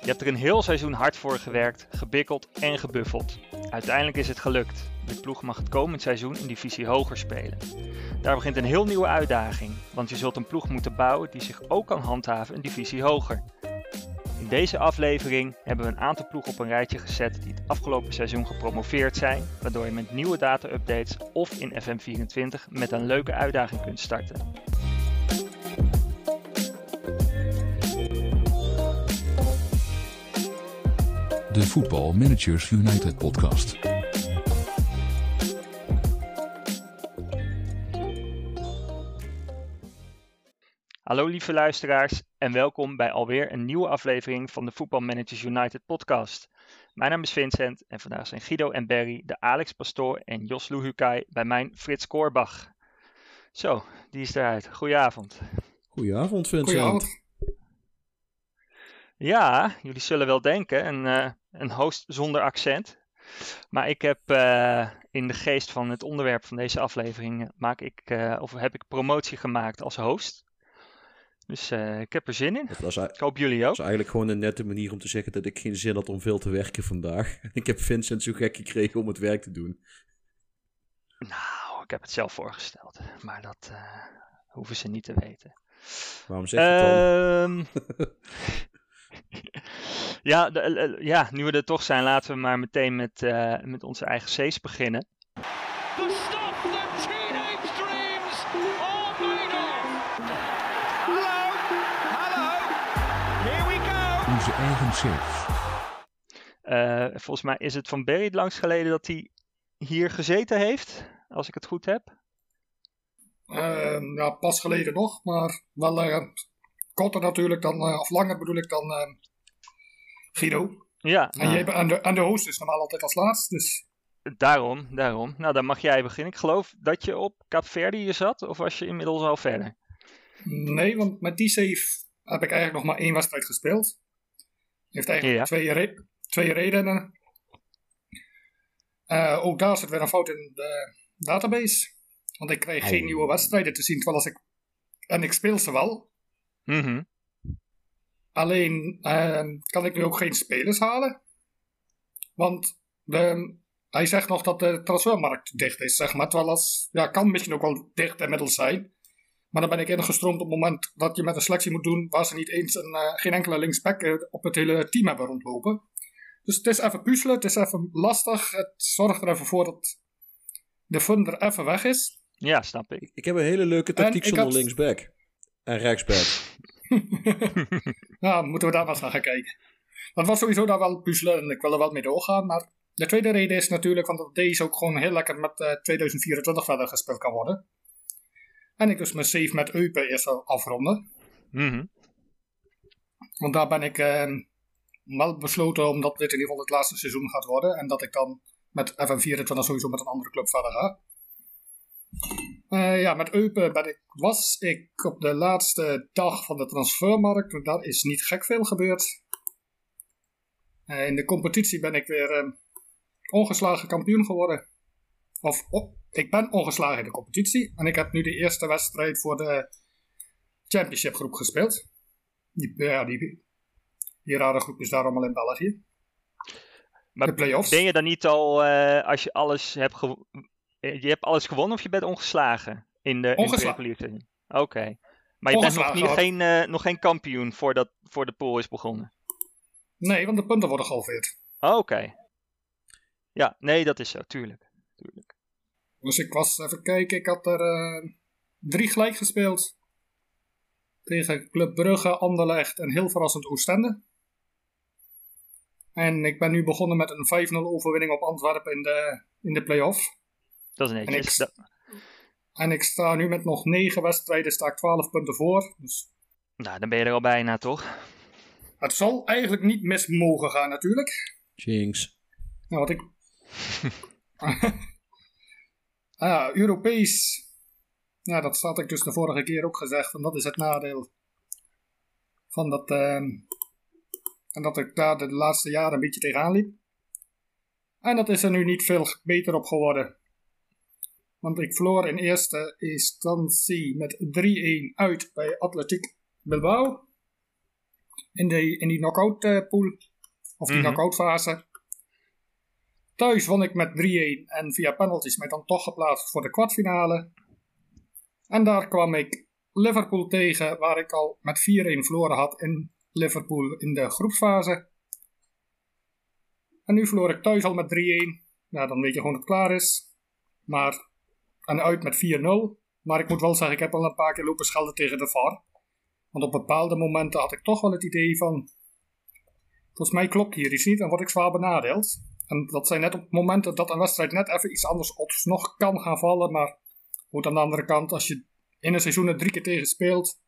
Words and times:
Je 0.00 0.16
hebt 0.16 0.20
er 0.20 0.26
een 0.26 0.34
heel 0.34 0.62
seizoen 0.62 0.92
hard 0.92 1.16
voor 1.16 1.38
gewerkt, 1.38 1.86
gebikkeld 1.90 2.48
en 2.60 2.78
gebuffeld. 2.78 3.38
Uiteindelijk 3.70 4.16
is 4.16 4.28
het 4.28 4.38
gelukt. 4.38 4.90
De 5.06 5.14
ploeg 5.14 5.42
mag 5.42 5.56
het 5.56 5.68
komend 5.68 6.02
seizoen 6.02 6.36
een 6.36 6.46
divisie 6.46 6.86
hoger 6.86 7.16
spelen. 7.16 7.58
Daar 8.22 8.34
begint 8.34 8.56
een 8.56 8.64
heel 8.64 8.84
nieuwe 8.84 9.06
uitdaging, 9.06 9.72
want 9.94 10.08
je 10.08 10.16
zult 10.16 10.36
een 10.36 10.46
ploeg 10.46 10.68
moeten 10.68 10.96
bouwen 10.96 11.30
die 11.30 11.42
zich 11.42 11.62
ook 11.68 11.86
kan 11.86 12.00
handhaven 12.00 12.54
een 12.54 12.62
divisie 12.62 13.02
hoger. 13.02 13.42
Deze 14.50 14.78
aflevering 14.78 15.54
hebben 15.64 15.86
we 15.86 15.92
een 15.92 16.00
aantal 16.00 16.26
ploegen 16.28 16.52
op 16.52 16.58
een 16.58 16.68
rijtje 16.68 16.98
gezet 16.98 17.42
die 17.42 17.52
het 17.52 17.62
afgelopen 17.66 18.12
seizoen 18.12 18.46
gepromoveerd 18.46 19.16
zijn, 19.16 19.42
waardoor 19.62 19.84
je 19.84 19.92
met 19.92 20.12
nieuwe 20.12 20.38
data-updates 20.38 21.16
of 21.32 21.50
in 21.52 21.72
FM24 21.82 22.68
met 22.68 22.92
een 22.92 23.06
leuke 23.06 23.32
uitdaging 23.32 23.82
kunt 23.82 24.00
starten. 24.00 24.36
De 31.52 31.62
Football 31.62 32.12
Managers 32.12 32.70
United 32.70 33.16
podcast. 33.16 33.89
Hallo 41.10 41.26
lieve 41.26 41.52
luisteraars 41.52 42.22
en 42.38 42.52
welkom 42.52 42.96
bij 42.96 43.10
alweer 43.10 43.52
een 43.52 43.64
nieuwe 43.64 43.88
aflevering 43.88 44.50
van 44.50 44.64
de 44.64 44.72
Football 44.72 45.00
Managers 45.00 45.42
United 45.42 45.86
podcast. 45.86 46.48
Mijn 46.94 47.10
naam 47.10 47.22
is 47.22 47.30
Vincent 47.30 47.84
en 47.88 48.00
vandaag 48.00 48.26
zijn 48.26 48.40
Guido 48.40 48.70
en 48.70 48.86
Barry, 48.86 49.22
de 49.24 49.40
Alex 49.40 49.72
Pastoor 49.72 50.16
en 50.24 50.46
Jos 50.46 50.68
Luhukai 50.68 51.24
bij 51.28 51.44
mijn 51.44 51.72
Frits 51.74 52.06
Koorbach. 52.06 52.72
Zo, 53.52 53.84
die 54.10 54.20
is 54.20 54.34
eruit. 54.34 54.68
Goedenavond. 54.72 55.40
Goedenavond, 55.88 56.48
Vincent. 56.48 56.70
Goedenavond. 56.70 57.22
Ja, 59.16 59.76
jullie 59.82 60.00
zullen 60.00 60.26
wel 60.26 60.40
denken, 60.40 60.86
een, 60.86 61.06
eh, 61.06 61.30
een 61.50 61.70
host 61.70 62.04
zonder 62.06 62.40
accent. 62.40 62.98
Maar 63.70 63.88
ik 63.88 64.02
heb 64.02 64.20
eh, 64.26 64.90
in 65.10 65.28
de 65.28 65.34
geest 65.34 65.70
van 65.70 65.90
het 65.90 66.02
onderwerp 66.02 66.44
van 66.44 66.56
deze 66.56 66.80
aflevering, 66.80 67.50
maak 67.56 67.80
ik, 67.80 68.00
eh, 68.04 68.38
of 68.40 68.52
heb 68.52 68.74
ik 68.74 68.88
promotie 68.88 69.38
gemaakt 69.38 69.82
als 69.82 69.96
host. 69.96 70.48
Dus 71.50 71.70
eh, 71.70 72.00
ik 72.00 72.12
heb 72.12 72.26
er 72.28 72.34
zin 72.34 72.56
in. 72.56 72.66
Dat 72.66 72.78
was, 72.78 72.96
Ik 72.96 73.16
hoop 73.20 73.36
jullie 73.36 73.58
dat 73.58 73.66
ook. 73.66 73.72
is 73.72 73.78
eigenlijk 73.78 74.10
gewoon 74.10 74.28
een 74.28 74.38
nette 74.38 74.64
manier 74.64 74.92
om 74.92 74.98
te 74.98 75.08
zeggen 75.08 75.32
dat 75.32 75.46
ik 75.46 75.58
geen 75.58 75.76
zin 75.76 75.94
had 75.94 76.08
om 76.08 76.20
veel 76.20 76.38
te 76.38 76.50
werken 76.50 76.82
vandaag. 76.82 77.38
Ik 77.52 77.66
heb 77.66 77.80
Vincent 77.80 78.22
zo 78.22 78.32
gek 78.32 78.56
gekregen 78.56 79.00
om 79.00 79.08
het 79.08 79.18
werk 79.18 79.42
te 79.42 79.50
doen. 79.50 79.80
Nou, 81.18 81.82
ik 81.82 81.90
heb 81.90 82.00
het 82.00 82.10
zelf 82.10 82.32
voorgesteld, 82.32 82.98
maar 83.22 83.42
dat 83.42 83.68
eh, 83.72 83.82
hoeven 84.46 84.76
ze 84.76 84.88
niet 84.88 85.04
te 85.04 85.14
weten. 85.16 85.52
Waarom 86.26 86.46
zeg 86.46 86.60
je 86.60 86.66
het 86.66 86.80
dan? 86.80 86.96
Ehm, 86.98 87.64
ja, 90.32 90.50
de- 90.50 90.60
eh, 90.60 91.06
ja, 91.06 91.28
nu 91.30 91.44
we 91.44 91.50
er 91.52 91.64
toch 91.64 91.82
zijn, 91.82 92.02
laten 92.02 92.34
we 92.34 92.40
maar 92.40 92.58
meteen 92.58 92.96
met, 92.96 93.20
met 93.64 93.82
onze 93.82 94.04
eigen 94.04 94.48
C's 94.48 94.60
beginnen. 94.60 95.06
Onze 104.40 104.52
eigen. 104.52 105.20
Eh, 106.62 107.20
volgens 107.20 107.42
mij 107.42 107.56
is 107.58 107.74
het 107.74 107.88
van 107.88 108.04
Barry 108.04 108.24
het 108.24 108.34
langst 108.34 108.58
geleden 108.58 108.90
dat 108.90 109.06
hij 109.06 109.30
hier 109.76 110.10
gezeten 110.10 110.58
heeft, 110.58 111.04
als 111.28 111.48
ik 111.48 111.54
het 111.54 111.66
goed 111.66 111.84
heb. 111.84 112.18
Eh, 113.46 114.00
ja, 114.14 114.30
pas 114.30 114.60
geleden 114.60 114.92
nog, 114.94 115.24
maar 115.24 115.62
wel 115.72 116.02
eh, 116.02 116.26
korter 116.94 117.20
natuurlijk 117.20 117.62
dan, 117.62 117.82
of 117.82 118.10
langer 118.10 118.38
bedoel 118.38 118.56
ik 118.56 118.68
dan 118.68 119.16
Guido. 120.32 120.86
Ja, 120.96 121.30
En, 121.30 121.50
jij, 121.50 121.64
bent- 121.64 121.76
en, 121.76 121.88
de, 121.88 122.00
en 122.00 122.14
de 122.14 122.20
host 122.20 122.48
is 122.48 122.58
normaal 122.58 122.80
altijd 122.80 123.02
als 123.02 123.14
laatst, 123.14 123.50
dus 123.50 123.86
daarom, 124.36 124.88
daarom. 124.90 125.34
Nou, 125.38 125.52
dan 125.52 125.64
mag 125.64 125.78
jij 125.78 126.02
beginnen. 126.02 126.32
Ik 126.32 126.38
geloof 126.38 126.74
dat 126.78 127.04
je 127.04 127.16
op 127.16 127.44
Kaapverdi 127.48 127.98
hier 127.98 128.14
zat, 128.14 128.42
of 128.42 128.58
was 128.58 128.78
je 128.78 128.86
inmiddels 128.86 129.22
al 129.22 129.36
verder? 129.36 129.76
nee, 130.44 130.96
want 130.96 131.20
met 131.20 131.36
die 131.36 131.48
save 131.48 132.08
heb 132.24 132.42
ik 132.42 132.50
eigenlijk 132.50 132.72
nog 132.72 132.94
maar 132.94 133.04
één 133.04 133.14
wedstrijd 133.14 133.44
gespeeld. 133.44 133.98
Heeft 134.90 135.08
eigenlijk 135.08 135.38
Ja. 135.38 135.44
twee, 135.44 135.72
re- 135.72 136.04
twee 136.28 136.52
redenen. 136.52 137.18
Eh, 139.06 139.40
ook 139.44 139.58
daar 139.58 139.76
zit 139.76 139.90
weer 139.90 140.00
een 140.00 140.08
fout 140.08 140.28
in 140.28 140.50
de 140.54 140.94
database. 141.16 141.88
Want 142.38 142.50
ik 142.50 142.60
krijg 142.60 142.88
geen 142.88 143.04
nieuwe 143.04 143.26
wedstrijden 143.26 143.72
te 143.72 143.82
zien, 143.82 143.96
terwijl 143.96 144.16
als 144.16 144.26
ik... 144.26 144.40
En 145.06 145.22
ik 145.22 145.32
speel 145.32 145.58
ze 145.58 145.72
wel, 145.72 146.08
Mhm. 146.64 147.02
Alleen 148.32 148.98
ehm, 149.00 149.58
kan 149.66 149.84
ik 149.84 149.94
nu 149.94 150.04
ook 150.04 150.16
geen 150.16 150.32
spelers 150.32 150.78
halen. 150.78 151.20
Want 152.34 152.78
de, 153.02 153.54
hij 153.90 154.06
zegt 154.06 154.28
nog 154.28 154.42
dat 154.42 154.58
de 154.58 154.82
transfermarkt 154.82 155.58
dicht 155.58 155.80
is, 155.80 155.96
zeg 155.96 156.14
maar. 156.14 156.28
Terwijl 156.28 156.50
als, 156.50 156.88
ja, 156.92 157.06
kan 157.06 157.30
misschien 157.30 157.54
ook 157.54 157.60
wel 157.60 157.90
dicht 157.94 158.20
inmiddels 158.20 158.54
zijn. 158.54 158.92
Maar 159.50 159.62
dan 159.62 159.70
ben 159.70 159.78
ik 159.80 159.88
ingestroomd 159.88 160.40
op 160.40 160.50
het 160.50 160.58
moment 160.58 160.92
dat 160.94 161.16
je 161.16 161.22
met 161.22 161.34
een 161.36 161.40
selectie 161.42 161.70
moet 161.70 161.82
doen 161.82 162.06
waar 162.08 162.24
ze 162.24 162.34
niet 162.34 162.50
eens 162.50 162.74
een, 162.74 162.94
eh, 162.94 163.12
geen 163.14 163.32
enkele 163.32 163.58
linksback 163.58 164.02
eh, 164.02 164.14
op 164.30 164.44
het 164.44 164.54
hele 164.54 164.88
team 164.88 165.06
hebben 165.06 165.26
rondlopen. 165.26 165.82
Dus 166.42 166.56
het 166.56 166.66
is 166.66 166.78
even 166.78 167.02
puzzelen, 167.02 167.34
het 167.34 167.44
is 167.44 167.54
even 167.56 167.88
lastig. 167.92 168.50
Het 168.50 168.72
zorgt 168.76 169.22
er 169.22 169.28
even 169.28 169.46
voor 169.46 169.64
dat 169.64 169.98
de 170.86 171.00
fun 171.00 171.26
er 171.26 171.42
even 171.42 171.64
weg 171.64 171.84
is. 171.84 172.18
Ja, 172.32 172.62
snap 172.62 172.92
ik. 172.92 173.10
Ik 173.14 173.24
heb 173.24 173.36
een 173.36 173.42
hele 173.42 173.64
leuke 173.66 173.92
tactiek 173.92 174.24
zonder 174.24 174.44
had- 174.44 174.52
linksback. 174.54 175.10
En 175.64 175.78
rechtsback. 175.78 176.26
Nou, 178.20 178.46
moeten 178.46 178.68
we 178.68 178.74
daar 178.74 178.84
maar 178.84 178.92
eens 178.92 179.02
naar 179.02 179.10
gaan 179.10 179.20
kijken. 179.20 179.56
Dat 180.14 180.26
was 180.26 180.38
sowieso 180.38 180.66
daar 180.66 180.78
wel 180.78 181.00
puzzelen 181.00 181.38
en 181.38 181.50
ik 181.50 181.60
wil 181.60 181.72
er 181.72 181.78
wel 181.78 181.90
mee 181.90 182.02
doorgaan. 182.02 182.46
Maar 182.46 182.68
de 182.94 183.06
tweede 183.06 183.30
reden 183.30 183.56
is 183.56 183.68
natuurlijk 183.68 184.06
van 184.06 184.16
dat 184.16 184.34
deze 184.34 184.62
ook 184.64 184.76
gewoon 184.76 184.96
heel 184.96 185.10
lekker 185.10 185.38
met 185.38 185.60
eh, 185.60 185.72
2024 185.72 186.64
verder 186.64 186.88
gespeeld 186.88 187.18
kan 187.18 187.32
worden. 187.32 187.66
En 188.80 188.90
ik 188.90 188.98
dus 188.98 189.12
mijn 189.12 189.26
save 189.26 189.54
met 189.54 189.70
Eupen 189.70 190.08
eerst 190.08 190.26
afronden. 190.26 191.10
Mhm. 191.50 191.84
Want 193.36 193.54
daar 193.54 193.68
ben 193.68 193.82
ik 193.82 193.98
eh, 193.98 194.26
wel 195.04 195.38
besloten 195.38 195.88
omdat 195.88 196.18
dit 196.18 196.32
in 196.32 196.38
ieder 196.38 196.46
geval 196.46 196.60
het 196.60 196.70
laatste 196.70 196.96
seizoen 196.96 197.30
gaat 197.30 197.44
worden. 197.44 197.74
En 197.74 197.86
dat 197.86 198.02
ik 198.02 198.12
dan 198.12 198.40
met 198.70 198.92
FM24 198.92 199.42
sowieso 199.42 199.88
met 199.88 200.00
een 200.00 200.06
andere 200.06 200.30
club 200.30 200.48
verder 200.48 200.72
ga. 200.72 200.98
Eh, 202.68 203.00
ja, 203.00 203.14
met 203.14 203.34
Eupen 203.34 203.72
ben 203.72 203.88
ik, 203.88 204.02
was 204.06 204.56
ik 204.58 205.04
op 205.04 205.20
de 205.20 205.34
laatste 205.34 206.08
dag 206.12 206.44
van 206.44 206.56
de 206.56 206.66
transfermarkt. 206.66 207.64
Daar 207.64 207.82
is 207.82 208.02
niet 208.02 208.24
gek 208.24 208.44
veel 208.44 208.64
gebeurd. 208.64 209.22
Eh, 210.84 211.06
in 211.06 211.16
de 211.16 211.24
competitie 211.24 211.80
ben 211.80 211.94
ik 211.94 212.06
weer 212.06 212.30
eh, 212.30 212.52
ongeslagen 213.30 213.88
kampioen 213.88 214.24
geworden. 214.24 214.68
Of 215.40 215.66
oh, 215.70 215.99
ik 216.10 216.30
ben 216.30 216.52
ongeslagen 216.52 216.98
in 216.98 217.04
de 217.04 217.10
competitie. 217.10 217.72
En 217.76 217.86
ik 217.86 217.94
heb 217.94 218.12
nu 218.12 218.22
de 218.22 218.34
eerste 218.34 218.66
wedstrijd 218.66 219.20
voor 219.20 219.36
de 219.36 219.68
championship 220.66 221.14
groep 221.14 221.32
gespeeld. 221.32 221.88
Die, 222.52 222.72
ja, 222.76 223.04
die, 223.04 223.44
die 224.22 224.36
rare 224.36 224.60
groep 224.60 224.80
is 224.80 224.90
daar 224.90 225.02
allemaal 225.02 225.24
in 225.24 225.32
België. 225.32 225.82
Maar 227.12 227.26
de 227.26 227.34
play-offs. 227.34 227.70
Ben 227.70 227.82
je 227.82 227.92
dan 227.92 228.04
niet 228.04 228.26
al, 228.26 228.64
eh, 228.64 229.06
als 229.06 229.22
je 229.22 229.32
alles 229.32 229.74
hebt 229.74 229.94
eh, 230.80 231.02
je 231.02 231.08
hebt 231.08 231.24
alles 231.24 231.46
gewonnen 231.46 231.76
of 231.76 231.82
je 231.82 231.88
bent 231.88 232.02
ongeslagen 232.02 232.86
in 233.02 233.22
de 233.22 233.28
in 233.28 233.34
de 233.34 233.42
Ongeslagen. 233.42 234.28
Oké. 234.48 234.96
Maar 235.38 235.52
je 235.52 235.58
bent 235.58 235.74
nog, 235.74 235.94
niet, 235.94 236.06
geen, 236.06 236.40
eh, 236.40 236.66
nog 236.66 236.82
geen 236.82 236.98
kampioen 236.98 237.52
voordat 237.52 237.92
voor 238.02 238.26
de 238.26 238.32
pool 238.32 238.58
is 238.58 238.68
begonnen? 238.68 239.12
Nee, 239.96 240.26
want 240.26 240.38
de 240.38 240.46
punten 240.46 240.68
worden 240.68 240.86
gehalveerd. 240.86 241.38
Oké. 241.60 242.14
Ja, 243.32 243.56
nee, 243.58 243.84
dat 243.84 243.98
is 243.98 244.10
zo, 244.10 244.20
tuurlijk. 244.26 244.70
tuurlijk. 244.94 245.34
Dus 246.00 246.18
ik 246.18 246.32
was, 246.32 246.58
even 246.58 246.82
kijken, 246.82 247.16
ik 247.18 247.26
had 247.26 247.46
er 247.46 247.60
eh, 247.60 248.10
drie 248.58 248.90
gelijk 248.90 249.16
gespeeld. 249.16 249.78
Tegen 251.04 251.50
Club 251.50 251.74
Brugge, 251.74 252.16
Anderlecht 252.18 252.78
en 252.78 252.90
heel 252.92 253.10
verrassend 253.10 253.46
Oostende. 253.46 254.00
En 255.92 256.24
ik 256.24 256.38
ben 256.38 256.50
nu 256.50 256.64
begonnen 256.64 256.96
met 256.96 257.10
een 257.10 257.48
5-0 257.48 257.52
overwinning 257.56 258.12
op 258.12 258.20
Antwerpen 258.22 258.72
in 258.72 258.82
de, 258.82 259.22
in 259.42 259.52
de 259.54 259.62
play-off. 259.62 260.16
Dat 260.74 260.90
is 260.90 260.96
En 260.96 261.04
netjes. 261.04 261.38
ik, 261.38 261.38
Dat- 261.38 261.68
en 262.52 262.72
ik 262.72 262.82
sta 262.82 263.14
nu 263.14 263.28
met 263.28 263.44
nog 263.44 263.64
9 263.64 264.02
wedstrijden, 264.02 264.52
sta 264.52 264.66
ik 264.66 264.76
12 264.76 265.10
punten 265.10 265.34
voor. 265.34 265.74
Dus 265.78 266.08
nou, 266.56 266.78
dan 266.78 266.88
ben 266.88 266.98
je 266.98 267.04
er 267.04 267.12
al 267.12 267.20
bijna, 267.20 267.58
toch? 267.58 267.98
het 268.78 268.92
zal 268.92 269.26
eigenlijk 269.26 269.62
niet 269.62 269.82
mis 269.82 270.06
mogen 270.06 270.50
gaan 270.50 270.68
natuurlijk. 270.68 271.36
Jinx. 271.54 272.18
Nou, 272.68 272.80
wat 272.86 272.90
ik... 272.90 273.02
ah, 276.20 276.28
ja, 276.28 276.54
Europees. 276.54 277.44
Ja, 278.22 278.40
dat 278.40 278.60
had 278.60 278.78
ik 278.78 278.88
dus 278.88 279.02
de 279.02 279.12
vorige 279.12 279.42
keer 279.42 279.64
ook 279.64 279.76
gezegd. 279.76 280.14
En 280.14 280.22
dat 280.22 280.36
is 280.36 280.44
het 280.44 280.56
nadeel. 280.56 281.10
Van 282.48 282.70
dat... 282.70 282.90
ehm, 282.90 283.24
en 284.50 284.62
dat 284.62 284.76
ik 284.76 284.94
daar 284.94 285.18
de 285.18 285.28
laatste 285.32 285.70
jaren 285.70 285.92
een 285.92 286.00
beetje 286.00 286.20
tegenaan 286.20 286.52
liep. 286.52 286.74
En 288.00 288.16
dat 288.16 288.28
is 288.28 288.42
er 288.42 288.50
nu 288.50 288.64
niet 288.64 288.82
veel 288.84 289.06
beter 289.22 289.54
op 289.54 289.64
geworden. 289.64 290.16
Want 291.38 291.58
ik 291.58 291.74
verloor 291.74 292.08
in 292.08 292.16
eerste 292.16 292.74
instantie 292.78 293.96
met 293.96 294.16
3-1 294.92 294.94
uit 294.94 295.30
bij 295.34 295.58
Atletiek 295.58 296.14
Bilbao. 296.42 297.08
In, 298.32 298.48
de, 298.48 298.78
in 298.78 298.88
die 298.88 298.98
knockout 298.98 299.44
eh, 299.44 299.68
pool. 299.68 299.96
Of 300.58 300.68
die 300.68 300.76
Mhm. 300.76 300.84
knockout 300.84 301.14
fase. 301.14 301.64
Thuis 303.20 303.46
won 303.46 303.62
ik 303.62 303.74
met 303.74 303.88
3-1 303.88 303.92
en 304.46 304.72
via 304.72 304.92
penalties 304.92 305.36
mij 305.36 305.48
dan 305.48 305.64
toch 305.64 305.82
geplaatst 305.82 306.30
voor 306.30 306.42
de 306.42 306.50
kwartfinale. 306.50 307.30
En 308.46 308.64
daar 308.64 308.88
kwam 308.88 309.14
ik 309.14 309.46
Liverpool 309.72 310.26
tegen, 310.26 310.78
waar 310.78 310.98
ik 310.98 311.12
al 311.12 311.38
met 311.40 311.58
4-1 311.58 311.62
verloren 311.98 312.36
had 312.36 312.60
in 312.60 312.92
Liverpool 313.12 313.72
in 313.72 313.94
de 313.94 314.10
groepsfase. 314.10 314.88
En 316.84 316.94
nu 316.94 317.06
verloor 317.06 317.30
ik 317.30 317.42
thuis 317.42 317.64
al 317.64 317.74
met 317.74 317.94
3-1. 317.94 317.96
Nou, 318.68 318.88
dan 318.88 319.00
weet 319.00 319.14
je 319.14 319.20
gewoon 319.20 319.32
dat 319.32 319.42
het 319.42 319.50
klaar 319.50 319.74
is. 319.74 320.14
Maar, 320.64 321.08
en 321.64 321.82
uit 321.82 322.02
met 322.02 322.16
4-0. 322.16 322.80
Maar 323.02 323.20
ik 323.20 323.28
moet 323.28 323.40
wel 323.40 323.54
zeggen, 323.54 323.76
ik 323.76 323.82
heb 323.82 323.94
al 323.94 324.04
een 324.04 324.14
paar 324.14 324.32
keer 324.32 324.44
lopen 324.44 324.66
schelden 324.66 324.94
tegen 324.94 325.18
de 325.18 325.28
VAR. 325.28 325.62
Want 326.30 326.44
op 326.44 326.52
bepaalde 326.52 326.96
momenten 326.96 327.40
had 327.40 327.52
ik 327.52 327.62
toch 327.62 327.80
wel 327.80 327.92
het 327.92 328.04
idee 328.04 328.36
van... 328.36 328.68
Volgens 329.86 330.10
mij 330.10 330.28
klopt 330.28 330.54
hier 330.54 330.72
iets 330.72 330.84
niet 330.84 331.00
en 331.00 331.08
word 331.08 331.20
ik 331.20 331.28
zwaar 331.28 331.50
benadeeld. 331.50 332.28
En 332.50 332.66
dat 332.66 332.86
zijn 332.86 333.00
net 333.00 333.14
op 333.14 333.30
momenten 333.30 333.74
dat 333.74 333.90
een 333.90 333.98
wedstrijd 333.98 334.32
net 334.32 334.48
even 334.48 334.70
iets 334.70 334.86
anders 334.86 335.12
nog 335.44 335.76
kan 335.76 336.00
gaan 336.00 336.18
vallen. 336.18 336.52
Maar 336.52 336.78
goed, 337.28 337.46
aan 337.46 337.54
de 337.54 337.60
andere 337.60 337.84
kant, 337.84 338.12
als 338.12 338.26
je 338.26 338.44
in 338.80 338.94
een 338.94 339.00
seizoen 339.00 339.26
er 339.26 339.36
drie 339.36 339.50
keer 339.50 339.62
tegen 339.62 339.86
speelt... 339.86 340.40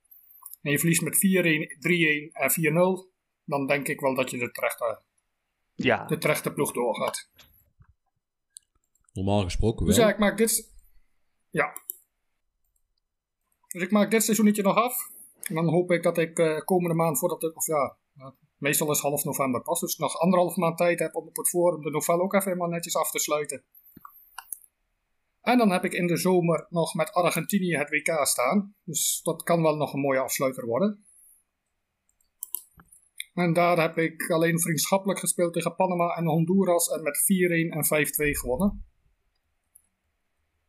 en 0.63 0.71
je 0.71 0.79
verliest 0.79 1.03
met 1.03 1.17
4-1, 1.17 1.19
3-1 1.19 2.33
en 2.33 2.51
4-0... 2.51 3.13
dan 3.45 3.67
denk 3.67 3.89
ik 3.89 4.01
wel 4.01 4.15
dat 4.15 4.31
je 4.31 4.39
de 4.39 4.51
terechte, 4.51 5.03
Ja, 5.75 6.05
de 6.05 6.19
terechte 6.19 6.53
ploeg 6.53 6.73
doorgaat. 6.73 7.31
Normaal 9.13 9.43
gesproken 9.43 9.87
Dus 9.87 9.97
wel. 9.97 10.07
ja, 10.07 10.13
ik 10.13 10.19
maak 10.19 10.37
dit... 10.37 10.75
Ja. 11.51 11.73
Dus 13.69 13.83
ik 13.83 13.91
maak 13.91 14.11
dit 14.11 14.25
seizoenetje 14.25 14.63
nog 14.63 14.77
af. 14.77 15.11
En 15.49 15.55
dan 15.55 15.69
hoop 15.69 15.91
ik 15.91 16.03
dat 16.03 16.19
ik 16.19 16.39
eh, 16.39 16.59
komende 16.65 16.95
maand 16.97 17.19
voordat 17.19 17.43
het... 17.43 17.55
Of 17.55 17.67
ja, 17.67 17.97
meestal 18.57 18.91
is 18.91 19.01
half 19.01 19.25
november 19.25 19.63
pas. 19.63 19.81
Dus 19.81 19.97
nog 19.97 20.19
anderhalf 20.19 20.57
maand 20.57 20.77
tijd 20.77 20.99
heb 20.99 21.15
om 21.15 21.27
op 21.27 21.37
het 21.37 21.49
forum 21.49 21.83
de 21.83 21.91
novel 21.91 22.21
ook 22.21 22.35
even 22.35 22.49
helemaal 22.49 22.69
netjes 22.69 22.97
af 22.97 23.11
te 23.11 23.19
sluiten. 23.19 23.65
En 25.41 25.59
dan 25.59 25.71
heb 25.71 25.85
ik 25.85 25.93
in 25.93 26.07
de 26.07 26.17
zomer 26.17 26.67
nog 26.69 26.95
met 26.95 27.13
Argentinië 27.13 27.77
het 27.77 27.91
WK 27.91 28.27
staan. 28.27 28.75
Dus 28.85 29.21
dat 29.23 29.43
kan 29.43 29.63
wel 29.63 29.77
nog 29.77 29.93
een 29.93 30.01
mooie 30.01 30.21
afsluiter 30.21 30.67
worden. 30.67 31.05
En 33.35 33.53
daar 33.53 33.81
heb 33.81 33.99
ik 33.99 34.31
alleen 34.31 34.61
vriendschappelijk 34.61 35.19
gespeeld 35.19 35.53
tegen 35.53 35.75
Panama 35.75 36.15
en 36.15 36.27
Honduras. 36.27 36.89
En 36.89 37.03
met 37.03 37.19
4-1 37.19 37.25
en 37.73 38.07
5-2 38.07 38.39
gewonnen. 38.39 38.85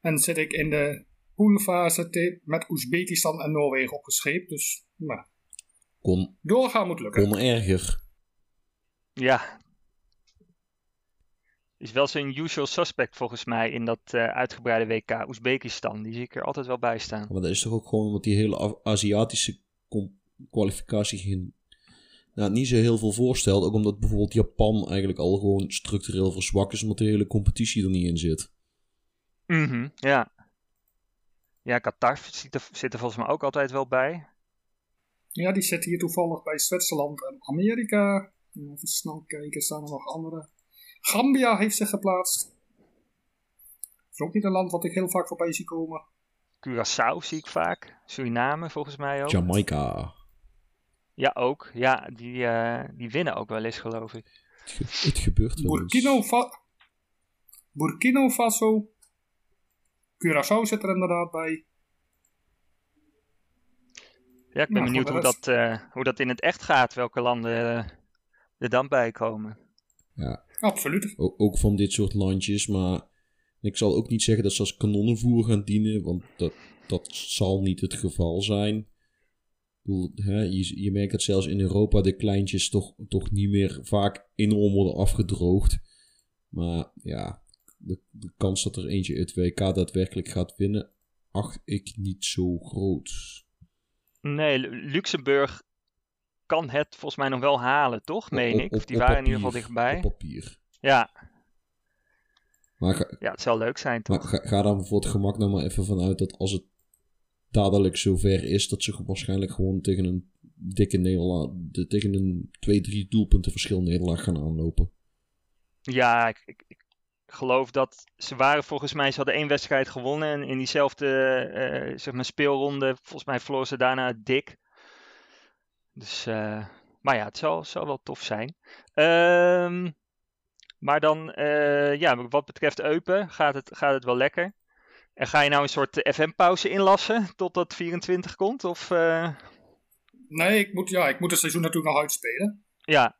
En 0.02 0.18
zit 0.18 0.38
ik 0.38 0.52
in 0.52 0.70
de 0.70 1.06
poolfase 1.36 2.40
met 2.44 2.70
Oezbekistan 2.70 3.42
en 3.42 3.52
Noorwegen 3.52 3.98
opgescheept. 3.98 4.50
Dus 4.50 4.86
nou, 4.96 5.26
Kon, 6.02 6.38
doorgaan 6.42 6.88
moet 6.88 7.00
lukken. 7.00 7.24
kon 7.30 7.38
erger. 7.38 8.02
ja. 9.14 9.62
Is 11.78 11.92
wel 11.92 12.08
zo'n 12.08 12.38
usual 12.38 12.66
suspect 12.68 13.16
volgens 13.16 13.46
mij 13.46 13.72
in 13.72 13.86
dat 13.86 14.00
eh, 14.06 14.28
uitgebreide 14.28 14.94
WK 14.94 15.28
Oezbekistan. 15.28 16.04
Die 16.04 16.14
zie 16.14 16.22
ik 16.22 16.36
er 16.36 16.44
altijd 16.44 16.66
wel 16.66 16.80
bij 16.80 16.98
staan. 17.00 17.28
Maar 17.32 17.42
dat 17.42 17.52
is 17.52 17.62
toch 17.62 17.74
ook 17.74 17.88
gewoon 17.88 18.06
omdat 18.06 18.24
die 18.24 18.36
hele 18.36 18.80
Aziatische 18.84 19.60
kwalificatie 20.52 21.20
geen, 21.20 21.54
nou, 22.34 22.52
niet 22.52 22.68
zo 22.68 22.76
heel 22.76 22.98
veel 22.98 23.12
voorstelt. 23.12 23.64
Ook 23.64 23.74
omdat 23.74 24.00
bijvoorbeeld 24.00 24.34
Japan 24.34 24.88
eigenlijk 24.90 25.20
al 25.20 25.38
gewoon 25.38 25.72
structureel 25.72 26.32
verzwakt 26.32 26.74
is 26.74 26.82
omdat 26.82 26.98
de 26.98 27.06
hele 27.06 27.28
competitie 27.28 27.84
er 27.84 27.90
niet 27.90 28.08
in 28.08 28.18
zit. 28.18 28.52
Mhm, 29.46 29.88
ja. 29.96 30.32
Ja, 31.64 31.80
Qatar 31.80 32.18
zit 32.18 32.56
er, 32.56 32.68
zit 32.72 32.94
er 32.94 33.00
volgens 33.00 33.20
mij 33.20 33.30
ook 33.30 33.44
altijd 33.44 33.72
wel 33.72 33.88
bij. 33.88 34.28
Ja, 35.32 35.52
die 35.52 35.62
zit 35.62 35.84
hier 35.84 36.00
toevallig 36.00 36.44
bij 36.44 36.60
Zwitserland 36.60 37.26
en 37.26 37.38
Amerika. 37.40 38.32
Even 38.56 38.88
snel 38.88 39.24
kijken, 39.28 39.62
staan 39.62 39.84
er 39.84 39.90
nog 39.90 40.06
andere. 40.08 40.50
Gambia 41.02 41.58
heeft 41.58 41.76
zich 41.76 41.90
geplaatst. 41.90 42.52
Dat 42.78 44.12
is 44.12 44.20
ook 44.20 44.34
niet 44.34 44.44
een 44.44 44.52
land 44.52 44.72
wat 44.72 44.84
ik 44.86 44.94
heel 44.94 45.10
vaak 45.10 45.28
voorbij 45.28 45.54
zie 45.54 45.66
komen. 45.66 46.02
Curaçao 46.68 47.18
zie 47.26 47.38
ik 47.38 47.48
vaak. 47.48 47.98
Suriname 48.06 48.70
volgens 48.70 48.98
mij 48.98 49.24
ook. 49.24 49.30
Jamaica. 49.30 50.14
Ja, 51.14 51.32
ook. 51.34 51.72
Ja, 51.74 52.10
die, 52.14 52.46
eh, 52.46 52.90
die 52.94 53.10
winnen 53.10 53.36
ook 53.36 53.50
wel 53.50 53.64
eens, 53.64 53.80
geloof 53.80 54.14
ik. 54.14 54.26
Het, 54.64 54.72
ge- 54.72 55.08
het 55.08 55.18
gebeurt 55.18 55.60
wel 55.60 55.80
eens. 55.80 55.92
Burkina, 55.92 56.22
Fa 56.22 56.60
Burkina 57.72 58.30
Faso. 58.30 58.88
Curaçao 60.28 60.62
zit 60.66 60.84
er 60.84 60.90
inderdaad 60.90 61.32
bij. 61.32 61.66
Ja, 64.54 64.62
ik 64.62 64.68
ben 64.68 64.74
Nou, 64.74 64.86
benieuwd 64.86 65.10
hoe 65.10 65.22
dat, 65.22 65.48
eh, 65.48 65.80
hoe 65.92 66.04
dat 66.04 66.20
in 66.20 66.30
het 66.30 66.42
echt 66.42 66.62
gaat. 66.62 66.94
Welke 66.94 67.22
landen 67.22 67.52
eh, 67.52 67.90
er 68.58 68.70
dan 68.70 68.88
bij 68.88 69.12
komen. 69.12 69.58
Ja, 70.14 70.44
Absoluut. 70.60 71.14
ook, 71.18 71.42
ook 71.42 71.58
van 71.58 71.76
dit 71.76 71.92
soort 71.92 72.14
landjes. 72.14 72.68
Maar 72.68 73.02
ik 73.62 73.78
zal 73.78 73.96
ook 73.96 74.10
niet 74.10 74.24
zeggen 74.24 74.44
dat 74.44 74.54
ze 74.54 74.60
als 74.60 74.78
kanonnenvoer 74.78 75.44
gaan 75.44 75.64
dienen. 75.64 76.04
Want 76.04 76.24
dat, 76.38 76.54
dat 76.88 77.08
zal 77.12 77.62
niet 77.62 77.82
het 77.82 77.94
geval 77.94 78.42
zijn. 78.42 78.76
Ik 78.78 78.86
bedoel, 79.82 80.12
hè, 80.16 80.42
je, 80.42 80.82
je 80.82 80.92
merkt 80.92 81.12
dat 81.12 81.22
zelfs 81.22 81.48
in 81.48 81.60
Europa 81.60 82.02
de 82.02 82.16
kleintjes 82.16 82.70
toch, 82.70 82.94
toch 83.08 83.32
niet 83.32 83.50
meer 83.50 83.80
vaak 83.82 84.28
enorm 84.36 84.74
worden 84.74 84.96
afgedroogd. 84.96 85.78
Maar 86.50 86.92
ja, 87.02 87.43
de, 87.84 88.00
de 88.10 88.32
kans 88.38 88.64
dat 88.64 88.78
er 88.78 88.88
eentje 88.88 89.16
het 89.18 89.34
WK 89.36 89.58
daadwerkelijk 89.58 90.28
gaat 90.28 90.56
winnen, 90.58 90.90
acht 91.32 91.60
ik 91.66 91.94
niet 91.98 92.26
zo 92.26 92.58
groot. 92.60 93.12
Nee, 94.22 94.60
Lu- 94.60 94.90
Luxemburg 94.92 95.64
kan 96.46 96.70
het 96.70 96.88
volgens 96.90 97.16
mij 97.16 97.30
nog 97.30 97.40
wel 97.40 97.60
halen, 97.62 98.04
toch? 98.04 98.32
Meen 98.32 98.54
Op- 98.54 98.60
ik. 98.60 98.72
Of 98.76 98.86
die 98.86 98.98
waren 98.98 99.18
in 99.18 99.24
ieder 99.24 99.36
geval 99.36 99.52
dichtbij. 99.52 99.96
Op 99.96 100.02
papier. 100.02 100.58
Ja, 100.82 101.12
Maar 102.78 102.96
ga, 102.96 103.16
ja, 103.20 103.32
het 103.32 103.42
zou 103.42 103.58
leuk 103.60 103.78
zijn, 103.78 104.02
maar 104.08 104.20
toch? 104.20 104.30
ga, 104.30 104.38
ga 104.38 104.62
dan 104.62 104.86
voor 104.86 105.00
het 105.00 105.10
gemak 105.10 105.38
nou 105.38 105.52
maar 105.52 105.64
even 105.64 105.86
vanuit 105.86 106.18
dat 106.18 106.38
als 106.38 106.52
het 106.52 106.64
dadelijk 107.52 107.98
zover 107.98 108.44
is, 108.44 108.68
dat 108.68 108.84
ze 108.84 109.04
waarschijnlijk 109.04 109.52
gewoon 109.52 109.82
tegen 109.82 110.06
een 110.06 110.30
dikke 110.56 110.98
nederlaag, 110.98 111.50
de- 111.54 111.88
tegen 111.88 112.14
een 112.14 112.52
2-3 112.60 113.08
doelpunten 113.10 113.52
verschil 113.52 113.82
nederlaag 113.82 114.24
gaan 114.24 114.38
aanlopen. 114.38 114.92
Ja, 115.82 116.28
ik 116.46 116.83
geloof 117.34 117.72
dat 117.72 118.04
ze 118.18 118.36
waren 118.36 118.64
volgens 118.64 118.94
mij, 118.94 119.12
ze 119.12 119.18
hadden 119.18 119.36
één 119.36 119.48
wedstrijd 119.48 119.90
gewonnen. 119.90 120.30
En 120.30 120.44
in 120.44 120.58
diezelfde 120.58 121.36
eh, 121.54 121.98
zeg 121.98 122.14
maar 122.14 122.26
speelronde, 122.26 122.96
volgens 123.02 123.26
mij 123.26 123.40
verloren 123.40 123.68
ze 123.68 123.78
daarna 123.78 124.14
dik. 124.18 124.58
Dus, 125.94 126.26
eh, 126.26 126.66
maar 127.02 127.16
ja, 127.16 127.26
het 127.26 127.38
zal, 127.38 127.64
zal 127.64 127.86
wel 127.86 128.00
tof 128.04 128.22
zijn. 128.22 128.56
Ehm, 128.94 129.92
maar 130.80 131.00
dan, 131.00 131.32
eh, 131.32 131.96
ja, 132.00 132.28
wat 132.28 132.46
betreft 132.46 132.82
Eupen, 132.82 133.30
gaat 133.30 133.54
het, 133.54 133.70
gaat 133.74 133.94
het 133.94 134.04
wel 134.04 134.18
lekker. 134.18 134.54
En 135.14 135.28
ga 135.28 135.42
je 135.42 135.50
nou 135.50 135.62
een 135.64 135.70
soort 135.70 136.10
FM-pauze 136.14 136.70
inlassen 136.70 137.36
totdat 137.36 137.74
24 137.74 138.36
komt? 138.36 138.64
Of, 138.64 138.90
Nee, 140.28 140.60
ik 140.60 140.74
moet, 140.74 140.90
ja, 140.90 141.08
ik 141.08 141.20
moet 141.20 141.32
het 141.32 141.40
seizoen 141.40 141.62
natuurlijk 141.62 141.94
nog 141.94 142.02
uitspelen. 142.02 142.66
ja, 142.82 143.16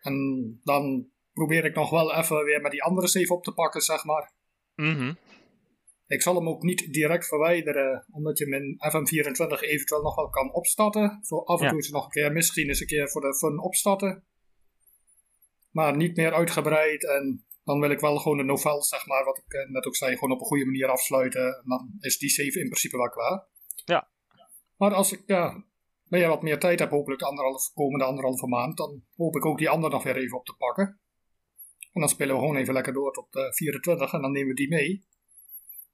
En 0.00 0.60
dan 0.64 1.09
probeer 1.32 1.64
ik 1.64 1.74
nog 1.74 1.90
wel 1.90 2.14
even 2.14 2.44
weer 2.44 2.60
met 2.60 2.70
die 2.70 2.82
andere 2.82 3.08
save 3.08 3.34
op 3.34 3.42
te 3.44 3.52
pakken, 3.52 3.80
zeg 3.80 4.04
maar. 4.04 4.32
mhm. 4.74 5.14
Ik 6.06 6.22
zal 6.22 6.34
hem 6.34 6.48
ook 6.48 6.62
niet 6.62 6.92
direct 6.92 7.26
verwijderen, 7.26 8.06
omdat 8.12 8.38
je 8.38 8.44
in 8.46 8.76
FM24 8.90 9.60
eventueel 9.60 10.02
nog 10.02 10.14
wel 10.14 10.28
kan 10.28 10.52
opstarten. 10.54 11.18
Zo 11.22 11.38
af 11.38 11.58
en 11.58 11.64
Ja. 11.64 11.70
toe 11.70 11.78
is 11.78 11.90
nog 11.90 12.04
een 12.04 12.10
keer, 12.10 12.32
misschien 12.32 12.68
eens 12.68 12.80
een 12.80 12.86
keer 12.86 13.10
voor 13.10 13.20
de 13.20 13.34
fun 13.34 13.58
opstarten. 13.60 14.24
Maar 15.70 15.96
niet 15.96 16.16
meer 16.16 16.32
uitgebreid. 16.34 17.06
En 17.06 17.44
dan 17.64 17.80
wil 17.80 17.90
ik 17.90 18.00
wel 18.00 18.16
gewoon 18.18 18.36
de 18.36 18.44
novel, 18.44 18.82
zeg 18.82 19.06
maar, 19.06 19.24
wat 19.24 19.38
ik 19.38 19.52
eh, 19.52 19.68
net 19.70 19.86
ook 19.86 19.96
zei, 19.96 20.14
gewoon 20.14 20.34
op 20.34 20.40
een 20.40 20.46
goede 20.46 20.64
manier 20.64 20.88
afsluiten. 20.88 21.46
En 21.46 21.62
dan 21.64 21.96
is 22.00 22.18
die 22.18 22.30
save 22.30 22.60
in 22.60 22.68
principe 22.68 22.96
wel 22.96 23.08
klaar. 23.10 23.46
Ja. 23.84 24.08
Maar 24.76 24.94
als 24.94 25.12
ik 25.12 25.22
ja, 25.26 25.64
weer 26.04 26.28
wat 26.28 26.42
meer 26.42 26.58
tijd 26.58 26.78
heb, 26.78 26.90
hopelijk 26.90 27.20
de 27.20 27.26
anderhalf, 27.26 27.72
komende 27.74 28.04
anderhalve 28.04 28.46
maand, 28.46 28.76
dan 28.76 29.02
hoop 29.16 29.36
ik 29.36 29.44
ook 29.46 29.58
die 29.58 29.68
andere 29.70 29.92
nog 29.92 30.02
weer 30.02 30.16
even 30.16 30.38
op 30.38 30.44
te 30.44 30.54
pakken. 30.58 31.00
En 31.92 32.00
dan 32.00 32.08
spelen 32.08 32.34
we 32.34 32.40
gewoon 32.40 32.56
even 32.56 32.74
lekker 32.74 32.92
door 32.92 33.12
tot 33.12 33.36
eh 33.36 33.52
24 33.52 34.12
en 34.12 34.20
dan 34.20 34.32
nemen 34.32 34.48
we 34.48 34.54
die 34.54 34.68
mee. 34.68 35.04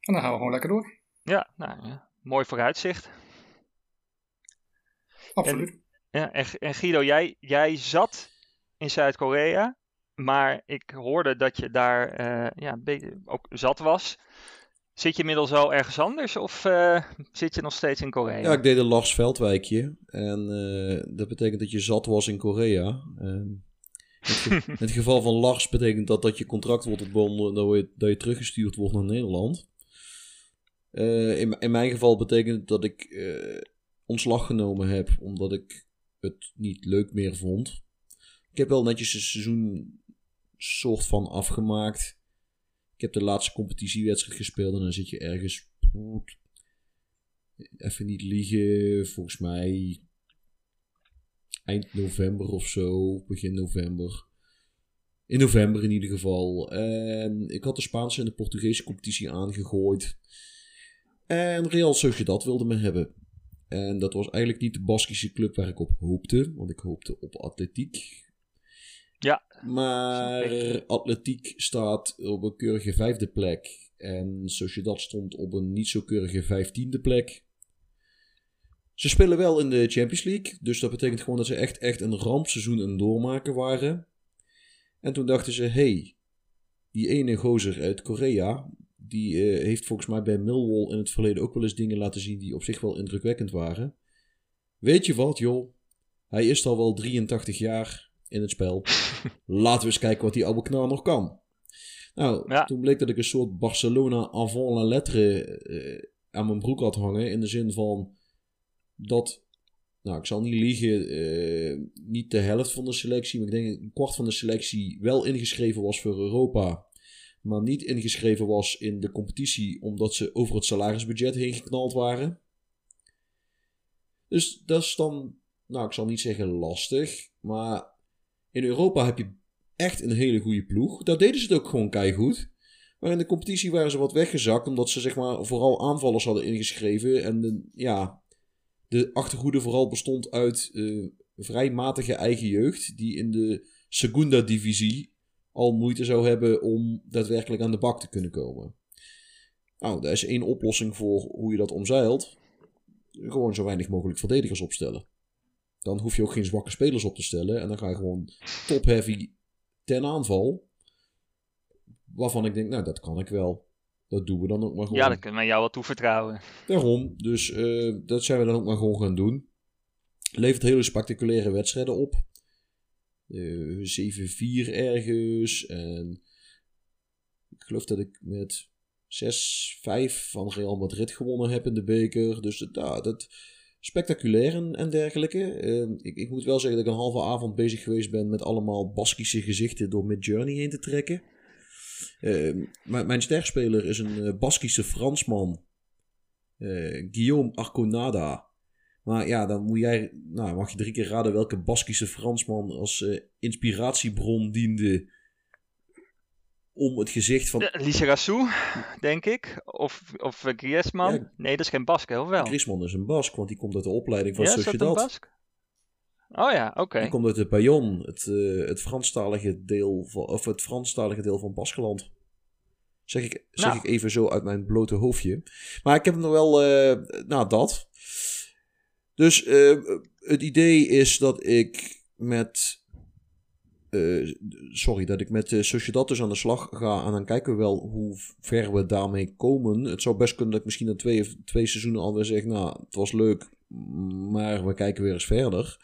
En 0.00 0.12
dan 0.12 0.22
gaan 0.22 0.30
we 0.30 0.36
gewoon 0.36 0.52
lekker 0.52 0.68
door. 0.68 0.98
ja, 1.22 1.50
nou, 1.56 1.86
ja. 1.86 2.08
mooi 2.22 2.44
vooruitzicht. 2.44 3.10
Absoluut. 5.34 5.78
Ja, 6.10 6.32
en, 6.32 6.46
en 6.58 6.74
Guido, 6.74 7.02
jij, 7.02 7.36
jij 7.40 7.76
zat 7.76 8.30
in 8.76 8.90
Zuid-Korea, 8.90 9.76
maar 10.14 10.62
ik 10.66 10.90
hoorde 10.94 11.36
dat 11.36 11.56
je 11.56 11.70
daar 11.70 12.08
eh, 12.08 12.50
ja, 12.56 12.72
een 12.72 12.84
beetje 12.84 13.20
ook 13.24 13.46
zat 13.50 13.78
was. 13.78 14.18
Zit 14.92 15.14
je 15.14 15.20
inmiddels 15.20 15.52
al 15.52 15.74
ergens 15.74 15.98
anders 15.98 16.36
of 16.36 16.64
eh, 16.64 17.02
zit 17.32 17.54
je 17.54 17.62
nog 17.62 17.72
steeds 17.72 18.00
in 18.00 18.10
Korea? 18.10 18.38
Ja, 18.38 18.52
ik 18.52 18.62
deed 18.62 18.76
een 18.76 18.84
Lars 18.84 19.14
Veldwijkje. 19.14 19.96
En 20.06 20.50
eh, 20.50 21.16
dat 21.16 21.28
betekent 21.28 21.60
dat 21.60 21.70
je 21.70 21.80
zat 21.80 22.06
was 22.06 22.28
in 22.28 22.38
Korea. 22.38 23.00
Ehm, 23.18 23.48
In 24.28 24.76
het 24.86 24.90
geval 24.90 25.22
van 25.22 25.34
Lars 25.34 25.68
betekent 25.68 26.06
dat 26.06 26.22
dat 26.22 26.38
je 26.38 26.46
contract 26.46 26.84
wordt 26.84 27.02
ontbonden 27.02 27.48
en 27.48 27.54
dat 27.54 27.76
je, 27.76 27.88
dat 27.96 28.08
je 28.08 28.16
teruggestuurd 28.16 28.74
wordt 28.74 28.94
naar 28.94 29.04
Nederland. 29.04 29.68
Eh, 30.90 31.40
in, 31.40 31.60
in 31.60 31.70
mijn 31.70 31.90
geval 31.90 32.16
betekent 32.16 32.56
het 32.56 32.68
dat 32.68 32.84
ik 32.84 33.02
eh, 33.02 33.60
ontslag 34.06 34.46
genomen 34.46 34.88
heb 34.88 35.16
omdat 35.20 35.52
ik 35.52 35.86
het 36.20 36.52
niet 36.54 36.84
leuk 36.84 37.12
meer 37.12 37.36
vond. 37.36 37.84
Ik 38.50 38.56
heb 38.56 38.68
wel 38.68 38.82
netjes 38.82 39.14
een 39.14 39.20
seizoen 39.20 40.00
soort 40.56 41.06
van 41.06 41.26
afgemaakt. 41.26 42.18
Ik 42.94 43.00
heb 43.00 43.12
de 43.12 43.24
laatste 43.24 43.52
competitiewedstrijd 43.52 44.36
gespeeld 44.36 44.74
en 44.74 44.80
dan 44.80 44.92
zit 44.92 45.08
je 45.08 45.18
ergens. 45.18 45.68
Even 47.76 48.06
niet 48.06 48.22
liegen, 48.22 49.06
volgens 49.06 49.38
mij 49.38 50.00
eind 51.66 51.94
november 51.94 52.46
of 52.46 52.66
zo, 52.66 53.18
begin 53.26 53.54
november. 53.54 54.26
In 55.26 55.38
november 55.38 55.84
in 55.84 55.90
ieder 55.90 56.10
geval. 56.10 56.72
En 56.72 57.48
ik 57.48 57.64
had 57.64 57.76
de 57.76 57.82
Spaanse 57.82 58.20
en 58.20 58.26
de 58.26 58.32
Portugese 58.32 58.82
competitie 58.82 59.30
aangegooid. 59.30 60.18
En 61.26 61.68
Real 61.68 61.94
Sociedad 61.94 62.44
wilde 62.44 62.64
me 62.64 62.76
hebben. 62.76 63.14
En 63.68 63.98
dat 63.98 64.12
was 64.12 64.28
eigenlijk 64.30 64.62
niet 64.62 64.72
de 64.72 64.82
Baskische 64.82 65.32
club 65.32 65.54
waar 65.54 65.68
ik 65.68 65.78
op 65.78 65.90
hoopte. 65.98 66.52
Want 66.54 66.70
ik 66.70 66.78
hoopte 66.78 67.20
op 67.20 67.36
atletiek. 67.36 68.24
Ja. 69.18 69.42
Maar 69.64 70.84
atletiek 70.86 71.52
staat 71.56 72.14
op 72.18 72.42
een 72.42 72.56
keurige 72.56 72.92
vijfde 72.92 73.26
plek. 73.26 73.90
En 73.96 74.42
Sociedad 74.44 75.00
stond 75.00 75.34
op 75.34 75.52
een 75.52 75.72
niet 75.72 75.88
zo 75.88 76.00
keurige 76.00 76.42
vijftiende 76.42 77.00
plek. 77.00 77.44
Ze 78.96 79.08
spelen 79.08 79.38
wel 79.38 79.60
in 79.60 79.70
de 79.70 79.88
Champions 79.88 80.22
League. 80.24 80.58
Dus 80.60 80.80
dat 80.80 80.90
betekent 80.90 81.20
gewoon 81.20 81.36
dat 81.36 81.46
ze 81.46 81.54
echt, 81.54 81.78
echt 81.78 82.00
een 82.00 82.16
rampseizoen 82.16 82.80
en 82.80 82.96
doormaken 82.96 83.54
waren. 83.54 84.06
En 85.00 85.12
toen 85.12 85.26
dachten 85.26 85.52
ze, 85.52 85.62
hey, 85.62 86.14
die 86.90 87.08
ene 87.08 87.34
gozer 87.34 87.82
uit 87.82 88.02
Korea, 88.02 88.70
die 88.96 89.34
eh, 89.50 89.64
heeft 89.64 89.86
volgens 89.86 90.08
mij 90.08 90.22
bij 90.22 90.38
Millwall 90.38 90.92
in 90.92 90.98
het 90.98 91.10
verleden 91.10 91.42
ook 91.42 91.54
wel 91.54 91.62
eens 91.62 91.74
dingen 91.74 91.98
laten 91.98 92.20
zien 92.20 92.38
die 92.38 92.54
op 92.54 92.62
zich 92.62 92.80
wel 92.80 92.96
indrukwekkend 92.98 93.50
waren. 93.50 93.94
Weet 94.78 95.06
je 95.06 95.14
wat, 95.14 95.38
joh? 95.38 95.74
Hij 96.28 96.46
is 96.46 96.66
al 96.66 96.76
wel 96.76 96.94
83 96.94 97.58
jaar 97.58 98.10
in 98.28 98.40
het 98.40 98.50
spel. 98.50 98.84
Laten 99.46 99.80
we 99.80 99.86
eens 99.86 99.98
kijken 99.98 100.24
wat 100.24 100.34
die 100.34 100.44
oude 100.44 100.62
knar 100.62 100.88
nog 100.88 101.02
kan. 101.02 101.40
Nou, 102.14 102.52
Ja. 102.52 102.64
toen 102.64 102.80
bleek 102.80 102.98
dat 102.98 103.08
ik 103.08 103.16
een 103.16 103.24
soort 103.24 103.58
Barcelona 103.58 104.30
avant 104.30 104.74
la 104.74 104.84
lettre 104.84 105.44
eh, 105.44 106.08
aan 106.30 106.46
mijn 106.46 106.58
broek 106.58 106.80
had 106.80 106.94
hangen. 106.94 107.30
In 107.30 107.40
de 107.40 107.46
zin 107.46 107.72
van 107.72 108.14
dat, 108.96 109.42
nou 110.02 110.18
ik 110.18 110.26
zal 110.26 110.40
niet 110.40 110.54
liegen, 110.54 111.08
eh, 111.08 111.78
niet 111.94 112.30
de 112.30 112.38
helft 112.38 112.72
van 112.72 112.84
de 112.84 112.92
selectie, 112.92 113.38
maar 113.38 113.48
ik 113.48 113.54
denk 113.54 113.80
een 113.80 113.92
kwart 113.94 114.14
van 114.14 114.24
de 114.24 114.30
selectie 114.30 114.98
wel 115.00 115.24
ingeschreven 115.24 115.82
was 115.82 116.00
voor 116.00 116.18
Europa. 116.18 116.86
Maar 117.40 117.62
niet 117.62 117.82
ingeschreven 117.82 118.46
was 118.46 118.76
in 118.76 119.00
de 119.00 119.12
competitie 119.12 119.82
omdat 119.82 120.14
ze 120.14 120.34
over 120.34 120.54
het 120.54 120.64
salarisbudget 120.64 121.34
heen 121.34 121.54
geknald 121.54 121.92
waren. 121.92 122.40
Dus 124.28 124.62
dat 124.64 124.82
is 124.82 124.94
dan, 124.94 125.36
nou 125.66 125.86
ik 125.86 125.92
zal 125.92 126.04
niet 126.04 126.20
zeggen 126.20 126.48
lastig, 126.48 127.28
maar 127.40 127.94
in 128.50 128.64
Europa 128.64 129.04
heb 129.04 129.18
je 129.18 129.32
echt 129.76 130.02
een 130.02 130.12
hele 130.12 130.38
goede 130.38 130.64
ploeg. 130.64 131.02
Daar 131.02 131.18
deden 131.18 131.40
ze 131.40 131.46
het 131.46 131.58
ook 131.58 131.68
gewoon 131.68 131.90
keigoed. 131.90 132.50
Maar 132.98 133.12
in 133.12 133.18
de 133.18 133.26
competitie 133.26 133.70
waren 133.70 133.90
ze 133.90 133.98
wat 133.98 134.12
weggezakt 134.12 134.66
omdat 134.66 134.90
ze 134.90 135.00
zeg 135.00 135.16
maar 135.16 135.44
vooral 135.44 135.88
aanvallers 135.88 136.24
hadden 136.24 136.44
ingeschreven. 136.44 137.22
En 137.22 137.68
ja, 137.74 138.22
de 138.96 139.10
achterhoede 139.12 139.60
vooral 139.60 139.88
bestond 139.88 140.30
uit 140.30 140.70
eh, 140.72 141.06
vrij 141.36 141.70
matige 141.70 142.14
eigen 142.14 142.46
jeugd. 142.46 142.96
Die 142.96 143.16
in 143.16 143.30
de 143.30 143.66
Segunda 143.88 144.40
Divisie 144.40 145.12
al 145.52 145.72
moeite 145.72 146.04
zou 146.04 146.26
hebben 146.28 146.62
om 146.62 147.02
daadwerkelijk 147.04 147.62
aan 147.62 147.70
de 147.70 147.78
bak 147.78 148.00
te 148.00 148.08
kunnen 148.08 148.30
komen. 148.30 148.74
Nou, 149.78 150.00
daar 150.00 150.12
is 150.12 150.24
één 150.24 150.42
oplossing 150.42 150.96
voor 150.96 151.20
hoe 151.20 151.50
je 151.50 151.56
dat 151.56 151.70
omzeilt. 151.70 152.36
Gewoon 153.10 153.54
zo 153.54 153.64
weinig 153.64 153.88
mogelijk 153.88 154.18
verdedigers 154.18 154.60
opstellen. 154.60 155.06
Dan 155.80 156.00
hoef 156.00 156.16
je 156.16 156.22
ook 156.22 156.32
geen 156.32 156.44
zwakke 156.44 156.70
spelers 156.70 157.04
op 157.04 157.14
te 157.14 157.22
stellen. 157.22 157.60
En 157.60 157.68
dan 157.68 157.78
ga 157.78 157.88
je 157.88 157.94
gewoon 157.94 158.28
top-heavy 158.66 159.30
ten 159.84 160.04
aanval. 160.04 160.68
Waarvan 162.04 162.44
ik 162.44 162.54
denk, 162.54 162.68
nou, 162.68 162.84
dat 162.84 163.00
kan 163.00 163.18
ik 163.18 163.28
wel. 163.28 163.65
Dat 164.08 164.26
doen 164.26 164.40
we 164.40 164.46
dan 164.46 164.64
ook 164.64 164.74
maar 164.74 164.86
gewoon. 164.86 165.02
Ja, 165.02 165.08
dat 165.08 165.18
kunnen 165.18 165.40
we 165.40 165.46
jou 165.46 165.60
wel 165.60 165.70
toevertrouwen. 165.70 166.40
Daarom, 166.66 167.14
dus 167.16 167.50
eh, 167.52 167.94
dat 168.04 168.24
zijn 168.24 168.38
we 168.38 168.44
dan 168.44 168.54
ook 168.54 168.64
maar 168.64 168.76
gewoon 168.76 169.00
gaan 169.00 169.14
doen. 169.14 169.48
Levert 170.32 170.62
hele 170.62 170.82
spectaculaire 170.82 171.50
wedstrijden 171.50 171.96
op. 171.96 172.14
Eh 173.28 174.68
7-4 174.68 174.72
ergens. 174.72 175.66
En 175.66 176.22
ik 177.48 177.62
geloof 177.62 177.84
dat 177.84 177.98
ik 177.98 178.18
met 178.20 178.68
6-5 179.08 180.28
van 180.30 180.52
Real 180.52 180.76
Madrid 180.76 181.10
gewonnen 181.10 181.50
heb 181.50 181.66
in 181.66 181.74
de 181.74 181.84
beker. 181.84 182.42
Dus 182.42 182.58
dat, 182.58 182.68
ja, 182.72 183.00
dat 183.00 183.28
spectaculair 183.80 184.54
en, 184.54 184.72
en 184.72 184.90
dergelijke. 184.90 185.52
Eh, 185.52 185.88
ik, 185.96 186.16
ik 186.16 186.30
moet 186.30 186.44
wel 186.44 186.60
zeggen 186.60 186.78
dat 186.78 186.86
ik 186.86 186.92
een 186.92 186.98
halve 186.98 187.22
avond 187.22 187.54
bezig 187.54 187.82
geweest 187.82 188.10
ben 188.10 188.28
met 188.28 188.42
allemaal 188.42 188.92
Baskische 188.92 189.42
gezichten 189.42 189.90
door 189.90 190.04
Midjourney 190.04 190.54
heen 190.54 190.70
te 190.70 190.78
trekken. 190.78 191.22
Eh, 192.20 192.54
mijn, 192.82 193.22
sterspeler 193.22 193.84
is 193.84 193.98
een 193.98 194.24
eh, 194.24 194.38
Baskische 194.38 194.84
Fransman. 194.84 195.64
Eh, 196.58 197.08
Guillaume 197.10 197.54
Arconada. 197.54 198.46
Maar 199.02 199.26
ja, 199.26 199.46
dan 199.46 199.62
moet 199.62 199.78
jij, 199.78 200.10
nou, 200.24 200.56
mag 200.56 200.70
je 200.70 200.76
drie 200.76 200.92
keer 200.92 201.08
raden 201.08 201.32
welke 201.32 201.58
Baskische 201.58 202.06
Fransman 202.06 202.70
als 202.70 203.02
eh, 203.02 203.20
inspiratiebron 203.38 204.50
diende 204.50 205.14
om 206.72 206.98
het 206.98 207.10
gezicht 207.10 207.50
van 207.50 207.68
Lissarassou, 207.72 208.48
denk 209.00 209.26
ik. 209.26 209.60
Of, 209.64 210.12
of 210.16 210.44
Griezmann. 210.56 211.14
Ja. 211.14 211.32
Nee, 211.36 211.56
dat 211.56 211.66
is 211.66 211.72
geen 211.72 211.84
Baske, 211.84 212.20
of 212.20 212.28
wel? 212.28 212.44
Griezmann 212.44 212.82
is 212.82 212.92
een 212.92 213.06
Bask, 213.06 213.34
want 213.34 213.48
die 213.48 213.56
komt 213.56 213.74
uit 213.74 213.84
de 213.84 213.90
opleiding 213.90 214.36
van 214.36 214.44
ja, 214.44 214.50
is 214.50 214.56
dat 214.56 214.66
een 214.66 214.72
Sociedad. 214.72 214.94
Bask? 214.94 215.28
Oh 216.28 216.52
ja, 216.52 216.72
oké. 216.76 217.00
Die 217.00 217.10
komt 217.10 217.26
uit 217.26 217.34
de 217.34 217.48
Bayonne, 217.48 218.04
het, 218.04 218.26
eh, 218.26 218.68
het, 218.68 218.80
Franstalige 218.80 219.64
deel 219.64 220.04
van, 220.08 220.26
of 220.26 220.44
het 220.44 220.62
Franstalige 220.62 221.22
deel 221.22 221.38
van 221.38 221.54
Baskeland. 221.54 222.10
Zeg 223.04 223.24
ik, 223.24 223.44
zeg 223.50 223.66
Nou. 223.72 223.78
ik 223.78 223.90
even 223.90 224.10
zo 224.10 224.28
uit 224.28 224.44
mijn 224.44 224.64
blote 224.64 224.94
hoofdje. 224.94 225.42
Maar 225.82 225.96
ik 225.96 226.04
heb 226.04 226.16
nog 226.16 226.30
wel, 226.30 226.62
eh 226.62 226.96
nou 227.26 227.48
dat. 227.48 227.88
Dus 229.14 229.44
eh, 229.44 229.76
het 230.18 230.42
idee 230.42 230.86
is 230.88 231.18
dat 231.18 231.46
ik 231.46 232.02
met, 232.16 232.84
sorry, 234.72 235.04
dat 235.04 235.20
ik 235.20 235.30
met 235.30 235.50
uh, 235.50 235.62
Sociedad 235.62 236.08
dus 236.08 236.22
aan 236.22 236.28
de 236.28 236.34
slag 236.34 236.68
ga. 236.70 237.04
En 237.04 237.12
dan 237.12 237.24
kijken 237.24 237.52
we 237.52 237.58
wel 237.58 237.78
hoe 237.78 238.16
ver 238.40 238.72
we 238.72 238.86
daarmee 238.86 239.34
komen. 239.36 239.84
Het 239.84 240.02
zou 240.02 240.16
best 240.16 240.34
kunnen 240.34 240.50
dat 240.50 240.60
ik 240.60 240.66
misschien 240.66 240.86
na 240.86 240.94
twee, 240.94 241.44
twee 241.44 241.66
seizoenen 241.66 242.00
alweer 242.00 242.24
zeg, 242.24 242.44
nou, 242.44 242.80
het 242.84 242.94
was 242.94 243.12
leuk, 243.12 243.48
maar 244.30 244.66
we 244.66 244.74
kijken 244.74 245.02
weer 245.02 245.12
eens 245.12 245.26
verder. 245.26 245.76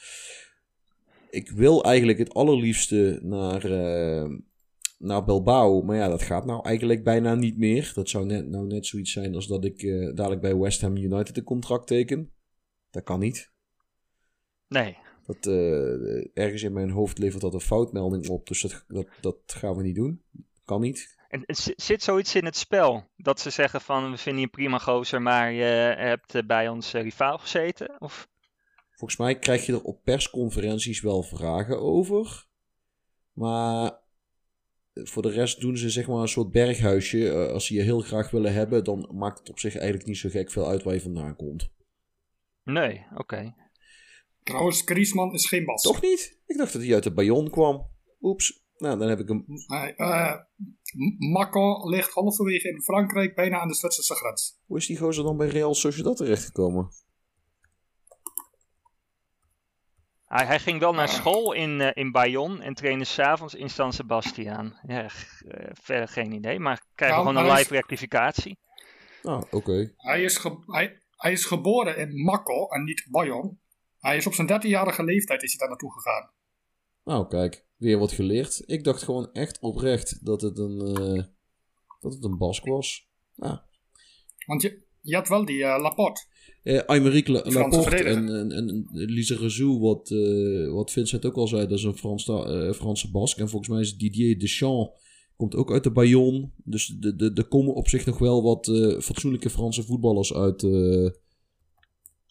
Ik 1.31 1.51
wil 1.51 1.85
eigenlijk 1.85 2.19
het 2.19 2.35
allerliefste 2.35 3.19
naar, 3.23 3.65
eh, 3.65 4.31
naar 4.99 5.25
Bilbao. 5.25 5.83
Maar 5.83 5.97
ja, 5.97 6.09
dat 6.09 6.23
gaat 6.23 6.47
nou 6.47 6.65
eigenlijk 6.65 7.05
bijna 7.05 7.35
niet 7.35 7.59
meer. 7.59 7.93
Dat 7.95 8.09
zou 8.09 8.27
net, 8.27 8.49
nou 8.49 8.67
net 8.67 8.87
zoiets 8.87 9.13
zijn 9.13 9.35
als 9.35 9.47
dat 9.47 9.65
ik 9.65 9.83
eh, 9.83 10.15
dadelijk 10.15 10.41
bij 10.41 10.57
West 10.57 10.81
Ham 10.81 10.97
United 10.97 11.37
een 11.37 11.45
contract 11.45 11.87
teken. 11.87 12.33
Dat 12.91 13.03
kan 13.03 13.21
niet. 13.21 13.51
Nee. 14.69 14.97
Dat, 15.27 15.47
eh, 15.47 16.37
ergens 16.37 16.63
in 16.63 16.73
mijn 16.73 16.91
hoofd 16.91 17.19
levert 17.19 17.43
dat 17.43 17.55
een 17.55 17.61
foutmelding 17.61 18.29
op. 18.29 18.47
Dus 18.47 18.61
dat, 18.61 18.85
dat, 18.89 19.07
dat 19.21 19.37
gaan 19.47 19.77
we 19.77 19.83
niet 19.83 19.95
doen. 19.95 20.23
Kan 20.65 20.81
niet. 20.81 21.17
En 21.33 21.45
en 21.45 21.55
zi- 21.55 21.73
zit 21.77 22.03
zoiets 22.03 22.35
in 22.35 22.45
het 22.45 22.57
spel? 22.57 23.11
Dat 23.17 23.41
ze 23.41 23.51
zeggen 23.51 23.81
van, 23.81 24.11
we 24.11 24.17
vinden 24.17 24.41
je 24.41 24.49
prima 24.49 24.79
gozer, 24.79 25.23
maar 25.23 25.53
je 25.53 25.95
hebt 25.97 26.35
eh, 26.35 26.43
bij 26.47 26.69
ons 26.69 26.95
eh, 26.95 27.03
rivaal 27.03 27.39
gezeten? 27.39 28.01
Of... 28.01 28.29
Volgens 28.91 29.21
mij 29.21 29.39
krijg 29.39 29.67
je 29.67 29.73
er 29.73 29.83
op 29.83 30.05
persconferenties 30.05 31.01
wel 31.01 31.23
vragen 31.23 31.81
over. 31.81 32.47
Maar 33.33 33.99
voor 34.93 35.23
de 35.23 35.31
rest 35.31 35.61
doen 35.61 35.77
ze 35.77 35.91
zeg 35.91 36.07
maar 36.07 36.21
een 36.21 36.29
soort 36.29 36.51
berghuisje. 36.51 37.31
Eh, 37.31 37.53
als 37.53 37.67
ze 37.67 37.75
je 37.75 37.83
heel 37.83 38.01
graag 38.01 38.31
willen 38.31 38.53
hebben, 38.53 38.85
dan 38.85 39.09
maakt 39.13 39.39
het 39.39 39.49
op 39.51 39.59
zich 39.59 39.75
eigenlijk 39.77 40.07
niet 40.07 40.19
zo 40.19 40.29
gek 40.29 40.51
veel 40.51 40.69
uit 40.69 40.83
waar 40.83 40.95
je 40.95 41.01
vandaan 41.01 41.37
komt. 41.37 41.71
Nee, 42.63 43.07
oké. 43.15 43.55
Trouwens, 44.43 44.83
Griezmann 44.85 45.33
is 45.35 45.49
geen 45.49 45.65
Bas. 45.65 45.83
Toch 45.83 46.03
niet? 46.03 46.41
Ik 46.47 46.57
dacht 46.57 46.73
dat 46.73 46.83
hij 46.83 46.95
uit 46.95 47.03
de 47.05 47.13
Bayonne 47.13 47.51
kwam. 47.51 47.91
Oeps. 48.21 48.62
Nou, 48.83 48.99
dan 48.99 49.09
heb 49.09 49.19
ik 49.21 49.29
hem. 49.29 49.45
Eh, 49.97 50.33
M- 50.97 51.31
Macon 51.33 51.89
ligt 51.89 52.11
halverwege 52.13 52.69
in 52.69 52.83
Frankrijk, 52.83 53.35
bijna 53.35 53.61
aan 53.61 53.69
de 53.69 53.75
Zwitserse 53.75 54.15
grens. 54.15 54.59
Hoe 54.67 54.77
is 54.77 54.87
die 54.87 54.99
gozer 54.99 55.25
dan 55.25 55.37
bij 55.37 55.49
Real 55.49 55.75
Sociedad 55.75 56.17
terechtgekomen? 56.17 56.89
Hij, 60.27 60.47
hij 60.47 60.59
ging 60.59 60.79
wel 60.81 60.93
naar 60.95 61.09
school 61.09 61.53
in, 61.53 61.81
eh, 61.81 61.91
in 61.95 62.13
Bayonne 62.13 62.63
en 62.63 62.75
trainde 62.75 63.05
s'avonds 63.05 63.55
in 63.55 63.71
San 63.71 63.93
Sebastian. 63.93 64.77
Ja, 64.87 65.03
eh, 65.03 65.11
verder 65.73 66.09
geen 66.09 66.33
idee, 66.33 66.59
maar 66.59 66.83
krijgen 66.95 67.19
we 67.19 67.25
Nou, 67.25 67.37
gewoon 67.37 67.51
een 67.53 67.59
live 67.59 67.75
rectificatie. 67.75 68.59
Nou, 69.23 69.45
oké. 69.51 69.93
Hij 69.97 70.23
is, 70.23 70.37
ge- 70.37 70.63
hij, 70.67 71.01
hij 71.17 71.33
is 71.33 71.45
geboren 71.45 71.97
in 71.97 72.23
Macon 72.25 72.69
en 72.69 72.85
niet 72.85 73.07
Bayonne. 73.11 73.57
Hij 74.01 74.17
is 74.17 74.27
op 74.27 74.35
zijn 74.35 74.49
13-jarige 74.63 75.05
leeftijd 75.05 75.43
is 75.43 75.51
hij 75.51 75.59
daar 75.59 75.69
naartoe 75.69 75.93
gegaan. 75.93 76.31
Nou, 77.05 77.29
kijk, 77.29 77.65
weer 77.77 77.99
wat 77.99 78.13
geleerd. 78.13 78.63
Ik 78.67 78.85
dacht 78.85 79.03
gewoon 79.03 79.33
echt 79.33 79.59
oprecht 79.61 80.25
dat 80.27 80.41
het 80.41 80.59
een, 80.59 80.81
eh, 80.81 81.25
dat 82.01 82.13
het 82.15 82.25
een 82.25 82.39
Bask 82.39 82.65
was. 82.65 83.09
Ja. 83.35 83.65
Want 84.47 84.63
je, 84.63 84.83
je 85.01 85.15
had 85.15 85.29
wel 85.29 85.45
die 85.45 85.65
eh, 85.65 85.83
Laporte. 85.83 86.23
Eh 86.63 86.81
Aymeric 86.87 87.29
La- 87.29 87.39
Franse 87.41 87.59
Laporte 87.59 87.97
en, 87.97 88.29
en, 88.29 88.53
en 88.53 88.89
Lise 88.93 89.37
Rezou, 89.37 89.79
wat, 89.81 90.09
wat 90.75 90.91
Vincent 90.91 91.27
ook 91.27 91.37
al 91.37 91.49
zei, 91.49 91.67
dat 91.67 91.79
is 91.79 91.85
een 91.85 91.97
Frans, 91.99 92.29
eh, 92.29 92.73
Franse 92.73 93.11
Bask. 93.11 93.39
En 93.39 93.49
volgens 93.49 93.71
mij 93.71 93.81
is 93.81 93.97
Didier 93.97 94.39
Deschamps, 94.39 95.01
komt 95.37 95.55
ook 95.55 95.73
uit 95.73 95.85
de 95.85 95.91
Bayonne. 95.93 96.51
Dus 96.65 96.87
de- 96.87 97.17
de- 97.17 97.31
er 97.35 97.45
komen 97.49 97.75
op 97.75 97.89
zich 97.89 98.07
nog 98.07 98.19
wel 98.19 98.43
wat 98.43 98.67
fatsoenlijke 99.05 99.51
Franse 99.51 99.83
voetballers 99.83 100.35
uit, 100.35 100.65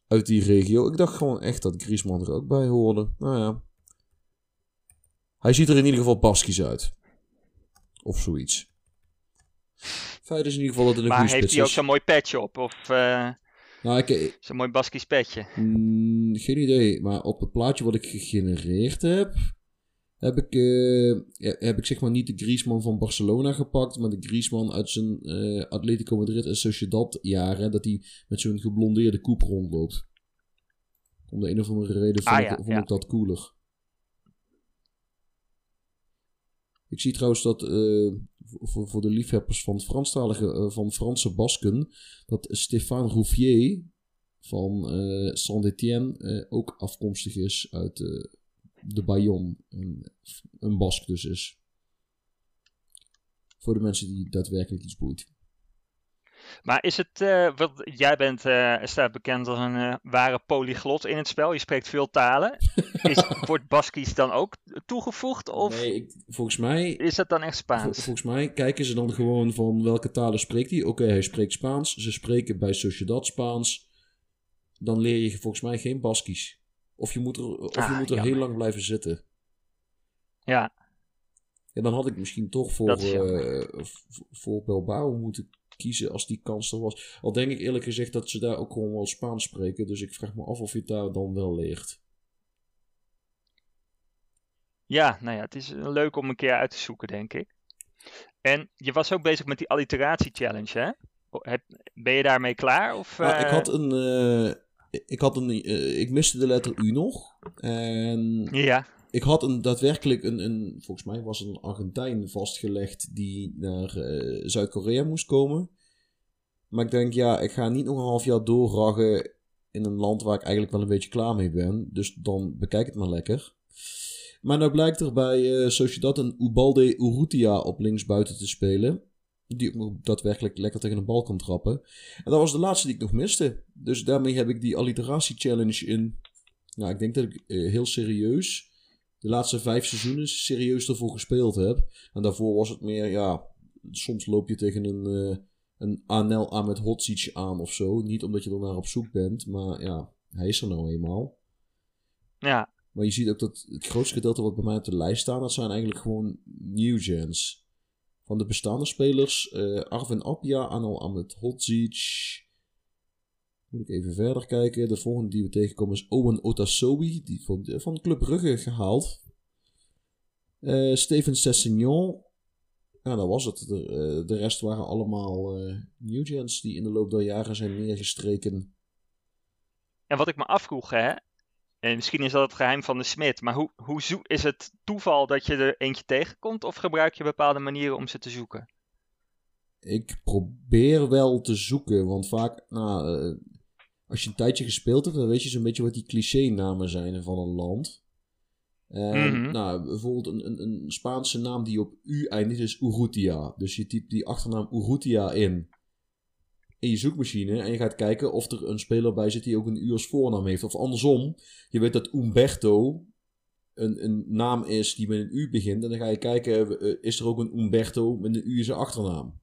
uit 0.07 0.25
die 0.25 0.43
regio. 0.43 0.87
Ik 0.87 0.97
dacht 0.97 1.15
gewoon 1.15 1.41
echt 1.41 1.61
dat 1.61 1.83
Griezmann 1.83 2.21
er 2.21 2.31
ook 2.31 2.47
bij 2.47 2.67
hoorde. 2.67 3.09
Nou 3.17 3.37
ja. 3.39 3.61
Hij 5.41 5.53
ziet 5.53 5.69
er 5.69 5.77
in 5.77 5.85
ieder 5.85 5.99
geval 5.99 6.19
Baskisch 6.19 6.61
uit. 6.61 6.91
Of 8.03 8.19
zoiets. 8.19 8.69
Feit 10.21 10.45
is 10.45 10.53
in 10.53 10.59
ieder 10.59 10.75
geval 10.75 10.87
dat 10.87 10.95
het 10.95 11.03
een 11.03 11.09
Maar 11.09 11.19
goede 11.19 11.33
heeft 11.33 11.51
hij 11.51 11.61
ook 11.61 11.67
is. 11.67 11.73
zo'n 11.73 11.85
mooi 11.85 11.99
petje 11.99 12.39
op? 12.39 12.57
Of 12.57 12.89
eh, 12.89 13.29
Nou, 13.83 13.97
ik, 14.03 14.37
zo'n 14.39 14.55
mooi 14.55 14.69
Baskisch 14.69 15.05
petje? 15.05 15.45
Mm, 15.55 16.35
geen 16.35 16.57
idee, 16.57 17.01
maar 17.01 17.21
op 17.21 17.39
het 17.39 17.51
plaatje 17.51 17.83
wat 17.83 17.95
ik 17.95 18.05
gegenereerd 18.05 19.01
heb, 19.01 19.33
heb 20.17 20.37
ik, 20.37 20.53
eh, 20.55 21.57
heb 21.67 21.77
ik 21.77 21.85
zeg 21.85 21.99
maar 21.99 22.11
niet 22.11 22.27
de 22.27 22.43
Griezmann 22.43 22.81
van 22.81 22.99
Barcelona 22.99 23.53
gepakt, 23.53 23.97
maar 23.97 24.09
de 24.09 24.17
Griezmann 24.19 24.71
uit 24.71 24.89
zijn 24.89 25.19
eh, 25.21 25.65
Atletico 25.69 26.17
Madrid 26.17 26.45
en 26.45 26.55
Sociedad 26.55 27.19
jaren, 27.21 27.71
dat 27.71 27.85
hij 27.85 28.03
met 28.27 28.39
zo'n 28.41 28.59
geblondeerde 28.59 29.21
koep 29.21 29.41
rondloopt. 29.41 30.05
Om 31.29 31.39
de 31.39 31.49
een 31.49 31.59
of 31.59 31.69
andere 31.69 31.99
reden 31.99 32.23
vond, 32.23 32.35
Ah, 32.35 32.41
ik, 32.41 32.55
vond 32.55 32.67
ja. 32.67 32.79
ik 32.81 32.87
dat 32.87 33.05
cooler. 33.05 33.53
Ik 36.91 36.99
zie 36.99 37.13
trouwens 37.13 37.41
dat 37.41 37.63
eh, 37.63 38.11
voor, 38.45 38.87
voor 38.87 39.01
de 39.01 39.09
liefhebbers 39.09 39.63
van, 39.63 39.81
Franstalige, 39.81 40.53
eh, 40.53 40.69
van 40.69 40.91
Franse 40.91 41.33
Basken, 41.33 41.89
dat 42.25 42.47
Stéphane 42.49 43.07
Rouffier 43.07 43.83
van 44.39 44.89
eh 44.89 45.33
Saint-Étienne 45.33 46.45
ook 46.49 46.75
afkomstig 46.77 47.35
is 47.35 47.67
uit 47.71 47.97
de 48.81 49.03
Bayonne. 49.03 49.55
Een, 49.69 50.05
een 50.59 50.77
Bask 50.77 51.05
dus 51.05 51.25
is. 51.25 51.59
Voor 53.57 53.73
de 53.73 53.79
mensen 53.79 54.07
die 54.07 54.29
daadwerkelijk 54.29 54.83
iets 54.83 54.97
boeit. 54.97 55.27
Maar 56.63 56.83
is 56.83 56.97
het, 56.97 57.21
eh, 57.21 57.55
wat, 57.55 57.71
jij 57.83 58.15
bent, 58.15 58.45
eh, 58.45 58.75
staat 58.83 59.11
bekend 59.11 59.47
als 59.47 59.59
een 59.59 59.75
eh, 59.75 59.95
ware 60.03 60.39
polyglot 60.45 61.05
in 61.05 61.17
het 61.17 61.27
spel. 61.27 61.53
Je 61.53 61.59
spreekt 61.59 61.87
veel 61.89 62.09
talen. 62.09 62.57
Is, 63.03 63.23
wordt 63.45 63.67
Baskisch 63.67 64.13
dan 64.13 64.31
ook 64.31 64.55
toegevoegd? 64.85 65.49
Of 65.49 65.79
Nee, 65.81 65.93
ik, 65.95 66.13
volgens 66.27 66.57
mij 66.57 66.91
is 66.91 67.15
dat 67.15 67.29
dan 67.29 67.41
echt 67.43 67.63
Vol- 67.65 67.77
Spaans? 67.77 68.03
volgens 68.03 68.25
mij 68.25 68.53
kijken 68.53 68.85
ze 68.85 68.93
dan 68.93 69.13
gewoon 69.13 69.53
van 69.53 69.83
welke 69.83 70.11
talen 70.11 70.39
spreekt 70.39 70.71
hij. 70.71 70.83
Oké, 70.83 71.03
hij 71.05 71.21
spreekt 71.21 71.51
Spaans. 71.53 71.93
Ze 71.93 72.11
spreken 72.11 72.59
bij 72.59 72.73
Sociedad 72.73 73.25
Spaans. 73.25 73.89
Dan 74.79 74.99
leer 74.99 75.17
je 75.17 75.37
volgens 75.37 75.61
mij 75.63 75.77
geen 75.77 76.01
Baskisch. 76.01 76.59
Of 76.95 77.13
je 77.13 77.19
moet 77.19 77.37
er, 77.37 77.57
of 77.57 77.75
je 77.75 77.81
Ah, 77.81 77.97
moet 77.99 78.09
er 78.09 78.15
jammer. 78.15 78.33
heel 78.33 78.41
lang 78.41 78.55
blijven 78.55 78.81
zitten. 78.81 79.23
Ja, 80.43 80.71
Ja, 81.73 81.81
dan 81.81 81.93
had 81.93 82.07
ik 82.07 82.17
misschien 82.17 82.49
toch 82.49 82.71
voor, 82.73 82.97
voor 84.31 84.63
Bilbao 84.63 85.13
moeten 85.13 85.49
kiezen 85.81 86.11
als 86.11 86.27
die 86.27 86.39
kans 86.43 86.71
er 86.71 86.79
was. 86.79 87.17
Al 87.21 87.31
denk 87.31 87.51
ik 87.51 87.59
eerlijk 87.59 87.83
gezegd 87.83 88.13
dat 88.13 88.29
ze 88.29 88.39
daar 88.39 88.57
ook 88.57 88.73
gewoon 88.73 88.91
wel 88.91 89.05
Spaans 89.07 89.43
spreken. 89.43 89.87
Dus 89.87 90.01
ik 90.01 90.13
vraag 90.13 90.33
me 90.35 90.43
af 90.43 90.59
of 90.59 90.71
je 90.71 90.77
het 90.77 90.87
daar 90.87 91.11
dan 91.11 91.33
wel 91.33 91.55
leert. 91.55 91.99
ja, 94.85 95.17
nou 95.21 95.35
ja, 95.37 95.43
het 95.43 95.55
is 95.55 95.71
eh, 95.71 95.89
leuk 95.89 96.15
om 96.15 96.29
een 96.29 96.35
keer 96.35 96.53
uit 96.53 96.71
te 96.71 96.77
zoeken, 96.77 97.07
denk 97.07 97.33
ik. 97.33 97.47
En 98.41 98.69
je 98.75 98.91
was 98.91 99.11
ook 99.13 99.21
bezig 99.21 99.45
met 99.45 99.57
die 99.57 99.69
alliteratie 99.69 100.31
challenge, 100.33 100.79
hè? 100.79 100.89
O, 101.29 101.39
Heb, 101.41 101.61
ben 101.93 102.13
je 102.13 102.23
daarmee 102.23 102.55
klaar? 102.55 102.95
Of, 102.95 103.19
Ah, 103.19 103.39
ik 103.39 103.45
eh, 103.45 103.51
had 103.51 103.67
een... 103.67 103.91
eh, 103.91 104.53
ik, 105.05 105.19
had 105.19 105.37
een 105.37 105.49
eh, 105.49 105.99
ik 105.99 106.09
miste 106.11 106.37
de 106.37 106.47
letter 106.47 106.73
U 106.75 106.91
nog. 106.91 107.35
En 107.55 108.47
Ja, 108.51 108.85
ik 109.11 109.23
had 109.23 109.43
een, 109.43 109.61
daadwerkelijk 109.61 110.23
een, 110.23 110.39
een, 110.39 110.75
volgens 110.79 111.07
mij 111.07 111.21
was 111.23 111.41
een 111.41 111.59
Argentijn 111.61 112.29
vastgelegd 112.29 113.15
die 113.15 113.53
naar 113.57 113.97
eh, 113.97 114.41
Zuid-Korea 114.45 115.03
moest 115.03 115.25
komen. 115.25 115.69
Maar 116.67 116.85
ik 116.85 116.91
denk, 116.91 117.13
ja, 117.13 117.39
ik 117.39 117.51
ga 117.51 117.69
niet 117.69 117.85
nog 117.85 117.97
een 117.97 118.03
half 118.03 118.25
jaar 118.25 118.43
doorraggen 118.43 119.31
in 119.71 119.85
een 119.85 119.95
land 119.95 120.23
waar 120.23 120.35
ik 120.35 120.41
eigenlijk 120.41 120.71
wel 120.71 120.81
een 120.81 120.87
beetje 120.87 121.09
klaar 121.09 121.35
mee 121.35 121.51
ben. 121.51 121.89
Dus 121.91 122.13
dan 122.13 122.57
bekijk 122.57 122.85
het 122.85 122.95
maar 122.95 123.09
lekker. 123.09 123.55
Maar 124.41 124.57
nou 124.57 124.71
blijkt 124.71 124.99
er 124.99 125.13
bij 125.13 125.63
eh 125.63 125.69
Sociedad 125.69 126.17
een 126.17 126.35
Ubalde 126.37 126.97
Urrutia 126.97 127.59
op 127.59 127.79
linksbuiten 127.79 128.37
te 128.37 128.47
spelen. 128.47 129.01
Die 129.47 129.79
ook 129.79 130.05
daadwerkelijk 130.05 130.57
lekker 130.57 130.79
tegen 130.79 130.97
een 130.97 131.05
bal 131.05 131.23
kan 131.23 131.37
trappen. 131.37 131.81
En 132.17 132.31
dat 132.31 132.39
was 132.39 132.51
de 132.51 132.59
laatste 132.59 132.87
die 132.87 132.95
ik 132.95 133.01
nog 133.01 133.11
miste. 133.11 133.63
Dus 133.73 134.03
daarmee 134.03 134.35
heb 134.35 134.49
ik 134.49 134.61
die 134.61 134.77
alliteratie 134.77 135.35
challenge 135.37 135.85
in. 135.85 136.19
Nou, 136.75 136.91
ik 136.91 136.99
denk 136.99 137.15
dat 137.15 137.23
ik 137.23 137.43
eh, 137.47 137.71
heel 137.71 137.85
serieus 137.85 138.70
de 139.21 139.29
laatste 139.29 139.59
vijf 139.59 139.85
seizoenen 139.85 140.27
serieus 140.27 140.89
ervoor 140.89 141.11
gespeeld 141.11 141.55
heb. 141.55 141.87
En 142.13 142.21
daarvoor 142.21 142.55
was 142.55 142.69
het 142.69 142.81
meer, 142.81 143.05
ja, 143.05 143.45
soms 143.91 144.25
loop 144.25 144.49
je 144.49 144.55
tegen 144.55 144.85
een, 144.85 145.05
eh 145.05 145.37
een 145.77 146.03
Anel 146.05 146.51
Ahmed 146.51 146.77
Hodzic 146.79 147.29
aan 147.33 147.59
of 147.59 147.73
zo. 147.73 148.01
Niet 148.01 148.23
omdat 148.23 148.43
je 148.43 148.51
er 148.51 148.59
naar 148.59 148.75
op 148.75 148.85
zoek 148.85 149.11
bent, 149.11 149.47
maar 149.47 149.81
ja, 149.81 150.13
hij 150.29 150.47
is 150.47 150.61
er 150.61 150.67
nou 150.67 150.91
eenmaal. 150.91 151.37
ja, 152.39 152.69
Maar 152.91 153.05
je 153.05 153.11
ziet 153.11 153.29
ook 153.29 153.39
dat 153.39 153.65
het 153.69 153.85
grootste 153.85 154.13
gedeelte 154.13 154.41
wat 154.41 154.55
bij 154.55 154.63
mij 154.63 154.75
op 154.75 154.83
de 154.83 154.95
lijst 154.95 155.21
staan, 155.21 155.41
dat 155.41 155.53
zijn 155.53 155.69
eigenlijk 155.69 155.99
gewoon 155.99 156.37
new 156.59 157.01
gens. 157.01 157.65
Van 158.23 158.37
de 158.37 158.45
bestaande 158.45 158.85
spelers, 158.85 159.49
eh 159.49 159.79
Arvin 159.79 160.23
Apia, 160.23 160.67
Anel 160.67 161.01
Ahmed 161.01 161.33
Hodzic. 161.33 161.95
Moet 163.71 163.81
ik 163.81 163.89
even 163.89 164.13
verder 164.13 164.45
kijken. 164.45 164.87
De 164.87 164.97
volgende 164.97 165.29
die 165.29 165.43
we 165.43 165.49
tegenkomen 165.49 165.93
is 165.95 166.07
Owen 166.07 166.43
Otasobi, 166.43 167.23
die 167.23 167.43
van, 167.43 167.65
van 167.65 168.01
Club 168.01 168.19
Brugge 168.19 168.57
gehaald. 168.57 169.19
Eh, 170.59 170.95
Steven 170.95 171.35
Sessignon. 171.35 172.21
Ja, 173.03 173.15
dat 173.15 173.27
was 173.27 173.45
het. 173.45 173.65
De, 173.67 173.85
eh, 173.85 174.27
de 174.27 174.37
rest 174.37 174.61
waren 174.61 174.85
allemaal 174.85 175.57
eh 175.57 175.75
new 175.97 176.27
gens 176.27 176.61
die 176.61 176.75
in 176.75 176.83
de 176.83 176.89
loop 176.89 177.11
der 177.11 177.21
jaren 177.21 177.55
zijn 177.55 177.79
neergestreken. 177.79 178.75
En 180.07 180.17
wat 180.17 180.27
ik 180.27 180.35
me 180.35 180.45
afvroeg, 180.45 180.89
hè, 180.89 181.13
en 181.79 181.95
misschien 181.95 182.23
is 182.23 182.31
dat 182.31 182.41
het 182.41 182.53
geheim 182.53 182.83
van 182.83 182.97
de 182.97 183.03
smid, 183.03 183.41
maar 183.41 183.53
hoe, 183.53 183.71
hoe 183.75 184.01
zoek, 184.01 184.27
is 184.27 184.43
het 184.43 184.71
toeval 184.83 185.27
dat 185.27 185.45
je 185.45 185.55
er 185.55 185.75
eentje 185.77 186.03
tegenkomt 186.05 186.63
of 186.63 186.75
gebruik 186.75 187.13
je 187.13 187.23
bepaalde 187.23 187.59
manieren 187.59 187.97
om 187.97 188.07
ze 188.07 188.19
te 188.19 188.29
zoeken? 188.29 188.69
Ik 189.79 190.19
probeer 190.23 191.09
wel 191.09 191.41
te 191.41 191.55
zoeken, 191.55 192.05
want 192.05 192.27
vaak, 192.27 192.65
nou, 192.69 193.19
eh, 193.19 193.37
als 194.11 194.23
je 194.23 194.29
een 194.29 194.35
tijdje 194.35 194.63
gespeeld 194.63 195.05
hebt, 195.05 195.17
dan 195.17 195.27
weet 195.27 195.43
je 195.43 195.49
zo'n 195.49 195.63
beetje 195.63 195.83
wat 195.83 195.93
die 195.93 196.05
cliché-namen 196.05 196.89
zijn 196.89 197.23
van 197.23 197.37
een 197.37 197.55
land. 197.55 198.03
En, 198.87 199.41
Mhm. 199.41 199.51
Nou, 199.51 199.83
bijvoorbeeld 199.85 200.27
een, 200.27 200.45
een, 200.45 200.61
een 200.61 200.91
Spaanse 200.91 201.39
naam 201.39 201.63
die 201.63 201.79
op 201.79 201.93
U 202.03 202.25
eindigt 202.25 202.59
is 202.59 202.81
Urrutia. 202.81 203.53
Dus 203.57 203.75
je 203.75 203.85
typt 203.85 204.09
die 204.09 204.25
achternaam 204.25 204.67
Urrutia 204.71 205.31
in 205.31 205.69
in 206.81 206.89
je 206.89 206.97
zoekmachine 206.97 207.61
en 207.61 207.71
je 207.71 207.77
gaat 207.77 207.95
kijken 207.95 208.33
of 208.33 208.51
er 208.51 208.69
een 208.69 208.79
speler 208.79 209.13
bij 209.13 209.29
zit 209.29 209.43
die 209.43 209.57
ook 209.57 209.67
een 209.67 209.85
U 209.87 209.91
als 209.91 210.07
voornaam 210.07 210.45
heeft. 210.45 210.63
Of 210.63 210.75
andersom, 210.75 211.35
je 211.69 211.79
weet 211.79 211.93
dat 211.93 212.13
Umberto 212.13 213.05
een, 213.73 214.03
een 214.03 214.25
naam 214.27 214.63
is 214.63 214.95
die 214.95 215.07
met 215.07 215.19
een 215.19 215.35
U 215.37 215.49
begint. 215.49 215.83
En 215.83 215.89
dan 215.89 215.99
ga 215.99 216.07
je 216.07 216.17
kijken, 216.17 216.79
eh, 216.79 216.95
is 217.01 217.19
er 217.19 217.27
ook 217.27 217.39
een 217.39 217.59
Umberto 217.59 218.17
met 218.17 218.35
een 218.35 218.49
U 218.49 218.63
zijn 218.63 218.77
achternaam? 218.77 219.40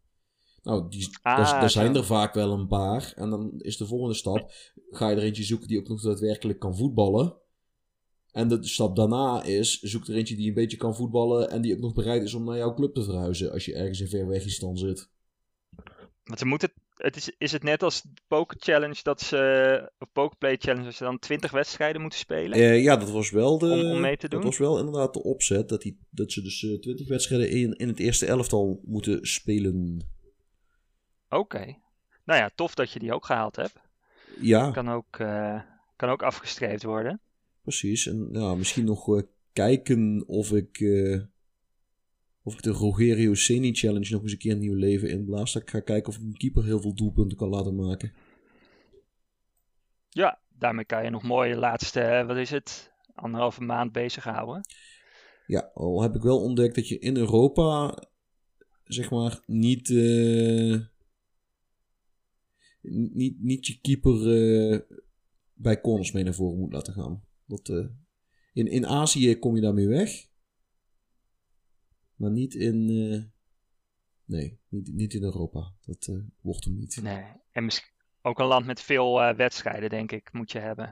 Nou, 0.68 0.88
die, 0.88 1.08
Ah, 1.22 1.36
daar, 1.36 1.60
daar 1.60 1.70
zijn 1.70 1.96
er 1.96 2.04
vaak 2.04 2.34
wel 2.34 2.52
een 2.52 2.66
paar. 2.66 3.12
En 3.16 3.30
dan 3.30 3.52
is 3.58 3.76
de 3.76 3.86
volgende 3.86 4.14
stap, 4.14 4.50
ga 4.90 5.08
je 5.10 5.16
er 5.16 5.22
eentje 5.22 5.42
zoeken 5.42 5.68
die 5.68 5.78
ook 5.78 5.88
nog 5.88 6.02
daadwerkelijk 6.02 6.58
kan 6.58 6.76
voetballen. 6.76 7.34
En 8.32 8.48
de 8.48 8.58
stap 8.66 8.96
daarna 8.96 9.42
is, 9.42 9.80
zoek 9.80 10.06
er 10.08 10.14
eentje 10.14 10.36
die 10.36 10.48
een 10.48 10.54
beetje 10.54 10.76
kan 10.76 10.94
voetballen 10.96 11.50
en 11.50 11.60
die 11.62 11.74
ook 11.74 11.80
nog 11.80 11.92
bereid 11.94 12.22
is 12.22 12.34
om 12.34 12.44
naar 12.44 12.56
jouw 12.56 12.74
club 12.74 12.94
te 12.94 13.02
verhuizen 13.04 13.52
als 13.52 13.64
je 13.64 13.74
ergens 13.74 14.00
in 14.00 14.08
Verwegistan 14.08 14.76
zit. 14.76 15.08
Want 16.24 16.38
ze 16.38 16.46
moeten, 16.46 16.72
het 16.94 17.16
is, 17.16 17.30
is 17.38 17.52
het 17.52 17.62
net 17.62 17.82
als 17.82 18.02
de 18.02 18.08
Poker 18.26 18.56
Challenge 18.60 19.00
dat 19.02 19.20
ze, 19.20 19.92
of 19.98 20.08
Pokerplay 20.12 20.56
Challenge, 20.56 20.84
dat 20.84 20.94
ze 20.94 21.04
dan 21.04 21.18
20 21.18 21.50
wedstrijden 21.50 22.00
moeten 22.00 22.18
spelen? 22.18 22.58
Eh, 22.58 22.82
ja, 22.82 22.96
dat 22.96 23.10
was 23.10 23.30
wel 23.30 23.58
de. 23.58 23.66
Om- 23.70 23.90
om 23.90 24.00
mee 24.00 24.16
te 24.16 24.28
doen? 24.28 24.40
Dat 24.40 24.48
was 24.48 24.58
wel 24.58 24.78
inderdaad 24.78 25.12
de 25.14 25.22
opzet. 25.22 25.68
Dat, 25.68 25.82
die, 25.82 25.98
dat 26.10 26.32
ze 26.32 26.42
dus 26.42 26.62
eh, 26.64 26.78
20 26.78 27.08
wedstrijden 27.08 27.50
in, 27.50 27.72
in 27.76 27.88
het 27.88 27.98
eerste 27.98 28.26
elftal 28.26 28.80
moeten 28.84 29.26
spelen. 29.26 30.06
Oké. 31.28 31.76
Nou 32.24 32.40
ja, 32.40 32.50
tof 32.54 32.74
dat 32.74 32.92
je 32.92 32.98
die 32.98 33.12
ook 33.14 33.24
gehaald 33.26 33.56
hebt. 33.56 33.80
Ja, 34.40 34.70
Kan 34.70 34.88
ook, 34.90 35.18
eh, 35.18 35.60
kan 35.96 36.08
ook 36.08 36.22
afgestreefd 36.22 36.82
worden. 36.82 37.20
precies. 37.62 38.06
En 38.06 38.28
ja, 38.32 38.54
misschien 38.54 38.84
nog 38.84 39.16
eh, 39.16 39.22
kijken 39.52 40.24
of 40.26 40.52
ik. 40.52 40.80
eh, 40.80 41.20
of 42.42 42.54
ik 42.54 42.62
de 42.62 42.70
Rogerio 42.70 43.34
Seni 43.34 43.74
Challenge 43.74 44.12
nog 44.12 44.22
eens 44.22 44.32
een 44.32 44.38
keer 44.38 44.52
een 44.52 44.58
nieuw 44.58 44.74
leven 44.74 45.10
inblaas. 45.10 45.52
Dat 45.52 45.62
ik 45.62 45.70
ga 45.70 45.80
kijken 45.80 46.08
of 46.08 46.16
ik 46.18 46.22
een 46.22 46.36
keeper 46.36 46.64
heel 46.64 46.80
veel 46.80 46.94
doelpunten 46.94 47.38
kan 47.38 47.48
laten 47.48 47.74
maken. 47.74 48.12
Ja, 50.08 50.38
daarmee 50.58 50.84
kan 50.84 51.04
je 51.04 51.10
nog 51.10 51.22
mooi 51.22 51.50
de 51.52 51.58
laatste, 51.58 52.24
wat 52.26 52.36
is 52.36 52.50
het, 52.50 52.92
anderhalve 53.14 53.62
maand 53.62 53.92
bezighouden. 53.92 54.60
Ja, 55.46 55.70
al 55.74 56.02
heb 56.02 56.14
ik 56.14 56.22
wel 56.22 56.40
ontdekt 56.42 56.74
dat 56.74 56.88
je 56.88 56.98
in 56.98 57.16
Europa, 57.16 58.02
zeg 58.84 59.10
maar, 59.10 59.40
niet, 59.46 59.88
niet, 62.80 63.42
niet 63.42 63.66
je 63.66 63.80
keeper 63.80 64.14
eh, 64.14 64.80
bij 65.54 65.80
corners 65.80 66.12
mee 66.12 66.24
naar 66.24 66.34
voren 66.34 66.58
moet 66.58 66.72
laten 66.72 66.92
gaan. 66.92 67.24
Dat, 67.44 67.68
eh, 67.68 67.86
in, 68.52 68.66
in 68.66 68.86
Azië 68.86 69.38
kom 69.38 69.54
je 69.54 69.60
daarmee 69.60 69.88
weg. 69.88 70.26
Maar 72.14 72.30
niet 72.30 72.54
in, 72.54 72.88
eh, 72.88 73.22
nee, 74.24 74.58
niet, 74.68 74.92
niet 74.92 75.14
in 75.14 75.22
Europa. 75.22 75.74
Dat 75.84 76.12
wordt 76.40 76.64
hem 76.64 76.76
niet. 76.76 77.02
Nee. 77.02 77.24
En 77.52 77.64
misschien 77.64 77.96
ook 78.22 78.38
een 78.38 78.46
land 78.46 78.66
met 78.66 78.80
veel 78.80 79.34
wedstrijden, 79.36 79.90
denk 79.90 80.12
ik, 80.12 80.32
moet 80.32 80.52
je 80.52 80.58
hebben. 80.58 80.90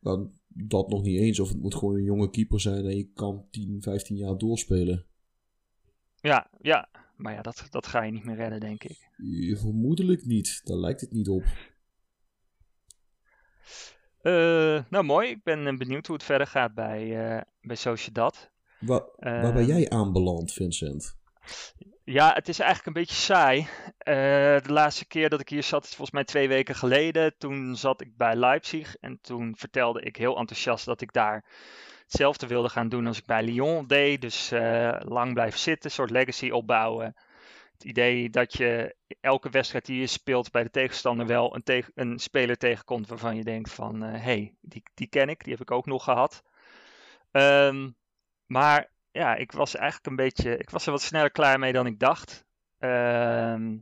Dan, 0.00 0.38
dat 0.48 0.88
nog 0.88 1.02
niet 1.02 1.18
eens. 1.18 1.40
Of 1.40 1.48
het 1.48 1.60
moet 1.60 1.74
gewoon 1.74 1.94
een 1.94 2.02
jonge 2.02 2.30
keeper 2.30 2.60
zijn 2.60 2.84
en 2.84 2.96
je 2.96 3.10
kan 3.14 3.46
10, 3.50 3.82
15 3.82 4.16
jaar 4.16 4.38
doorspelen. 4.38 5.06
Ja, 6.20 6.50
ja. 6.60 6.88
Maar 7.24 7.34
ja, 7.34 7.42
dat, 7.42 7.66
dat 7.70 7.86
ga 7.86 8.02
je 8.02 8.12
niet 8.12 8.24
meer 8.24 8.36
redden, 8.36 8.60
denk 8.60 8.84
ik. 8.84 9.08
Vermoedelijk 9.58 10.24
niet. 10.24 10.60
Daar 10.64 10.76
lijkt 10.76 11.00
het 11.00 11.10
niet 11.10 11.28
op. 11.28 11.44
Eh, 14.20 14.82
nou, 14.90 15.04
mooi. 15.04 15.28
Ik 15.28 15.42
ben 15.42 15.66
eh, 15.66 15.76
benieuwd 15.76 16.06
hoe 16.06 16.16
het 16.16 16.24
verder 16.24 16.46
gaat 16.46 16.74
bij, 16.74 17.26
eh 17.36 17.42
bij 17.60 17.76
Sociedad. 17.76 18.50
Waar, 18.80 19.02
waar 19.18 19.52
ben 19.52 19.62
Eh, 19.62 19.66
jij 19.66 19.90
aanbeland, 19.90 20.52
Vincent? 20.52 21.16
Ja, 22.04 22.32
het 22.32 22.48
is 22.48 22.58
eigenlijk 22.58 22.86
een 22.86 23.02
beetje 23.02 23.22
saai. 23.22 23.66
De 24.62 24.72
laatste 24.72 25.06
keer 25.06 25.28
dat 25.28 25.40
ik 25.40 25.48
hier 25.48 25.62
zat 25.62 25.82
is 25.84 25.88
volgens 25.88 26.10
mij 26.10 26.24
twee 26.24 26.48
weken 26.48 26.74
geleden. 26.74 27.34
Toen 27.38 27.76
zat 27.76 28.00
ik 28.00 28.16
bij 28.16 28.36
Leipzig 28.36 28.96
en 28.96 29.18
toen 29.20 29.54
vertelde 29.56 30.00
ik 30.02 30.16
heel 30.16 30.36
enthousiast 30.38 30.84
dat 30.84 31.00
ik 31.00 31.12
daar 31.12 31.44
hetzelfde 32.04 32.46
wilde 32.46 32.68
gaan 32.68 32.88
doen 32.88 33.06
als 33.06 33.18
ik 33.18 33.26
bij 33.26 33.42
Lyon 33.42 33.86
deed. 33.86 34.20
Dus 34.20 34.50
eh, 34.50 34.96
lang 34.98 35.34
blijven 35.34 35.58
zitten, 35.58 35.90
soort 35.90 36.10
legacy 36.10 36.50
opbouwen. 36.50 37.16
Het 37.72 37.84
idee 37.84 38.30
dat 38.30 38.56
je 38.56 38.96
elke 39.20 39.50
wedstrijd 39.50 39.86
die 39.86 40.00
je 40.00 40.06
speelt 40.06 40.50
bij 40.50 40.62
de 40.62 40.70
tegenstander 40.70 41.26
wel 41.26 41.54
een, 41.54 41.62
tegen- 41.62 41.92
een 41.94 42.18
speler 42.18 42.56
tegenkomt 42.56 43.08
waarvan 43.08 43.36
je 43.36 43.44
denkt 43.44 43.72
van, 43.72 44.00
hé, 44.00 44.18
hey, 44.18 44.54
die, 44.60 44.82
die 44.94 45.06
ken 45.06 45.28
ik, 45.28 45.44
die 45.44 45.52
heb 45.52 45.62
ik 45.62 45.70
ook 45.70 45.86
nog 45.86 46.04
gehad. 46.04 46.42
Ehm, 47.30 47.90
maar 48.46 48.90
ja, 49.10 49.34
ik 49.34 49.52
was 49.52 49.74
eigenlijk 49.74 50.06
een 50.06 50.16
beetje, 50.16 50.56
ik 50.56 50.70
was 50.70 50.86
er 50.86 50.92
wat 50.92 51.02
sneller 51.02 51.30
klaar 51.30 51.58
mee 51.58 51.72
dan 51.72 51.86
ik 51.86 51.98
dacht. 51.98 52.44
Ehm, 52.78 53.76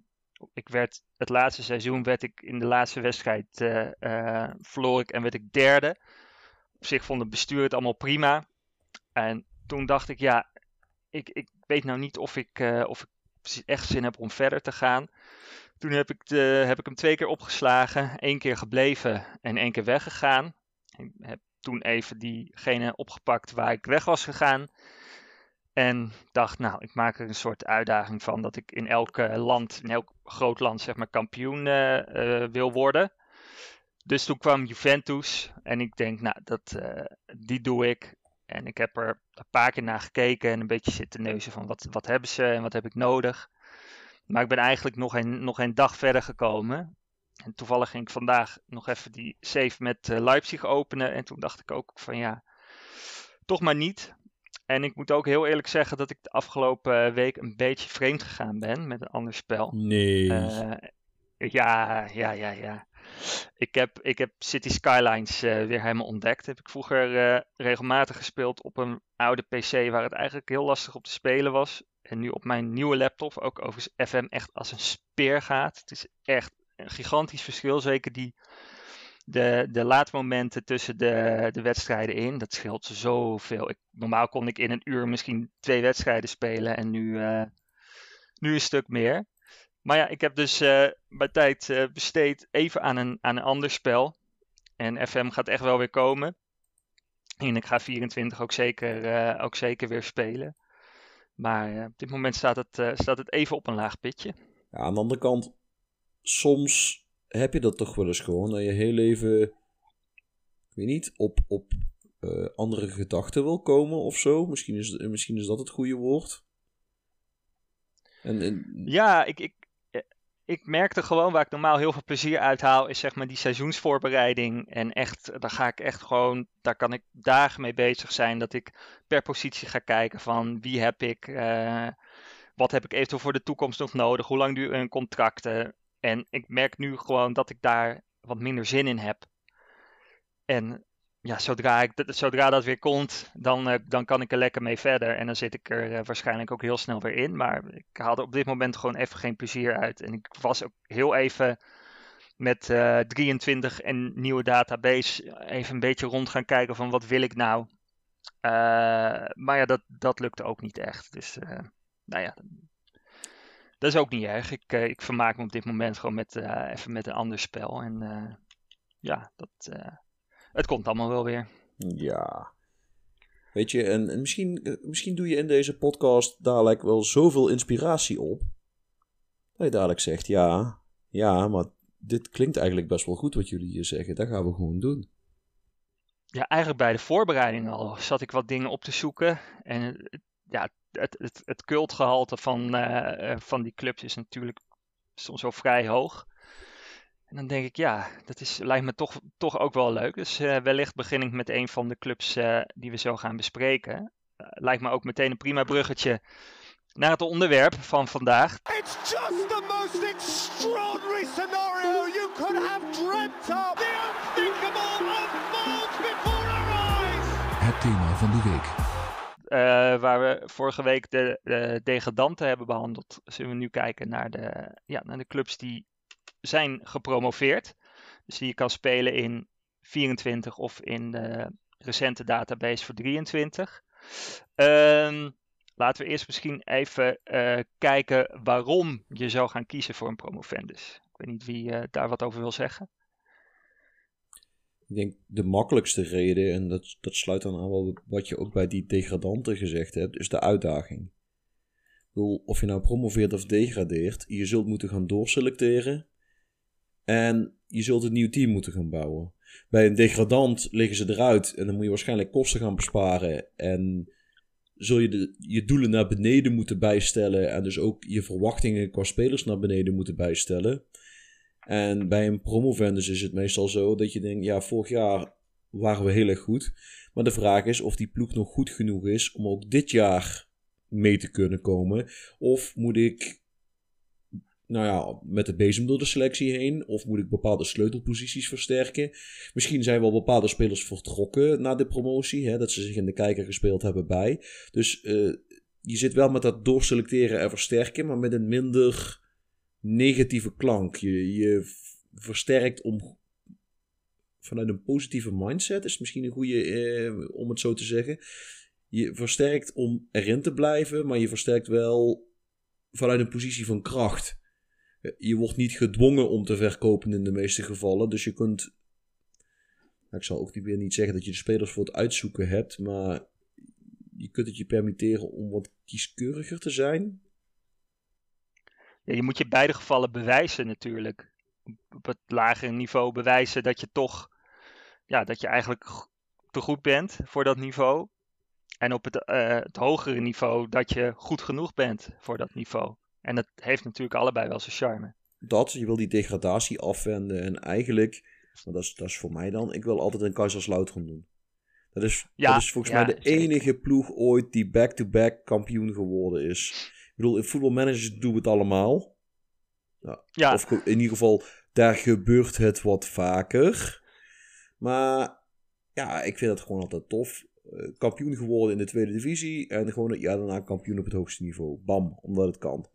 ik 0.52 0.68
werd, 0.68 1.02
het 1.16 1.28
laatste 1.28 1.62
seizoen 1.62 2.02
werd 2.02 2.22
ik 2.22 2.42
in 2.42 2.58
de 2.58 2.66
laatste 2.66 3.00
wedstrijd, 3.00 3.60
eh, 3.60 3.90
eh, 4.44 4.50
verloor 4.60 5.00
ik 5.00 5.10
en 5.10 5.22
werd 5.22 5.34
ik 5.34 5.52
derde. 5.52 5.96
Op 6.82 6.88
zich 6.88 7.04
vond 7.04 7.20
het 7.20 7.30
bestuur 7.30 7.62
het 7.62 7.72
allemaal 7.72 7.92
prima. 7.92 8.46
En 9.12 9.44
toen 9.66 9.86
dacht 9.86 10.08
ik, 10.08 10.18
ja, 10.18 10.46
ik, 11.10 11.28
ik 11.28 11.48
weet 11.66 11.84
nou 11.84 11.98
niet 11.98 12.18
of 12.18 12.36
ik, 12.36 12.48
eh, 12.52 12.84
of 12.86 13.02
ik 13.02 13.62
echt 13.66 13.86
zin 13.86 14.04
heb 14.04 14.18
om 14.18 14.30
verder 14.30 14.60
te 14.60 14.72
gaan. 14.72 15.06
Toen 15.78 15.90
heb 15.90 16.10
ik, 16.10 16.26
de, 16.26 16.62
heb 16.66 16.78
ik 16.78 16.86
hem 16.86 16.94
twee 16.94 17.16
keer 17.16 17.26
opgeslagen, 17.26 18.18
één 18.18 18.38
keer 18.38 18.56
gebleven 18.56 19.26
en 19.40 19.56
één 19.56 19.72
keer 19.72 19.84
weggegaan. 19.84 20.54
Ik 20.96 21.10
heb 21.20 21.38
toen 21.60 21.82
even 21.82 22.18
diegene 22.18 22.96
opgepakt 22.96 23.52
waar 23.52 23.72
ik 23.72 23.86
weg 23.86 24.04
was 24.04 24.24
gegaan. 24.24 24.66
En 25.72 26.12
dacht, 26.32 26.58
nou, 26.58 26.76
ik 26.78 26.94
maak 26.94 27.18
er 27.18 27.28
een 27.28 27.34
soort 27.34 27.64
uitdaging 27.64 28.22
van 28.22 28.42
dat 28.42 28.56
ik 28.56 28.72
in 28.72 28.88
elk 28.88 29.18
eh, 29.18 29.44
land, 29.44 29.80
in 29.82 29.90
elk 29.90 30.12
groot 30.24 30.60
land, 30.60 30.80
zeg 30.80 30.96
maar, 30.96 31.08
kampioen 31.08 31.66
eh, 31.66 32.44
wil 32.52 32.72
worden. 32.72 33.12
Dus 34.02 34.24
toen 34.24 34.38
kwam 34.38 34.64
Juventus 34.64 35.52
en 35.62 35.80
ik 35.80 35.96
denk, 35.96 36.20
nou, 36.20 36.36
dat, 36.44 36.72
eh, 36.72 37.04
die 37.36 37.60
doe 37.60 37.88
ik. 37.88 38.14
En 38.46 38.66
ik 38.66 38.76
heb 38.76 38.96
er 38.96 39.20
een 39.34 39.44
paar 39.50 39.72
keer 39.72 39.82
naar 39.82 40.00
gekeken 40.00 40.50
en 40.50 40.60
een 40.60 40.66
beetje 40.66 40.90
zitten 40.90 41.22
neuzen 41.22 41.52
van 41.52 41.66
wat, 41.66 41.86
wat 41.90 42.06
hebben 42.06 42.28
ze 42.28 42.44
en 42.44 42.62
wat 42.62 42.72
heb 42.72 42.84
ik 42.84 42.94
nodig. 42.94 43.50
Maar 44.26 44.42
ik 44.42 44.48
ben 44.48 44.58
eigenlijk 44.58 44.96
nog 44.96 45.14
een, 45.14 45.44
nog 45.44 45.58
een 45.58 45.74
dag 45.74 45.96
verder 45.96 46.22
gekomen. 46.22 46.96
En 47.44 47.54
toevallig 47.54 47.90
ging 47.90 48.02
ik 48.02 48.10
vandaag 48.10 48.58
nog 48.66 48.88
even 48.88 49.12
die 49.12 49.36
save 49.40 49.76
met 49.78 50.08
eh, 50.08 50.20
Leipzig 50.20 50.64
openen. 50.64 51.12
En 51.12 51.24
toen 51.24 51.40
dacht 51.40 51.60
ik 51.60 51.70
ook 51.70 51.90
van 51.94 52.16
ja, 52.16 52.42
toch 53.44 53.60
maar 53.60 53.76
niet. 53.76 54.14
En 54.66 54.84
ik 54.84 54.94
moet 54.94 55.10
ook 55.10 55.26
heel 55.26 55.46
eerlijk 55.46 55.66
zeggen 55.66 55.96
dat 55.96 56.10
ik 56.10 56.18
de 56.22 56.30
afgelopen 56.30 57.14
week 57.14 57.36
een 57.36 57.56
beetje 57.56 57.88
vreemd 57.88 58.22
gegaan 58.22 58.58
ben 58.58 58.86
met 58.86 59.00
een 59.00 59.06
ander 59.08 59.34
spel. 59.34 59.72
Nee. 59.74 60.32
Eh, 60.32 60.90
ja, 61.36 62.06
ja, 62.12 62.30
ja, 62.30 62.50
ja. 62.50 62.86
Ik 63.56 63.74
heb, 63.74 64.00
ik 64.00 64.18
heb 64.18 64.30
City 64.38 64.68
Skylines 64.68 65.42
eh, 65.42 65.66
weer 65.66 65.80
helemaal 65.80 66.06
ontdekt. 66.06 66.46
Heb 66.46 66.58
ik 66.58 66.68
vroeger 66.68 67.34
eh, 67.34 67.40
regelmatig 67.56 68.16
gespeeld 68.16 68.62
op 68.62 68.76
een 68.76 69.00
oude 69.16 69.42
PC 69.42 69.70
waar 69.90 70.02
het 70.02 70.12
eigenlijk 70.12 70.48
heel 70.48 70.64
lastig 70.64 70.94
op 70.94 71.04
te 71.04 71.10
spelen 71.10 71.52
was. 71.52 71.82
En 72.02 72.18
nu 72.18 72.28
op 72.28 72.44
mijn 72.44 72.72
nieuwe 72.72 72.96
laptop, 72.96 73.38
ook 73.38 73.58
overigens 73.58 74.08
FM 74.08 74.26
echt 74.28 74.54
als 74.54 74.72
een 74.72 74.78
speer 74.78 75.42
gaat. 75.42 75.78
Het 75.78 75.90
is 75.90 76.06
echt 76.22 76.52
een 76.76 76.90
gigantisch 76.90 77.42
verschil. 77.42 77.80
Zeker 77.80 78.12
die, 78.12 78.34
de, 79.24 79.68
de 79.70 79.84
laatmomenten 79.84 80.64
tussen 80.64 80.96
de, 80.96 81.48
de 81.52 81.62
wedstrijden 81.62 82.14
in. 82.14 82.38
Dat 82.38 82.52
scheelt 82.52 82.84
zoveel. 82.84 83.70
Ik, 83.70 83.78
normaal 83.90 84.28
kon 84.28 84.48
ik 84.48 84.58
in 84.58 84.70
een 84.70 84.80
uur 84.84 85.08
misschien 85.08 85.50
twee 85.60 85.82
wedstrijden 85.82 86.28
spelen 86.28 86.76
en 86.76 86.90
nu, 86.90 87.18
eh, 87.18 87.42
nu 88.40 88.52
een 88.52 88.60
stuk 88.60 88.88
meer. 88.88 89.24
Maar 89.82 89.96
ja, 89.96 90.08
ik 90.08 90.20
heb 90.20 90.34
dus 90.34 90.60
eh, 90.60 90.88
mijn 91.08 91.32
tijd 91.32 91.70
eh, 91.70 91.84
besteed 91.92 92.48
even 92.50 92.82
aan 92.82 92.96
een, 92.96 93.18
aan 93.20 93.36
een 93.36 93.42
ander 93.42 93.70
spel. 93.70 94.16
En 94.76 95.08
FM 95.08 95.28
gaat 95.28 95.48
echt 95.48 95.62
wel 95.62 95.78
weer 95.78 95.90
komen. 95.90 96.36
En 97.36 97.56
ik 97.56 97.64
ga 97.64 97.80
24 97.80 98.40
ook 98.40 98.52
zeker, 98.52 99.04
eh, 99.04 99.44
ook 99.44 99.54
zeker 99.54 99.88
weer 99.88 100.02
spelen. 100.02 100.56
Maar 101.34 101.86
op 101.86 101.92
dit 101.98 102.10
moment 102.10 102.34
staat 102.34 102.56
het, 102.56 102.98
staat 102.98 103.18
het 103.18 103.32
even 103.32 103.56
op 103.56 103.66
een 103.66 103.74
laag 103.74 104.00
pitje. 104.00 104.34
Ja, 104.70 104.78
aan 104.78 104.94
de 104.94 105.00
andere 105.00 105.20
kant, 105.20 105.52
soms 106.22 107.04
heb 107.28 107.52
je 107.52 107.60
dat 107.60 107.76
toch 107.76 107.94
wel 107.94 108.06
eens 108.06 108.20
gewoon. 108.20 108.50
Dat 108.50 108.62
je 108.62 108.70
heel 108.70 108.98
even, 108.98 109.42
ik 109.42 110.74
weet 110.74 110.86
niet, 110.86 111.12
op, 111.16 111.38
op 111.48 111.72
andere 112.56 112.88
gedachten 112.88 113.42
wil 113.42 113.60
komen 113.60 113.98
of 113.98 114.16
zo. 114.16 114.46
Misschien 114.46 114.76
is, 114.76 114.98
misschien 114.98 115.36
is 115.36 115.46
dat 115.46 115.58
het 115.58 115.70
goede 115.70 115.94
woord. 115.94 116.44
En, 118.22 118.42
en 118.42 118.82
Ja, 118.84 119.24
ik, 119.24 119.40
ik, 119.40 119.61
ik 120.52 120.66
merkte 120.66 121.02
gewoon 121.02 121.32
waar 121.32 121.44
ik 121.44 121.50
normaal 121.50 121.76
heel 121.76 121.92
veel 121.92 122.02
plezier 122.04 122.38
uit 122.38 122.60
haal, 122.60 122.86
is 122.86 122.98
zeg 122.98 123.14
maar 123.14 123.26
die 123.26 123.36
seizoensvoorbereiding. 123.36 124.68
En 124.68 124.92
echt, 124.92 125.40
daar 125.40 125.50
ga 125.50 125.66
ik 125.66 125.80
echt 125.80 126.02
gewoon, 126.02 126.46
daar 126.60 126.76
kan 126.76 126.92
ik 126.92 127.02
dagen 127.10 127.60
mee 127.60 127.74
bezig 127.74 128.12
zijn. 128.12 128.38
Dat 128.38 128.52
ik 128.52 128.72
per 129.06 129.22
positie 129.22 129.68
ga 129.68 129.78
kijken 129.78 130.20
van 130.20 130.60
wie 130.60 130.80
heb 130.80 131.02
ik, 131.02 131.28
eh, 131.28 131.88
wat 132.54 132.70
heb 132.70 132.84
ik 132.84 132.92
eventueel 132.92 133.20
voor 133.20 133.32
de 133.32 133.42
toekomst 133.42 133.78
nog 133.78 133.92
nodig, 133.92 134.26
hoe 134.26 134.36
lang 134.36 134.54
duren 134.54 134.88
contracten. 134.88 135.74
En 136.00 136.26
ik 136.30 136.48
merk 136.48 136.78
nu 136.78 136.96
gewoon 136.96 137.32
dat 137.32 137.50
ik 137.50 137.56
daar 137.60 138.02
wat 138.20 138.38
minder 138.38 138.66
zin 138.66 138.86
in 138.86 138.98
heb. 138.98 139.24
En 140.44 140.84
ja, 141.22 141.38
zodra, 141.38 141.82
ik, 141.82 141.92
zodra 142.06 142.50
dat 142.50 142.64
weer 142.64 142.78
komt, 142.78 143.30
dan, 143.32 143.68
eh, 143.68 143.78
dan 143.84 144.04
kan 144.04 144.20
ik 144.20 144.32
er 144.32 144.38
lekker 144.38 144.62
mee 144.62 144.78
verder. 144.78 145.16
En 145.16 145.26
dan 145.26 145.36
zit 145.36 145.54
ik 145.54 145.70
er 145.70 145.92
eh, 145.94 146.04
waarschijnlijk 146.04 146.50
ook 146.50 146.62
heel 146.62 146.78
snel 146.78 147.00
weer 147.00 147.14
in. 147.14 147.36
Maar 147.36 147.62
ik 147.74 147.86
haal 147.92 148.16
er 148.16 148.22
op 148.22 148.32
dit 148.32 148.46
moment 148.46 148.76
gewoon 148.76 148.96
even 148.96 149.18
geen 149.18 149.36
plezier 149.36 149.76
uit. 149.76 150.00
En 150.00 150.12
ik 150.12 150.28
was 150.40 150.64
ook 150.64 150.72
heel 150.82 151.14
even 151.14 151.58
met 152.36 152.70
eh 152.70 152.98
23 152.98 153.80
en 153.80 154.12
nieuwe 154.20 154.42
database 154.42 155.44
even 155.46 155.74
een 155.74 155.80
beetje 155.80 156.06
rond 156.06 156.28
gaan 156.28 156.44
kijken 156.44 156.76
van 156.76 156.90
wat 156.90 157.06
wil 157.06 157.22
ik 157.22 157.34
nou. 157.34 157.66
Eh, 158.40 158.50
maar 159.34 159.56
ja, 159.56 159.64
dat, 159.64 159.82
dat 159.86 160.20
lukte 160.20 160.42
ook 160.42 160.60
niet 160.60 160.78
echt. 160.78 161.12
Dus 161.12 161.38
eh, 161.38 161.58
nou 162.04 162.22
ja, 162.22 162.36
dat 163.78 163.92
is 163.92 163.96
ook 163.96 164.10
niet 164.10 164.24
erg. 164.24 164.50
Ik, 164.50 164.72
eh, 164.72 164.84
ik 164.84 165.02
vermaak 165.02 165.36
me 165.36 165.42
op 165.42 165.52
dit 165.52 165.64
moment 165.64 165.98
gewoon 165.98 166.14
met, 166.14 166.36
eh, 166.36 166.70
even 166.70 166.92
met 166.92 167.06
een 167.06 167.12
ander 167.12 167.38
spel. 167.38 167.82
En 167.82 168.02
eh, 168.02 168.34
ja, 168.98 169.32
dat, 169.36 169.66
eh, 169.66 169.92
het 170.52 170.66
komt 170.66 170.86
allemaal 170.86 171.08
wel 171.08 171.24
weer. 171.24 171.48
ja. 171.76 172.50
Weet 173.52 173.70
je, 173.70 173.82
en, 173.84 174.08
en 174.10 174.20
misschien, 174.20 174.78
misschien 174.82 175.14
doe 175.14 175.28
je 175.28 175.36
in 175.36 175.46
deze 175.46 175.76
podcast 175.76 176.44
dadelijk 176.44 176.82
wel 176.82 177.04
zoveel 177.04 177.48
inspiratie 177.48 178.20
op. 178.20 178.40
Dat 179.56 179.66
je 179.66 179.70
dadelijk 179.70 180.00
zegt, 180.00 180.26
ja, 180.26 180.78
ja, 181.08 181.48
maar 181.48 181.64
dit 181.98 182.28
klinkt 182.28 182.56
eigenlijk 182.56 182.88
best 182.88 183.06
wel 183.06 183.14
goed 183.14 183.34
wat 183.34 183.48
jullie 183.48 183.68
hier 183.70 183.84
zeggen. 183.84 184.14
Dat 184.14 184.28
gaan 184.28 184.44
we 184.46 184.54
gewoon 184.54 184.80
doen. 184.80 185.10
Ja, 186.26 186.46
eigenlijk 186.48 186.80
bij 186.82 186.92
de 186.92 186.98
voorbereiding 186.98 187.68
al 187.68 187.96
zat 187.96 188.20
ik 188.20 188.30
wat 188.30 188.48
dingen 188.48 188.70
op 188.70 188.82
te 188.84 188.90
zoeken. 188.92 189.40
En 189.62 189.82
het- 189.82 190.20
ja, 190.50 190.68
het, 190.90 191.14
het, 191.18 191.42
het 191.44 191.64
cultgehalte 191.64 192.36
van, 192.36 192.74
eh, 192.74 193.30
eh, 193.32 193.38
van 193.40 193.62
die 193.62 193.72
clubs 193.74 194.02
is 194.02 194.14
natuurlijk 194.14 194.60
soms 195.14 195.42
wel 195.42 195.52
vrij 195.52 195.88
hoog. 195.88 196.26
En 197.32 197.38
dan 197.38 197.46
denk 197.46 197.64
ik, 197.66 197.76
ja, 197.76 198.08
dat 198.24 198.40
is, 198.40 198.58
lijkt 198.58 198.84
me 198.84 198.94
toch, 198.94 199.20
toch 199.36 199.58
ook 199.58 199.74
wel 199.74 199.92
leuk. 199.92 200.14
Dus 200.14 200.38
eh, 200.38 200.56
wellicht 200.56 200.94
begin 200.94 201.22
ik 201.22 201.32
met 201.32 201.48
een 201.48 201.68
van 201.68 201.88
de 201.88 201.98
clubs 201.98 202.36
eh, 202.36 202.60
die 202.74 202.90
we 202.90 202.96
zo 202.96 203.16
gaan 203.16 203.36
bespreken. 203.36 204.12
Eh, 204.36 204.46
lijkt 204.50 204.82
me 204.82 204.90
ook 204.90 205.04
meteen 205.04 205.30
een 205.30 205.36
prima 205.36 205.64
bruggetje 205.64 206.20
naar 206.92 207.10
het 207.10 207.20
onderwerp 207.22 207.74
van 207.74 208.08
vandaag. 208.08 208.52
It's 208.78 209.10
just 209.10 209.48
the 209.48 209.62
most 209.68 210.02
extraordinary 210.14 211.24
scenario 211.24 212.06
you 212.06 212.30
could 212.34 212.66
have 212.68 212.90
dreamt 212.90 213.48
of. 213.48 213.74
The 213.74 213.90
unthinkable 214.08 215.06
unfolds 215.06 215.96
before 215.96 216.48
our 216.56 216.68
eyes. 216.70 217.26
Het 217.68 217.80
thema 217.80 218.14
van 218.14 218.30
de 218.30 218.50
week. 218.50 218.90
eh, 219.44 220.00
waar 220.00 220.20
we 220.20 220.42
vorige 220.44 220.82
week 220.82 221.10
de, 221.10 221.40
de 221.42 221.80
degradanten 221.82 222.46
hebben 222.46 222.66
behandeld, 222.66 223.20
zullen 223.24 223.50
we 223.50 223.56
nu 223.56 223.68
kijken 223.68 224.08
naar 224.08 224.30
de, 224.30 224.76
ja, 224.86 225.02
naar 225.04 225.18
de 225.18 225.26
clubs 225.26 225.56
die 225.56 225.86
zijn 226.42 226.80
gepromoveerd. 226.82 227.74
Dus 228.26 228.38
die 228.38 228.48
je 228.48 228.54
kan 228.54 228.70
spelen 228.70 229.14
in 229.14 229.48
24 229.80 230.58
of 230.58 230.80
in 230.80 231.10
de 231.10 231.50
recente 231.78 232.24
database 232.24 232.84
voor 232.84 232.94
23. 232.94 233.82
Ehm, 234.54 235.30
laten 235.74 236.04
we 236.04 236.10
eerst 236.10 236.26
misschien 236.26 236.62
even 236.64 237.18
eh, 237.24 237.58
kijken 237.78 238.40
waarom 238.42 239.04
je 239.08 239.28
zou 239.28 239.48
gaan 239.48 239.66
kiezen 239.66 239.94
voor 239.94 240.08
een 240.08 240.16
promovendus. 240.16 241.00
Ik 241.04 241.16
weet 241.16 241.28
niet 241.28 241.44
wie 241.44 241.70
uh, 241.70 241.82
daar 241.90 242.08
wat 242.08 242.22
over 242.22 242.40
wil 242.40 242.52
zeggen. 242.52 242.90
Ik 244.86 244.98
denk 244.98 245.14
de 245.26 245.44
makkelijkste 245.44 246.02
reden, 246.02 246.52
en 246.52 246.68
dat, 246.68 246.96
dat 247.00 247.14
sluit 247.14 247.42
dan 247.42 247.54
aan 247.54 247.70
wel 247.70 247.96
wat 248.06 248.28
je 248.28 248.36
ook 248.36 248.52
bij 248.52 248.66
die 248.66 248.86
degradanten 248.86 249.56
gezegd 249.56 249.94
hebt, 249.94 250.16
is 250.16 250.28
de 250.28 250.40
uitdaging. 250.40 251.10
Of 252.44 252.60
je 252.60 252.66
nou 252.66 252.80
promoveert 252.80 253.32
of 253.32 253.44
degradeert, 253.44 254.24
je 254.26 254.46
zult 254.46 254.66
moeten 254.66 254.88
gaan 254.88 255.06
doorselecteren 255.06 256.06
en 257.04 257.54
je 257.66 257.82
zult 257.82 258.04
een 258.04 258.12
nieuw 258.12 258.30
team 258.30 258.50
moeten 258.50 258.72
gaan 258.72 258.90
bouwen. 258.90 259.32
Bij 259.68 259.86
een 259.86 259.94
degradant 259.94 260.68
liggen 260.70 260.96
ze 260.96 261.10
eruit 261.10 261.54
en 261.54 261.66
dan 261.66 261.74
moet 261.74 261.84
je 261.84 261.90
waarschijnlijk 261.90 262.32
kosten 262.32 262.60
gaan 262.60 262.74
besparen 262.74 263.46
en 263.56 264.08
zul 264.76 264.98
je 264.98 265.08
de, 265.08 265.34
je 265.38 265.64
doelen 265.64 265.90
naar 265.90 266.08
beneden 266.08 266.54
moeten 266.54 266.78
bijstellen 266.78 267.50
en 267.50 267.62
dus 267.62 267.78
ook 267.78 268.04
je 268.04 268.22
verwachtingen 268.22 268.90
qua 268.90 269.02
spelers 269.02 269.44
naar 269.44 269.58
beneden 269.58 269.94
moeten 269.94 270.16
bijstellen. 270.16 270.82
En 271.60 272.08
bij 272.08 272.26
een 272.26 272.40
promovendus 272.40 273.08
is 273.08 273.20
het 273.20 273.32
meestal 273.32 273.68
zo 273.68 273.94
dat 273.94 274.12
je 274.12 274.20
denkt, 274.20 274.44
ja, 274.44 274.60
vorig 274.60 274.88
jaar 274.88 275.32
waren 275.70 276.04
we 276.04 276.12
heel 276.12 276.28
erg 276.28 276.38
goed. 276.38 276.72
Maar 277.14 277.24
de 277.24 277.30
vraag 277.30 277.64
is 277.64 277.80
of 277.80 277.96
die 277.96 278.06
ploeg 278.06 278.34
nog 278.34 278.48
goed 278.48 278.70
genoeg 278.70 279.06
is 279.06 279.32
om 279.32 279.48
ook 279.48 279.70
dit 279.70 279.90
jaar 279.90 280.48
mee 280.88 281.18
te 281.18 281.30
kunnen 281.30 281.60
komen. 281.60 282.10
Of 282.38 282.76
moet 282.76 282.96
ik, 282.96 283.41
nou 284.72 284.86
ja, 284.86 285.20
met 285.32 285.46
de 285.46 285.54
bezem 285.54 285.86
door 285.86 285.98
de 285.98 286.04
selectie 286.04 286.50
heen? 286.50 286.86
Of 286.86 287.06
moet 287.06 287.18
ik 287.18 287.28
bepaalde 287.28 287.64
sleutelposities 287.64 288.48
versterken? 288.48 289.10
Misschien 289.54 289.82
zijn 289.82 290.00
wel 290.00 290.12
bepaalde 290.12 290.48
spelers 290.48 290.84
vertrokken 290.84 291.62
na 291.62 291.74
de 291.74 291.86
promotie, 291.86 292.48
hè, 292.48 292.58
dat 292.58 292.70
ze 292.70 292.82
zich 292.82 292.96
in 292.96 293.06
de 293.06 293.12
kijker 293.12 293.44
gespeeld 293.44 293.82
hebben 293.82 294.06
bij. 294.06 294.44
Dus 294.70 295.02
uh, 295.02 295.34
je 295.80 295.96
zit 295.96 296.12
wel 296.12 296.30
met 296.30 296.42
dat 296.42 296.64
doorselecteren 296.64 297.40
en 297.40 297.48
versterken, 297.48 298.06
maar 298.06 298.18
met 298.18 298.32
een 298.32 298.48
minder 298.48 299.20
negatieve 299.80 300.54
klank. 300.54 300.96
Je, 300.96 301.32
je 301.32 301.62
versterkt 302.14 302.82
om 302.82 303.18
vanuit 304.40 304.68
een 304.68 304.82
positieve 304.82 305.32
mindset, 305.32 305.84
is 305.84 305.98
misschien 305.98 306.24
een 306.24 306.30
goede 306.30 306.64
eh, 306.64 307.36
om 307.36 307.48
het 307.48 307.60
zo 307.60 307.74
te 307.74 307.84
zeggen. 307.84 308.18
Je 308.88 309.14
versterkt 309.14 309.72
om 309.72 310.08
erin 310.10 310.42
te 310.42 310.52
blijven, 310.52 311.06
maar 311.06 311.18
je 311.18 311.28
versterkt 311.28 311.66
wel 311.66 312.30
vanuit 312.92 313.20
een 313.20 313.28
positie 313.28 313.66
van 313.66 313.82
kracht. 313.82 314.40
Je 315.18 315.36
wordt 315.36 315.56
niet 315.56 315.76
gedwongen 315.76 316.30
om 316.30 316.44
te 316.44 316.56
verkopen 316.56 317.12
in 317.12 317.24
de 317.24 317.32
meeste 317.32 317.62
gevallen, 317.62 318.08
dus 318.08 318.24
je 318.24 318.32
kunt. 318.32 318.74
Nou, 320.00 320.22
ik 320.22 320.24
zal 320.24 320.38
ook 320.38 320.54
weer 320.54 320.76
niet 320.76 320.94
zeggen 320.94 321.14
dat 321.14 321.24
je 321.24 321.30
de 321.30 321.36
spelers 321.36 321.70
voor 321.70 321.84
het 321.84 321.94
uitzoeken 321.94 322.48
hebt, 322.48 322.78
maar 322.78 323.24
je 324.16 324.28
kunt 324.28 324.46
het 324.46 324.56
je 324.56 324.64
permitteren 324.64 325.30
om 325.30 325.50
wat 325.50 325.70
kieskeuriger 325.84 326.58
te 326.58 326.70
zijn 326.70 327.20
ja, 329.04 329.14
je 329.14 329.22
moet 329.22 329.38
je 329.38 329.48
beide 329.48 329.72
gevallen 329.72 330.12
bewijzen 330.12 330.66
natuurlijk. 330.66 331.30
Op 331.96 332.06
het 332.06 332.18
lagere 332.26 332.72
niveau 332.72 333.12
bewijzen 333.12 333.62
dat 333.62 333.80
je 333.80 333.88
toch, 333.92 334.30
ja, 335.06 335.24
dat 335.24 335.40
je 335.40 335.46
eigenlijk 335.46 335.84
te 336.50 336.60
goed 336.60 336.82
bent 336.82 337.18
voor 337.24 337.44
dat 337.44 337.56
niveau. 337.56 338.08
En 338.78 338.92
op 338.92 339.04
het, 339.04 339.14
uh, 339.14 339.48
het 339.48 339.76
hogere 339.76 340.20
niveau 340.20 340.68
dat 340.68 340.92
je 340.92 341.12
goed 341.16 341.42
genoeg 341.42 341.74
bent 341.74 342.08
voor 342.18 342.36
dat 342.36 342.54
niveau. 342.54 342.94
En 343.22 343.34
dat 343.34 343.46
heeft 343.54 343.84
natuurlijk 343.84 344.20
allebei 344.20 344.48
wel 344.48 344.60
zijn 344.60 344.76
charme. 344.76 345.14
Dat, 345.38 345.72
je 345.72 345.86
wil 345.86 345.96
die 345.96 346.08
degradatie 346.08 346.78
afwenden. 346.78 347.42
En 347.42 347.58
eigenlijk, 347.58 348.20
maar 348.64 348.74
dat 348.74 348.82
is, 348.82 348.94
dat 348.94 349.08
is 349.08 349.18
voor 349.18 349.32
mij 349.32 349.50
dan, 349.50 349.72
ik 349.72 349.84
wil 349.84 350.00
altijd 350.00 350.22
een 350.22 350.32
Kaiserslautern 350.32 351.06
doen. 351.06 351.26
Dat 351.92 352.02
is, 352.02 352.26
dat 352.36 352.56
is 352.56 352.72
volgens 352.72 352.94
mij 352.94 353.04
de 353.04 353.18
enige 353.18 353.74
ploeg 353.74 354.10
ooit 354.10 354.52
die 354.52 354.70
back-to-back 354.70 355.32
-back 355.32 355.44
kampioen 355.44 355.92
geworden 355.92 356.44
is. 356.44 356.90
Ik 357.06 357.12
bedoel, 357.16 357.36
in 357.36 357.44
voetbalmanagers 357.44 358.14
doen 358.14 358.30
we 358.30 358.36
het 358.36 358.46
allemaal. 358.46 359.16
Ja, 360.00 360.22
ja. 360.30 360.52
Of 360.52 360.70
in 360.70 360.92
ieder 360.92 361.08
geval, 361.08 361.42
daar 361.72 361.94
gebeurt 361.94 362.56
het 362.56 362.82
wat 362.82 363.06
vaker. 363.06 364.02
Maar 364.78 365.38
ja, 365.92 366.22
ik 366.22 366.38
vind 366.38 366.50
het 366.50 366.60
gewoon 366.60 366.82
altijd 366.82 367.08
tof. 367.08 367.44
Uh, 367.72 367.88
kampioen 367.98 368.36
geworden 368.36 368.72
in 368.72 368.78
de 368.78 368.90
tweede 368.90 369.12
divisie. 369.12 369.68
En 369.68 369.92
gewoon 369.92 370.10
het 370.10 370.20
jaar 370.20 370.36
daarna 370.36 370.60
kampioen 370.60 370.98
op 370.98 371.04
het 371.04 371.14
hoogste 371.14 371.42
niveau. 371.42 371.78
Bam, 371.84 372.18
omdat 372.22 372.46
het 372.46 372.58
kan. 372.58 372.86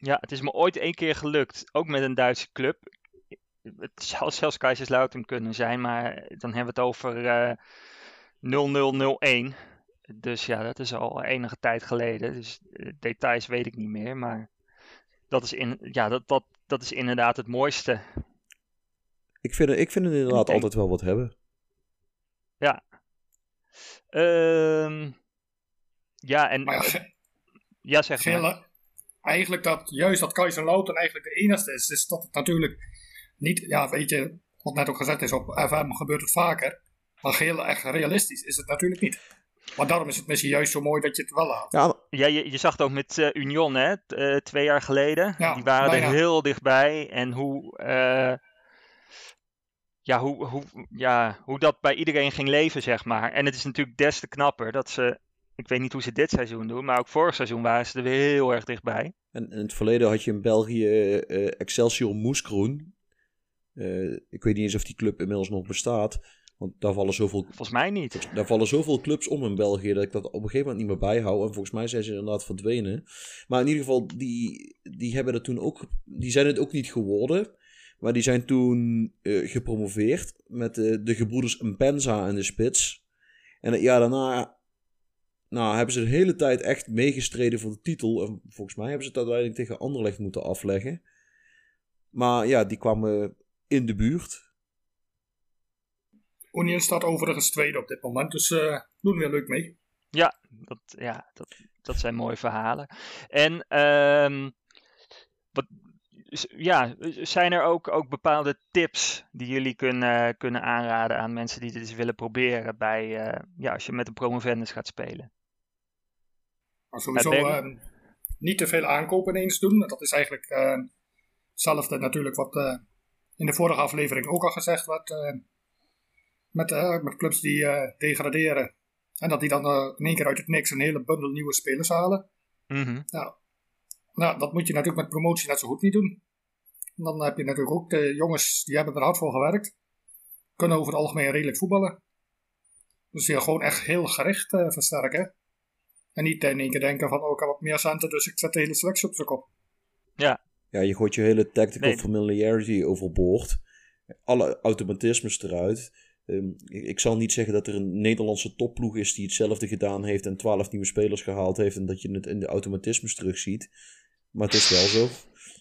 Ja, 0.00 0.18
het 0.20 0.32
is 0.32 0.40
me 0.40 0.50
ooit 0.52 0.76
één 0.76 0.94
keer 0.94 1.14
gelukt. 1.14 1.64
Ook 1.72 1.86
met 1.86 2.02
een 2.02 2.14
Duitse 2.14 2.52
club. 2.52 2.76
Het 3.62 4.02
zou 4.02 4.30
zelfs 4.30 4.56
Kaiserslautern 4.56 5.24
kunnen 5.24 5.54
zijn. 5.54 5.80
Maar 5.80 6.14
dan 6.28 6.54
hebben 6.54 6.74
we 6.74 6.80
het 6.80 6.88
over 6.88 7.24
uh, 8.40 8.70
0001. 9.20 9.54
Dus 10.14 10.46
ja, 10.46 10.62
dat 10.62 10.78
is 10.78 10.94
al 10.94 11.22
enige 11.22 11.56
tijd 11.60 11.82
geleden. 11.82 12.32
Dus 12.32 12.60
uh, 12.70 12.92
details 13.00 13.46
weet 13.46 13.66
ik 13.66 13.76
niet 13.76 13.88
meer. 13.88 14.16
Maar 14.16 14.50
dat 15.28 15.42
is, 15.42 15.52
in, 15.52 15.78
ja, 15.80 16.08
dat, 16.08 16.28
dat, 16.28 16.44
dat 16.66 16.82
is 16.82 16.92
inderdaad 16.92 17.36
het 17.36 17.46
mooiste. 17.46 18.00
Ik 19.40 19.54
vind, 19.54 19.70
ik 19.70 19.90
vind 19.90 20.04
het 20.04 20.14
inderdaad 20.14 20.46
denk... 20.46 20.62
altijd 20.62 20.74
wel 20.74 20.88
wat 20.88 21.00
hebben. 21.00 21.36
Ja. 22.56 22.82
Um, 24.10 25.16
ja, 26.14 26.50
en... 26.50 26.64
Maar 26.64 27.12
ja, 27.80 28.02
zeg 28.02 28.24
maar. 28.24 28.68
Eigenlijk 29.22 29.62
dat, 29.62 29.82
juist 29.84 30.20
dat 30.20 30.32
Kaiserslautern 30.32 30.96
eigenlijk 30.96 31.26
de 31.28 31.40
enige 31.40 31.72
is, 31.74 31.88
is 31.88 32.06
dat 32.06 32.22
het 32.22 32.34
natuurlijk 32.34 32.78
niet, 33.36 33.58
ja, 33.58 33.88
weet 33.88 34.10
je, 34.10 34.38
wat 34.62 34.74
net 34.74 34.88
ook 34.88 34.96
gezegd 34.96 35.22
is, 35.22 35.32
op 35.32 35.60
FM 35.68 35.92
gebeurt 35.92 36.20
het 36.20 36.30
vaker. 36.30 36.80
Maar 37.20 37.38
heel 37.38 37.66
echt 37.66 37.82
realistisch 37.82 38.42
is 38.42 38.56
het 38.56 38.66
natuurlijk 38.66 39.00
niet. 39.00 39.20
Maar 39.76 39.86
daarom 39.86 40.08
is 40.08 40.16
het 40.16 40.26
misschien 40.26 40.50
juist 40.50 40.72
zo 40.72 40.80
mooi 40.80 41.00
dat 41.00 41.16
je 41.16 41.22
het 41.22 41.34
wel 41.34 41.46
laat. 41.46 41.72
Ja, 41.72 41.94
ja 42.10 42.26
je, 42.26 42.50
je 42.50 42.56
zag 42.56 42.72
het 42.72 42.80
ook 42.80 42.90
met 42.90 43.16
uh, 43.16 43.28
Union, 43.32 43.74
hè, 43.74 43.94
uh, 44.08 44.36
twee 44.36 44.64
jaar 44.64 44.82
geleden. 44.82 45.34
Ja, 45.38 45.54
die 45.54 45.62
waren 45.62 45.90
bijna. 45.90 46.06
er 46.06 46.12
heel 46.12 46.42
dichtbij. 46.42 47.10
En 47.10 47.32
hoe, 47.32 47.78
uh, 47.80 48.34
ja, 50.02 50.18
hoe, 50.18 50.46
hoe, 50.46 50.62
ja, 50.90 51.38
hoe 51.44 51.58
dat 51.58 51.80
bij 51.80 51.94
iedereen 51.94 52.32
ging 52.32 52.48
leven, 52.48 52.82
zeg 52.82 53.04
maar. 53.04 53.32
En 53.32 53.44
het 53.44 53.54
is 53.54 53.64
natuurlijk 53.64 53.96
des 53.96 54.20
te 54.20 54.28
knapper 54.28 54.72
dat 54.72 54.90
ze, 54.90 55.18
ik 55.60 55.68
weet 55.68 55.80
niet 55.80 55.92
hoe 55.92 56.02
ze 56.02 56.12
dit 56.12 56.30
seizoen 56.30 56.66
doen, 56.66 56.84
maar 56.84 56.98
ook 56.98 57.08
vorig 57.08 57.34
seizoen 57.34 57.62
waren 57.62 57.86
ze 57.86 57.98
er 57.98 58.04
weer 58.04 58.32
heel 58.32 58.54
erg 58.54 58.64
dichtbij. 58.64 59.12
En 59.30 59.50
in 59.50 59.58
het 59.58 59.72
verleden 59.72 60.08
had 60.08 60.22
je 60.22 60.30
in 60.30 60.40
België 60.40 61.16
Excelsior 61.58 62.14
Moeskroen. 62.14 62.94
ik 64.30 64.42
weet 64.42 64.54
niet 64.54 64.56
eens 64.56 64.74
of 64.74 64.84
die 64.84 64.94
club 64.94 65.20
inmiddels 65.20 65.48
nog 65.48 65.66
bestaat. 65.66 66.20
Want 66.60 66.72
daar 66.78 66.92
vallen 66.92 67.14
zoveel. 67.14 67.42
Volgens 67.42 67.70
mij 67.70 67.90
niet. 67.90 68.28
Daar 68.34 68.46
vallen 68.46 68.66
zoveel 68.66 69.00
clubs 69.00 69.28
om 69.28 69.44
in 69.44 69.54
België 69.54 69.92
dat 69.92 70.02
ik 70.02 70.12
dat 70.12 70.24
op 70.24 70.34
een 70.34 70.50
gegeven 70.50 70.60
moment 70.60 70.78
niet 70.78 70.86
meer 70.86 71.08
bijhoud. 71.08 71.46
En 71.46 71.54
volgens 71.54 71.74
mij 71.74 71.86
zijn 71.86 72.02
ze 72.02 72.10
inderdaad 72.10 72.44
verdwenen. 72.44 73.04
Maar 73.48 73.60
in 73.60 73.66
ieder 73.66 73.82
geval, 73.82 74.06
die, 74.16 74.76
die 74.82 75.14
hebben 75.14 75.34
het 75.34 75.44
toen 75.44 75.58
ook. 75.58 75.86
Die 76.04 76.30
zijn 76.30 76.46
het 76.46 76.58
ook 76.58 76.72
niet 76.72 76.92
geworden. 76.92 77.50
Maar 77.98 78.12
die 78.12 78.22
zijn 78.22 78.44
toen 78.44 79.12
uh, 79.22 79.50
gepromoveerd 79.50 80.42
met 80.46 80.74
de 80.74 81.14
gebroeders 81.14 81.60
Mpenza 81.60 82.28
in 82.28 82.34
de 82.34 82.42
spits. 82.42 83.06
En 83.60 83.72
het 83.72 83.80
jaar 83.80 84.00
daarna 84.00 84.59
nou, 85.50 85.76
hebben 85.76 85.94
ze 85.94 86.00
de 86.00 86.10
hele 86.10 86.34
tijd 86.34 86.60
echt 86.60 86.88
meegestreden 86.88 87.60
voor 87.60 87.70
de 87.70 87.80
titel. 87.80 88.26
En 88.26 88.40
volgens 88.48 88.76
mij 88.76 88.86
hebben 88.86 89.04
ze 89.04 89.08
het 89.08 89.18
uiteindelijk 89.18 89.56
tegen 89.56 89.78
Anderlecht 89.78 90.18
moeten 90.18 90.42
afleggen. 90.42 91.02
Maar 92.10 92.46
ja, 92.46 92.64
die 92.64 92.78
kwamen 92.78 93.36
in 93.66 93.86
de 93.86 93.94
buurt. 93.94 94.52
Union 96.52 96.80
staat 96.80 97.04
overigens 97.04 97.50
tweede 97.50 97.78
op 97.78 97.88
dit 97.88 98.02
moment, 98.02 98.30
dus 98.30 98.50
uh, 98.50 98.80
doen 99.00 99.18
weer 99.18 99.30
leuk 99.30 99.48
mee. 99.48 99.78
Ja, 100.10 100.38
dat, 100.48 100.80
ja 100.86 101.30
dat, 101.34 101.56
dat 101.82 101.96
zijn 101.96 102.14
mooie 102.14 102.36
verhalen. 102.36 102.88
En 103.28 103.78
um, 103.78 104.52
wat, 105.50 105.66
ja, 106.56 106.94
zijn 107.20 107.52
er 107.52 107.62
ook, 107.62 107.88
ook 107.88 108.08
bepaalde 108.08 108.58
tips 108.70 109.24
die 109.32 109.48
jullie 109.48 109.74
kunnen, 109.74 110.36
kunnen 110.36 110.62
aanraden 110.62 111.18
aan 111.18 111.32
mensen 111.32 111.60
die 111.60 111.72
dit 111.72 111.80
eens 111.80 111.94
willen 111.94 112.14
proberen 112.14 112.78
bij, 112.78 113.26
uh, 113.26 113.42
ja, 113.56 113.72
als 113.72 113.86
je 113.86 113.92
met 113.92 114.08
een 114.08 114.14
promovendus 114.14 114.72
gaat 114.72 114.86
spelen? 114.86 115.32
Maar 116.90 117.00
sowieso 117.00 117.32
uh, 117.32 117.76
niet 118.38 118.58
te 118.58 118.66
veel 118.66 118.84
aankopen 118.84 119.36
ineens 119.36 119.58
doen. 119.58 119.78
Dat 119.78 120.02
is 120.02 120.12
eigenlijk 120.12 120.48
hetzelfde 121.50 121.98
natuurlijk 121.98 122.36
wat 122.36 122.80
in 123.36 123.46
de 123.46 123.54
vorige 123.54 123.80
aflevering 123.80 124.26
ook 124.26 124.42
al 124.42 124.50
gezegd 124.50 124.86
werd 124.86 125.10
met, 126.50 126.70
uh, 126.70 127.02
met 127.02 127.16
clubs 127.16 127.40
die 127.40 127.58
uh, 127.58 127.82
degraderen. 127.98 128.74
En 129.16 129.28
dat 129.28 129.40
die 129.40 129.48
dan 129.48 129.66
uh, 129.66 129.92
in 129.96 130.06
één 130.06 130.14
keer 130.14 130.26
uit 130.26 130.38
het 130.38 130.46
niks 130.46 130.70
een 130.70 130.80
hele 130.80 131.04
bundel 131.04 131.30
nieuwe 131.30 131.54
spelers 131.54 131.88
halen. 131.88 132.30
Mm 132.66 132.82
-hmm. 132.82 133.02
nou, 133.06 133.34
nou, 134.12 134.38
dat 134.38 134.52
moet 134.52 134.66
je 134.66 134.72
natuurlijk 134.72 135.02
met 135.02 135.10
promotie 135.10 135.48
net 135.48 135.58
zo 135.58 135.68
goed 135.68 135.82
niet 135.82 135.92
doen. 135.92 136.22
En 136.96 137.04
dan 137.04 137.22
heb 137.22 137.36
je 137.36 137.44
natuurlijk 137.44 137.76
ook 137.76 137.90
de 137.90 138.14
jongens 138.14 138.64
die 138.64 138.76
hebben 138.76 138.94
er 138.94 139.02
hard 139.02 139.18
voor 139.18 139.32
gewerkt. 139.32 139.76
Kunnen 140.56 140.78
over 140.78 140.92
het 140.92 141.02
algemeen 141.02 141.30
redelijk 141.30 141.56
voetballen. 141.56 142.02
Dus 143.10 143.26
je 143.26 143.40
gewoon 143.40 143.62
echt 143.62 143.80
heel 143.80 144.06
gericht 144.06 144.48
versterken. 144.48 145.34
En 146.12 146.24
niet 146.24 146.44
in 146.44 146.60
één 146.60 146.70
keer 146.70 146.80
denken 146.80 147.08
van, 147.08 147.22
oh, 147.22 147.32
ik 147.32 147.38
heb 147.38 147.48
wat 147.48 147.60
meer 147.60 147.78
centen, 147.78 148.08
dus 148.08 148.26
ik 148.26 148.38
zet 148.38 148.52
de 148.52 148.60
hele 148.60 148.74
selectie 148.74 149.08
op 149.08 149.14
zijn 149.14 149.26
kop. 149.26 149.48
Ja, 150.16 150.40
Ja, 150.70 150.80
je 150.80 150.94
gooit 150.94 151.14
je 151.14 151.20
hele 151.20 151.50
tactical 151.50 151.88
Nee. 151.88 151.98
familiarity 151.98 152.82
overboord. 152.84 153.58
Alle 154.24 154.58
automatismes 154.62 155.42
eruit. 155.42 155.92
Ehm, 156.26 156.48
ik, 156.64 156.82
ik 156.84 157.00
zal 157.00 157.16
niet 157.16 157.32
zeggen 157.32 157.52
dat 157.52 157.66
er 157.66 157.74
een 157.74 158.00
Nederlandse 158.00 158.54
topploeg 158.54 158.96
is 158.96 159.14
die 159.14 159.24
hetzelfde 159.24 159.68
gedaan 159.68 160.04
heeft 160.04 160.26
en 160.26 160.36
12 160.36 160.70
nieuwe 160.70 160.86
spelers 160.86 161.22
gehaald 161.22 161.56
heeft 161.56 161.76
en 161.76 161.86
dat 161.86 162.02
je 162.02 162.10
het 162.10 162.26
in 162.26 162.40
de 162.40 162.46
automatismes 162.46 163.14
terugziet. 163.14 163.70
Maar 164.30 164.46
het 164.46 164.56
is 164.56 164.70
wel 164.70 164.86
zo. 164.86 165.08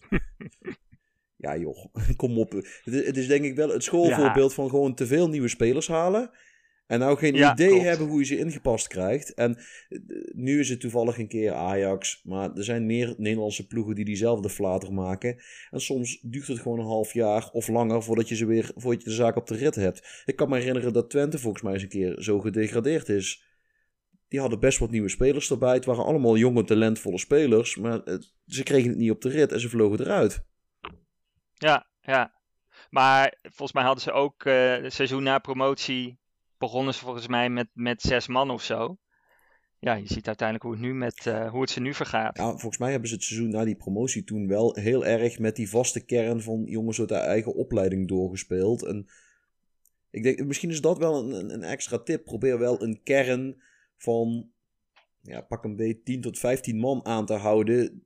ja 1.46 1.58
joh, 1.58 1.86
kom 2.16 2.38
op. 2.38 2.52
Het 2.52 2.94
is, 2.94 3.06
het 3.06 3.18
is 3.18 3.28
denk 3.28 3.46
ik 3.46 3.56
wel 3.56 3.70
het 3.70 3.84
schoolvoorbeeld 3.84 4.54
van 4.54 4.70
gewoon 4.70 4.96
te 4.96 5.08
veel 5.08 5.30
nieuwe 5.30 5.48
spelers 5.48 5.88
halen. 5.88 6.32
En 6.90 7.00
nou 7.00 7.18
geen 7.18 7.34
Ja, 7.36 7.54
idee 7.54 7.68
klopt. 7.70 7.84
hebben 7.84 8.08
hoe 8.08 8.20
je 8.20 8.26
ze 8.26 8.38
ingepast 8.38 8.88
krijgt. 8.88 9.34
En 9.34 9.56
eh, 9.90 10.00
nu 10.34 10.60
is 10.60 10.70
het 10.70 10.80
toevallig 10.80 11.18
een 11.18 11.28
keer 11.28 11.54
Ajax. 11.54 12.22
Maar 12.24 12.54
er 12.56 12.64
zijn 12.64 12.86
meer 12.86 13.14
Nederlandse 13.18 13.68
ploegen 13.68 13.96
die 13.96 14.06
diezelfde 14.06 14.50
flater 14.50 14.94
maken. 14.94 15.42
En 15.70 15.82
soms 15.82 16.20
duurt 16.22 16.48
het 16.48 16.60
gewoon 16.60 16.80
een 16.80 16.86
half 16.86 17.14
jaar 17.14 17.50
of 17.52 17.68
langer 17.68 18.04
voordat 18.04 18.30
je, 18.30 18.36
ze 18.36 18.46
weer, 18.46 18.72
voordat 18.76 19.04
je 19.04 19.10
de 19.10 19.16
zaak 19.16 19.36
op 19.36 19.48
de 19.48 19.56
rit 19.56 19.76
hebt. 19.76 20.24
Ik 20.26 20.36
kan 20.36 20.50
me 20.50 20.58
herinneren 20.58 20.94
dat 20.94 21.10
Twente 21.10 21.40
volgens 21.40 21.64
mij 21.64 21.74
eens 21.74 21.84
een 21.84 21.90
keer 21.90 22.16
zo 22.22 22.40
gedegradeerd 22.40 23.10
is. 23.10 23.44
Die 24.28 24.40
hadden 24.40 24.60
best 24.60 24.78
wat 24.80 24.92
nieuwe 24.92 25.10
spelers 25.10 25.50
erbij. 25.52 25.74
Het 25.74 25.86
waren 25.86 26.06
allemaal 26.06 26.38
jonge, 26.38 26.64
talentvolle 26.64 27.20
spelers. 27.20 27.76
Maar 27.78 28.04
eh, 28.04 28.18
ze 28.46 28.64
kregen 28.64 28.90
het 28.90 28.98
niet 28.98 29.12
op 29.12 29.22
de 29.22 29.30
rit 29.30 29.52
en 29.52 29.60
ze 29.60 29.70
vlogen 29.70 30.00
eruit. 30.00 30.44
ja, 31.54 31.88
ja. 32.02 32.38
Maar 32.90 33.38
volgens 33.42 33.74
mij 33.74 33.84
hadden 33.84 34.04
ze 34.04 34.12
ook 34.12 34.44
het 34.44 34.94
seizoen 34.94 35.24
na 35.24 35.40
promotie. 35.40 36.19
Begonnen 36.60 36.94
ze 36.94 37.00
volgens 37.00 37.28
mij 37.28 37.50
met, 37.50 37.68
met 37.74 38.02
zes 38.02 38.28
man 38.28 38.50
of 38.50 38.64
zo. 38.64 38.98
Ja, 39.80 39.94
je 39.94 40.08
ziet 40.08 40.28
uiteindelijk 40.28 40.68
hoe 40.68 40.74
het, 40.78 40.84
nu 40.86 40.94
met, 40.94 41.26
eh, 41.28 41.50
hoe 41.52 41.62
het 41.62 41.70
ze 41.70 41.80
nu 41.82 41.94
vergaat. 41.94 42.38
Volgens 42.50 42.78
mij 42.78 42.92
hebben 42.92 43.10
ze 43.10 43.16
het 43.16 43.24
seizoen 43.24 43.50
na 43.50 43.64
die 43.66 43.76
promotie 43.76 44.24
toen 44.24 44.48
wel 44.48 44.76
heel 44.76 45.06
erg 45.06 45.40
met 45.40 45.56
die 45.56 45.70
vaste 45.70 46.06
kern 46.06 46.42
van 46.42 46.64
jongens 46.66 47.00
uit 47.00 47.10
de 47.10 47.16
eigen 47.16 47.54
opleiding 47.56 48.08
doorgespeeld. 48.08 48.86
En 48.86 49.08
ik 50.12 50.24
denk, 50.24 50.46
misschien 50.46 50.70
is 50.70 50.82
dat 50.82 50.98
wel 50.98 51.24
een, 51.24 51.32
een- 51.32 51.54
een 51.54 51.64
extra 51.64 51.98
tip. 51.98 52.24
Probeer 52.24 52.60
wel 52.60 52.84
een 52.84 53.04
kern 53.04 53.62
van, 53.98 54.50
ja, 55.22 55.42
pak 55.42 55.64
een 55.64 55.76
beetje 55.76 56.02
10 56.04 56.22
tot 56.22 56.40
15 56.40 56.78
man 56.78 57.06
aan 57.06 57.26
te 57.26 57.34
houden 57.34 58.04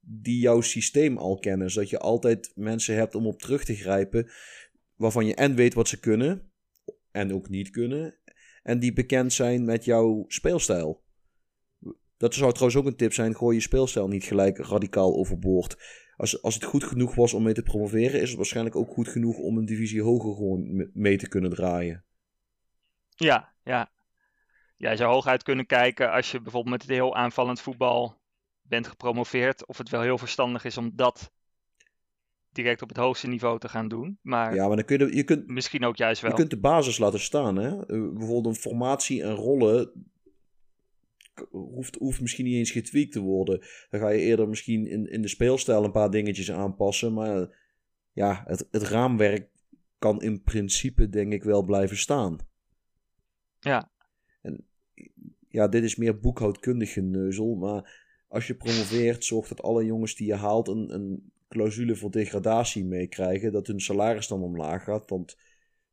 die 0.00 0.40
jouw 0.40 0.60
systeem 0.60 1.16
al 1.18 1.38
kennen. 1.38 1.70
Zodat 1.70 1.90
je 1.90 1.98
altijd 1.98 2.52
mensen 2.54 2.94
hebt 2.94 3.14
om 3.14 3.26
op 3.26 3.38
terug 3.40 3.64
te 3.64 3.74
grijpen 3.74 4.30
waarvan 4.96 5.26
je 5.26 5.34
en 5.34 5.54
weet 5.54 5.74
wat 5.74 5.88
ze 5.88 6.00
kunnen 6.00 6.47
en 7.18 7.34
ook 7.34 7.48
niet 7.48 7.70
kunnen. 7.70 8.18
En 8.62 8.78
die 8.78 8.92
bekend 8.92 9.32
zijn 9.32 9.64
met 9.64 9.84
jouw 9.84 10.24
speelstijl. 10.28 11.02
Dat 12.16 12.34
zou 12.34 12.52
trouwens 12.52 12.80
ook 12.80 12.86
een 12.86 12.96
tip 12.96 13.12
zijn. 13.12 13.36
Gooi 13.36 13.56
je 13.56 13.62
speelstijl 13.62 14.08
niet 14.08 14.24
gelijk 14.24 14.58
radicaal 14.58 15.14
overboord. 15.14 15.76
Als, 16.16 16.42
als 16.42 16.54
het 16.54 16.64
goed 16.64 16.84
genoeg 16.84 17.14
was 17.14 17.34
om 17.34 17.42
mee 17.42 17.54
te 17.54 17.62
promoveren, 17.62 18.20
is 18.20 18.28
het 18.28 18.36
waarschijnlijk 18.36 18.76
ook 18.76 18.92
goed 18.92 19.08
genoeg 19.08 19.36
om 19.36 19.58
een 19.58 19.64
divisie 19.64 20.02
hoger 20.02 20.34
gewoon 20.34 20.76
me- 20.76 20.90
mee 20.92 21.16
te 21.16 21.28
kunnen 21.28 21.50
draaien. 21.50 22.04
Ja, 23.16 23.52
ja. 23.64 23.90
Jij 24.76 24.96
zou 24.96 25.12
hooguit 25.12 25.42
kunnen 25.42 25.66
kijken 25.66 26.12
als 26.12 26.30
je 26.30 26.40
bijvoorbeeld 26.40 26.72
met 26.72 26.82
het 26.82 26.90
heel 26.90 27.16
aanvallend 27.16 27.60
voetbal 27.60 28.20
bent 28.62 28.86
gepromoveerd. 28.86 29.66
Of 29.66 29.78
het 29.78 29.88
wel 29.88 30.02
heel 30.02 30.18
verstandig 30.18 30.64
is 30.64 30.76
om 30.76 30.92
dat 30.94 31.32
direct 32.62 32.82
op 32.82 32.88
het 32.88 32.96
hoogste 32.96 33.28
niveau 33.28 33.58
te 33.58 33.68
gaan 33.68 33.88
doen. 33.88 34.18
Maar 34.22 34.54
Ja, 34.54 34.66
maar 34.66 34.76
dan 34.76 34.84
kun 34.84 34.98
je, 34.98 35.16
je, 35.16 35.24
kunt, 35.24 35.46
misschien 35.46 35.84
ook 35.84 35.96
juist 35.96 36.22
wel. 36.22 36.30
je 36.30 36.36
kunt 36.36 36.50
de 36.50 36.58
basis 36.58 36.98
laten 36.98 37.20
staan. 37.20 37.56
Hè? 37.56 37.68
Eh, 37.68 38.12
bijvoorbeeld 38.12 38.46
een 38.46 38.60
formatie 38.60 39.22
en 39.22 39.34
rollen 39.34 39.92
hoeft, 41.50 41.94
hoeft 41.94 42.20
misschien 42.20 42.44
niet 42.44 42.54
eens 42.54 42.70
getweakt 42.70 43.12
te 43.12 43.20
worden. 43.20 43.60
Dan 43.90 44.00
ga 44.00 44.08
je 44.08 44.20
eerder 44.20 44.48
misschien 44.48 44.86
in, 44.86 45.10
in 45.10 45.22
de 45.22 45.28
speelstijl 45.28 45.84
een 45.84 45.92
paar 45.92 46.10
dingetjes 46.10 46.52
aanpassen. 46.52 47.12
Maar 47.12 47.58
ja, 48.12 48.42
het, 48.46 48.68
het 48.70 48.82
raamwerk 48.82 49.48
kan 49.98 50.22
in 50.22 50.42
principe 50.42 51.08
denk 51.08 51.32
ik 51.32 51.42
wel 51.42 51.62
blijven 51.62 51.96
staan. 51.96 52.38
Ja. 53.60 53.90
En 54.42 54.66
ja, 55.48 55.68
dit 55.68 55.82
is 55.82 55.96
meer 55.96 56.18
boekhoudkundig 56.18 56.92
geneuzel. 56.92 57.54
Maar 57.54 58.06
als 58.28 58.46
je 58.46 58.54
promoveert, 58.54 59.24
zorg 59.24 59.48
dat 59.48 59.62
alle 59.62 59.84
jongens 59.84 60.14
die 60.14 60.26
je 60.26 60.34
haalt 60.34 60.68
een, 60.68 60.94
een 60.94 61.32
clausule 61.48 61.96
voor 61.96 62.10
degradatie 62.10 62.84
meekrijgen. 62.84 63.52
Dat 63.52 63.66
hun 63.66 63.80
salaris 63.80 64.28
dan 64.28 64.42
omlaag 64.42 64.84
gaat. 64.84 65.10
Want 65.10 65.36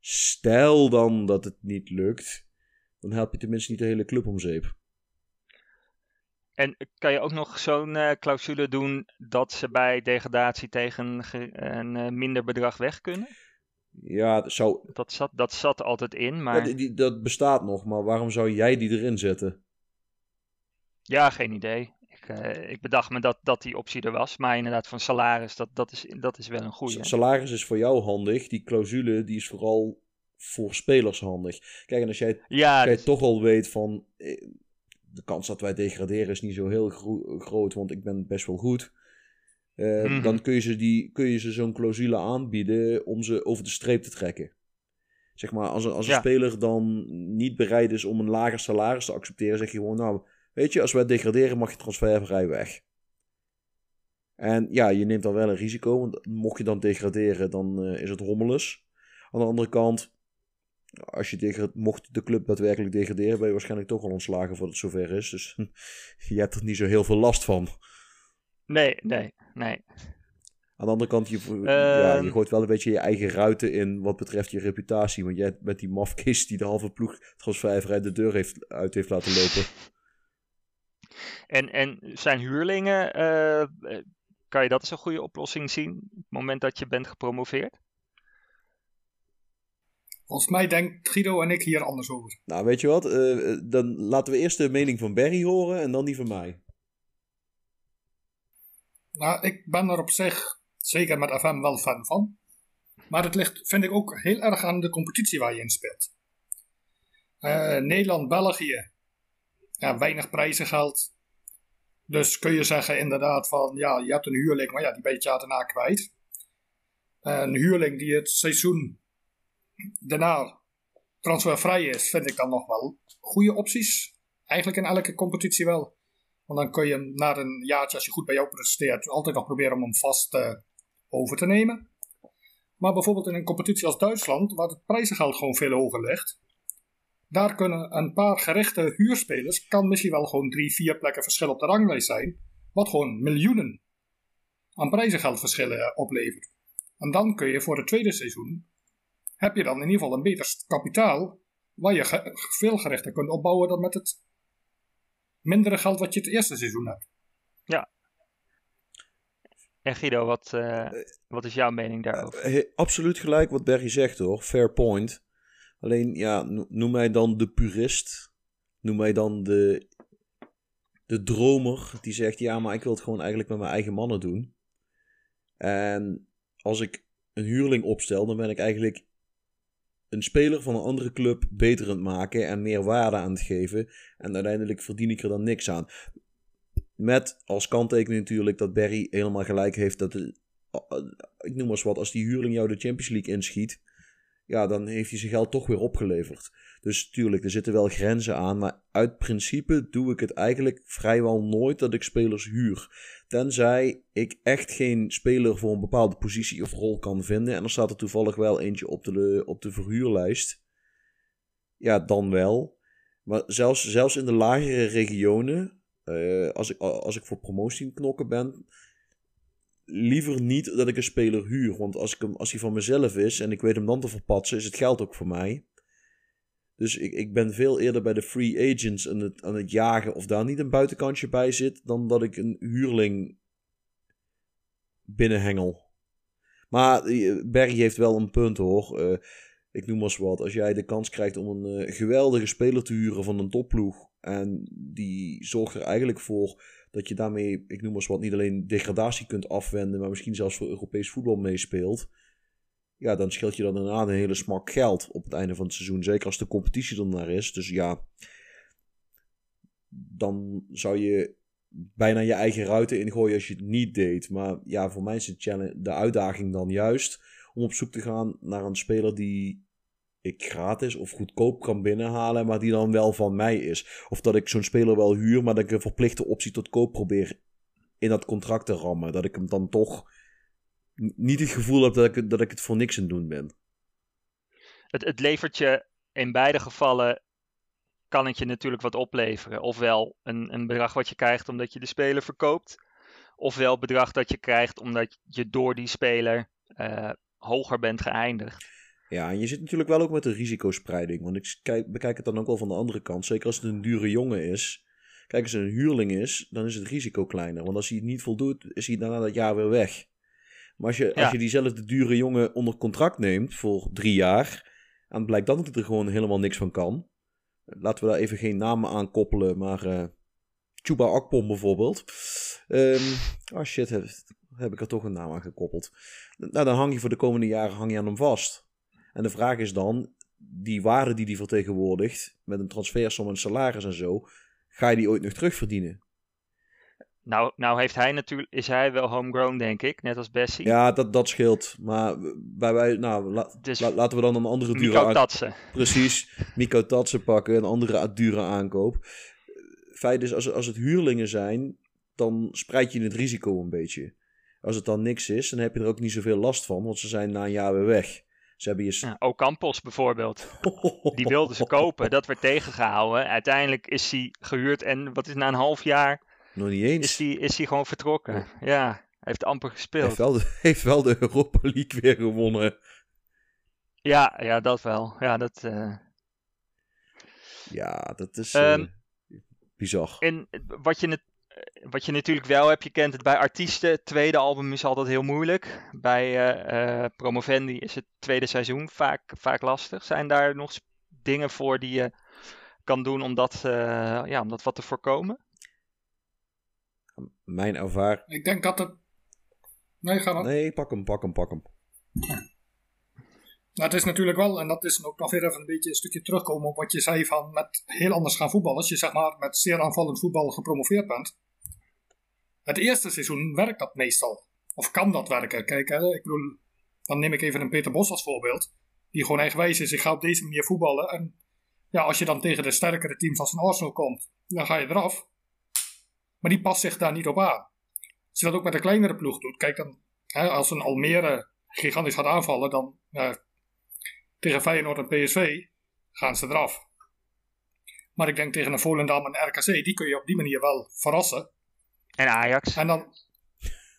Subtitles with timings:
[0.00, 2.46] stel dan dat het niet lukt,
[3.00, 4.74] dan help je tenminste niet de hele club om zeep.
[6.54, 11.96] En kan je ook nog zo'n eh, clausule doen dat ze bij degradatie tegen een
[11.96, 13.28] eh, minder bedrag weg kunnen?
[14.00, 17.64] Ja, dat zou, Dat zat, dat zat altijd in, maar ja, die, die- dat bestaat
[17.64, 19.64] nog, maar waarom zou jij die erin zetten?
[21.02, 21.92] ja, geen idee.
[22.28, 25.56] Ik, eh, ik bedacht me dat, dat die optie er was, maar inderdaad van salaris,
[25.56, 27.04] dat, dat, is, dat is wel een goede.
[27.04, 30.02] Salaris is voor jou handig, die clausule die is vooral
[30.36, 31.58] voor spelers handig.
[31.86, 34.40] Kijk, en als jij Ja, jij dus- toch al weet van eh,
[35.12, 38.46] de kans dat wij degraderen is niet zo heel gro- groot, want ik ben best
[38.46, 38.92] wel goed.
[39.74, 40.22] Eh, Mhm.
[40.22, 43.70] Dan kun je ze, die, kun je ze zo'n clausule aanbieden om ze over de
[43.70, 44.50] streep te trekken.
[45.34, 46.18] Zeg maar, als een, als een Ja.
[46.18, 47.04] speler dan
[47.36, 50.20] niet bereid is om een lager salaris te accepteren, zeg je gewoon, nou,
[50.56, 52.80] weet je, als wij degraderen mag je transfervrij weg.
[54.34, 58.02] En ja, je neemt dan wel een risico, want mocht je dan degraderen, dan eh,
[58.02, 58.86] is het hommeles.
[59.30, 60.14] Aan de andere kant,
[61.04, 64.76] als je mocht de club daadwerkelijk degraderen, ben je waarschijnlijk toch al ontslagen voordat het
[64.76, 65.30] zover is.
[65.30, 65.58] Dus
[66.28, 67.68] je hebt er niet zo heel veel last van.
[68.66, 69.84] nee, nee, nee.
[70.76, 72.24] Aan de andere kant, je, ja, Ehm.
[72.24, 75.24] je gooit wel een beetje je eigen ruiten in wat betreft je reputatie.
[75.24, 79.10] Want jij bent die mafkist die de halve ploeg transfervrij de deur heeft, uit heeft
[79.10, 79.94] laten lopen.
[81.46, 83.68] En, en zijn huurlingen, eh, eh,
[84.48, 87.78] kan je dat als een goede oplossing zien op het moment dat je bent gepromoveerd?
[90.26, 92.40] Volgens mij denkt Guido en ik hier anders over.
[92.44, 93.04] Nou, weet je wat?
[93.04, 96.60] Eh, dan laten we eerst de mening van Barry horen en dan die van mij.
[99.12, 102.38] Nou, ik ben er op zich, zeker met FM, wel fan van.
[103.08, 106.14] Maar het ligt, vind ik, ook heel erg aan de competitie waar je in speelt.
[107.38, 108.90] Eh, Nederland, België,
[109.76, 111.14] ja, weinig prijzengeld.
[112.04, 115.12] Dus kun je zeggen inderdaad van, ja, je hebt een huurling, maar ja, die ben
[115.12, 116.12] je het daarna kwijt.
[117.20, 119.00] Eh, een huurling die het seizoen
[120.00, 120.60] daarna
[121.20, 124.14] transfervrij is, vind ik dan nog wel goede opties.
[124.44, 125.96] Eigenlijk in elke competitie wel.
[126.44, 129.44] Want dan kun je na een jaartje, als je goed bij jou presteert, altijd nog
[129.44, 130.54] proberen om hem vast eh,
[131.08, 131.90] over te nemen.
[132.76, 136.40] Maar bijvoorbeeld in een competitie als Duitsland, waar het prijzengeld gewoon veel hoger ligt,
[137.28, 141.60] daar kunnen een paar gerichte huurspelers, kan misschien wel gewoon drie, vier plekken verschil op
[141.60, 142.38] de ranglijst zijn,
[142.72, 143.80] wat gewoon miljoenen
[144.74, 146.50] aan prijzengeldverschillen eh, oplevert.
[146.98, 148.66] En dan kun je voor het tweede seizoen,
[149.36, 151.40] heb je dan in ieder geval een beter kapitaal,
[151.74, 154.22] waar je ge- veel gerichter kunt opbouwen dan met het
[155.40, 157.06] mindere geld wat je het eerste seizoen hebt.
[159.82, 160.90] En Guido, wat, eh,
[161.26, 162.42] wat is jouw mening daarover?
[162.42, 164.42] He- absoluut gelijk wat Berry zegt hoor.
[164.42, 165.24] Fair point.
[165.80, 168.34] Alleen, ja, no- noem mij dan de purist.
[168.80, 169.86] Noem mij dan de,
[171.06, 174.20] de dromer die zegt: ja, maar ik wil het gewoon eigenlijk met mijn eigen mannen
[174.20, 174.54] doen.
[175.56, 179.04] En als ik een huurling opstel, dan ben ik eigenlijk
[180.08, 183.40] een speler van een andere club beter aan het maken en meer waarde aan het
[183.40, 183.88] geven.
[184.18, 185.86] En uiteindelijk verdien ik er dan niks aan.
[186.94, 190.40] Met als kanttekening natuurlijk dat Barry helemaal gelijk heeft dat het,
[191.38, 193.80] ik noem maar eens wat, als die huurling jou de Champions League inschiet,
[194.46, 196.50] ja, dan heeft hij zijn geld toch weer opgeleverd.
[196.80, 201.42] Dus tuurlijk, er zitten wel grenzen aan, maar uit principe doe ik het eigenlijk vrijwel
[201.42, 202.88] nooit dat ik spelers huur.
[203.28, 207.70] Tenzij ik echt geen speler voor een bepaalde positie of rol kan vinden en er
[207.70, 210.62] staat er toevallig wel eentje op de, op de verhuurlijst.
[211.76, 212.78] Ja, dan wel.
[213.22, 218.28] Maar zelfs, zelfs in de lagere regionen, eh, als, ik, als ik voor promotie knokken
[218.28, 218.66] ben,
[219.86, 221.76] liever niet dat ik een speler huur.
[221.76, 224.08] Want als, ik hem, als hij van mezelf is en ik weet hem dan te
[224.08, 225.64] verpatsen, is het geld ook voor mij.
[226.76, 230.14] Dus ik, ik ben veel eerder bij de free agents aan het, aan het jagen
[230.14, 233.36] of daar niet een buitenkantje bij zit, dan dat ik een huurling
[235.02, 235.84] binnenhengel.
[236.68, 239.00] Maar eh, Barry heeft wel een punt hoor.
[239.00, 239.18] Eh,
[239.70, 240.40] ik noem maar eens wat.
[240.40, 244.08] Als jij de kans krijgt om een eh, geweldige speler te huren van een topploeg.
[244.20, 246.62] En die zorgt er eigenlijk voor
[246.96, 250.00] dat je daarmee, ik noem maar eens wat, niet alleen degradatie kunt afwenden.
[250.00, 252.08] Maar misschien zelfs voor Europees voetbal meespeelt.
[252.96, 255.74] Ja, dan scheelt je dan daarna een hele smak geld op het einde van het
[255.74, 256.02] seizoen.
[256.02, 257.52] Zeker als de competitie er naar is.
[257.52, 258.04] Dus ja,
[259.88, 261.34] dan zou je
[261.68, 264.30] bijna je eigen ruiten ingooien als je het niet deed.
[264.30, 267.22] Maar ja, voor mij is de, de uitdaging dan juist
[267.54, 269.65] om op zoek te gaan naar een speler die
[270.26, 274.06] ik gratis of goedkoop kan binnenhalen, maar die dan wel van mij is.
[274.08, 276.92] Of dat ik zo'n speler wel huur, maar dat ik een verplichte optie tot koop
[276.92, 277.40] probeer
[277.98, 279.12] in dat contract te rammen.
[279.12, 280.10] Dat ik hem dan toch
[281.16, 283.54] niet het gevoel heb dat ik, dat ik het voor niks aan het doen ben.
[284.86, 287.22] Het, het levert je in beide gevallen
[288.08, 289.60] kan het je natuurlijk wat opleveren.
[289.60, 292.84] Ofwel een, een bedrag wat je krijgt omdat je de speler verkoopt.
[293.36, 298.75] Ofwel bedrag dat je krijgt omdat je door die speler eh, hoger bent geëindigd.
[299.08, 301.22] Ja, en je zit natuurlijk wel ook met de risicospreiding.
[301.22, 303.26] Want ik kijk, bekijk het dan ook wel van de andere kant.
[303.26, 304.84] Zeker als het een dure jongen is.
[305.26, 307.64] Kijk, als het een huurling is, dan is het risico kleiner.
[307.64, 310.06] Want als hij het niet voldoet, is hij daarna dat jaar weer weg.
[310.76, 311.22] Maar als je, Ja.
[311.22, 314.74] als je diezelfde dure jongen onder contract neemt voor drie jaar.
[315.08, 317.06] En het blijkt dan dat hij er gewoon helemaal niks van kan.
[317.64, 319.86] Laten we daar even geen namen aan koppelen, maar.
[319.86, 320.04] eh
[320.82, 322.04] Chuba Akpom bijvoorbeeld.
[322.68, 323.02] Ehm
[323.54, 324.04] oh shit, heb,
[324.56, 325.90] heb ik er toch een naam aan gekoppeld.
[326.36, 328.65] Nou, dan hang je voor de komende jaren hang je aan hem vast.
[329.16, 333.84] En de vraag is dan, die waarde die die vertegenwoordigt, met een transfersom en salaris
[333.84, 334.26] en zo,
[334.68, 336.00] ga je die ooit nog terugverdienen?
[337.22, 340.66] Nou, nou heeft hij natuurlijk, is hij wel homegrown, denk ik, net als Bessie.
[340.66, 341.76] Ja, dat, dat scheelt.
[341.80, 345.54] Maar bij wij, nou, la- Dus la- laten we dan een andere dure Tatsen.
[345.72, 348.96] Precies, Nico Tatsen pakken, een andere dure aankoop.
[349.94, 351.76] Feit is, als, als het huurlingen zijn,
[352.14, 354.14] dan spreid je het risico een beetje.
[354.60, 356.98] Als het dan niks is, dan heb je er ook niet zoveel last van, want
[356.98, 358.24] ze zijn na een jaar weer weg.
[358.56, 358.92] Ze hebben je...
[358.92, 360.58] s- Ja, Ocampos bijvoorbeeld.
[361.16, 363.26] Die wilden ze kopen, dat werd tegengehouden.
[363.28, 366.22] Uiteindelijk is hij gehuurd en wat is na een half jaar
[366.54, 367.06] Nog niet eens.
[367.06, 368.46] is hij is gewoon vertrokken.
[368.60, 370.04] Ja, heeft amper gespeeld.
[370.04, 372.78] heeft, wel de, heeft wel de Europa League weer gewonnen.
[373.94, 375.16] Ja, ja, dat wel.
[375.20, 375.96] Ja, dat, eh,
[377.70, 378.86] Ja, dat is Ehm,
[379.76, 380.16] bizar.
[380.18, 381.18] En wat je,
[381.90, 383.90] wat je natuurlijk wel hebt, je kent het bij artiesten.
[383.90, 385.88] Het tweede album is altijd heel moeilijk.
[385.92, 390.04] Bij eh, eh, Promovendi is het tweede seizoen vaak, vaak lastig.
[390.04, 390.72] Zijn daar nog
[391.22, 392.12] dingen voor die je
[392.84, 395.44] kan doen om dat, eh, ja, om dat wat te voorkomen?
[397.44, 398.26] Mijn ervaring...
[398.26, 398.94] Ik denk dat het.
[399.98, 400.44] Nee, ga maar.
[400.44, 401.62] Nee, pak hem, pak hem, pak hem.
[403.72, 405.96] Nou, het is natuurlijk wel, en dat is ook nog weer even een beetje een
[405.96, 408.76] stukje terugkomen op wat je zei van met heel anders gaan voetballen.
[408.76, 411.36] Als je zeg maar met zeer aanvallend voetbal gepromoveerd bent.
[412.66, 414.44] Het eerste seizoen werkt dat meestal.
[414.74, 415.64] Of kan dat werken?
[415.64, 416.56] Kijk, hè, ik bedoel,
[417.02, 418.74] dan neem ik even een Peter Bos als voorbeeld.
[419.10, 421.08] Die gewoon eigenwijs is, ik ga op deze manier voetballen.
[421.08, 421.36] En
[421.90, 424.88] ja, als je dan tegen de sterkere teams als een Arsenal komt, dan ga je
[424.88, 425.26] eraf.
[426.38, 427.68] Maar die past zich daar niet op aan.
[428.30, 431.48] Als je dat ook met een kleinere ploeg doet, kijk dan, hè, als een Almere
[431.68, 433.38] gigantisch gaat aanvallen, dan ja,
[434.38, 435.64] tegen Feyenoord en PSV
[436.12, 436.86] gaan ze eraf.
[438.14, 440.90] Maar ik denk tegen een Volendam en RKC, die kun je op die manier wel
[440.92, 441.50] verrassen.
[442.16, 442.76] En Ajax?
[442.76, 443.14] En dan,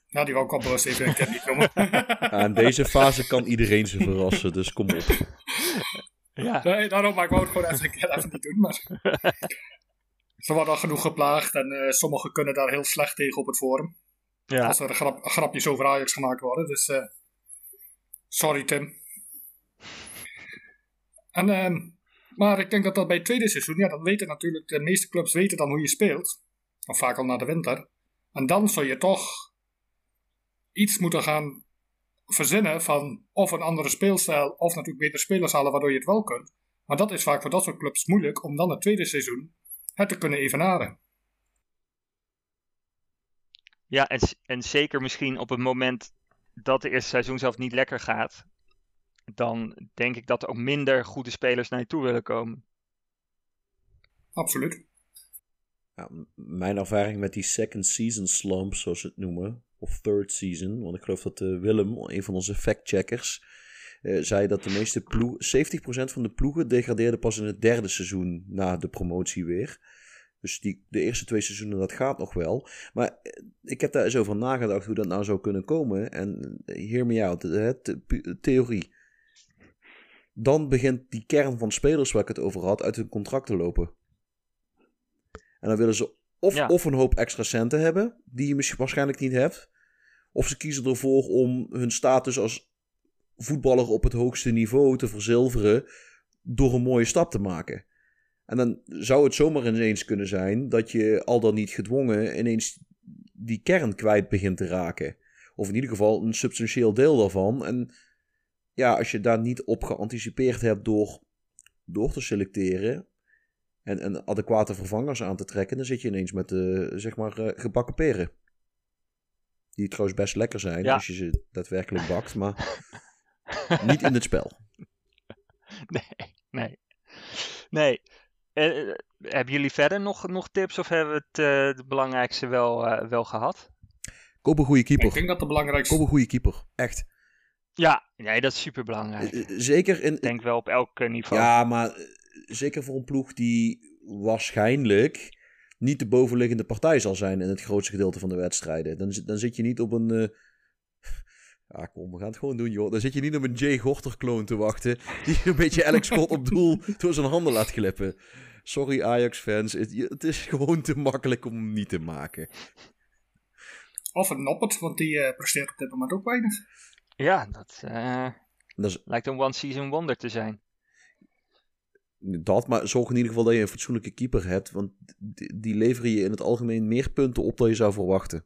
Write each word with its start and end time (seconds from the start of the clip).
nou 0.09 0.26
die 0.26 0.34
wou 0.34 0.45
ik 0.45 0.53
al 0.53 0.59
bewust 0.59 0.86
even 0.86 1.07
een 1.07 1.13
keer 1.13 1.30
niet 1.30 1.45
noemen. 1.45 1.70
Ja, 2.32 2.43
in 2.43 2.53
deze 2.53 2.86
fase 2.86 3.28
kan 3.28 3.45
iedereen 3.45 3.88
ze 3.88 3.97
verrassen, 3.97 4.53
dus 4.53 4.74
kom 4.74 4.89
op. 4.89 5.03
Ja. 6.34 6.63
nee, 6.63 6.89
daarom, 6.89 7.15
maar 7.15 7.24
ik 7.24 7.30
wou 7.30 7.41
het 7.41 7.51
gewoon 7.51 7.72
even 7.72 7.86
een 7.86 7.91
keer 7.91 8.09
even 8.09 8.30
niet 8.32 8.41
doen. 8.41 8.59
Maar... 8.59 8.82
Ze 10.38 10.53
worden 10.53 10.74
al 10.74 10.80
genoeg 10.80 11.01
geplaagd 11.01 11.53
en 11.53 11.72
eh, 11.72 11.91
sommigen 11.91 12.32
kunnen 12.32 12.53
daar 12.53 12.70
heel 12.70 12.84
slecht 12.84 13.15
tegen 13.15 13.41
op 13.41 13.47
het 13.47 13.57
forum. 13.57 13.95
Ja, 14.45 14.68
Als 14.68 14.80
er 14.80 14.93
grap, 14.93 15.26
grapjes 15.26 15.68
over 15.68 15.86
Ajax 15.86 16.13
gemaakt 16.13 16.41
worden. 16.41 16.68
Dus 16.68 16.88
eh, 16.88 17.03
sorry 18.28 18.63
Tim. 18.63 18.93
En, 21.32 21.49
ehm, 21.49 21.89
maar 22.36 22.59
ik 22.59 22.70
denk 22.70 22.84
dat 22.84 22.95
dat 22.95 23.07
bij 23.07 23.15
het 23.15 23.26
tweede 23.26 23.49
seizoen, 23.49 23.78
ja, 23.78 23.88
dan 23.88 24.03
weten 24.03 24.28
natuurlijk 24.28 24.68
de 24.68 24.80
meeste 24.80 25.09
clubs 25.09 25.34
weten 25.34 25.57
dan 25.57 25.70
hoe 25.70 25.80
je 25.80 25.88
speelt. 25.88 26.41
Of 26.86 26.97
vaak 26.97 27.18
al 27.18 27.26
na 27.26 27.38
de 27.38 27.45
winter. 27.45 27.88
En 28.38 28.45
dan 28.45 28.69
zou 28.69 28.85
je 28.85 28.97
toch 28.97 29.53
iets 30.71 30.97
moeten 30.97 31.23
gaan 31.23 31.65
verzinnen 32.25 32.81
van 32.81 33.25
of 33.31 33.51
een 33.51 33.61
andere 33.61 33.89
speelstijl 33.89 34.49
of 34.49 34.75
natuurlijk 34.75 34.99
betere 34.99 35.21
spelers 35.23 35.51
halen 35.51 35.71
waardoor 35.71 35.91
je 35.91 35.97
het 35.97 36.05
wel 36.05 36.23
kunt. 36.23 36.53
Maar 36.85 36.97
dat 36.97 37.11
is 37.11 37.23
vaak 37.23 37.41
voor 37.41 37.49
dat 37.49 37.63
soort 37.63 37.77
clubs 37.77 38.05
moeilijk 38.05 38.43
om 38.43 38.55
dan 38.55 38.69
het 38.69 38.81
tweede 38.81 39.05
seizoen 39.05 39.55
het 39.93 40.09
te 40.09 40.17
kunnen 40.17 40.39
evenaren. 40.39 40.99
ja 43.88 44.07
en, 44.07 44.19
en 44.45 44.61
zeker 44.61 45.01
misschien 45.01 45.38
op 45.38 45.49
het 45.49 45.59
moment 45.59 46.13
dat 46.53 46.81
de 46.81 46.89
eerste 46.89 47.09
seizoen 47.09 47.39
zelf 47.39 47.57
niet 47.57 47.71
lekker 47.71 47.99
gaat, 47.99 48.45
dan 49.33 49.89
denk 49.93 50.15
ik 50.15 50.27
dat 50.27 50.43
er 50.43 50.49
ook 50.49 50.57
minder 50.57 51.05
goede 51.05 51.29
spelers 51.29 51.69
naar 51.69 51.79
je 51.79 51.88
toe 51.88 52.03
willen 52.03 52.23
komen. 52.23 52.65
Absoluut. 54.33 54.86
Mijn 56.35 56.77
ervaring 56.77 57.19
met 57.19 57.33
die 57.33 57.43
second 57.43 57.85
season 57.85 58.27
slump, 58.27 58.75
zoals 58.75 58.99
ze 58.99 59.07
het 59.07 59.17
noemen, 59.17 59.63
of 59.79 59.99
third 60.01 60.31
season, 60.31 60.81
want 60.81 60.95
ik 60.95 61.03
geloof 61.03 61.21
dat 61.21 61.41
eh, 61.41 61.59
Willem, 61.59 61.97
een 61.97 62.23
van 62.23 62.33
onze 62.33 62.55
factcheckers, 62.55 63.43
eh 64.01 64.21
zei 64.21 64.47
dat 64.47 64.63
de 64.63 64.69
meeste 64.69 65.01
ploegen, 65.01 65.67
70% 66.09 66.11
van 66.11 66.23
de 66.23 66.31
ploegen 66.31 66.67
degradeerden 66.67 67.19
pas 67.19 67.37
in 67.37 67.45
het 67.45 67.61
derde 67.61 67.87
seizoen 67.87 68.45
na 68.47 68.77
de 68.77 68.87
promotie 68.87 69.45
weer. 69.45 69.95
Dus 70.41 70.59
die, 70.59 70.85
de 70.89 70.99
eerste 70.99 71.25
twee 71.25 71.41
seizoenen, 71.41 71.79
dat 71.79 71.91
gaat 71.91 72.17
nog 72.17 72.33
wel. 72.33 72.67
Maar 72.93 73.19
eh, 73.23 73.43
ik 73.63 73.81
heb 73.81 73.91
daar 73.91 74.03
eens 74.03 74.15
over 74.15 74.35
nagedacht 74.35 74.85
hoe 74.85 74.95
dat 74.95 75.07
nou 75.07 75.23
zou 75.23 75.39
kunnen 75.39 75.65
komen. 75.65 76.11
En 76.11 76.57
hear 76.65 77.05
me 77.05 77.25
out, 77.25 77.41
hè, 77.41 77.73
theorie. 78.41 78.95
Dan 80.33 80.69
begint 80.69 81.11
die 81.11 81.23
kern 81.25 81.57
van 81.57 81.71
spelers 81.71 82.11
waar 82.11 82.21
ik 82.21 82.27
het 82.27 82.39
over 82.39 82.61
had 82.61 82.81
uit 82.81 82.95
hun 82.95 83.09
contract 83.09 83.45
te 83.45 83.55
lopen. 83.55 83.96
En 85.59 85.67
dan 85.69 85.77
willen 85.77 85.95
ze 85.95 86.15
of, 86.39 86.55
Ja. 86.55 86.67
of 86.67 86.85
een 86.85 86.93
hoop 86.93 87.15
extra 87.15 87.43
centen 87.43 87.79
hebben, 87.79 88.21
die 88.25 88.47
je 88.47 88.55
misschien 88.55 88.77
waarschijnlijk 88.77 89.19
niet 89.19 89.31
hebt. 89.31 89.69
Of 90.31 90.47
ze 90.47 90.57
kiezen 90.57 90.85
ervoor 90.85 91.23
om 91.23 91.67
hun 91.71 91.91
status 91.91 92.39
als 92.39 92.71
voetballer 93.37 93.87
op 93.89 94.03
het 94.03 94.13
hoogste 94.13 94.51
niveau 94.51 94.97
te 94.97 95.07
verzilveren 95.07 95.85
door 96.41 96.73
een 96.73 96.81
mooie 96.81 97.05
stap 97.05 97.31
te 97.31 97.39
maken. 97.39 97.85
En 98.45 98.57
dan 98.57 98.79
zou 98.85 99.23
het 99.23 99.33
zomaar 99.33 99.67
ineens 99.67 100.05
kunnen 100.05 100.27
zijn 100.27 100.69
dat 100.69 100.91
je 100.91 101.21
al 101.25 101.39
dan 101.39 101.53
niet 101.53 101.69
gedwongen 101.69 102.39
ineens 102.39 102.79
die 103.33 103.61
kern 103.63 103.95
kwijt 103.95 104.29
begint 104.29 104.57
te 104.57 104.67
raken. 104.67 105.15
Of 105.55 105.67
in 105.69 105.75
ieder 105.75 105.89
geval 105.89 106.23
een 106.23 106.33
substantieel 106.33 106.93
deel 106.93 107.17
daarvan. 107.17 107.65
En 107.65 107.89
ja, 108.73 108.93
als 108.93 109.11
je 109.11 109.19
daar 109.19 109.39
niet 109.39 109.63
op 109.63 109.83
geanticipeerd 109.83 110.61
hebt 110.61 110.85
door, 110.85 111.19
door 111.85 112.11
te 112.11 112.21
selecteren 112.21 113.07
en, 113.88 113.99
en 113.99 114.27
adequate 114.27 114.73
vervangers 114.75 115.23
aan 115.23 115.35
te 115.35 115.45
trekken, 115.45 115.77
dan 115.77 115.85
zit 115.85 116.01
je 116.01 116.07
ineens 116.07 116.31
met 116.31 116.49
de 116.49 116.91
zeg 116.95 117.15
maar 117.15 117.38
eh, 117.38 117.61
gebakken 117.61 117.93
peren. 117.93 118.31
Die 119.71 119.88
trouwens 119.88 120.19
best 120.19 120.35
lekker 120.35 120.59
zijn 120.59 120.83
Ja. 120.83 120.93
als 120.93 121.07
je 121.07 121.13
ze 121.13 121.43
daadwerkelijk 121.51 122.07
bakt, 122.07 122.35
maar 122.35 122.81
niet 123.88 124.01
in 124.01 124.13
het 124.13 124.23
spel. 124.23 124.51
Nee, 125.88 126.33
nee. 126.49 126.79
Nee. 127.69 128.01
Eh, 128.53 128.89
eh, 128.89 128.95
hebben 129.21 129.53
jullie 129.53 129.71
verder 129.71 129.99
nog, 130.01 130.27
nog 130.27 130.49
tips 130.49 130.77
of 130.79 130.88
hebben 130.88 131.13
we 131.13 131.23
het, 131.27 131.39
eh, 131.39 131.77
het 131.77 131.88
belangrijkste 131.88 132.47
wel, 132.47 132.88
eh, 132.88 133.07
wel 133.07 133.23
gehad? 133.23 133.69
Koop 134.41 134.59
een 134.59 134.65
goede 134.65 134.81
Ik 134.81 134.88
denk 134.88 134.99
keeper. 134.99 135.27
dat 135.27 135.39
de 135.39 135.45
belangrijkste... 135.45 135.93
Koop 135.93 136.03
een 136.03 136.09
goede 136.09 136.25
keeper. 136.27 136.63
Echt. 136.75 137.05
Ja, 137.73 138.03
nee, 138.17 138.41
dat 138.41 138.51
is 138.51 138.61
super 138.61 138.83
belangrijk. 138.83 139.31
Eh, 139.31 139.39
eh, 139.39 139.45
Zeker 139.59 140.03
in, 140.03 140.13
Ik 140.13 140.21
denk 140.21 140.41
wel 140.41 140.57
op 140.57 140.67
elk 140.67 140.99
eh, 140.99 141.09
niveau. 141.09 141.41
Ja, 141.41 141.63
maar 141.63 141.89
eh, 141.89 142.03
zeker 142.45 142.83
voor 142.83 142.95
een 142.95 143.03
ploeg 143.03 143.33
die 143.33 143.79
waarschijnlijk 144.05 145.35
niet 145.77 145.99
de 145.99 146.07
bovenliggende 146.07 146.63
partij 146.63 146.99
zal 146.99 147.15
zijn 147.15 147.41
in 147.41 147.49
het 147.49 147.61
grootste 147.61 147.91
gedeelte 147.91 148.19
van 148.19 148.29
de 148.29 148.35
wedstrijden. 148.35 148.97
Dan, 148.97 149.11
zit- 149.13 149.27
dan 149.27 149.38
zit 149.38 149.55
je 149.55 149.63
niet 149.63 149.79
op 149.79 149.91
een. 149.91 150.11
eh, 150.11 150.27
Ja, 151.67 151.85
kom, 151.85 152.11
we 152.11 152.17
gaan 152.17 152.27
het 152.27 152.38
gewoon 152.38 152.57
doen, 152.57 152.71
joh. 152.71 152.91
Dan 152.91 152.99
zit 153.01 153.13
je 153.13 153.21
niet 153.21 153.35
op 153.35 153.43
een 153.43 153.53
Jay 153.53 153.77
Gorter-kloon 153.77 154.45
te 154.45 154.55
wachten. 154.55 154.97
Die 155.25 155.38
een 155.45 155.55
beetje 155.55 155.83
elk 155.83 156.03
schot 156.03 156.29
op 156.29 156.45
doel 156.49 156.79
door 156.97 157.13
zijn 157.13 157.25
handen 157.27 157.53
laat 157.53 157.69
glippen. 157.71 158.15
Sorry, 158.63 159.01
Ajax-fans. 159.01 159.73
Het, 159.73 159.93
het 160.09 160.23
is 160.23 160.38
gewoon 160.45 160.81
te 160.81 160.97
makkelijk 160.97 161.45
om 161.45 161.53
hem 161.53 161.73
niet 161.73 161.89
te 161.89 161.99
maken. 161.99 162.49
Of 164.13 164.29
een 164.29 164.43
Noppert, 164.43 164.79
want 164.79 164.97
die 164.97 165.19
eh, 165.19 165.35
presteert 165.35 165.69
op 165.69 165.77
dit 165.77 165.89
moment 165.91 166.11
ook 166.11 166.23
weinig. 166.25 166.53
Ja, 167.15 167.45
dat 167.51 167.81
eh, 167.83 168.29
Dat 168.75 168.85
is 168.91 169.01
lijkt 169.05 169.27
een 169.27 169.39
one-season 169.39 169.89
wonder 169.89 170.15
te 170.15 170.29
zijn. 170.29 170.61
Dat, 172.20 172.68
maar 172.68 172.88
zorg 172.88 173.09
in 173.09 173.15
ieder 173.15 173.30
geval 173.30 173.45
dat 173.45 173.53
je 173.53 173.61
een 173.61 173.68
fatsoenlijke 173.68 174.11
keeper 174.11 174.47
hebt. 174.47 174.72
Want 174.72 174.91
die, 175.55 175.76
leveren 175.76 176.09
je 176.11 176.22
in 176.22 176.32
het 176.32 176.41
algemeen 176.41 176.88
meer 176.88 177.11
punten 177.11 177.43
op 177.43 177.57
dan 177.57 177.70
je 177.70 177.76
zou 177.76 177.93
verwachten. 177.93 178.45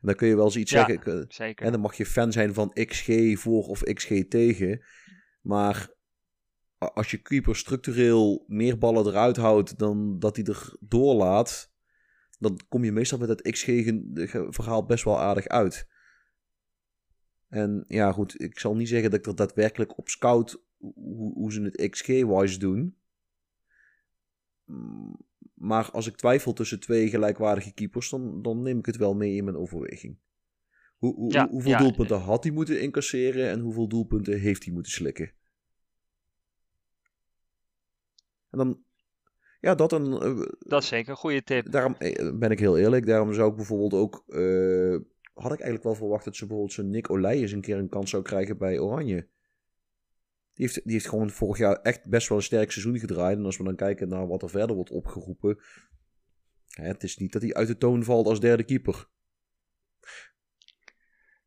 En 0.00 0.06
dan 0.06 0.14
kun 0.14 0.28
je 0.28 0.36
wel 0.36 0.44
eens 0.44 0.56
iets 0.56 0.70
Ja. 0.70 0.86
zeggen. 0.86 1.24
Zeker. 1.28 1.66
En 1.66 1.72
dan 1.72 1.80
mag 1.80 1.94
je 1.94 2.06
fan 2.06 2.32
zijn 2.32 2.54
van 2.54 2.72
XG 2.72 3.38
voor 3.38 3.64
of 3.64 3.82
XG 3.82 4.24
tegen. 4.28 4.84
Maar 5.40 5.94
als 6.78 7.10
je 7.10 7.22
keeper 7.22 7.56
structureel 7.56 8.44
meer 8.46 8.78
ballen 8.78 9.06
eruit 9.06 9.36
houdt 9.36 9.78
dan 9.78 10.18
dat 10.18 10.36
hij 10.36 10.44
er 10.44 10.76
doorlaat, 10.80 11.72
dan 12.38 12.60
kom 12.68 12.84
je 12.84 12.92
meestal 12.92 13.18
met 13.18 13.28
het 13.28 13.42
XG-verhaal 13.42 14.84
best 14.86 15.04
wel 15.04 15.20
aardig 15.20 15.46
uit. 15.46 15.88
En 17.48 17.84
ja, 17.86 18.12
goed, 18.12 18.40
ik 18.42 18.58
zal 18.58 18.76
niet 18.76 18.88
zeggen 18.88 19.10
dat 19.10 19.18
ik 19.18 19.26
er 19.26 19.34
daadwerkelijk 19.34 19.98
op 19.98 20.08
scout 20.08 20.64
hoe, 20.94 21.32
hoe 21.34 21.52
ze 21.52 21.62
het 21.62 21.90
XG-wise 21.90 22.58
doen. 22.58 22.96
Maar 25.54 25.90
als 25.90 26.06
ik 26.06 26.16
twijfel 26.16 26.52
tussen 26.52 26.80
twee 26.80 27.08
gelijkwaardige 27.08 27.72
keepers, 27.74 28.10
dan, 28.10 28.42
dan 28.42 28.62
neem 28.62 28.78
ik 28.78 28.86
het 28.86 28.96
wel 28.96 29.14
mee 29.14 29.34
in 29.36 29.44
mijn 29.44 29.56
overweging. 29.56 30.16
Hoe, 30.96 31.14
hoe, 31.14 31.32
Ja, 31.32 31.48
hoeveel 31.48 31.70
ja. 31.70 31.78
doelpunten 31.78 32.18
had 32.20 32.44
hij 32.44 32.52
moeten 32.52 32.80
incasseren 32.80 33.48
en 33.50 33.60
hoeveel 33.60 33.88
doelpunten 33.88 34.38
heeft 34.40 34.64
hij 34.64 34.72
moeten 34.72 34.92
slikken? 34.92 35.32
En 38.50 38.58
dan, 38.58 38.82
ja, 39.60 39.74
dat 39.74 39.92
een. 39.92 40.12
eh, 40.12 40.46
Dat 40.58 40.82
is 40.82 40.88
zeker 40.88 41.10
een 41.10 41.16
goede 41.16 41.42
tip. 41.42 41.70
daarom 41.70 41.94
eh, 41.94 42.38
ben 42.38 42.50
ik 42.50 42.58
heel 42.58 42.78
eerlijk. 42.78 43.06
Daarom 43.06 43.32
zou 43.34 43.50
ik 43.50 43.56
bijvoorbeeld 43.56 43.94
ook. 43.94 44.24
eh, 44.26 44.96
had 45.34 45.52
ik 45.52 45.60
eigenlijk 45.60 45.82
wel 45.82 45.94
verwacht 45.94 46.24
dat 46.24 46.36
ze 46.36 46.40
bijvoorbeeld 46.46 46.72
zo'n 46.74 46.90
Nick 46.90 47.10
Olij 47.10 47.38
eens 47.40 47.52
een 47.52 47.60
keer 47.60 47.78
een 47.78 47.88
kans 47.88 48.10
zou 48.10 48.22
krijgen 48.22 48.58
bij 48.58 48.78
Oranje. 48.78 49.28
Die 50.60 50.68
heeft, 50.68 50.84
die 50.84 50.92
heeft 50.92 51.08
gewoon 51.08 51.30
vorig 51.30 51.58
jaar 51.58 51.76
echt 51.76 52.04
best 52.04 52.28
wel 52.28 52.38
een 52.38 52.44
sterk 52.44 52.70
seizoen 52.72 52.98
gedraaid. 52.98 53.36
En 53.38 53.44
als 53.44 53.56
we 53.56 53.64
dan 53.64 53.76
kijken 53.76 54.08
naar 54.08 54.26
wat 54.26 54.42
er 54.42 54.50
verder 54.50 54.76
wordt 54.76 54.90
opgeroepen. 54.90 55.60
hè, 56.68 56.86
het 56.86 57.02
is 57.02 57.16
niet 57.16 57.32
dat 57.32 57.42
hij 57.42 57.54
uit 57.54 57.66
de 57.68 57.76
toon 57.76 58.04
valt 58.04 58.26
als 58.26 58.40
derde 58.40 58.64
keeper. 58.64 59.08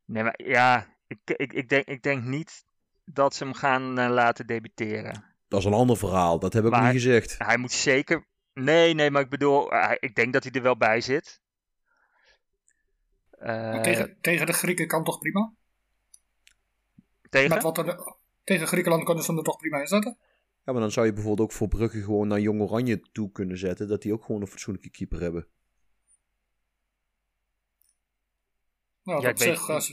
Nee, 0.04 0.22
maar 0.22 0.40
ja, 0.44 0.96
ik, 1.06 1.18
ik, 1.24 1.52
ik, 1.52 1.68
denk, 1.68 1.86
ik 1.86 2.02
denk 2.02 2.24
niet 2.24 2.64
dat 3.04 3.34
ze 3.34 3.44
hem 3.44 3.52
gaan 3.54 3.98
eh, 3.98 4.10
laten 4.10 4.46
debuteren. 4.46 5.24
Dat 5.48 5.60
is 5.60 5.66
een 5.66 5.72
ander 5.72 5.96
verhaal. 5.96 6.38
Dat 6.38 6.52
heb 6.52 6.64
ik 6.64 6.70
Maar- 6.70 6.82
niet 6.82 7.02
gezegd. 7.02 7.38
Hij 7.38 7.56
moet 7.58 7.72
zeker. 7.72 8.26
Nee, 8.52 8.94
nee, 8.94 9.10
maar 9.10 9.22
ik 9.22 9.30
bedoel, 9.30 9.70
hij- 9.70 9.96
ik 10.00 10.14
denk 10.14 10.32
dat 10.32 10.42
hij 10.44 10.52
er 10.52 10.62
wel 10.62 10.76
bij 10.76 11.00
zit. 11.00 11.40
Eh, 13.30 13.80
tegen, 13.80 14.16
tegen 14.20 14.46
de 14.46 14.52
Grieken 14.52 14.86
kan 14.86 15.04
toch 15.04 15.18
prima? 15.18 15.52
tegen? 17.30 17.48
Met 17.54 17.62
wat 17.62 17.78
er, 17.78 18.22
tegen 18.44 18.66
Griekenland 18.66 19.04
kunnen 19.04 19.24
ze 19.24 19.30
hem 19.30 19.38
er 19.38 19.44
toch 19.44 19.56
prima 19.56 19.80
in 19.80 19.86
zetten? 19.86 20.16
Ja, 20.64 20.72
maar 20.72 20.80
dan 20.80 20.90
zou 20.92 21.06
je 21.06 21.12
bijvoorbeeld 21.12 21.48
ook 21.48 21.56
voor 21.56 21.68
Brugge 21.68 22.02
gewoon 22.02 22.28
naar 22.28 22.40
Jong 22.40 22.60
Oranje 22.60 23.00
toe 23.12 23.30
kunnen 23.32 23.58
zetten. 23.58 23.88
Dat 23.88 24.02
die 24.02 24.12
ook 24.12 24.24
gewoon 24.24 24.40
een 24.40 24.46
fatsoenlijke 24.46 24.90
keeper 24.90 25.20
hebben. 25.20 25.46
Nou, 29.02 29.22
Ja, 29.22 29.28
ik 29.28 29.38
weet- 29.38 29.48
zich, 29.48 29.70
als- 29.70 29.90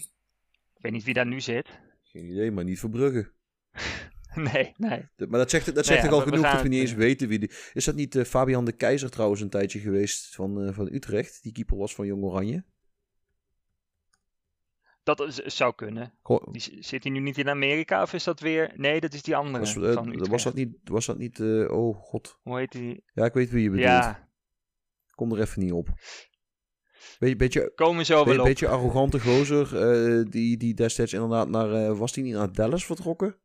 Ik 0.76 0.82
weet 0.88 0.92
niet 0.92 1.04
wie 1.04 1.14
daar 1.14 1.26
nu 1.28 1.42
zit. 1.42 1.70
Geen 2.04 2.26
idee, 2.30 2.52
maar 2.52 2.64
niet 2.64 2.80
voor 2.80 2.90
Brugge. 2.90 3.32
nee, 4.52 4.74
nee. 4.78 5.08
De- 5.16 5.28
Maar 5.28 5.40
dat 5.40 5.50
zegt, 5.50 5.76
dat 5.76 5.86
zegt 5.86 6.04
ja, 6.04 6.10
al 6.10 6.24
we- 6.24 6.30
genoeg 6.30 6.52
dat 6.52 6.62
we 6.62 6.68
niet 6.68 6.82
eens 6.82 6.94
weten 6.94 7.28
wie 7.28 7.40
die... 7.40 7.52
Is 7.74 7.86
dat 7.86 7.96
niet 7.96 8.16
eh, 8.16 8.24
Fabian 8.24 8.66
de 8.66 8.72
Keizer 8.72 9.10
trouwens 9.10 9.42
een 9.42 9.50
tijdje 9.50 9.80
geweest 9.80 10.36
van, 10.36 10.62
eh, 10.68 10.74
van 10.74 10.94
Utrecht? 10.94 11.44
Die 11.44 11.52
keeper 11.52 11.78
was 11.78 11.96
van 11.96 12.06
Jong 12.06 12.24
Oranje. 12.24 12.64
Dat 15.04 15.20
is- 15.20 15.36
zou 15.56 15.76
kunnen. 15.76 16.14
Die, 16.52 16.78
zit 16.80 17.04
hij 17.04 17.12
nu 17.12 17.20
niet 17.20 17.38
in 17.38 17.50
Amerika 17.50 18.02
of 18.02 18.14
is 18.14 18.24
dat 18.24 18.40
weer... 18.40 18.74
Nee, 18.76 19.00
dat 19.00 19.14
is 19.14 19.22
die 19.22 19.36
andere 19.36 19.60
was, 19.60 19.74
van 19.74 20.14
eh, 20.14 20.28
was 20.30 20.44
dat 20.44 20.54
niet... 20.54 20.70
Was 20.84 21.06
dat 21.06 21.18
niet 21.18 21.40
eh, 21.40 21.72
oh 21.72 21.96
god. 22.02 22.38
Hoe 22.42 22.58
heet 22.58 22.72
die? 22.72 23.04
Ja, 23.14 23.26
ik 23.26 23.34
weet 23.34 23.50
wie 23.50 23.64
je 23.64 23.70
bedoelt. 23.70 23.88
Ja, 23.88 24.30
Kom 25.16 25.32
er 25.32 25.40
even 25.42 25.62
niet 25.62 25.72
op. 25.72 25.90
Beetje, 27.20 27.36
beetje, 27.36 27.72
komen 27.76 28.06
zo 28.06 28.26
wel 28.26 28.40
op. 28.40 28.46
beetje 28.46 28.68
arrogante 28.68 29.20
gozer. 29.20 29.78
eh, 29.92 30.26
die, 30.30 30.58
die 30.58 30.74
destijds 30.74 31.14
inderdaad 31.14 31.50
naar... 31.50 31.72
eh, 31.74 31.98
was 31.98 32.14
die 32.14 32.24
niet 32.24 32.34
naar 32.34 32.52
Dallas 32.54 32.86
vertrokken? 32.86 33.36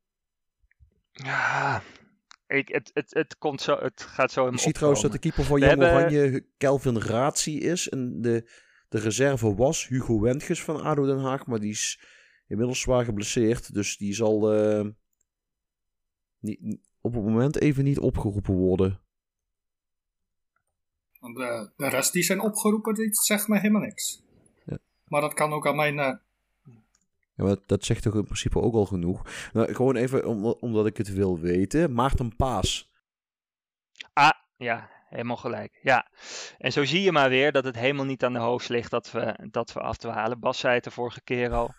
Ja, 1.11 1.83
Ik, 2.47 2.69
het, 2.69 2.91
het, 2.95 3.15
het, 3.15 3.39
komt 3.39 3.61
zo, 3.61 3.77
het 3.77 4.03
gaat 4.03 4.33
zo 4.33 4.47
in 4.47 4.53
Je 4.53 4.59
ziet 4.59 4.75
trouwens 4.75 5.03
dat 5.03 5.13
de 5.13 5.19
keeper 5.19 5.45
van 5.45 5.59
Jong 5.61 5.71
hebben- 5.71 5.93
Oranje 5.95 6.47
Kelvin 6.57 6.99
Ratie 7.01 7.61
is. 7.61 7.89
En 7.89 8.21
de, 8.21 8.51
de 8.89 8.99
reserve 8.99 9.55
was 9.55 9.89
Hugo 9.89 10.21
Wendges 10.21 10.63
van 10.63 10.83
ADO 10.83 11.07
Den 11.07 11.19
Haag. 11.19 11.47
Maar 11.47 11.61
die 11.61 11.71
is 11.71 12.01
inmiddels 12.47 12.81
zwaar 12.81 13.05
geblesseerd. 13.05 13.75
Dus 13.75 13.97
die 13.97 14.15
zal 14.15 14.53
eh, 14.53 14.87
niet, 16.39 16.79
op 17.01 17.15
het 17.15 17.23
moment 17.23 17.61
even 17.61 17.85
niet 17.85 17.99
opgeroepen 17.99 18.55
worden. 18.55 19.01
Want 21.21 21.37
de, 21.37 21.71
de 21.77 21.89
rest 21.89 22.13
die 22.13 22.23
zijn 22.23 22.41
opgeroepen, 22.41 22.95
die 22.95 23.09
zegt 23.15 23.49
mij 23.49 23.59
helemaal 23.61 23.83
niks. 23.83 24.23
Ja. 24.65 24.79
Maar 25.05 25.21
dat 25.21 25.35
kan 25.35 25.53
ook 25.53 25.67
aan 25.67 25.77
mijn... 25.77 25.99
eh, 25.99 26.15
Ja, 27.35 27.45
maar 27.45 27.57
dat 27.67 27.85
zegt 27.85 28.03
toch 28.03 28.15
in 28.15 28.25
principe 28.25 28.61
ook 28.61 28.75
al 28.75 28.87
genoeg. 28.87 29.51
Nou, 29.53 29.75
gewoon 29.75 29.97
even 29.97 30.27
om, 30.27 30.45
omdat 30.45 30.87
ik 30.87 30.97
het 30.97 31.13
wil 31.13 31.39
weten. 31.39 31.93
Maarten 31.93 32.37
Paas. 32.37 32.91
Ah, 34.13 34.31
ja, 34.57 34.91
helemaal 35.09 35.37
gelijk. 35.37 35.79
Ja, 35.83 36.07
en 36.59 36.73
zo 36.73 36.85
zie 36.85 37.03
je 37.03 37.13
maar 37.13 37.29
weer 37.29 37.53
dat 37.53 37.65
het 37.65 37.77
helemaal 37.77 38.05
niet 38.05 38.25
aan 38.25 38.33
de 38.33 38.39
hoofd 38.39 38.69
ligt 38.69 38.91
dat 38.91 39.11
we, 39.11 39.49
dat 39.51 39.73
we 39.73 39.81
afdwalen. 39.81 40.41
Bas 40.41 40.59
zei 40.59 40.75
het 40.75 40.85
de 40.85 40.91
vorige 40.91 41.21
keer 41.21 41.53
al. 41.53 41.75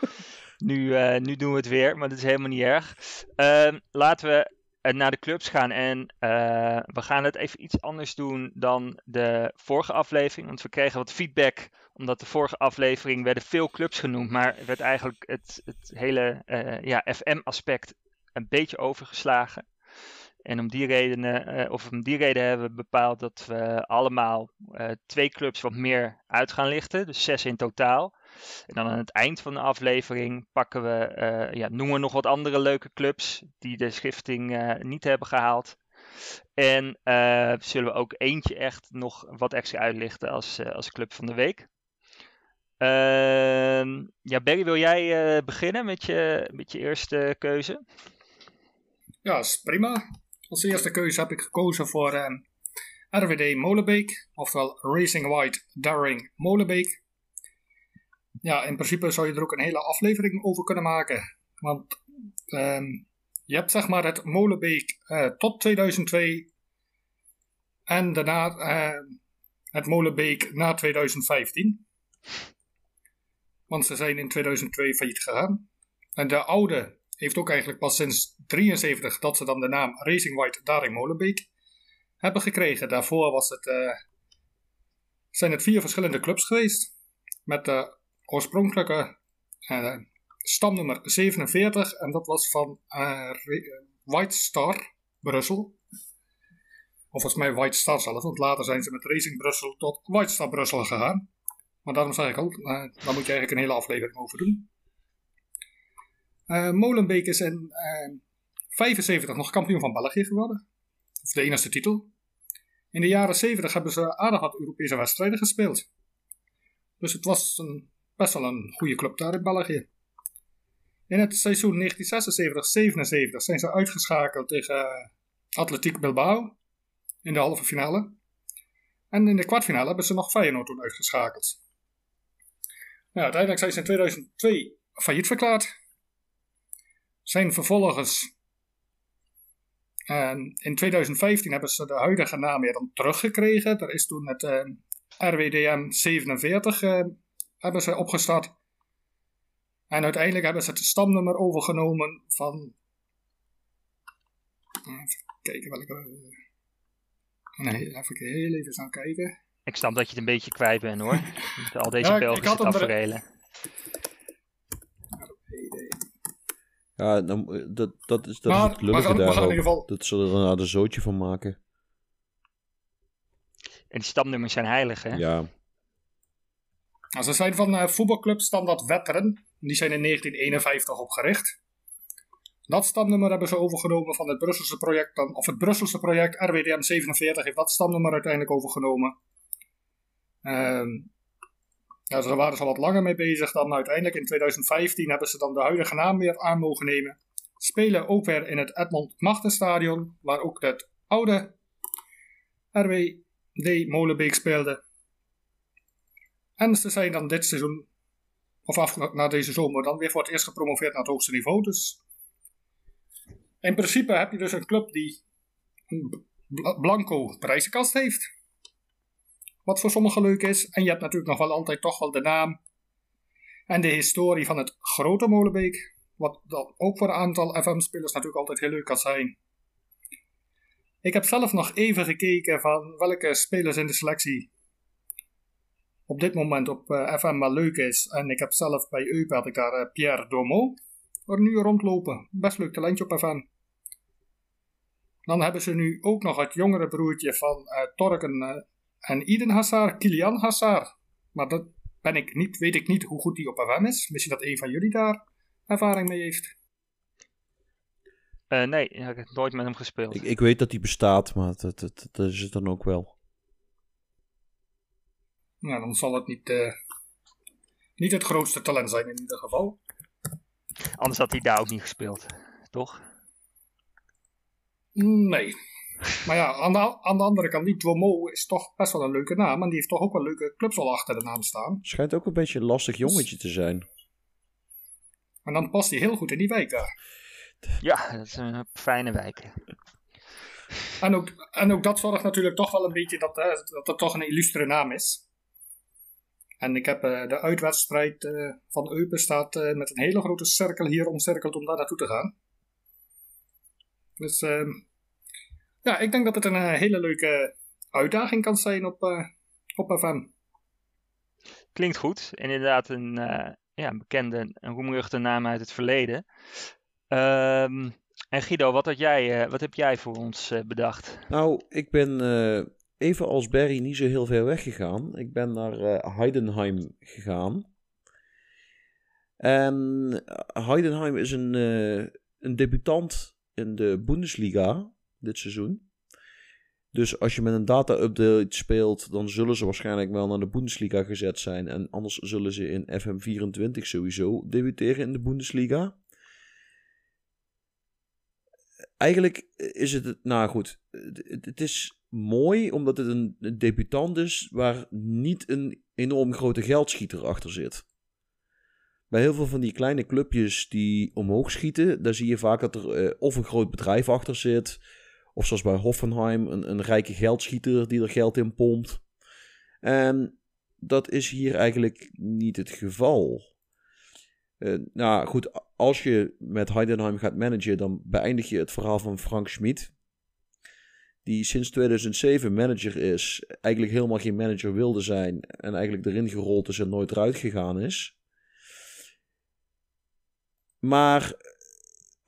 nu, 0.58 0.96
eh, 0.96 1.20
nu 1.20 1.36
doen 1.36 1.50
we 1.50 1.56
het 1.56 1.68
weer, 1.68 1.98
maar 1.98 2.08
dat 2.08 2.18
is 2.18 2.24
helemaal 2.24 2.48
niet 2.48 2.62
erg. 2.62 2.96
Ehm, 3.36 3.78
laten 3.90 4.28
we 4.28 4.58
eh, 4.80 4.92
naar 4.92 5.10
de 5.10 5.18
clubs 5.18 5.48
gaan 5.48 5.70
en 5.70 6.14
eh, 6.18 6.80
we 6.84 7.02
gaan 7.02 7.24
het 7.24 7.36
even 7.36 7.62
iets 7.62 7.80
anders 7.80 8.14
doen 8.14 8.50
dan 8.54 9.00
de 9.04 9.52
vorige 9.56 9.92
aflevering. 9.92 10.46
Want 10.46 10.62
we 10.62 10.68
kregen 10.68 10.98
wat 10.98 11.12
feedback, 11.12 11.68
omdat 11.92 12.20
de 12.20 12.26
vorige 12.26 12.56
aflevering 12.56 13.24
werden 13.24 13.42
veel 13.42 13.70
clubs 13.70 13.98
genoemd, 13.98 14.30
maar 14.30 14.56
werd 14.66 14.80
eigenlijk 14.80 15.24
het, 15.26 15.62
het 15.64 15.92
hele 15.94 16.42
ja, 16.82 17.04
FM-aspect 17.04 17.94
een 18.32 18.46
beetje 18.48 18.78
overgeslagen. 18.78 19.64
En 20.42 20.58
om 20.58 20.68
die 20.68 20.86
redenen, 20.86 21.46
eh, 21.46 21.72
of 21.72 21.90
om 21.90 22.02
die 22.02 22.16
reden 22.16 22.42
hebben 22.44 22.66
we 22.68 22.74
bepaald 22.74 23.20
dat 23.20 23.44
we 23.46 23.86
allemaal 23.86 24.50
eh, 24.72 24.90
twee 25.06 25.28
clubs 25.28 25.60
wat 25.60 25.72
meer 25.74 26.22
uit 26.26 26.52
gaan 26.52 26.68
lichten. 26.68 27.06
Dus 27.06 27.24
zes 27.24 27.44
in 27.44 27.56
totaal. 27.56 28.14
En 28.66 28.74
dan 28.74 28.88
aan 28.88 28.98
het 28.98 29.12
eind 29.12 29.40
van 29.40 29.54
de 29.54 29.60
aflevering 29.60 30.46
pakken 30.52 30.82
we, 30.82 31.04
eh, 31.04 31.52
ja, 31.52 31.68
noemen 31.68 31.94
we 31.94 32.00
nog 32.00 32.12
wat 32.12 32.26
andere 32.26 32.58
leuke 32.58 32.90
clubs 32.92 33.42
die 33.58 33.76
de 33.76 33.90
schifting 33.90 34.78
niet 34.82 35.04
hebben 35.04 35.28
gehaald. 35.28 35.76
En 36.54 36.98
zullen 37.60 37.92
we 37.92 37.98
ook 37.98 38.14
eentje 38.16 38.56
echt 38.56 38.86
nog 38.90 39.24
wat 39.28 39.52
extra 39.52 39.78
uitlichten 39.78 40.28
als, 40.30 40.60
als 40.64 40.90
club 40.90 41.12
van 41.12 41.26
de 41.26 41.34
week. 41.34 41.68
Ehm, 42.76 44.06
ja, 44.22 44.40
Barry, 44.40 44.64
wil 44.64 44.76
jij 44.76 45.44
beginnen 45.44 45.84
met 45.84 46.04
je, 46.04 46.48
met 46.52 46.72
je 46.72 46.78
eerste 46.78 47.34
keuze? 47.38 47.84
Ja, 49.22 49.38
is 49.38 49.56
prima. 49.56 50.08
Als 50.50 50.62
eerste 50.62 50.90
keuze 50.90 51.20
heb 51.20 51.30
ik 51.30 51.40
gekozen 51.40 51.86
voor 51.86 52.12
eh, 52.12 52.38
RWD 53.10 53.56
Molenbeek, 53.56 54.28
oftewel 54.34 54.78
Racing 54.80 55.26
White 55.26 55.62
Daring 55.72 56.30
Molenbeek. 56.36 57.02
Ja, 58.40 58.64
in 58.64 58.74
principe 58.74 59.10
zou 59.10 59.26
je 59.26 59.34
er 59.34 59.42
ook 59.42 59.52
een 59.52 59.64
hele 59.64 59.84
aflevering 59.84 60.44
over 60.44 60.64
kunnen 60.64 60.84
maken. 60.84 61.36
Want 61.54 62.00
ehm, 62.46 62.84
je 63.44 63.54
hebt 63.54 63.70
zeg 63.70 63.88
maar 63.88 64.04
het 64.04 64.24
Molenbeek 64.24 64.98
eh, 65.06 65.26
tot 65.26 65.60
2002 65.60 66.52
en 67.84 68.12
daarna 68.12 68.56
eh, 68.56 69.00
het 69.64 69.86
Molenbeek 69.86 70.54
na 70.54 70.74
2015. 70.74 71.86
Want 73.66 73.86
ze 73.86 73.96
zijn 73.96 74.18
in 74.18 74.28
2002 74.28 74.94
failliet 74.94 75.22
gegaan. 75.22 75.68
En 76.12 76.28
de 76.28 76.44
oude 76.44 76.98
heeft 77.20 77.36
ook 77.36 77.48
eigenlijk 77.48 77.78
pas 77.78 77.96
sinds 77.96 78.36
73 78.46 79.18
dat 79.18 79.36
ze 79.36 79.44
dan 79.44 79.60
de 79.60 79.68
naam 79.68 80.02
Racing 80.02 80.36
White 80.36 80.60
Daring 80.62 80.94
Molenbeek 80.94 81.48
hebben 82.16 82.42
gekregen. 82.42 82.88
Daarvoor 82.88 83.32
was 83.32 83.48
het, 83.48 83.66
eh, 83.66 83.90
zijn 85.30 85.50
het 85.50 85.62
vier 85.62 85.80
verschillende 85.80 86.20
clubs 86.20 86.46
geweest. 86.46 86.94
Met 87.44 87.64
de 87.64 87.96
oorspronkelijke 88.24 89.18
eh, 89.60 89.96
stamnummer 90.38 90.98
47. 91.02 91.92
En 91.92 92.10
dat 92.10 92.26
was 92.26 92.50
van 92.50 92.78
eh, 92.86 93.30
White 94.04 94.36
Star 94.36 94.94
Brussel. 95.20 95.78
Of 97.10 97.20
volgens 97.20 97.34
mij 97.34 97.52
White 97.52 97.76
Star 97.76 98.00
zelf. 98.00 98.22
Want 98.22 98.38
later 98.38 98.64
zijn 98.64 98.82
ze 98.82 98.90
met 98.90 99.04
Racing 99.04 99.36
Brussel 99.36 99.74
tot 99.76 100.00
White 100.02 100.32
Star 100.32 100.48
Brussel 100.48 100.84
gegaan. 100.84 101.30
Maar 101.82 101.94
daarom 101.94 102.12
zeg 102.12 102.28
ik 102.28 102.36
al, 102.36 102.50
daar 102.50 102.90
moet 102.90 103.26
je 103.26 103.32
eigenlijk 103.32 103.50
een 103.50 103.58
hele 103.58 103.72
aflevering 103.72 104.16
over 104.16 104.38
doen. 104.38 104.70
Eh, 106.50 106.70
Molenbeek 106.70 107.26
is 107.26 107.40
in 107.40 107.70
eh 107.72 108.10
75 108.68 109.36
nog 109.36 109.50
kampioen 109.50 109.80
van 109.80 109.92
België 109.92 110.24
geworden. 110.24 110.66
Of 111.22 111.32
de 111.32 111.42
enige 111.42 111.68
titel. 111.68 112.10
In 112.90 113.00
de 113.00 113.06
jaren 113.06 113.34
70 113.34 113.72
hebben 113.72 113.92
ze 113.92 114.16
aardig 114.16 114.40
wat 114.40 114.58
Europese 114.58 114.96
wedstrijden 114.96 115.38
gespeeld. 115.38 115.90
Dus 116.98 117.12
het 117.12 117.24
was 117.24 117.58
een, 117.58 117.90
best 118.16 118.32
wel 118.32 118.44
een 118.44 118.72
goede 118.76 118.94
club 118.94 119.16
daar 119.16 119.34
in 119.34 119.42
België. 119.42 119.88
In 121.06 121.18
het 121.18 121.36
seizoen 121.36 121.82
1976-77 121.82 121.86
zijn 123.36 123.58
ze 123.58 123.72
uitgeschakeld 123.72 124.48
tegen 124.48 124.84
eh, 124.84 125.08
Atletiek 125.50 126.00
Bilbao 126.00 126.56
in 127.22 127.32
de 127.32 127.38
halve 127.38 127.64
finale. 127.64 128.12
En 129.08 129.28
in 129.28 129.36
de 129.36 129.44
kwartfinale 129.44 129.86
hebben 129.86 130.04
ze 130.04 130.14
nog 130.14 130.30
Feyenoord 130.30 130.66
toen 130.66 130.82
uitgeschakeld. 130.82 131.60
Nou, 133.12 133.32
uiteindelijk 133.32 133.58
zijn 133.58 133.72
ze 133.72 133.78
in 133.78 133.84
2002 133.84 134.78
failliet 134.92 135.26
verklaard. 135.26 135.79
Zijn 137.30 137.52
vervolgens 137.52 138.34
en 140.04 140.52
in 140.56 140.74
2015 140.74 141.50
hebben 141.50 141.68
ze 141.70 141.86
de 141.86 141.94
huidige 141.94 142.36
naam 142.36 142.60
weer 142.60 142.72
dan 142.72 142.90
teruggekregen. 142.94 143.78
Er 143.78 143.90
is 143.90 144.06
toen 144.06 144.28
het 144.28 144.42
eh, 144.42 144.64
RWDM 145.18 145.90
47 145.90 146.82
eh, 146.82 147.02
hebben 147.58 147.82
ze 147.82 147.96
opgestart. 147.96 148.52
En 149.88 150.02
uiteindelijk 150.04 150.44
hebben 150.44 150.62
ze 150.62 150.70
het 150.70 150.78
stamnummer 150.78 151.34
overgenomen 151.36 152.22
van. 152.28 152.74
Even 154.86 155.24
kijken 155.42 155.70
welke. 155.70 155.94
eh, 155.94 157.64
Nee, 157.72 157.86
even 157.96 158.16
heel 158.16 158.54
even 158.54 158.74
gaan 158.74 158.90
kijken. 158.90 159.40
Ik 159.64 159.76
snap 159.76 159.94
dat 159.94 160.02
je 160.02 160.08
het 160.10 160.18
een 160.18 160.24
beetje 160.34 160.50
kwijt 160.50 160.80
bent 160.80 161.00
hoor. 161.00 161.20
Met 161.64 161.76
al 161.76 161.90
deze 161.90 162.10
Ja, 162.12 162.18
Belgische 162.18 162.50
er- 162.50 162.70
taferelen. 162.72 163.24
Ja, 167.00 167.20
dan, 167.20 167.54
eh, 167.54 167.64
dat, 167.68 167.90
dat 168.06 168.26
is, 168.26 168.40
dat 168.40 168.52
Maar 168.52 168.64
is 168.66 168.72
het 168.72 168.80
lullige 168.82 169.02
we 169.02 169.08
gaan- 169.08 169.16
we 169.16 169.22
daar 169.24 169.32
gaan 169.32 169.42
in 169.42 169.48
ieder 169.48 169.64
geval- 169.64 169.86
Dat 169.86 170.04
ze 170.04 170.16
er 170.16 170.34
een 170.34 170.58
een 170.58 170.66
zootje 170.66 171.00
van 171.00 171.16
maken. 171.16 171.58
En 173.88 173.98
die 173.98 174.02
stamnummers 174.02 174.52
zijn 174.52 174.66
heilig 174.66 175.02
hè? 175.02 175.14
Ja. 175.14 175.44
Nou, 177.10 177.24
ze 177.24 177.32
zijn 177.32 177.54
van 177.54 177.74
eh, 177.76 177.86
voetbalclub 177.88 178.40
Standard 178.40 178.84
Wetteren. 178.84 179.44
Die 179.58 179.74
zijn 179.76 179.92
in 179.92 180.02
1951 180.02 180.98
opgericht. 180.98 181.60
Dat 182.66 182.84
stamnummer 182.86 183.30
hebben 183.30 183.48
ze 183.48 183.58
overgenomen 183.58 184.14
van 184.14 184.28
het 184.28 184.38
Brusselse 184.38 184.76
project, 184.76 185.16
dan, 185.16 185.34
of 185.36 185.46
het 185.46 185.58
Brusselse 185.58 185.98
project 185.98 186.34
RWDM 186.40 186.80
47 186.82 187.44
heeft 187.44 187.56
dat 187.56 187.70
stamnummer 187.70 188.12
uiteindelijk 188.12 188.50
overgenomen. 188.52 189.16
Ehm 190.42 190.88
ja, 192.10 192.20
ze 192.20 192.34
waren 192.34 192.52
er 192.52 192.60
al 192.60 192.66
wat 192.66 192.78
langer 192.78 193.02
mee 193.02 193.14
bezig 193.14 193.52
dan 193.52 193.74
uiteindelijk 193.74 194.14
in 194.14 194.24
2015 194.24 195.10
hebben 195.10 195.28
ze 195.28 195.38
dan 195.38 195.54
de 195.54 195.60
huidige 195.60 195.94
naam 195.94 196.18
weer 196.18 196.38
aan 196.38 196.58
mogen 196.58 196.86
nemen. 196.86 197.18
Spelen 197.56 198.08
ook 198.08 198.24
weer 198.24 198.48
in 198.48 198.58
het 198.58 198.76
Edmond 198.76 199.14
Machtenstadion, 199.18 200.16
waar 200.20 200.40
ook 200.40 200.60
het 200.62 200.88
oude 201.06 201.54
RWD 202.70 203.88
Molenbeek 203.88 204.34
speelde. 204.34 204.82
En 206.56 206.76
ze 206.76 206.90
zijn 206.90 207.12
dan 207.12 207.28
dit 207.28 207.44
seizoen, 207.44 207.86
of 208.64 208.78
af, 208.78 208.96
na 209.12 209.28
deze 209.28 209.52
zomer, 209.52 209.82
dan 209.82 209.98
weer 209.98 210.10
voor 210.10 210.22
het 210.22 210.30
eerst 210.30 210.44
gepromoveerd 210.44 210.92
naar 210.92 211.02
het 211.02 211.10
hoogste 211.10 211.32
niveau. 211.32 211.62
Dus 211.62 212.00
in 213.60 213.74
principe 213.74 214.12
heb 214.12 214.32
je 214.32 214.38
dus 214.38 214.52
een 214.52 214.66
club 214.66 214.92
die 214.92 215.20
een 215.86 216.24
bl- 216.46 216.80
blanco 216.80 217.36
prijzenkast 217.38 217.92
heeft. 217.92 218.39
Wat 219.70 219.80
voor 219.80 219.90
sommigen 219.90 220.22
leuk 220.22 220.42
is. 220.42 220.68
En 220.68 220.82
je 220.82 220.88
hebt 220.88 221.00
natuurlijk 221.00 221.30
nog 221.30 221.38
wel 221.38 221.52
altijd 221.52 221.80
toch 221.80 221.98
wel 221.98 222.10
de 222.10 222.20
naam 222.20 222.60
en 223.66 223.80
de 223.80 223.88
historie 223.88 224.46
van 224.46 224.56
het 224.56 224.76
grote 224.80 225.28
Molenbeek. 225.28 225.94
Wat 226.16 226.40
dan 226.44 226.74
ook 226.76 226.98
voor 226.98 227.08
een 227.08 227.14
aantal 227.14 227.62
FM-spelers 227.62 228.12
natuurlijk 228.12 228.38
altijd 228.38 228.60
heel 228.60 228.70
leuk 228.70 228.84
kan 228.84 228.96
zijn. 228.96 229.36
Ik 231.00 231.12
heb 231.12 231.24
zelf 231.24 231.52
nog 231.52 231.74
even 231.74 232.04
gekeken 232.04 232.60
van 232.60 232.96
welke 232.96 233.34
spelers 233.34 233.76
in 233.76 233.86
de 233.86 233.92
selectie 233.92 234.50
op 236.06 236.20
dit 236.20 236.34
moment 236.34 236.68
op 236.68 236.90
eh, 236.90 237.18
FM 237.18 237.38
wel 237.38 237.52
leuk 237.52 237.76
is. 237.76 238.06
En 238.06 238.30
ik 238.30 238.38
heb 238.38 238.52
zelf 238.52 238.88
bij 238.88 239.06
Eupen 239.06 239.36
had 239.36 239.46
ik 239.46 239.54
daar 239.54 239.72
eh, 239.72 239.92
Pierre 239.92 240.28
Domo 240.28 240.74
er 241.26 241.40
nu 241.40 241.56
rondlopen. 241.56 242.28
Best 242.30 242.58
leuk 242.58 242.72
talentje 242.72 243.04
op 243.04 243.18
FM. 243.18 243.40
Dan 245.22 245.42
hebben 245.42 245.62
ze 245.62 245.74
nu 245.74 245.98
ook 246.00 246.22
nog 246.22 246.36
het 246.36 246.54
jongere 246.54 246.88
broertje 246.88 247.34
van 247.34 247.66
eh, 247.66 247.82
Torken 247.94 248.64
en 249.00 249.30
Iden 249.30 249.50
Hassar, 249.50 249.96
Kilian 249.96 250.36
Hassar. 250.36 250.96
Maar 251.32 251.48
dat 251.48 251.66
ben 252.00 252.16
ik 252.16 252.34
niet, 252.34 252.58
weet 252.58 252.74
ik 252.74 252.88
niet 252.88 253.02
hoe 253.02 253.20
goed 253.20 253.36
die 253.36 253.48
op 253.48 253.58
FM 253.58 253.84
is. 253.84 254.08
Misschien 254.08 254.32
dat 254.32 254.44
een 254.44 254.58
van 254.58 254.70
jullie 254.70 254.90
daar 254.90 255.28
ervaring 255.66 256.08
mee 256.08 256.20
heeft. 256.20 256.58
Uh, 258.48 258.62
nee, 258.62 258.88
ik 258.88 259.16
heb 259.16 259.30
nooit 259.30 259.52
met 259.52 259.64
hem 259.64 259.74
gespeeld. 259.74 260.14
Ik, 260.14 260.22
ik 260.22 260.40
weet 260.40 260.58
dat 260.58 260.70
hij 260.70 260.80
bestaat, 260.80 261.34
maar 261.34 261.54
dat, 261.56 261.78
dat, 261.78 262.08
dat 262.12 262.30
is 262.30 262.40
het 262.40 262.52
dan 262.52 262.68
ook 262.68 262.84
wel. 262.84 263.18
Nou, 265.58 265.80
dan 265.80 265.94
zal 265.94 266.14
het 266.14 266.26
niet, 266.26 266.48
uh, 266.48 266.72
niet 267.94 268.12
het 268.12 268.24
grootste 268.24 268.62
talent 268.62 268.90
zijn 268.90 269.08
in 269.08 269.20
ieder 269.20 269.38
geval. 269.38 269.80
Anders 270.94 271.18
had 271.18 271.30
hij 271.30 271.40
daar 271.40 271.60
ook 271.60 271.70
niet 271.70 271.80
gespeeld, 271.80 272.26
toch? 272.70 273.00
Nee. 274.92 275.54
Maar 276.26 276.36
ja, 276.36 276.52
aan 276.52 276.72
de, 276.72 277.02
aan 277.02 277.16
de 277.16 277.22
andere 277.22 277.48
kant, 277.48 277.64
die 277.64 277.76
Duomo 277.76 278.26
is 278.26 278.46
toch 278.46 278.74
best 278.76 278.92
wel 278.92 279.02
een 279.02 279.10
leuke 279.10 279.34
naam. 279.34 279.62
En 279.62 279.68
die 279.68 279.76
heeft 279.76 279.88
toch 279.88 280.00
ook 280.00 280.12
wel 280.12 280.22
leuke 280.22 280.54
clubs 280.56 280.78
al 280.78 280.92
achter 280.92 281.18
de 281.18 281.24
naam 281.24 281.42
staan. 281.42 281.78
Schijnt 281.82 282.14
ook 282.14 282.26
een 282.26 282.32
beetje 282.32 282.58
een 282.58 282.64
lastig 282.64 282.96
jongetje 282.96 283.36
te 283.36 283.48
zijn. 283.48 283.88
En 285.44 285.52
dan 285.52 285.70
past 285.70 285.90
hij 285.90 285.98
heel 285.98 286.16
goed 286.16 286.30
in 286.30 286.38
die 286.38 286.48
wijk 286.48 286.70
daar. 286.70 287.00
Ja, 287.80 288.12
dat 288.16 288.26
is 288.26 288.36
een 288.36 288.66
fijne 288.72 289.12
wijk. 289.12 289.52
En 291.00 291.14
ook, 291.14 291.48
en 291.50 291.72
ook 291.72 291.82
dat 291.82 291.98
zorgt 291.98 292.22
natuurlijk 292.22 292.56
toch 292.56 292.70
wel 292.70 292.84
een 292.84 292.92
beetje 292.92 293.18
dat, 293.18 293.38
uh, 293.38 293.44
dat 293.44 293.86
het 293.86 293.98
toch 293.98 294.14
een 294.14 294.28
illustre 294.28 294.66
naam 294.66 294.92
is. 294.92 295.28
En 296.58 296.76
ik 296.76 296.86
heb 296.86 297.04
uh, 297.04 297.28
de 297.28 297.40
uitwedstrijd 297.40 298.24
uh, 298.24 298.52
van 298.68 298.92
Eupen 298.92 299.18
staat 299.18 299.54
met 299.54 299.90
een 299.90 300.02
hele 300.02 300.20
grote 300.20 300.44
cirkel 300.44 300.86
hier 300.86 301.06
omcirkeld 301.06 301.54
om 301.54 301.64
daar 301.64 301.76
naartoe 301.76 301.96
te 301.96 302.06
gaan. 302.06 302.34
Dus 304.14 304.42
ehm, 304.42 304.70
ja, 305.82 305.98
ik 305.98 306.12
denk 306.12 306.24
dat 306.24 306.34
het 306.34 306.44
een 306.44 306.74
hele 306.74 307.00
leuke 307.00 307.54
uitdaging 307.90 308.42
kan 308.42 308.56
zijn 308.56 308.84
op, 308.84 309.02
op 309.76 309.98
FM. 309.98 310.26
Klinkt 311.72 311.96
goed. 311.96 312.30
Inderdaad 312.34 312.88
een, 312.88 313.14
ja, 313.74 313.88
een 313.88 313.98
bekende, 313.98 314.50
een 314.54 314.72
roemruchte 314.72 315.18
naam 315.18 315.46
uit 315.46 315.60
het 315.60 315.72
verleden. 315.72 316.24
Um, 317.08 317.94
en 318.28 318.42
Guido, 318.42 318.72
wat, 318.72 318.86
had 318.86 318.98
jij, 318.98 319.44
uh, 319.44 319.50
wat 319.50 319.60
heb 319.60 319.74
jij 319.74 319.96
voor 319.96 320.16
ons 320.16 320.52
uh, 320.52 320.60
bedacht? 320.66 321.18
Nou, 321.28 321.60
ik 321.68 321.90
ben 321.90 322.22
uh, 322.22 322.64
even 322.96 323.26
als 323.26 323.48
Barry 323.48 323.78
niet 323.78 323.96
zo 323.96 324.06
heel 324.06 324.26
ver 324.26 324.44
weggegaan. 324.44 325.18
Ik 325.18 325.32
ben 325.32 325.52
naar 325.52 325.72
Heidenheim 326.16 326.96
gegaan. 326.98 327.68
En 329.36 330.22
Heidenheim 330.46 331.16
is 331.16 331.30
een, 331.30 331.54
een 332.38 332.56
debutant 332.56 333.36
in 333.54 333.74
de 333.74 334.02
Bundesliga 334.04 334.92
dit 335.20 335.38
seizoen. 335.38 335.88
Dus 336.90 337.18
als 337.20 337.34
je 337.34 337.42
met 337.42 337.54
een 337.54 337.64
data-update 337.64 338.56
speelt, 338.56 339.10
dan 339.10 339.28
zullen 339.28 339.56
ze 339.56 339.64
waarschijnlijk 339.64 340.10
wel 340.10 340.26
naar 340.26 340.38
de 340.38 340.48
Bundesliga 340.48 341.02
gezet 341.02 341.38
zijn. 341.38 341.68
En 341.68 341.90
anders 341.90 342.16
zullen 342.16 342.52
ze 342.52 342.68
in 342.68 342.88
FM24 343.00 343.78
sowieso 343.80 344.42
debuteren 344.48 345.06
in 345.06 345.12
de 345.12 345.20
Bundesliga 345.20 345.98
eigenlijk 349.00 349.46
is 349.56 349.92
het, 349.92 350.18
nou 350.22 350.48
goed, 350.48 350.80
het, 351.40 351.60
is 351.60 352.02
mooi 352.08 352.70
omdat 352.70 352.96
het 352.96 353.06
een, 353.06 353.36
debutant 353.58 354.16
is 354.16 354.48
waar 354.50 354.86
niet 354.90 355.50
een 355.50 355.82
enorm 355.94 356.32
grote 356.32 356.62
geldschieter 356.62 357.26
achter 357.26 357.52
zit. 357.52 357.84
Bij 359.08 359.20
heel 359.20 359.34
veel 359.34 359.46
van 359.46 359.60
die 359.60 359.72
kleine 359.72 360.06
clubjes 360.06 360.68
die 360.68 361.10
omhoog 361.14 361.50
schieten, 361.50 362.02
daar 362.02 362.14
zie 362.14 362.26
je 362.26 362.38
vaak 362.38 362.60
dat 362.60 362.74
er 362.74 363.04
uh, 363.04 363.10
of 363.18 363.36
een 363.36 363.44
groot 363.44 363.70
bedrijf 363.70 364.08
achter 364.08 364.36
zit, 364.36 364.80
of 365.34 365.46
zoals 365.46 365.62
bij 365.62 365.74
Hoffenheim, 365.74 366.46
een, 366.46 366.70
een 366.70 366.82
rijke 366.82 367.12
geldschieter 367.12 367.88
die 367.88 368.02
er 368.02 368.10
geld 368.10 368.36
in 368.36 368.54
pompt. 368.54 369.02
En 369.80 370.38
dat 370.76 371.10
is 371.10 371.28
hier 371.28 371.54
eigenlijk 371.54 372.10
niet 372.12 372.56
het 372.56 372.70
geval. 372.70 373.42
Uh, 374.58 374.78
nou 374.92 375.26
goed, 375.26 375.50
als 375.76 376.02
je 376.02 376.34
met 376.38 376.72
Heidenheim 376.72 377.18
gaat 377.18 377.36
managen, 377.36 377.76
dan 377.76 378.00
beëindig 378.04 378.48
je 378.48 378.58
het 378.58 378.70
verhaal 378.70 378.98
van 378.98 379.18
Frank 379.18 379.48
Schmid. 379.48 379.92
Die 381.22 381.44
sinds 381.44 381.70
2007 381.70 382.54
manager 382.54 382.96
is, 382.96 383.44
eigenlijk 383.60 383.94
helemaal 383.94 384.18
geen 384.18 384.36
manager 384.36 384.74
wilde 384.74 385.00
zijn 385.00 385.40
en 385.40 385.74
eigenlijk 385.74 386.06
erin 386.06 386.28
gerold 386.28 386.68
is 386.68 386.78
en 386.78 386.88
nooit 386.88 387.10
eruit 387.10 387.36
gegaan 387.36 387.80
is. 387.80 388.18
Maar 390.78 391.34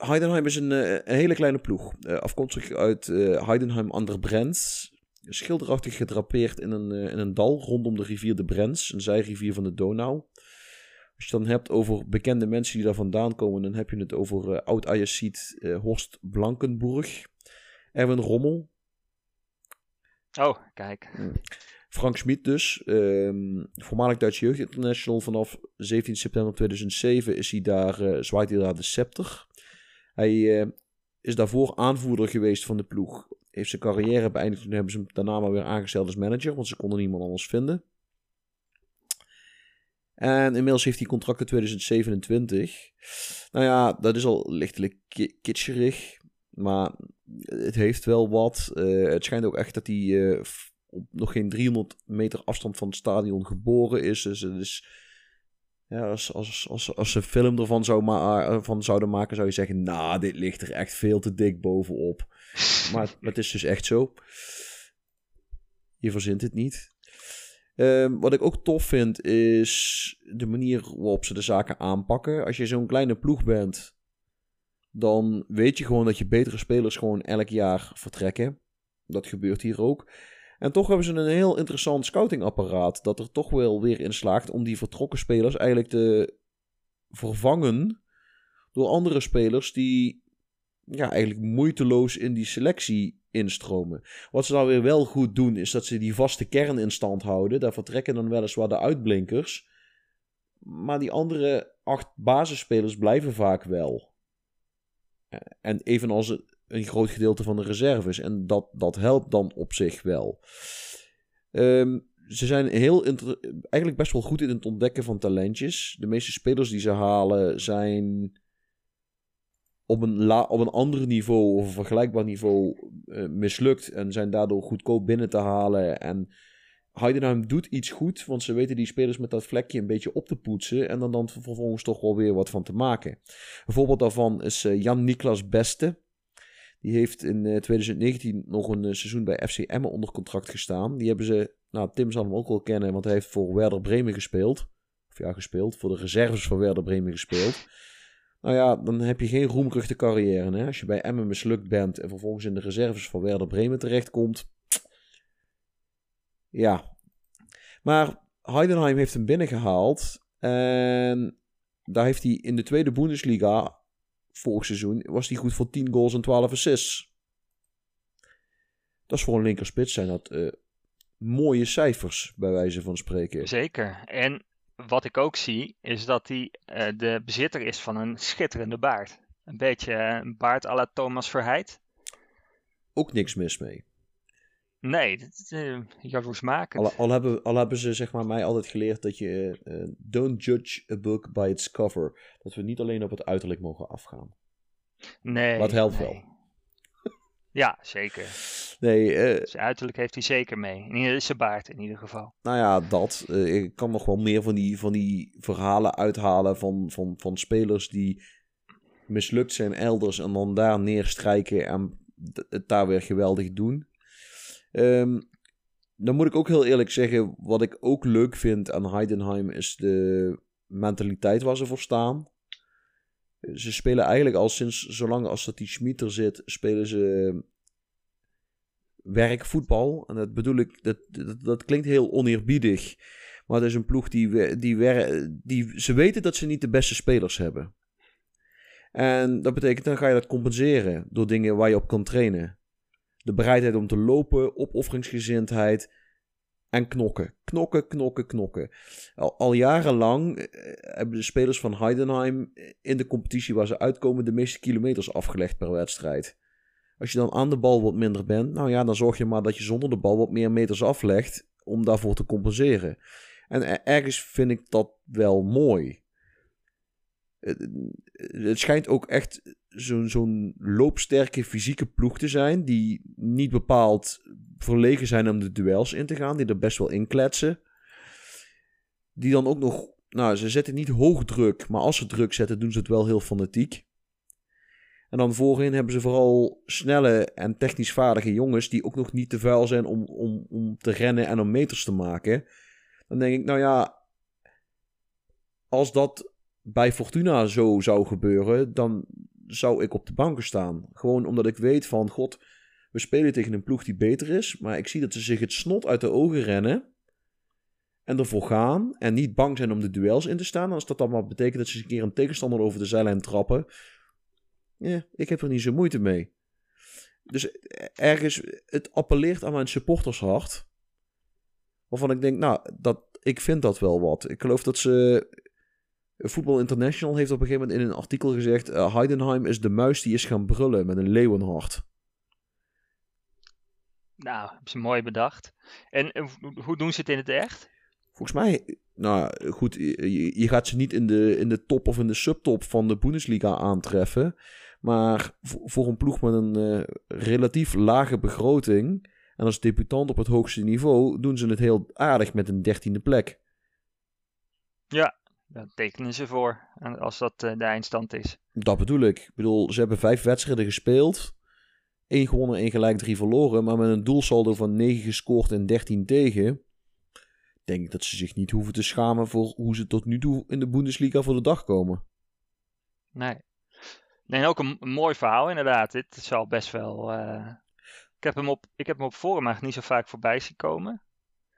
Heidenheim 0.05 0.45
is 0.45 0.55
een, 0.55 0.71
eh, 0.71 0.91
een 0.91 1.15
hele 1.15 1.35
kleine 1.35 1.59
ploeg. 1.59 1.93
Uh, 1.99 2.17
afkomstig 2.17 2.71
uit 2.71 3.07
uh, 3.07 3.45
Heidenheim 3.45 3.91
an 3.91 4.05
der 4.05 4.19
Brenz. 4.19 4.89
Schilderachtig 5.21 5.97
gedrapeerd 5.97 6.59
in 6.59 6.71
een, 6.71 6.91
in 6.91 7.17
een 7.17 7.33
dal 7.33 7.59
rondom 7.59 7.95
de 7.95 8.03
rivier 8.03 8.35
de 8.35 8.45
Brenz, 8.45 8.91
een 8.91 9.01
zijrivier 9.01 9.53
van 9.53 9.63
de 9.63 9.73
Donau. 9.73 10.23
Als 11.15 11.25
je 11.25 11.37
het 11.37 11.45
dan 11.45 11.45
hebt 11.45 11.69
over 11.69 12.09
bekende 12.09 12.45
mensen 12.45 12.75
die 12.75 12.85
daar 12.85 12.93
vandaan 12.93 13.35
komen, 13.35 13.61
dan 13.61 13.73
heb 13.73 13.89
je 13.89 13.97
het 13.97 14.13
over 14.13 14.63
oud 14.63 14.87
Ajaxiet 14.87 15.55
uh, 15.59 15.79
Horst 15.79 16.17
Blankenburg, 16.21 17.25
Erwin 17.91 18.19
Rommel. 18.19 18.69
Oh, 20.39 20.57
kijk. 20.73 21.09
Mm. 21.17 21.31
Frank 21.89 22.17
Schmid 22.17 22.43
dus, 22.43 22.81
um, 22.85 23.69
voormalig 23.73 24.17
Duits 24.17 24.39
Jeugd 24.39 24.59
International. 24.59 25.21
Vanaf 25.21 25.59
17 25.77 26.15
september 26.15 26.53
2007 26.53 27.37
is 27.37 27.51
hij 27.51 27.61
daar, 27.61 28.01
uh, 28.01 28.21
zwaait 28.21 28.49
hij 28.49 28.59
daar 28.59 28.75
de 28.75 28.83
scepter. 28.83 29.47
Hij 30.13 30.33
uh, 30.33 30.65
is 31.21 31.35
daarvoor 31.35 31.75
aanvoerder 31.75 32.27
geweest 32.27 32.65
van 32.65 32.77
de 32.77 32.83
ploeg. 32.83 33.27
Heeft 33.49 33.69
zijn 33.69 33.81
carrière 33.81 34.31
beëindigd. 34.31 34.61
Toen 34.63 34.71
hebben 34.71 34.91
ze 34.91 34.97
hem 34.97 35.07
daarna 35.13 35.39
maar 35.39 35.51
weer 35.51 35.63
aangesteld 35.63 36.05
als 36.05 36.15
manager, 36.15 36.55
want 36.55 36.67
ze 36.67 36.75
konden 36.75 36.99
niemand 36.99 37.23
anders 37.23 37.45
vinden. 37.45 37.83
En 40.15 40.55
inmiddels 40.55 40.83
heeft 40.83 40.97
hij 40.97 41.07
contract 41.07 41.39
in 41.39 41.45
2027. 41.45 42.89
Nou 43.51 43.65
ja, 43.65 43.93
dat 43.93 44.15
is 44.15 44.25
al 44.25 44.45
lichtelijk 44.51 44.95
kitscherig. 45.41 46.17
Maar 46.49 46.91
het 47.39 47.75
heeft 47.75 48.05
wel 48.05 48.29
wat. 48.29 48.71
Uh, 48.73 49.09
het 49.09 49.25
schijnt 49.25 49.45
ook 49.45 49.57
echt 49.57 49.73
dat 49.73 49.87
hij 49.87 49.95
uh, 49.95 50.41
op 50.89 51.05
nog 51.11 51.31
geen 51.31 51.49
300 51.49 51.95
meter 52.05 52.41
afstand 52.43 52.77
van 52.77 52.87
het 52.87 52.97
stadion 52.97 53.45
geboren 53.45 54.03
is. 54.03 54.21
Dus 54.21 54.41
het 54.41 54.59
is. 54.59 55.01
Ja, 55.93 56.09
als, 56.09 56.33
als, 56.33 56.67
als, 56.69 56.95
als 56.95 57.11
ze 57.11 57.17
een 57.17 57.23
film 57.23 57.59
ervan 57.59 57.83
zou 57.83 58.07
eh, 58.07 58.57
van 58.61 58.83
zouden 58.83 59.09
maken, 59.09 59.35
zou 59.35 59.47
je 59.47 59.53
zeggen: 59.53 59.83
Nou, 59.83 60.19
dit 60.19 60.35
ligt 60.35 60.61
er 60.61 60.71
echt 60.71 60.93
veel 60.93 61.19
te 61.19 61.33
dik 61.33 61.61
bovenop. 61.61 62.27
maar 62.93 63.15
het 63.21 63.37
is 63.37 63.51
dus 63.51 63.63
echt 63.63 63.85
zo. 63.85 64.13
Je 65.97 66.11
verzint 66.11 66.41
het 66.41 66.53
niet. 66.53 66.91
Um, 67.75 68.19
wat 68.19 68.33
ik 68.33 68.41
ook 68.41 68.63
tof 68.63 68.83
vind 68.83 69.25
is 69.25 70.15
de 70.35 70.45
manier 70.45 70.81
waarop 70.81 71.25
ze 71.25 71.33
de 71.33 71.41
zaken 71.41 71.79
aanpakken. 71.79 72.45
Als 72.45 72.57
je 72.57 72.65
zo'n 72.65 72.87
kleine 72.87 73.15
ploeg 73.15 73.43
bent, 73.43 73.95
dan 74.91 75.45
weet 75.47 75.77
je 75.77 75.85
gewoon 75.85 76.05
dat 76.05 76.17
je 76.17 76.27
betere 76.27 76.57
spelers 76.57 76.95
gewoon 76.95 77.21
elk 77.21 77.49
jaar 77.49 77.91
vertrekken. 77.93 78.59
Dat 79.05 79.27
gebeurt 79.27 79.61
hier 79.61 79.81
ook. 79.81 80.11
En 80.63 80.71
toch 80.71 80.87
hebben 80.87 81.05
ze 81.05 81.13
een 81.13 81.27
heel 81.27 81.57
interessant 81.57 82.05
scoutingapparaat 82.05 83.03
dat 83.03 83.19
er 83.19 83.31
toch 83.31 83.49
wel 83.49 83.81
weer 83.81 83.99
in 83.99 84.13
slaagt 84.13 84.49
om 84.49 84.63
die 84.63 84.77
vertrokken 84.77 85.19
spelers 85.19 85.55
eigenlijk 85.55 85.89
te 85.89 86.33
vervangen 87.09 88.01
door 88.71 88.87
andere 88.87 89.19
spelers 89.19 89.73
die 89.73 90.23
ja, 90.83 91.11
eigenlijk 91.11 91.41
moeiteloos 91.41 92.17
in 92.17 92.33
die 92.33 92.45
selectie 92.45 93.21
instromen. 93.31 94.01
Wat 94.31 94.45
ze 94.45 94.53
dan 94.53 94.65
weer 94.65 94.81
wel 94.81 95.05
goed 95.05 95.35
doen, 95.35 95.57
is 95.57 95.71
dat 95.71 95.85
ze 95.85 95.97
die 95.97 96.15
vaste 96.15 96.45
kern 96.45 96.77
in 96.77 96.91
stand 96.91 97.21
houden. 97.21 97.59
Daar 97.59 97.73
vertrekken 97.73 98.15
dan 98.15 98.29
weliswaar 98.29 98.69
de 98.69 98.79
uitblinkers. 98.79 99.67
Maar 100.59 100.99
die 100.99 101.11
andere 101.11 101.75
acht 101.83 102.07
basisspelers 102.15 102.97
blijven 102.97 103.33
vaak 103.33 103.63
wel. 103.63 104.11
En 105.61 105.81
evenals 105.81 106.37
een 106.67 106.83
groot 106.83 107.09
gedeelte 107.09 107.43
van 107.43 107.55
de 107.55 107.63
reserves. 107.63 108.19
En 108.19 108.47
dat, 108.47 108.67
dat 108.71 108.95
helpt 108.95 109.31
dan 109.31 109.51
op 109.55 109.73
zich 109.73 110.01
wel. 110.01 110.39
Ehm, 111.51 111.99
ze 112.27 112.45
zijn 112.45 112.67
heel 112.67 113.03
eigenlijk 113.69 113.97
best 113.97 114.11
wel 114.11 114.21
goed 114.21 114.41
in 114.41 114.49
het 114.49 114.65
ontdekken 114.65 115.03
van 115.03 115.19
talentjes. 115.19 115.95
De 115.99 116.07
meeste 116.07 116.31
spelers 116.31 116.69
die 116.69 116.79
ze 116.79 116.91
halen 116.91 117.61
zijn 117.61 118.31
op 119.85 120.01
een, 120.01 120.23
la 120.23 120.41
op 120.41 120.59
een 120.59 120.69
ander 120.69 121.07
niveau 121.07 121.57
of 121.57 121.65
een 121.65 121.71
vergelijkbaar 121.71 122.23
niveau 122.23 122.75
uh, 123.05 123.27
mislukt 123.29 123.89
en 123.91 124.11
zijn 124.11 124.29
daardoor 124.29 124.63
goedkoop 124.63 125.05
binnen 125.05 125.29
te 125.29 125.37
halen. 125.37 125.99
En 125.99 126.29
Heidenheim 126.91 127.47
doet 127.47 127.65
iets 127.65 127.89
goed, 127.89 128.25
want 128.25 128.43
ze 128.43 128.53
weten 128.53 128.75
die 128.75 128.85
spelers 128.85 129.17
met 129.17 129.29
dat 129.29 129.43
vlekje 129.43 129.79
een 129.79 129.87
beetje 129.87 130.13
op 130.13 130.27
te 130.27 130.35
poetsen 130.35 130.89
en 130.89 130.99
dan, 130.99 131.11
dan 131.11 131.29
vervolgens 131.29 131.83
toch 131.83 132.01
wel 132.01 132.15
weer 132.15 132.33
wat 132.33 132.49
van 132.49 132.63
te 132.63 132.73
maken. 132.73 133.19
Een 133.65 133.73
voorbeeld 133.73 133.99
daarvan 133.99 134.43
is 134.43 134.63
uh, 134.63 134.81
Jan-Niklas 134.81 135.49
Beste. 135.49 136.01
Die 136.83 136.93
heeft 136.93 137.23
in 137.23 137.45
uh, 137.45 137.55
eh, 137.55 137.61
2019 137.61 138.43
nog 138.45 138.67
een 138.67 138.95
seizoen 138.95 139.23
bij 139.23 139.47
FC 139.47 139.57
Emmen 139.57 139.91
onder 139.91 140.11
contract 140.11 140.49
gestaan. 140.49 140.97
Die 140.97 141.07
hebben 141.07 141.25
ze, 141.25 141.55
nou 141.71 141.89
Tim 141.93 142.11
zal 142.11 142.23
hem 142.23 142.35
ook 142.35 142.47
wel 142.47 142.61
kennen, 142.61 142.91
want 142.93 143.03
hij 143.03 143.13
heeft 143.13 143.27
voor 143.27 143.55
Werder 143.55 143.81
Bremen 143.81 144.13
gespeeld. 144.13 144.67
Of 145.09 145.17
ja, 145.17 145.33
gespeeld, 145.33 145.77
voor 145.77 145.89
de 145.89 145.95
reserves 145.95 146.47
van 146.47 146.57
Werder 146.57 146.83
Bremen 146.83 147.11
gespeeld. 147.11 147.67
Nou 148.41 148.55
ja, 148.55 148.75
dan 148.75 148.99
heb 148.99 149.19
je 149.19 149.27
geen 149.27 149.47
roemruchte 149.47 149.95
carrière. 149.95 150.57
Hè? 150.57 150.65
Als 150.65 150.79
je 150.79 150.85
bij 150.85 151.01
Emmen 151.01 151.27
mislukt 151.27 151.67
bent 151.67 151.99
en 151.99 152.09
vervolgens 152.09 152.45
in 152.45 152.53
de 152.53 152.59
reserves 152.59 153.09
van 153.09 153.21
Werder 153.21 153.47
Bremen 153.47 153.79
terechtkomt. 153.79 154.51
Ja. 156.49 156.97
Maar 157.83 158.19
Heidenheim 158.41 158.97
heeft 158.97 159.13
hem 159.13 159.25
binnengehaald. 159.25 160.17
En 160.39 161.39
daar 161.83 162.05
heeft 162.05 162.23
hij 162.23 162.31
in 162.31 162.55
de 162.55 162.63
tweede 162.63 162.91
Bundesliga 162.91 163.82
vorig 164.33 164.65
seizoen 164.65 165.03
was 165.05 165.27
hij 165.27 165.37
goed 165.37 165.53
voor 165.53 165.69
10 165.69 165.93
goals 165.93 166.13
en 166.13 166.21
12 166.21 166.51
assists. 166.51 167.11
Dat 169.07 169.17
is 169.17 169.23
voor 169.23 169.37
een 169.37 169.43
linkerspits 169.43 169.93
zijn 169.93 170.07
dat 170.07 170.29
eh, 170.29 170.47
mooie 171.17 171.65
cijfers, 171.65 172.33
bij 172.35 172.51
wijze 172.51 172.81
van 172.81 172.97
spreken. 172.97 173.47
Zeker. 173.47 174.03
En 174.05 174.43
wat 174.75 175.05
ik 175.05 175.17
ook 175.17 175.35
zie, 175.35 175.77
is 175.81 176.05
dat 176.05 176.27
hij 176.27 176.53
eh, 176.65 176.87
de 176.97 177.21
bezitter 177.25 177.61
is 177.61 177.79
van 177.79 177.95
een 177.95 178.17
schitterende 178.17 178.77
baard. 178.77 179.19
Een 179.45 179.57
beetje 179.57 179.93
eh, 179.93 180.19
een 180.21 180.37
baard 180.37 180.65
à 180.65 180.75
la 180.75 180.91
Thomas 180.93 181.29
Verheid. 181.29 181.79
Ook 182.93 183.13
niks 183.13 183.35
mis 183.35 183.57
mee. 183.57 183.83
Nee, 184.85 185.17
dat 185.17 185.47
uh, 185.49 185.79
jaloersmakend. 186.01 186.85
Al, 186.85 186.91
al, 186.97 187.09
hebben, 187.09 187.43
al 187.43 187.55
hebben 187.55 187.77
ze 187.77 187.93
zeg 187.93 188.11
maar, 188.11 188.25
mij 188.25 188.45
altijd 188.45 188.67
geleerd 188.67 189.01
dat 189.01 189.17
je 189.17 189.59
eh, 189.63 189.87
don't 189.97 190.43
judge 190.43 190.83
a 190.91 190.97
book 190.97 191.33
by 191.33 191.47
its 191.51 191.71
cover. 191.71 192.35
Dat 192.41 192.53
we 192.53 192.61
niet 192.61 192.79
alleen 192.79 193.03
op 193.03 193.09
het 193.09 193.25
uiterlijk 193.25 193.61
mogen 193.61 193.87
afgaan. 193.87 194.35
Nee. 195.21 195.57
Wat 195.59 195.71
helpt 195.71 195.99
nee. 195.99 196.07
wel. 196.07 196.21
Ja, 197.51 197.77
zeker. 197.81 198.25
Nee, 198.79 199.15
eh, 199.15 199.45
Zijn 199.45 199.63
uiterlijk 199.63 199.97
heeft 199.97 200.13
hij 200.13 200.23
zeker 200.23 200.57
mee. 200.57 200.89
In 200.89 201.21
zijn 201.21 201.37
baard 201.37 201.69
in 201.69 201.79
ieder 201.79 201.97
geval. 201.97 202.33
nou 202.41 202.57
ja, 202.57 202.79
dat. 202.79 203.25
Eh, 203.29 203.55
ik 203.55 203.75
kan 203.75 203.91
nog 203.91 204.05
wel 204.05 204.17
meer 204.17 204.43
van 204.43 204.55
die, 204.55 204.79
van 204.79 204.91
die 204.91 205.35
verhalen 205.39 205.95
uithalen 205.95 206.57
van, 206.57 206.91
van, 206.91 207.13
van 207.17 207.37
spelers 207.37 207.87
die 207.89 208.23
mislukt 209.07 209.53
zijn 209.53 209.73
elders 209.73 210.19
en 210.19 210.33
dan 210.33 210.53
daar 210.53 210.79
neerstrijken 210.79 211.67
en 211.67 211.99
het 212.49 212.67
daar 212.67 212.87
weer 212.87 213.01
geweldig 213.01 213.53
doen. 213.53 213.91
Ehm, 214.73 215.19
dan 215.95 216.15
moet 216.15 216.27
ik 216.27 216.35
ook 216.35 216.47
heel 216.47 216.65
eerlijk 216.65 216.91
zeggen, 216.91 217.33
wat 217.37 217.61
ik 217.61 217.77
ook 217.79 218.05
leuk 218.05 218.35
vind 218.35 218.71
aan 218.71 218.93
Heidenheim 218.93 219.49
is 219.49 219.75
de 219.75 220.37
mentaliteit 220.65 221.41
waar 221.41 221.57
ze 221.57 221.65
voor 221.65 221.79
staan. 221.79 222.27
Ze 223.53 223.71
spelen 223.71 224.05
eigenlijk 224.05 224.35
al 224.35 224.49
sinds 224.49 224.85
zolang 224.85 225.27
als 225.27 225.45
dat 225.45 225.57
die 225.57 225.67
Schmid 225.67 226.01
er 226.01 226.11
zit, 226.11 226.41
spelen 226.45 226.87
ze 226.87 227.43
werkvoetbal. 228.95 230.03
En 230.07 230.15
dat 230.15 230.33
bedoel 230.33 230.55
ik, 230.55 230.83
dat, 230.83 230.97
dat, 231.43 231.65
klinkt 231.65 231.85
heel 231.85 232.11
oneerbiedig. 232.11 232.95
Maar 233.47 233.59
het 233.59 233.69
is 233.69 233.75
een 233.75 233.85
ploeg 233.85 234.09
die, 234.09 234.57
die, 234.57 234.77
die. 235.43 235.79
Ze 235.79 235.93
weten 235.93 236.21
dat 236.21 236.35
ze 236.35 236.45
niet 236.45 236.61
de 236.61 236.69
beste 236.69 236.95
spelers 236.95 237.37
hebben. 237.37 237.73
En 238.91 239.41
dat 239.41 239.53
betekent 239.53 239.85
dan 239.85 239.97
ga 239.97 240.07
je 240.07 240.13
dat 240.13 240.27
compenseren 240.27 241.05
door 241.09 241.27
dingen 241.27 241.55
waar 241.55 241.69
je 241.69 241.75
op 241.75 241.87
kan 241.87 242.03
trainen. 242.03 242.57
De 243.23 243.33
bereidheid 243.33 243.75
om 243.75 243.87
te 243.87 243.97
lopen, 243.97 244.57
opofferingsgezindheid 244.57 245.91
en 246.69 246.87
knokken. 246.87 247.33
Knokken, 247.43 247.87
knokken, 247.87 248.25
knokken. 248.25 248.69
Al, 249.15 249.53
jarenlang 249.53 250.37
eh, 250.37 250.73
hebben 250.75 251.17
de 251.17 251.23
spelers 251.23 251.59
van 251.59 251.75
Heidenheim 251.75 252.51
in 252.81 252.97
de 252.97 253.07
competitie 253.07 253.55
waar 253.55 253.67
ze 253.67 253.79
uitkomen 253.79 254.25
de 254.25 254.31
meeste 254.31 254.59
kilometers 254.59 255.13
afgelegd 255.13 255.57
per 255.57 255.71
wedstrijd. 255.71 256.37
Als 256.97 257.11
je 257.11 257.17
dan 257.17 257.33
aan 257.33 257.49
de 257.49 257.57
bal 257.57 257.81
wat 257.81 257.93
minder 257.93 258.25
bent, 258.25 258.53
nou 258.53 258.69
ja, 258.69 258.83
dan 258.83 258.95
zorg 258.95 259.17
je 259.17 259.25
maar 259.25 259.41
dat 259.41 259.57
je 259.57 259.63
zonder 259.63 259.89
de 259.89 259.97
bal 259.97 260.17
wat 260.17 260.31
meer 260.31 260.51
meters 260.51 260.83
aflegt 260.83 261.47
om 261.63 261.85
daarvoor 261.85 262.15
te 262.15 262.25
compenseren. 262.25 262.97
En 263.47 263.63
er- 263.63 263.81
ergens 263.83 264.23
vind 264.23 264.51
ik 264.51 264.69
dat 264.69 264.91
wel 265.03 265.43
mooi. 265.43 266.01
Het 268.13 268.59
schijnt 268.59 268.87
ook 268.87 269.05
echt 269.05 269.55
zo'n 269.75 270.09
zo'n 270.09 270.55
loopsterke 270.57 271.43
fysieke 271.43 271.85
ploeg 271.85 272.17
te 272.17 272.27
zijn, 272.27 272.65
die 272.65 273.01
niet 273.15 273.49
bepaald 273.49 274.21
verlegen 274.57 275.07
zijn 275.07 275.29
om 275.29 275.39
de 275.39 275.51
duels 275.51 275.93
in 275.93 276.05
te 276.05 276.15
gaan, 276.15 276.37
die 276.37 276.45
er 276.45 276.59
best 276.59 276.77
wel 276.77 276.91
in 276.91 277.07
kletsen. 277.07 277.59
Die 279.13 279.31
dan 279.31 279.47
ook 279.47 279.59
nog, 279.59 279.87
nou, 280.09 280.35
ze 280.35 280.49
zetten 280.49 280.73
niet 280.73 280.87
hoog 280.87 281.25
druk, 281.25 281.67
maar 281.69 281.81
als 281.81 281.97
ze 281.97 282.05
druk 282.05 282.33
zetten, 282.33 282.59
doen 282.59 282.71
ze 282.71 282.77
het 282.77 282.87
wel 282.87 283.05
heel 283.05 283.19
fanatiek. 283.19 283.85
En 285.09 285.17
dan 285.17 285.33
voorin 285.33 285.73
hebben 285.73 285.93
ze 285.93 286.01
vooral 286.01 286.61
snelle 286.65 287.25
en 287.25 287.57
technisch 287.57 287.93
vaardige 287.93 288.33
jongens 288.33 288.69
die 288.69 288.83
ook 288.83 288.95
nog 288.95 289.13
niet 289.13 289.29
te 289.29 289.39
vuil 289.39 289.67
zijn 289.67 289.85
om, 289.85 290.03
om, 290.03 290.45
om 290.49 290.77
te 290.77 290.91
rennen 290.91 291.27
en 291.27 291.39
om 291.39 291.51
meters 291.51 291.83
te 291.83 291.91
maken. 291.91 292.45
Dan 293.07 293.19
denk 293.19 293.39
ik, 293.39 293.45
nou 293.45 293.59
ja, 293.59 294.01
als 295.69 295.91
dat 295.91 296.31
bij 296.61 296.91
Fortuna 296.91 297.45
zo 297.45 297.79
zou 297.79 298.05
gebeuren, 298.05 298.73
dan 298.73 299.05
zou 299.47 299.83
ik 299.83 299.93
op 299.93 300.05
de 300.05 300.13
banken 300.13 300.43
staan. 300.43 300.85
Gewoon 300.93 301.25
omdat 301.25 301.45
ik 301.45 301.57
weet 301.57 301.85
van, 301.85 302.09
god, 302.09 302.39
we 302.91 302.99
spelen 302.99 303.33
tegen 303.33 303.53
een 303.53 303.63
ploeg 303.63 303.83
die 303.83 303.95
beter 303.95 304.29
is, 304.29 304.57
maar 304.57 304.77
ik 304.77 304.87
zie 304.87 305.01
dat 305.01 305.13
ze 305.13 305.19
zich 305.19 305.39
het 305.39 305.53
snot 305.53 305.85
uit 305.85 306.01
de 306.01 306.11
ogen 306.11 306.41
rennen 306.41 306.93
en 308.03 308.19
ervoor 308.19 308.41
gaan 308.41 308.95
en 308.97 309.13
niet 309.13 309.35
bang 309.35 309.57
zijn 309.57 309.71
om 309.71 309.79
de 309.79 309.89
duels 309.89 310.25
in 310.25 310.37
te 310.37 310.43
staan. 310.43 310.71
Als 310.71 310.85
dat 310.85 310.97
dan 310.97 311.09
maar 311.09 311.27
betekent 311.27 311.57
dat 311.57 311.67
ze 311.67 311.77
een 311.77 311.87
keer 311.87 312.03
een 312.03 312.13
tegenstander 312.13 312.59
over 312.59 312.79
de 312.79 312.85
zijlijn 312.85 313.21
trappen, 313.21 313.65
ja, 314.77 315.05
ik 315.11 315.29
heb 315.29 315.41
er 315.41 315.47
niet 315.47 315.61
zo 315.61 315.73
moeite 315.73 315.99
mee. 315.99 316.31
Dus 317.23 317.57
ergens, 317.93 318.41
het 318.65 318.93
appelleert 318.93 319.43
aan 319.43 319.53
mijn 319.53 319.67
supportershart. 319.67 320.67
Waarvan 321.87 322.11
ik 322.11 322.21
denk, 322.21 322.37
nou, 322.37 322.59
dat, 322.77 323.03
ik 323.19 323.39
vind 323.41 323.61
dat 323.61 323.79
wel 323.79 324.01
wat. 324.01 324.29
Ik 324.29 324.41
geloof 324.41 324.63
dat 324.63 324.77
ze. 324.77 325.27
Football 326.17 326.59
International 326.59 327.15
heeft 327.15 327.31
op 327.31 327.39
een 327.41 327.45
gegeven 327.47 327.67
moment 327.67 327.85
in 327.85 327.91
een 327.91 327.97
artikel 328.01 328.33
gezegd: 328.33 328.69
eh, 328.69 328.93
Heidenheim 328.93 329.45
is 329.45 329.61
de 329.61 329.69
muis 329.69 330.01
die 330.01 330.13
is 330.13 330.25
gaan 330.25 330.45
brullen 330.45 330.85
met 330.85 330.97
een 330.97 331.09
leeuwenhart. 331.09 331.81
Nou, 334.15 334.49
hebben 334.49 334.69
ze 334.69 334.77
mooi 334.77 335.01
bedacht. 335.01 335.53
En 335.89 336.11
eh, 336.11 336.27
hoe- 336.63 336.77
doen 336.77 336.93
ze 336.93 336.99
het 336.99 337.09
in 337.09 337.17
het 337.17 337.29
echt? 337.29 337.69
Volgens 338.11 338.37
mij, 338.37 338.77
nou 338.95 339.49
goed, 339.51 339.73
je, 339.73 340.39
je 340.39 340.47
gaat 340.47 340.67
ze 340.67 340.75
niet 340.75 340.93
in 340.93 341.07
de, 341.07 341.37
in 341.37 341.49
de 341.49 341.65
top 341.65 341.87
of 341.87 341.99
in 341.99 342.07
de 342.07 342.13
subtop 342.13 342.63
van 342.63 342.87
de 342.87 342.97
Bundesliga 342.97 343.55
aantreffen. 343.57 344.35
Maar 344.79 345.35
voor, 345.41 345.61
voor 345.63 345.87
een 345.87 345.97
ploeg 345.97 346.21
met 346.21 346.33
een 346.33 346.55
eh, 346.55 346.83
relatief 347.07 347.73
lage 347.73 348.19
begroting. 348.19 349.11
En 349.35 349.45
als 349.45 349.59
debutant 349.59 350.09
op 350.09 350.17
het 350.17 350.27
hoogste 350.27 350.63
niveau 350.63 351.19
doen 351.19 351.37
ze 351.37 351.47
het 351.47 351.59
heel 351.59 351.89
aardig 351.93 352.33
met 352.33 352.49
een 352.49 352.61
dertiende 352.61 352.99
plek. 352.99 353.39
Daar 355.47 355.67
tekenen 355.73 356.13
ze 356.13 356.27
voor, 356.27 356.59
als 356.99 357.17
dat 357.17 357.43
eh, 357.43 357.51
de 357.57 357.63
eindstand 357.63 358.13
is. 358.13 358.37
Dat 358.51 358.77
bedoel 358.77 358.99
ik. 359.01 359.19
Ik 359.19 359.31
bedoel, 359.35 359.71
ze 359.73 359.79
hebben 359.79 359.97
vijf 359.97 360.23
wedstrijden 360.23 360.65
gespeeld. 360.65 361.35
één 362.07 362.27
gewonnen, 362.27 362.59
één 362.59 362.71
gelijk, 362.71 362.97
drie 362.97 363.17
verloren. 363.17 363.63
Maar 363.63 363.77
met 363.77 363.89
een 363.89 364.03
doelsaldo 364.03 364.53
van 364.53 364.75
9 364.75 365.03
gescoord 365.03 365.51
en 365.51 365.65
13 365.65 366.05
tegen. 366.05 366.61
Denk 367.63 367.83
ik 367.83 367.91
dat 367.91 368.03
ze 368.03 368.15
zich 368.15 368.35
niet 368.35 368.51
hoeven 368.51 368.73
te 368.73 368.83
schamen 368.83 369.27
voor 369.27 369.45
hoe 369.55 369.75
ze 369.75 369.87
tot 369.87 370.05
nu 370.05 370.19
toe 370.19 370.43
in 370.47 370.59
de 370.59 370.67
Bundesliga 370.69 371.21
voor 371.21 371.33
de 371.33 371.41
dag 371.41 371.63
komen. 371.63 372.03
Nee. 373.11 373.35
Nee, 374.25 374.45
ook 374.45 374.59
een, 374.59 374.77
een 374.79 374.91
mooi 374.91 375.15
verhaal 375.15 375.49
inderdaad. 375.49 375.91
Dit 375.91 376.15
is 376.15 376.31
al 376.31 376.47
best 376.47 376.71
wel... 376.71 377.11
eh, 377.11 377.47
Ik 378.17 378.23
heb 378.23 378.35
hem 378.35 378.49
op, 378.49 378.65
ik 378.75 378.87
heb 378.87 378.97
hem 378.97 379.05
op 379.05 379.13
forum 379.13 379.45
eigenlijk 379.45 379.75
niet 379.75 379.83
zo 379.83 379.93
vaak 379.93 380.07
voorbij 380.07 380.39
zien 380.39 380.55
komen. 380.55 381.01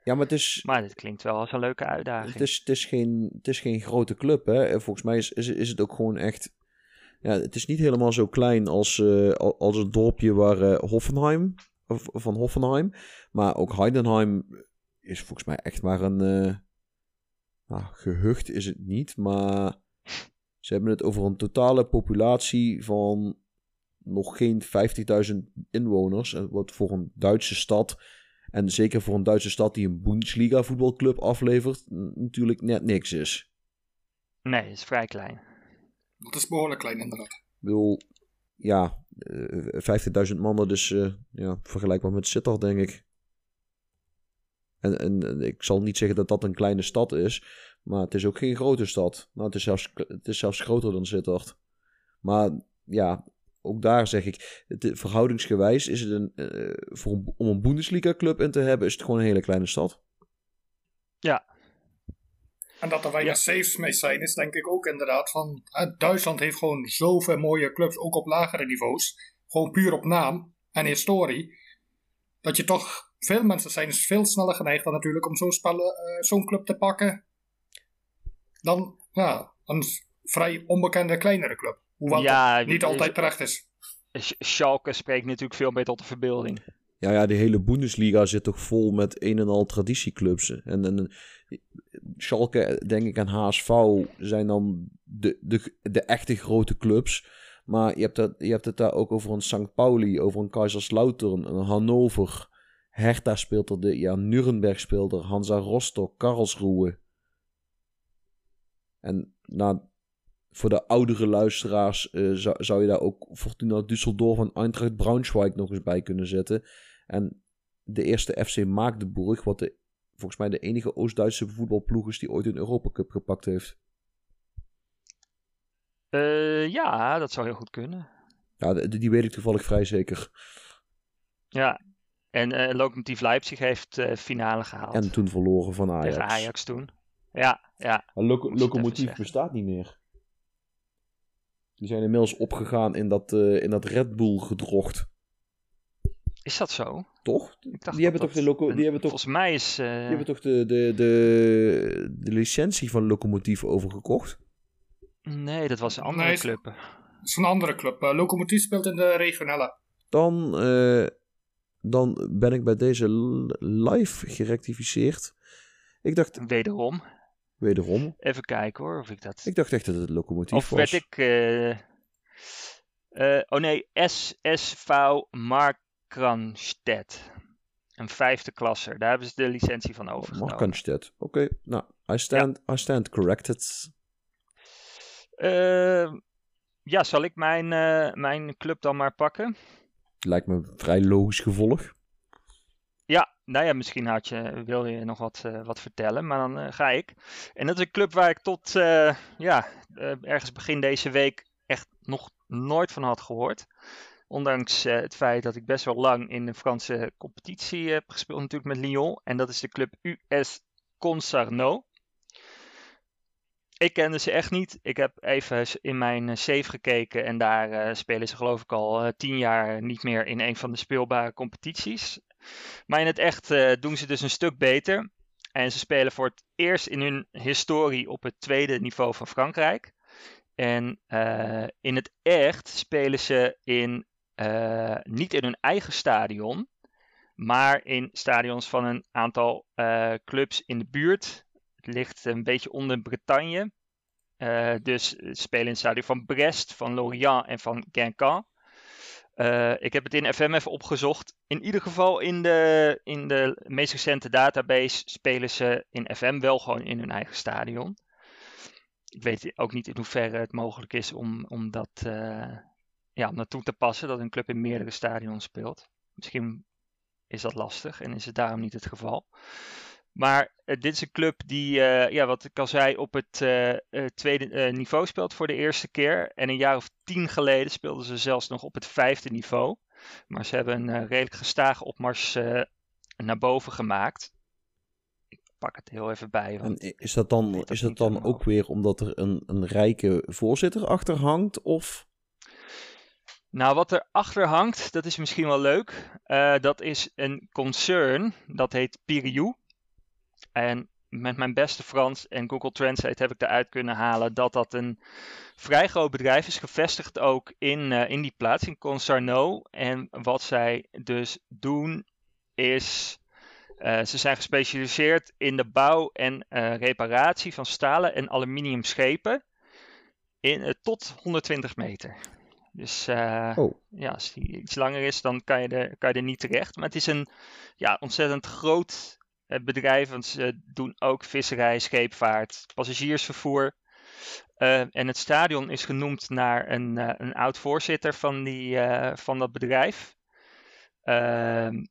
Ja, 0.05 0.13
maar 0.13 0.23
het 0.23 0.31
is, 0.31 0.61
Maar 0.65 0.81
dit 0.81 0.93
klinkt 0.93 1.23
wel 1.23 1.35
als 1.35 1.51
een 1.51 1.59
leuke 1.59 1.85
uitdaging. 1.85 2.33
het 2.33 2.41
is, 2.41 2.57
het 2.59 2.69
is, 2.69 2.85
geen, 2.85 3.29
het 3.37 3.47
is 3.47 3.59
geen 3.59 3.81
grote 3.81 4.15
club. 4.15 4.45
Hè? 4.45 4.63
En 4.65 4.81
Volgens 4.81 5.05
mij 5.05 5.17
is, 5.17 5.31
is, 5.31 5.47
is 5.47 5.69
het 5.69 5.81
ook 5.81 5.93
gewoon 5.93 6.17
echt. 6.17 6.53
Ja, 7.19 7.31
het 7.31 7.55
is 7.55 7.65
niet 7.65 7.79
helemaal 7.79 8.11
zo 8.11 8.27
klein 8.27 8.67
als, 8.67 8.99
eh, 8.99 9.29
al- 9.31 9.59
als 9.59 9.77
het 9.77 9.93
dorpje 9.93 10.33
waar 10.33 10.61
eh, 10.61 10.89
Hoffenheim. 10.89 11.53
Of, 11.87 12.07
van 12.11 12.35
Hoffenheim. 12.35 12.91
Maar 13.31 13.55
ook 13.55 13.75
Heidenheim 13.75 14.45
is 14.99 15.19
volgens 15.21 15.47
mij 15.47 15.55
echt 15.55 15.81
maar 15.81 16.01
een. 16.01 16.21
eh 16.21 16.55
nou, 17.67 17.83
gehucht 17.83 18.49
is 18.49 18.65
het 18.65 18.79
niet. 18.79 19.17
Maar 19.17 19.75
ze 20.59 20.73
hebben 20.73 20.91
het 20.91 21.03
over 21.03 21.23
een 21.23 21.37
totale 21.37 21.85
populatie 21.85 22.83
van 22.85 23.37
nog 23.97 24.37
geen 24.37 24.61
50.000 24.63 25.35
inwoners. 25.69 26.31
Wat 26.49 26.71
voor 26.71 26.91
een 26.91 27.11
Duitse 27.15 27.55
stad. 27.55 27.97
En 28.55 28.69
zeker 28.69 29.01
voor 29.01 29.15
een 29.15 29.23
Duitse 29.23 29.49
stad 29.49 29.73
die 29.73 29.87
een 29.87 30.01
Bundesliga 30.01 30.63
voetbalclub 30.63 31.19
aflevert, 31.19 31.83
natuurlijk 32.15 32.61
net 32.61 32.83
niks 32.83 33.13
is. 33.13 33.51
Nee, 34.41 34.61
het 34.61 34.71
is 34.71 34.83
vrij 34.83 35.05
klein. 35.05 35.41
Dat 36.17 36.35
is 36.35 36.47
behoorlijk 36.47 36.79
klein 36.79 36.99
inderdaad. 36.99 37.33
Ik 37.33 37.57
bedoel, 37.59 37.99
ja, 38.55 39.05
eh 39.17 40.29
50.000 40.33 40.37
mannen, 40.37 40.67
dus 40.67 40.91
eh, 40.91 41.13
ja, 41.31 41.59
vergelijkbaar 41.63 42.11
met 42.11 42.27
Sittard, 42.27 42.61
denk 42.61 42.79
ik. 42.79 43.05
En, 44.79 44.99
en, 44.99 45.27
en 45.27 45.41
ik 45.41 45.63
zal 45.63 45.81
niet 45.81 45.97
zeggen 45.97 46.17
dat 46.17 46.27
dat 46.27 46.43
een 46.43 46.55
kleine 46.55 46.81
stad 46.81 47.11
is, 47.11 47.43
maar 47.83 48.01
het 48.01 48.13
is 48.13 48.25
ook 48.25 48.37
geen 48.37 48.55
grote 48.55 48.85
stad. 48.85 49.29
Nou, 49.33 49.47
het 49.47 49.55
is 49.55 49.63
zelfs, 49.63 49.91
het 49.93 50.27
is 50.27 50.37
zelfs 50.37 50.59
groter 50.59 50.91
dan 50.91 51.05
Sittard. 51.05 51.57
Maar 52.19 52.51
ja, 52.83 53.25
ook 53.65 53.81
daar 53.81 54.07
zeg 54.07 54.25
ik, 54.25 54.63
het, 54.67 54.91
verhoudingsgewijs 54.93 55.87
is 55.87 56.01
het 56.01 56.11
een, 56.11 56.31
eh, 56.35 56.73
voor 56.77 57.11
een, 57.11 57.33
om 57.37 57.47
een 57.47 57.61
Bundesliga-club 57.61 58.41
in 58.41 58.51
te 58.51 58.59
hebben, 58.59 58.87
is 58.87 58.93
het 58.93 59.01
gewoon 59.01 59.19
een 59.19 59.25
hele 59.25 59.41
kleine 59.41 59.67
stad. 59.67 60.01
En 62.79 62.89
dat 62.89 63.05
er 63.05 63.11
weinig 63.11 63.37
saves 63.37 63.77
mee 63.77 63.93
zijn, 63.93 64.21
is 64.21 64.33
denk 64.33 64.53
ik 64.53 64.67
ook 64.67 64.85
inderdaad 64.85 65.31
van... 65.31 65.61
eh, 65.71 65.87
Duitsland 65.97 66.39
heeft 66.39 66.57
gewoon 66.57 66.85
zoveel 66.85 67.37
mooie 67.37 67.73
clubs, 67.73 67.97
ook 67.97 68.15
op 68.15 68.25
lagere 68.25 68.65
niveaus. 68.65 69.33
Gewoon 69.47 69.71
puur 69.71 69.93
op 69.93 70.05
naam 70.05 70.53
en 70.71 70.85
historie. 70.85 71.57
Dat 72.41 72.57
je 72.57 72.63
toch... 72.63 73.13
Veel 73.19 73.43
mensen 73.43 73.71
zijn 73.71 73.87
dus 73.87 74.05
veel 74.05 74.25
sneller 74.25 74.55
geneigd 74.55 74.83
dan 74.83 74.93
natuurlijk 74.93 75.27
om 75.27 75.35
zo'n 75.35 75.49
eh, 75.49 75.81
zo'n 76.19 76.45
club 76.45 76.65
te 76.65 76.77
pakken. 76.77 77.23
Dan 78.61 78.99
ja, 79.11 79.51
een 79.65 79.83
vrij 80.23 80.63
onbekende 80.67 81.17
kleinere 81.17 81.55
club. 81.55 81.79
Hoewel 81.95 82.21
Ja, 82.21 82.61
niet 82.61 82.83
altijd 82.83 83.15
terecht 83.15 83.39
is. 83.39 83.67
Sch- 84.19 84.33
Schalke 84.39 84.93
spreekt 84.93 85.25
natuurlijk 85.25 85.53
veel 85.53 85.71
meer 85.71 85.83
tot 85.83 85.97
de 85.97 86.03
verbeelding. 86.03 86.59
Ja, 86.97 87.11
ja, 87.11 87.25
de 87.25 87.33
hele 87.33 87.61
Bundesliga 87.61 88.25
zit 88.25 88.43
toch 88.43 88.59
vol 88.59 88.91
met 88.91 89.23
een 89.23 89.39
en 89.39 89.47
al 89.47 89.65
traditieclubs. 89.65 90.61
En, 90.63 90.85
en 90.85 91.11
Schalke, 92.17 92.81
denk 92.87 93.03
ik, 93.03 93.17
en 93.17 93.27
HSV 93.27 93.69
zijn 94.17 94.47
dan 94.47 94.89
de, 95.03 95.37
de, 95.41 95.77
de 95.81 96.01
echte 96.01 96.35
grote 96.35 96.77
clubs. 96.77 97.27
Maar 97.65 97.95
je 97.95 98.01
hebt, 98.01 98.17
het, 98.17 98.35
je 98.37 98.51
hebt 98.51 98.65
het 98.65 98.77
daar 98.77 98.93
ook 98.93 99.11
over 99.11 99.31
een 99.31 99.41
St. 99.41 99.73
Pauli, 99.73 100.21
over 100.21 100.41
een 100.41 100.49
Kaiserslautern, 100.49 101.45
een 101.45 101.65
Hannover. 101.65 102.49
Hertha 102.89 103.35
speelt 103.35 103.69
er, 103.69 103.79
de, 103.79 103.99
ja, 103.99 104.15
Nuremberg 104.15 104.79
speelt 104.79 105.13
er, 105.13 105.19
Hansa 105.19 105.57
Rostock, 105.57 106.17
Karlsruhe. 106.17 106.99
En 108.99 109.33
nou, 109.45 109.79
voor 110.55 110.69
de 110.69 110.87
oudere 110.87 111.27
luisteraars 111.27 112.09
eh, 112.09 112.31
zou, 112.33 112.63
zou 112.63 112.81
je 112.81 112.87
daar 112.87 112.99
ook 112.99 113.27
Fortuna 113.33 113.81
Düsseldorf 113.81 114.39
en 114.39 114.51
Eintracht 114.53 114.95
Braunschweig 114.95 115.55
nog 115.55 115.69
eens 115.69 115.81
bij 115.83 116.01
kunnen 116.01 116.27
zetten. 116.27 116.63
En 117.07 117.43
de 117.83 118.03
eerste 118.03 118.45
FC 118.45 118.65
Magdeburg, 118.65 119.43
wat 119.43 119.59
de, 119.59 119.73
volgens 120.15 120.39
mij 120.39 120.49
de 120.49 120.59
enige 120.59 120.95
Oost-Duitse 120.95 121.47
voetbalploeg 121.47 122.07
is 122.07 122.19
die 122.19 122.29
ooit 122.31 122.45
een 122.45 122.57
Europa 122.57 122.89
Cup 122.91 123.09
gepakt 123.09 123.45
heeft. 123.45 123.77
Eh, 126.09 126.67
ja, 126.67 127.19
dat 127.19 127.31
zou 127.31 127.45
heel 127.45 127.55
goed 127.55 127.69
kunnen. 127.69 128.07
Ja, 128.57 128.73
die 128.73 129.09
weet 129.09 129.23
ik 129.23 129.31
toevallig 129.31 129.63
vrij 129.63 129.85
zeker. 129.85 130.29
Ja. 131.49 131.81
En 132.29 132.51
eh 132.51 132.75
Lokomotiv 132.75 133.19
Leipzig 133.21 133.59
heeft 133.59 133.97
eh 133.97 134.15
finale 134.15 134.63
gehaald. 134.63 134.93
En 134.93 135.11
toen 135.11 135.27
verloren 135.27 135.73
van 135.73 135.91
Ajax. 135.91 136.07
Tegen 136.15 136.29
Ajax 136.29 136.63
toen. 136.63 136.89
Ja, 137.31 137.71
ja. 137.77 138.11
Maar 138.13 138.23
Loco- 138.23 138.33
Moest 138.33 138.43
het 138.43 138.51
even 138.51 138.59
Lokomotief 138.59 138.97
zeggen. 139.05 139.21
bestaat 139.23 139.53
niet 139.53 139.65
meer. 139.65 139.99
Die 141.75 141.87
zijn 141.87 142.01
inmiddels 142.03 142.35
opgegaan 142.37 142.95
in 142.95 143.07
dat, 143.09 143.33
eh, 143.33 143.63
in 143.63 143.69
dat 143.69 143.85
Red 143.85 144.15
Bull 144.15 144.37
gedrocht. 144.37 145.05
Is 146.43 146.57
dat 146.57 146.71
zo? 146.71 147.03
Toch? 147.23 147.55
Ik 147.59 147.83
dacht 147.83 147.95
Die 147.95 148.03
hebben 148.05 148.21
dat 148.21 148.33
toch 148.33 148.39
de 148.39 148.45
dat 148.45 148.53
loco- 148.59 148.69
een- 148.69 148.75
die 148.75 148.83
hebben 148.83 149.01
toch- 149.01 149.09
Volgens 149.09 149.31
mij 149.33 149.53
is... 149.53 149.79
eh, 149.79 149.85
Die 149.85 149.95
hebben 150.07 150.25
toch 150.25 150.39
de, 150.39 150.65
de, 150.65 150.93
de, 150.95 152.15
de 152.19 152.31
licentie 152.31 152.91
van 152.91 153.07
Lokomotief 153.07 153.63
overgekocht? 153.63 154.37
Nee, 155.21 155.67
dat 155.67 155.79
was 155.79 155.97
een 155.97 156.03
andere 156.03 156.27
Nee, 156.27 156.37
club. 156.37 156.65
Het 156.65 157.29
is 157.29 157.35
een 157.35 157.43
andere 157.45 157.75
club. 157.75 158.01
Eh 158.01 158.13
Lokomotief 158.13 158.61
speelt 158.61 158.85
in 158.85 158.95
de 158.95 159.15
regionale. 159.15 159.77
Dan, 160.09 160.59
eh, 160.59 161.05
dan 161.81 162.29
ben 162.31 162.51
ik 162.53 162.63
bij 162.63 162.75
deze 162.75 163.09
live 163.59 164.29
gerectificeerd. 164.29 165.33
Ik 166.01 166.15
dacht 166.15 166.39
Wederom. 166.47 167.01
Wederom. 167.57 168.15
Even 168.17 168.43
kijken 168.43 168.83
hoor, 168.83 168.99
of 168.99 169.09
ik 169.09 169.21
dat... 169.21 169.41
Ik 169.45 169.55
dacht 169.55 169.73
echt 169.73 169.85
dat 169.85 169.95
het 169.95 170.09
Lokomotief 170.09 170.57
Of 170.57 170.69
was. 170.69 170.91
werd 170.91 171.03
ik... 171.03 171.17
eh, 171.17 171.69
eh, 173.09 173.43
oh 173.47 173.59
nee, 173.59 173.89
SSV 173.93 174.89
Markranstädt. 175.29 177.31
Een 177.95 178.09
vijfde 178.09 178.51
klasser. 178.51 178.99
Daar 178.99 179.09
hebben 179.09 179.27
ze 179.27 179.33
de 179.35 179.47
licentie 179.47 179.95
van 179.95 180.09
overgenomen. 180.09 180.49
Markenstedt. 180.49 181.13
Oké, 181.17 181.47
nou, 181.63 181.83
I 182.11 182.17
stand, 182.17 182.61
I 182.71 182.77
stand 182.77 183.09
corrected. 183.09 183.89
Eh, 185.35 186.13
ja, 186.83 187.03
zal 187.03 187.23
ik 187.23 187.35
mijn, 187.35 187.67
mijn 188.19 188.57
club 188.57 188.81
dan 188.81 188.95
maar 188.95 189.13
pakken? 189.13 189.55
Lijkt 190.19 190.47
me 190.47 190.53
een 190.53 190.73
vrij 190.75 191.01
logisch 191.01 191.39
gevolg. 191.39 191.93
Ja, 193.07 193.33
nou 193.43 193.65
ja, 193.65 193.73
misschien 193.73 194.05
had 194.05 194.27
je, 194.27 194.63
wil 194.65 194.85
je 194.85 195.05
nog 195.05 195.17
wat, 195.17 195.41
eh, 195.45 195.65
wat 195.65 195.79
vertellen, 195.79 196.27
maar 196.27 196.37
dan 196.37 196.59
eh, 196.59 196.71
ga 196.71 196.89
ik. 196.89 197.13
En 197.53 197.67
dat 197.67 197.75
is 197.75 197.85
een 197.85 197.91
club 197.91 198.13
waar 198.13 198.29
ik 198.29 198.39
tot 198.39 198.75
eh, 198.75 199.15
ja, 199.37 199.67
ergens 200.21 200.51
begin 200.51 200.79
deze 200.81 201.09
week 201.09 201.45
echt 201.65 201.87
nog 202.01 202.29
nooit 202.47 202.91
van 202.91 203.03
had 203.03 203.21
gehoord. 203.21 203.65
Ondanks 204.27 204.83
het 204.83 205.15
feit 205.15 205.43
dat 205.43 205.55
ik 205.55 205.65
best 205.65 205.85
wel 205.85 205.95
lang 205.95 206.29
in 206.29 206.45
de 206.45 206.53
Franse 206.53 207.11
competitie 207.17 207.91
heb 207.91 208.03
gespeeld, 208.07 208.39
natuurlijk 208.39 208.75
met 208.75 208.85
Lyon. 208.85 209.19
En 209.23 209.37
dat 209.37 209.49
is 209.49 209.59
de 209.59 209.67
club 209.67 209.93
US 210.27 210.61
Concarneau. 210.97 211.83
Ik 213.77 213.93
kende 213.93 214.19
ze 214.19 214.31
echt 214.31 214.51
niet. 214.51 214.79
Ik 214.81 214.97
heb 214.97 215.23
even 215.23 215.67
in 215.81 215.97
mijn 215.97 216.37
save 216.37 216.63
gekeken 216.63 217.25
en 217.25 217.37
daar 217.37 217.95
spelen 217.95 218.27
ze 218.27 218.35
geloof 218.35 218.61
ik 218.61 218.71
al 218.71 219.11
tien 219.17 219.37
jaar 219.37 219.81
niet 219.81 220.03
meer 220.03 220.25
in 220.25 220.39
een 220.39 220.55
van 220.55 220.71
de 220.71 220.77
speelbare 220.77 221.33
competities. 221.33 222.19
Maar 222.85 222.99
in 222.99 223.05
het 223.05 223.19
echt 223.19 223.51
eh, 223.51 223.73
doen 223.79 223.97
ze 223.97 224.07
dus 224.07 224.21
een 224.21 224.29
stuk 224.29 224.57
beter. 224.57 225.09
En 225.51 225.71
ze 225.71 225.79
spelen 225.79 226.11
voor 226.11 226.25
het 226.25 226.43
eerst 226.55 226.87
in 226.87 227.01
hun 227.01 227.27
historie 227.31 228.09
op 228.09 228.23
het 228.23 228.35
tweede 228.39 228.79
niveau 228.79 229.13
van 229.13 229.27
Frankrijk. 229.27 229.91
En 230.55 230.99
eh, 231.05 231.67
in 231.81 231.95
het 231.95 232.11
echt 232.21 232.67
spelen 232.67 233.19
ze 233.19 233.57
in, 233.63 234.05
eh, 234.35 234.95
niet 235.03 235.33
in 235.33 235.43
hun 235.43 235.57
eigen 235.59 235.93
stadion, 235.93 236.67
maar 237.35 237.85
in 237.85 238.09
stadions 238.11 238.69
van 238.69 238.85
een 238.85 239.05
aantal 239.11 239.65
clubs 240.25 240.63
in 240.65 240.79
de 240.79 240.87
buurt. 240.89 241.45
Het 241.75 241.93
ligt 241.93 242.25
een 242.25 242.43
beetje 242.43 242.71
onder 242.71 243.01
Bretagne. 243.01 243.71
Dus 244.81 245.15
spelen 245.31 245.65
in 245.65 245.71
het 245.71 245.77
stadion 245.77 246.03
van 246.03 246.25
Brest, 246.25 246.73
van 246.73 246.93
Lorient 246.93 247.45
en 247.45 247.59
van 247.59 247.85
Guingamp. 247.91 248.47
Eh, 249.35 249.73
ik 249.79 249.93
heb 249.93 250.03
het 250.03 250.13
in 250.13 250.33
FM 250.33 250.53
even 250.53 250.71
opgezocht. 250.71 251.35
In 251.47 251.63
ieder 251.63 251.81
geval 251.81 252.19
in 252.19 252.41
de, 252.41 252.99
in 253.03 253.27
de 253.27 253.61
meest 253.63 253.91
recente 253.91 254.29
database 254.29 255.01
spelen 255.05 255.49
ze 255.49 255.85
in 255.89 256.15
FM 256.15 256.39
wel 256.39 256.59
gewoon 256.59 256.81
in 256.81 256.99
hun 256.99 257.11
eigen 257.11 257.35
stadion. 257.35 257.97
Ik 259.09 259.23
weet 259.23 259.51
ook 259.55 259.73
niet 259.73 259.87
in 259.87 259.95
hoeverre 259.95 260.37
het 260.37 260.51
mogelijk 260.51 260.93
is 260.93 261.13
om, 261.13 261.45
om 261.45 261.71
dat 261.71 261.89
eh, 262.05 262.57
ja, 263.13 263.29
om 263.29 263.45
toe 263.47 263.63
te 263.63 263.73
passen, 263.73 264.07
dat 264.07 264.19
een 264.19 264.29
club 264.29 264.49
in 264.49 264.61
meerdere 264.61 264.91
stadions 264.91 265.43
speelt. 265.43 265.89
Misschien 266.13 266.65
is 267.27 267.41
dat 267.41 267.53
lastig 267.53 268.01
en 268.01 268.13
is 268.13 268.25
het 268.25 268.35
daarom 268.35 268.59
niet 268.59 268.73
het 268.73 268.85
geval. 268.85 269.25
Maar 270.15 270.53
eh, 270.65 270.79
dit 270.79 270.93
is 270.93 271.01
een 271.01 271.11
club 271.11 271.41
die, 271.45 271.81
eh, 271.81 272.11
ja, 272.11 272.25
wat 272.25 272.43
ik 272.43 272.59
al 272.59 272.67
zei, 272.67 272.95
op 272.95 273.13
het 273.13 273.41
eh, 273.41 274.05
tweede 274.05 274.71
niveau 274.71 275.05
speelt 275.05 275.33
voor 275.33 275.47
de 275.47 275.53
eerste 275.53 275.87
keer. 275.87 276.31
En 276.35 276.49
een 276.49 276.57
jaar 276.57 276.75
of 276.75 276.89
tien 277.03 277.27
geleden 277.27 277.71
speelden 277.71 278.05
ze 278.05 278.17
zelfs 278.17 278.47
nog 278.47 278.63
op 278.63 278.73
het 278.73 278.85
vijfde 278.85 279.29
niveau. 279.29 279.75
Maar 280.27 280.45
ze 280.45 280.55
hebben 280.55 280.87
een 280.87 281.07
redelijk 281.07 281.35
gestage 281.35 281.83
opmars 281.83 282.37
naar 283.17 283.37
boven 283.37 283.71
gemaakt. 283.71 284.33
Ik 285.27 285.41
pak 285.57 285.75
het 285.75 285.89
heel 285.89 286.11
even 286.11 286.29
bij. 286.29 286.59
Want 286.59 286.81
En 286.81 286.93
is 286.97 287.13
dat 287.13 287.29
dan, 287.29 287.51
dat 287.51 287.71
is 287.71 287.79
dat 287.79 287.97
dan 287.97 288.23
ook 288.23 288.43
weer 288.43 288.65
omdat 288.65 288.99
er 288.99 289.19
een, 289.19 289.43
een 289.45 289.65
rijke 289.65 290.23
voorzitter 290.25 290.85
achter 290.85 291.15
hangt? 291.15 291.61
Of 291.61 292.07
Nou, 293.49 293.75
wat 293.75 293.91
erachter 293.91 294.47
hangt, 294.47 294.93
dat 294.93 295.05
is 295.05 295.17
misschien 295.17 295.47
wel 295.47 295.59
leuk. 295.59 296.11
Dat 296.61 296.81
is 296.81 297.09
een 297.15 297.49
concern, 297.51 298.33
dat 298.47 298.73
heet 298.73 298.99
Piriou. 299.05 299.55
En 300.55 300.89
met 301.09 301.37
mijn 301.37 301.53
beste 301.53 301.83
Frans 301.83 302.27
en 302.27 302.49
Google 302.49 302.71
Translate 302.71 303.21
heb 303.21 303.31
ik 303.31 303.41
eruit 303.41 303.69
kunnen 303.69 303.95
halen 303.95 304.33
dat 304.33 304.53
dat 304.53 304.73
een 304.73 304.99
vrij 305.55 305.87
groot 305.87 306.11
bedrijf 306.11 306.47
is, 306.47 306.57
gevestigd 306.57 307.19
ook 307.19 307.53
in, 307.57 307.91
eh, 307.91 308.09
in 308.09 308.21
die 308.21 308.33
plaats, 308.37 308.63
in 308.63 308.77
Concarneau. 308.77 309.63
En 309.71 310.07
wat 310.11 310.41
zij 310.41 310.85
dus 310.91 311.37
doen 311.47 312.05
is, 312.53 313.19
eh, 313.77 314.03
ze 314.03 314.17
zijn 314.17 314.35
gespecialiseerd 314.35 315.33
in 315.37 315.57
de 315.57 315.65
bouw 315.65 316.09
en 316.13 316.45
eh, 316.49 316.75
reparatie 316.77 317.53
van 317.53 317.65
stalen 317.65 318.15
en 318.15 318.29
aluminium 318.29 318.83
schepen 318.83 319.43
in, 320.39 320.75
tot 320.81 321.15
120 321.21 321.75
meter. 321.75 322.15
Dus 322.71 323.07
Oh. 323.55 323.73
ja, 323.89 324.09
als 324.09 324.33
die 324.33 324.61
iets 324.61 324.75
langer 324.75 325.01
is, 325.01 325.21
dan 325.21 325.43
kan 325.43 325.61
je, 325.61 325.67
er, 325.67 325.97
kan 325.97 326.09
je 326.09 326.15
er 326.15 326.23
niet 326.23 326.39
terecht. 326.39 326.75
Maar 326.75 326.85
het 326.85 326.95
is 326.95 327.07
een 327.07 327.27
ja, 327.75 327.97
ontzettend 327.99 328.45
groot 328.45 329.17
bedrijf, 329.47 330.09
want 330.09 330.25
ze 330.25 330.61
doen 330.65 330.95
ook 330.99 331.23
visserij, 331.23 331.79
scheepvaart, 331.79 332.65
passagiersvervoer. 332.73 333.75
Eh, 334.55 334.79
en 334.79 335.07
het 335.07 335.17
stadion 335.17 335.69
is 335.69 335.85
genoemd 335.85 336.29
naar 336.29 336.69
een, 336.71 336.97
eh, 336.97 337.13
een 337.17 337.33
oud 337.33 337.57
voorzitter 337.57 338.13
van, 338.13 338.43
die, 338.43 338.79
eh, 338.79 339.17
van 339.17 339.39
dat 339.39 339.51
bedrijf. 339.51 340.15
Ehm, 341.03 341.83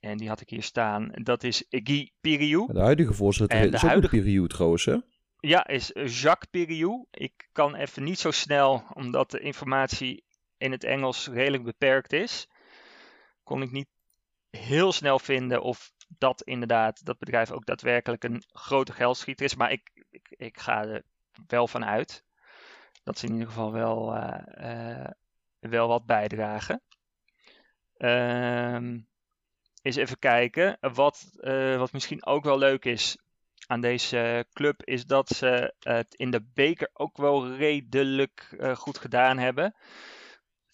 en 0.00 0.16
die 0.16 0.28
had 0.28 0.40
ik 0.40 0.50
hier 0.50 0.62
staan. 0.62 1.10
Dat 1.14 1.42
is 1.42 1.64
Guy 1.70 2.12
Piriou. 2.20 2.72
de 2.72 2.80
huidige 2.80 3.12
voorzitter 3.14 3.58
En 3.58 3.64
is 3.64 3.70
de 3.70 3.76
ook 3.76 3.82
huidige- 3.82 4.16
periode 4.16 4.48
trouwens, 4.48 4.84
hè? 4.84 4.96
Ja, 5.40 5.66
is 5.66 5.90
Jacques 5.94 6.50
Piriou. 6.50 7.06
Ik 7.10 7.48
kan 7.52 7.74
even 7.74 8.02
niet 8.04 8.18
zo 8.18 8.30
snel, 8.30 8.84
omdat 8.92 9.30
de 9.30 9.40
informatie 9.40 10.24
in 10.58 10.72
het 10.72 10.84
Engels 10.84 11.28
redelijk 11.28 11.64
beperkt 11.64 12.12
is, 12.12 12.48
kon 13.42 13.62
ik 13.62 13.70
niet 13.70 13.88
heel 14.50 14.92
snel 14.92 15.18
vinden 15.18 15.62
of 15.62 15.92
dat 16.08 16.42
inderdaad, 16.42 17.04
dat 17.04 17.18
bedrijf 17.18 17.50
ook 17.50 17.66
daadwerkelijk 17.66 18.24
een 18.24 18.42
grote 18.52 18.92
geldschieter 18.92 19.44
is. 19.44 19.54
Maar 19.54 19.72
ik, 19.72 20.04
ik, 20.10 20.34
ik 20.36 20.58
ga 20.58 20.84
er 20.84 21.02
wel 21.46 21.68
van 21.68 21.84
uit 21.84 22.24
dat 23.06 23.18
ze 23.18 23.26
in 23.26 23.32
ieder 23.32 23.48
geval 23.48 23.72
wel, 23.72 24.14
eh, 24.14 25.00
eh, 25.00 25.10
wel 25.58 25.88
wat 25.88 26.06
bijdragen. 26.06 26.82
Ehm 27.96 28.98
eens 29.82 29.96
even 29.96 30.18
kijken. 30.18 30.76
Wat, 30.80 31.30
eh, 31.40 31.78
wat 31.78 31.92
misschien 31.92 32.26
ook 32.26 32.44
wel 32.44 32.58
leuk 32.58 32.84
is. 32.84 33.16
aan 33.66 33.80
deze 33.80 34.46
club 34.52 34.84
is 34.84 35.06
dat 35.06 35.28
ze 35.28 35.74
het 35.78 36.14
in 36.14 36.30
de 36.30 36.42
beker 36.54 36.90
ook 36.92 37.16
wel 37.16 37.54
redelijk 37.54 38.56
goed 38.74 38.98
gedaan 38.98 39.38
hebben. 39.38 39.74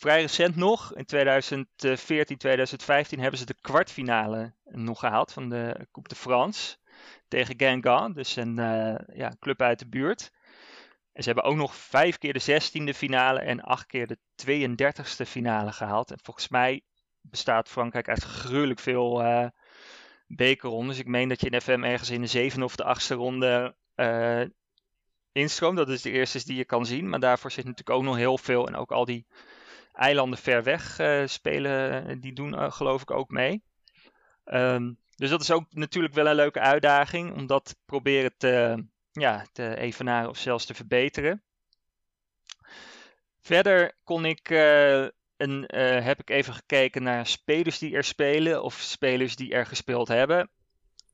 Vrij 0.03 0.21
recent 0.21 0.57
nog, 0.57 0.95
in 0.95 1.05
2014, 1.05 2.37
2015, 2.37 3.21
hebben 3.21 3.39
ze 3.39 3.47
de 3.47 3.57
kwartfinale 3.61 4.53
nog 4.65 4.99
gehaald 4.99 5.33
van 5.33 5.49
de 5.49 5.87
Coupe 5.93 6.09
de 6.09 6.15
France 6.15 6.77
tegen 7.29 7.55
Guingamp, 7.57 8.15
dus 8.15 8.37
een 8.37 8.59
uh, 8.59 8.95
ja, 9.15 9.33
club 9.41 9.63
uit 9.63 9.79
de 9.79 9.89
buurt. 9.89 10.33
En 11.13 11.23
ze 11.23 11.31
hebben 11.31 11.45
ook 11.45 11.57
nog 11.57 11.75
vijf 11.75 12.19
keer 12.19 12.33
de 12.33 12.61
16e 12.63 12.97
finale 12.97 13.41
en 13.41 13.61
acht 13.61 13.87
keer 13.87 14.07
de 14.07 14.19
32e 14.47 15.27
finale 15.27 15.73
gehaald. 15.73 16.11
En 16.11 16.19
volgens 16.23 16.49
mij 16.49 16.83
bestaat 17.21 17.69
Frankrijk 17.69 18.09
uit 18.09 18.25
gruwelijk 18.25 18.81
veel 18.81 19.23
uh, 19.25 19.47
bekerrondes. 20.27 20.99
Ik 20.99 21.07
meen 21.07 21.29
dat 21.29 21.41
je 21.41 21.51
in 21.51 21.61
FM 21.61 21.83
ergens 21.83 22.11
in 22.11 22.21
de 22.21 22.27
zevende 22.27 22.65
of 22.65 22.77
de 22.77 22.85
achtste 22.85 23.15
ronde 23.15 23.75
uh, 23.97 24.43
instroomt. 25.33 25.77
Dat 25.77 25.89
is 25.89 26.03
de 26.03 26.11
eerste 26.11 26.45
die 26.45 26.57
je 26.57 26.65
kan 26.65 26.87
zien. 26.87 27.09
Maar 27.09 27.21
daarvoor 27.21 27.51
zit 27.51 27.65
natuurlijk 27.65 27.97
ook 27.99 28.05
nog 28.05 28.17
heel 28.17 28.39
veel. 28.39 28.67
En 28.67 28.77
ook 28.77 28.93
al 28.93 29.05
die 29.05 29.27
eilanden 29.93 30.39
ver 30.39 30.63
weg 30.63 30.99
uh, 30.99 31.27
spelen, 31.27 32.21
die 32.21 32.33
doen 32.33 32.73
geloof 32.73 33.03
ik 33.03 33.11
ook 33.11 33.31
mee. 33.31 33.63
Um, 34.45 34.99
dus 35.17 35.31
dat 35.31 35.41
is 35.41 35.51
ook 35.51 35.67
natuurlijk 35.71 36.15
wel 36.15 36.27
een 36.27 36.35
leuke 36.35 36.61
uitdaging. 36.61 37.35
Om 37.35 37.47
dat 37.47 37.77
proberen 37.85 38.35
te, 38.37 38.85
ja, 39.13 39.47
te 39.53 39.77
evenaren 39.77 40.29
of 40.29 40.39
zelfs 40.39 40.67
te 40.67 40.75
verbeteren. 40.75 41.43
Verder 43.41 43.93
kon 44.05 44.25
ik 44.25 44.51
en 45.43 45.77
uh, 45.77 46.05
heb 46.05 46.21
ik 46.21 46.31
even 46.31 46.55
gekeken 46.55 47.03
naar 47.03 47.27
spelers 47.27 47.79
die 47.79 47.97
er 47.97 48.05
spelen 48.05 48.63
of 48.63 48.75
spelers 48.75 49.37
die 49.37 49.53
er 49.53 49.67
gespeeld 49.67 50.09
hebben. 50.09 50.51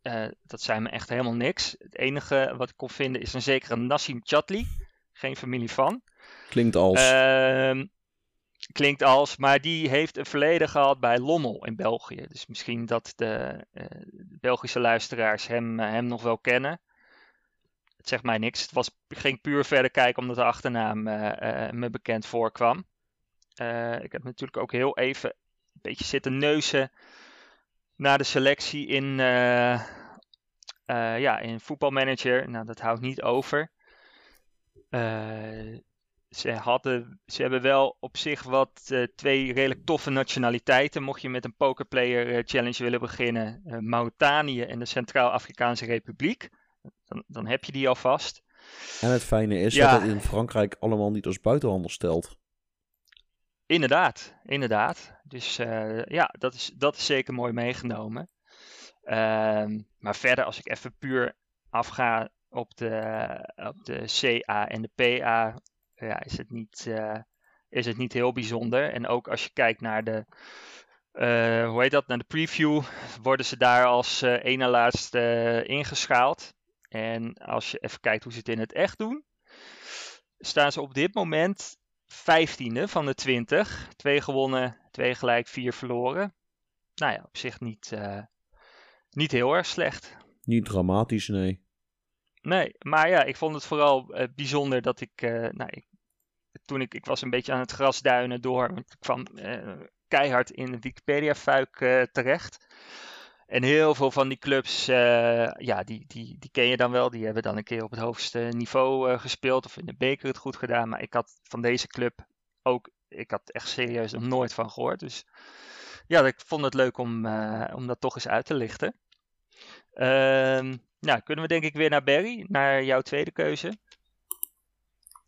Uh, 0.03 0.27
dat 0.43 0.61
zijn 0.61 0.83
me 0.83 0.89
echt 0.89 1.09
helemaal 1.09 1.35
niks. 1.35 1.75
Het 1.79 1.99
enige 1.99 2.55
wat 2.57 2.69
ik 2.69 2.77
kon 2.77 2.91
vinden 2.91 3.21
is 3.23 3.33
een 3.33 3.43
zekere 3.43 3.77
Nassim 3.77 4.21
Chatli. 4.23 4.67
Geen 5.13 5.37
familie 5.37 5.71
van. 5.71 6.03
Klinkt 6.49 6.77
als. 6.77 7.11
Uh, 8.69 8.73
klinkt 8.73 9.03
als, 9.03 9.37
maar 9.37 9.61
die 9.61 9.89
heeft 9.89 10.17
een 10.17 10.27
verleden 10.27 10.69
gehad 10.69 11.01
bij 11.01 11.19
Lommel 11.19 11.65
in 11.67 11.77
België. 11.77 12.27
Dus 12.29 12.47
misschien 12.47 12.87
dat 12.87 13.13
de, 13.17 13.65
uh, 13.73 13.85
Belgische 14.41 14.81
luisteraars 14.81 15.47
hem, 15.47 15.79
hem 15.79 16.05
nog 16.05 16.23
wel 16.23 16.39
kennen. 16.39 16.81
Het 17.97 18.09
zegt 18.09 18.23
mij 18.23 18.39
niks. 18.39 18.63
Het 18.63 18.73
was, 18.73 18.91
ging 19.09 19.41
puur 19.41 19.65
verder 19.65 19.91
kijken 19.91 20.23
omdat 20.23 20.37
de 20.37 20.45
achternaam 20.45 21.03
me 21.79 21.89
bekend 21.91 22.27
voorkwam. 22.27 22.87
Uh, 23.61 24.03
ik 24.03 24.13
heb 24.13 24.25
natuurlijk 24.25 24.57
ook 24.57 24.73
heel 24.73 24.97
even 24.97 25.31
een 25.31 25.81
beetje 25.83 26.05
zitten 26.05 26.39
neuzen 26.39 26.91
naar 27.97 28.19
de 28.19 28.25
selectie 28.25 28.87
in, 28.87 29.05
uh, 29.19 29.75
uh, 30.87 31.21
ja, 31.21 31.39
in 31.39 31.61
voetbalmanager. 31.61 32.51
Nou, 32.51 32.65
dat 32.65 32.81
houdt 32.81 33.01
niet 33.01 33.23
over. 33.23 33.71
Ze, 36.31 36.53
hadden, 36.53 37.21
ze 37.27 37.43
hebben 37.43 37.63
wel 37.63 37.97
op 38.01 38.17
zich 38.17 38.43
wat 38.43 38.95
twee 39.15 39.53
redelijk 39.53 39.85
toffe 39.85 40.11
nationaliteiten. 40.11 41.03
Mocht 41.03 41.23
je 41.23 41.29
met 41.29 41.45
een 41.45 41.57
pokerplayer 41.57 42.43
challenge 42.47 42.83
willen 42.83 43.01
beginnen, 43.01 43.63
Mauritanië 43.81 44.63
en 44.63 44.79
de 44.79 44.85
Centraal-Afrikaanse 44.85 45.85
Republiek. 45.85 46.49
Dan, 47.05 47.25
dan 47.27 47.47
heb 47.47 47.65
je 47.65 47.73
die 47.73 47.89
alvast. 47.89 48.43
En 49.01 49.11
het 49.11 49.25
fijne 49.25 49.61
is 49.61 49.75
ja. 49.75 49.91
dat 49.91 50.01
het 50.01 50.11
in 50.11 50.21
Frankrijk 50.21 50.77
allemaal 50.81 51.11
niet 51.11 51.27
als 51.27 51.41
buitenhandel 51.41 51.91
stelt. 51.91 52.37
Inderdaad, 53.67 54.35
inderdaad. 54.45 55.13
Dus 55.25 55.57
ja, 56.07 56.35
dat 56.39 56.55
is, 56.55 56.73
dat 56.77 56.97
is 56.97 57.07
zeker 57.07 57.35
mooi 57.35 57.53
meegenomen. 57.53 58.29
Uh, 59.09 59.65
maar 59.99 60.17
verder, 60.17 60.45
als 60.45 60.59
ik 60.59 60.71
even 60.71 60.97
puur 60.99 61.37
afga 61.71 62.29
op 62.49 62.77
de, 62.77 63.53
op 63.57 63.85
de 63.85 64.05
CA 64.21 64.69
en 64.69 64.83
de 64.83 64.91
PA, 64.95 65.59
ja, 65.99 66.25
is, 66.25 66.37
het 66.37 66.51
niet, 66.51 66.85
uh, 66.89 67.19
is 67.69 67.87
het 67.87 67.97
niet 67.97 68.13
heel 68.13 68.33
bijzonder. 68.33 68.93
En 68.93 69.07
ook 69.07 69.29
als 69.29 69.45
je 69.45 69.51
kijkt 69.53 69.81
naar 69.81 70.05
de, 70.05 70.25
uh, 71.13 71.69
hoe 71.69 71.83
heet 71.83 71.91
dat, 71.91 72.07
naar 72.07 72.19
de 72.19 72.25
preview, 72.25 72.83
worden 73.23 73.47
ze 73.47 73.57
daar 73.57 73.87
als 73.87 74.23
uh, 74.23 74.45
ene 74.45 74.69
laatste 74.69 75.63
ingeschaald. 75.67 76.55
En 76.89 77.35
als 77.35 77.71
je 77.71 77.79
even 77.79 78.01
kijkt 78.01 78.23
hoe 78.23 78.33
ze 78.33 78.39
het 78.39 78.49
in 78.49 78.59
het 78.59 78.73
echt 78.73 78.99
doen, 78.99 79.25
staan 80.39 80.73
ze 80.73 80.81
op 80.81 80.95
dit 80.95 81.15
moment 81.15 81.77
vijftiende 82.07 82.89
van 82.89 83.07
de 83.07 83.15
20. 83.15 83.89
Twee 83.97 84.21
gewonnen, 84.21 84.77
twee 84.91 85.15
gelijk, 85.15 85.47
vier 85.47 85.73
verloren. 85.73 86.35
Nou 86.95 87.13
ja, 87.13 87.23
op 87.25 87.37
zich 87.37 87.61
niet, 87.61 87.93
niet 89.11 89.33
heel 89.33 89.53
erg 89.53 89.67
slecht. 89.67 90.17
Niet 90.43 90.65
dramatisch, 90.65 91.29
nee. 91.29 91.67
Nee, 92.49 92.75
maar 92.79 93.09
ja, 93.09 93.25
ik 93.25 93.37
vond 93.37 93.55
het 93.55 93.65
vooral 93.65 94.21
uh, 94.21 94.27
bijzonder 94.35 94.83
dat 94.83 95.01
ik, 95.01 95.23
uh, 95.23 95.31
nou, 95.31 95.71
ik, 95.71 95.87
toen 96.69 96.81
ik, 96.81 96.95
ik 96.95 97.05
was 97.05 97.23
een 97.23 97.31
beetje 97.31 97.53
aan 97.53 97.61
het 97.61 97.73
grasduinen 97.73 98.41
door, 98.41 98.71
ik 98.77 98.97
kwam 98.99 99.27
keihard 100.09 100.51
in 100.51 100.81
Wikipedia-fuik 100.81 101.77
terecht. 102.13 102.67
En 103.49 103.63
heel 103.63 103.95
veel 103.95 104.11
van 104.11 104.29
die 104.29 104.39
clubs, 104.39 104.89
uh, 104.89 105.51
ja, 105.57 105.83
die, 105.83 106.05
die, 106.07 106.37
die 106.39 106.51
ken 106.51 106.65
je 106.65 106.77
dan 106.77 106.91
wel. 106.91 107.11
Die 107.11 107.25
hebben 107.25 107.43
dan 107.43 107.57
een 107.57 107.65
keer 107.65 107.85
op 107.85 107.91
het 107.91 108.01
hoogste 108.01 108.39
niveau 108.39 109.19
gespeeld 109.19 109.65
of 109.65 109.77
in 109.77 109.87
de 109.87 109.95
beker 109.95 110.29
het 110.29 110.37
goed 110.37 110.57
gedaan. 110.57 110.89
Maar 110.89 111.03
ik 111.03 111.13
had 111.13 111.39
van 111.43 111.63
deze 111.63 111.87
club 111.87 112.27
ook, 112.63 112.91
ik 113.09 113.31
had 113.31 113.51
echt 113.51 113.69
serieus 113.69 114.13
nog 114.13 114.23
nooit 114.23 114.55
van 114.55 114.71
gehoord. 114.71 115.01
Dus 115.01 115.27
ja, 116.07 116.27
ik 116.27 116.41
vond 116.47 116.65
het 116.65 116.75
leuk 116.75 116.99
om, 116.99 117.27
om 117.75 117.87
dat 117.87 118.01
toch 118.01 118.15
eens 118.15 118.29
uit 118.29 118.45
te 118.45 118.55
lichten. 118.55 118.95
Ehm, 119.93 120.77
nou, 121.01 121.21
kunnen 121.21 121.45
we 121.45 121.51
denk 121.51 121.65
ik 121.65 121.75
weer 121.75 121.91
naar 121.91 122.05
Barry, 122.05 122.45
naar 122.49 122.85
jouw 122.85 123.01
tweede 123.01 123.31
keuze. 123.31 123.73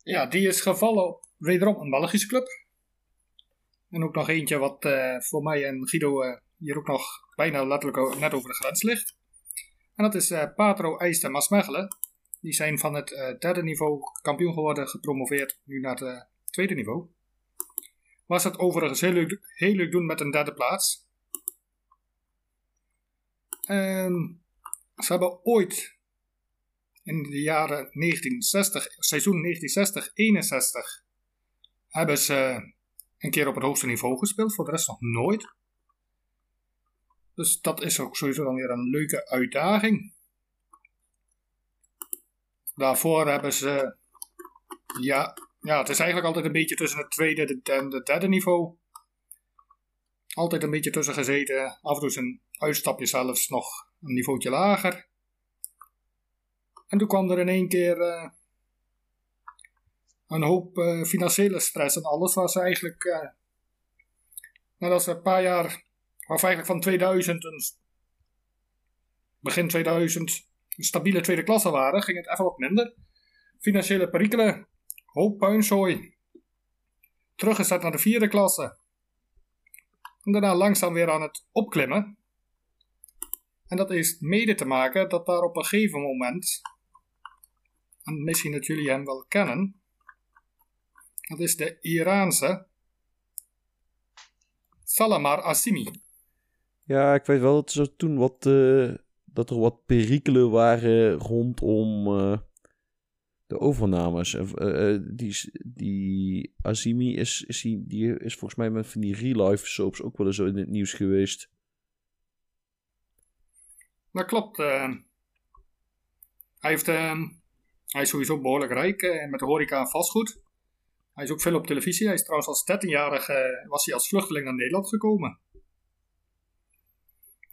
Ja, 0.03 0.25
die 0.25 0.47
is 0.47 0.61
gevallen 0.61 1.07
op 1.07 1.25
wederom 1.41 1.81
een 1.81 1.89
Belgische 1.89 2.27
club. 2.27 2.47
En 3.89 4.03
ook 4.03 4.15
nog 4.15 4.29
eentje 4.29 4.57
wat 4.57 4.87
voor 5.19 5.43
mij 5.43 5.65
en 5.65 5.87
Guido 5.87 6.39
hier 6.57 6.77
ook 6.77 6.87
nog 6.87 7.03
bijna 7.35 7.65
letterlijk 7.65 8.19
net 8.19 8.33
over 8.33 8.49
de 8.49 8.55
grens 8.55 8.83
ligt. 8.83 9.17
En 9.95 10.03
dat 10.03 10.15
is 10.15 10.31
uh, 10.31 10.43
Patro 10.55 10.97
Eist 10.97 11.23
en 11.23 11.31
Maasmechelen. 11.31 11.97
Die 12.39 12.53
zijn 12.53 12.79
van 12.79 12.93
het 12.93 13.07
derde 13.39 13.63
niveau 13.63 14.01
kampioen 14.21 14.53
geworden, 14.53 14.87
gepromoveerd 14.87 15.59
nu 15.63 15.79
naar 15.79 15.99
het 15.99 16.27
tweede 16.45 16.73
niveau. 16.75 17.07
Was 18.25 18.43
het 18.43 18.57
overigens 18.57 19.01
heel 19.01 19.11
leuk, 19.11 19.39
heel 19.55 19.75
leuk 19.75 19.91
doen 19.91 20.05
met 20.05 20.19
een 20.19 20.31
derde 20.31 20.53
plaats. 20.53 21.07
En 23.61 24.41
ze 24.95 25.11
hebben 25.11 25.45
ooit 25.45 25.97
in 27.03 27.23
de 27.23 27.41
jaren 27.41 27.75
1960, 27.75 28.87
seizoen 28.97 29.43
1960-61, 29.45 31.09
hebben 31.91 32.17
ze 32.17 32.71
een 33.17 33.31
keer 33.31 33.47
op 33.47 33.55
het 33.55 33.63
hoogste 33.63 33.85
niveau 33.85 34.17
gespeeld. 34.17 34.55
Voor 34.55 34.65
de 34.65 34.71
rest 34.71 34.87
nog 34.87 35.01
nooit. 35.01 35.53
Dus 37.35 37.61
dat 37.61 37.81
is 37.81 37.99
ook 37.99 38.15
sowieso 38.15 38.43
dan 38.43 38.55
weer 38.55 38.69
een 38.69 38.89
leuke 38.89 39.29
uitdaging. 39.29 40.13
Daarvoor 42.75 43.27
hebben 43.27 43.53
ze. 43.53 43.95
Ja, 45.01 45.37
ja, 45.61 45.77
het 45.77 45.89
is 45.89 45.99
eigenlijk 45.99 46.27
altijd 46.27 46.45
een 46.45 46.59
beetje 46.59 46.75
tussen 46.75 46.99
het 46.99 47.11
tweede 47.11 47.59
en 47.63 47.91
het 47.91 48.05
derde 48.05 48.27
niveau. 48.27 48.75
Altijd 50.33 50.63
een 50.63 50.69
beetje 50.69 50.91
tussen 50.91 51.13
gezeten. 51.13 51.79
Af 51.81 51.93
en 51.93 51.99
toe 51.99 52.09
is 52.09 52.15
een 52.15 52.41
uitstapje 52.57 53.05
zelfs 53.05 53.47
nog 53.47 53.87
een 54.01 54.13
niveautje 54.13 54.49
lager. 54.49 55.07
En 56.87 56.97
toen 56.97 57.07
kwam 57.07 57.31
er 57.31 57.39
in 57.39 57.49
één 57.49 57.67
keer 57.67 57.97
uh, 57.97 58.29
een 60.31 60.43
hoop 60.43 60.77
uh, 60.77 61.03
financiële 61.03 61.59
stress 61.59 61.95
en 61.95 62.03
alles 62.03 62.33
was 62.33 62.55
eigenlijk. 62.55 63.03
Uh, 63.03 63.29
nadat 64.77 65.03
ze 65.03 65.11
een 65.11 65.21
paar 65.21 65.41
jaar 65.41 65.83
of 66.27 66.43
eigenlijk 66.43 66.65
van 66.65 66.79
2000, 66.79 67.43
een, 67.43 67.61
begin 69.39 69.67
2000, 69.67 70.47
een 70.69 70.83
stabiele 70.83 71.21
tweede 71.21 71.43
klasse 71.43 71.69
waren, 71.69 72.03
ging 72.03 72.17
het 72.17 72.29
even 72.29 72.43
wat 72.43 72.57
minder. 72.57 72.93
Financiële 73.59 74.09
perikelen, 74.09 74.67
hoop 75.05 75.37
puinzooi. 75.37 76.13
Teruggezet 77.35 77.81
naar 77.81 77.91
de 77.91 77.97
vierde 77.97 78.27
klasse. 78.27 78.77
En 80.23 80.31
daarna 80.31 80.55
langzaam 80.55 80.93
weer 80.93 81.11
aan 81.11 81.21
het 81.21 81.45
opklimmen. 81.51 82.17
En 83.67 83.77
dat 83.77 83.89
heeft 83.89 84.21
mede 84.21 84.55
te 84.55 84.65
maken 84.65 85.09
dat 85.09 85.25
daar 85.25 85.41
op 85.41 85.55
een 85.55 85.65
gegeven 85.65 86.01
moment, 86.01 86.61
en 88.03 88.23
misschien 88.23 88.51
dat 88.51 88.65
jullie 88.65 88.89
hem 88.89 89.05
wel 89.05 89.25
kennen, 89.27 89.80
dat 91.31 91.39
is 91.39 91.55
de 91.55 91.77
Iraanse 91.81 92.65
Salamar 94.83 95.41
Assimi. 95.41 95.91
Ja, 96.83 97.13
ik 97.13 97.25
weet 97.25 97.39
wel 97.39 97.53
dat 97.53 97.73
er 97.73 97.95
toen 97.95 98.17
wat, 98.17 98.45
uh, 98.45 98.93
dat 99.25 99.49
er 99.49 99.59
wat 99.59 99.85
perikelen 99.85 100.49
waren 100.49 101.13
rondom 101.13 102.07
uh, 102.07 102.37
de 103.47 103.59
overnames. 103.59 104.33
Uh, 104.33 104.97
die, 105.01 105.51
die 105.65 106.53
Azimi 106.61 107.15
is, 107.15 107.43
is, 107.47 107.61
die, 107.61 107.87
die 107.87 108.19
is 108.19 108.33
volgens 108.35 108.59
mij 108.59 108.69
met 108.69 108.87
van 108.87 109.01
die 109.01 109.15
real-life 109.15 109.67
soaps 109.67 110.01
ook 110.01 110.17
wel 110.17 110.27
eens 110.27 110.39
in 110.39 110.57
het 110.57 110.69
nieuws 110.69 110.93
geweest. 110.93 111.49
Dat 114.11 114.25
klopt. 114.25 114.57
Hij, 114.57 115.03
heeft, 116.59 116.85
hij 116.85 118.01
is 118.01 118.09
sowieso 118.09 118.41
behoorlijk 118.41 118.71
rijk 118.71 119.01
eh, 119.01 119.29
met 119.29 119.39
de 119.39 119.45
horeca 119.45 119.79
en 119.79 119.87
vastgoed. 119.87 120.41
Hij 121.13 121.23
is 121.23 121.31
ook 121.31 121.41
veel 121.41 121.55
op 121.55 121.67
televisie. 121.67 122.05
Hij 122.05 122.15
is 122.15 122.23
trouwens 122.23 122.47
als 122.47 122.63
13-jarige 122.71 123.33
eh, 123.33 123.69
was 123.69 123.85
hij 123.85 123.93
als 123.93 124.07
vluchteling 124.07 124.45
naar 124.45 124.55
Nederland 124.55 124.87
gekomen. 124.87 125.39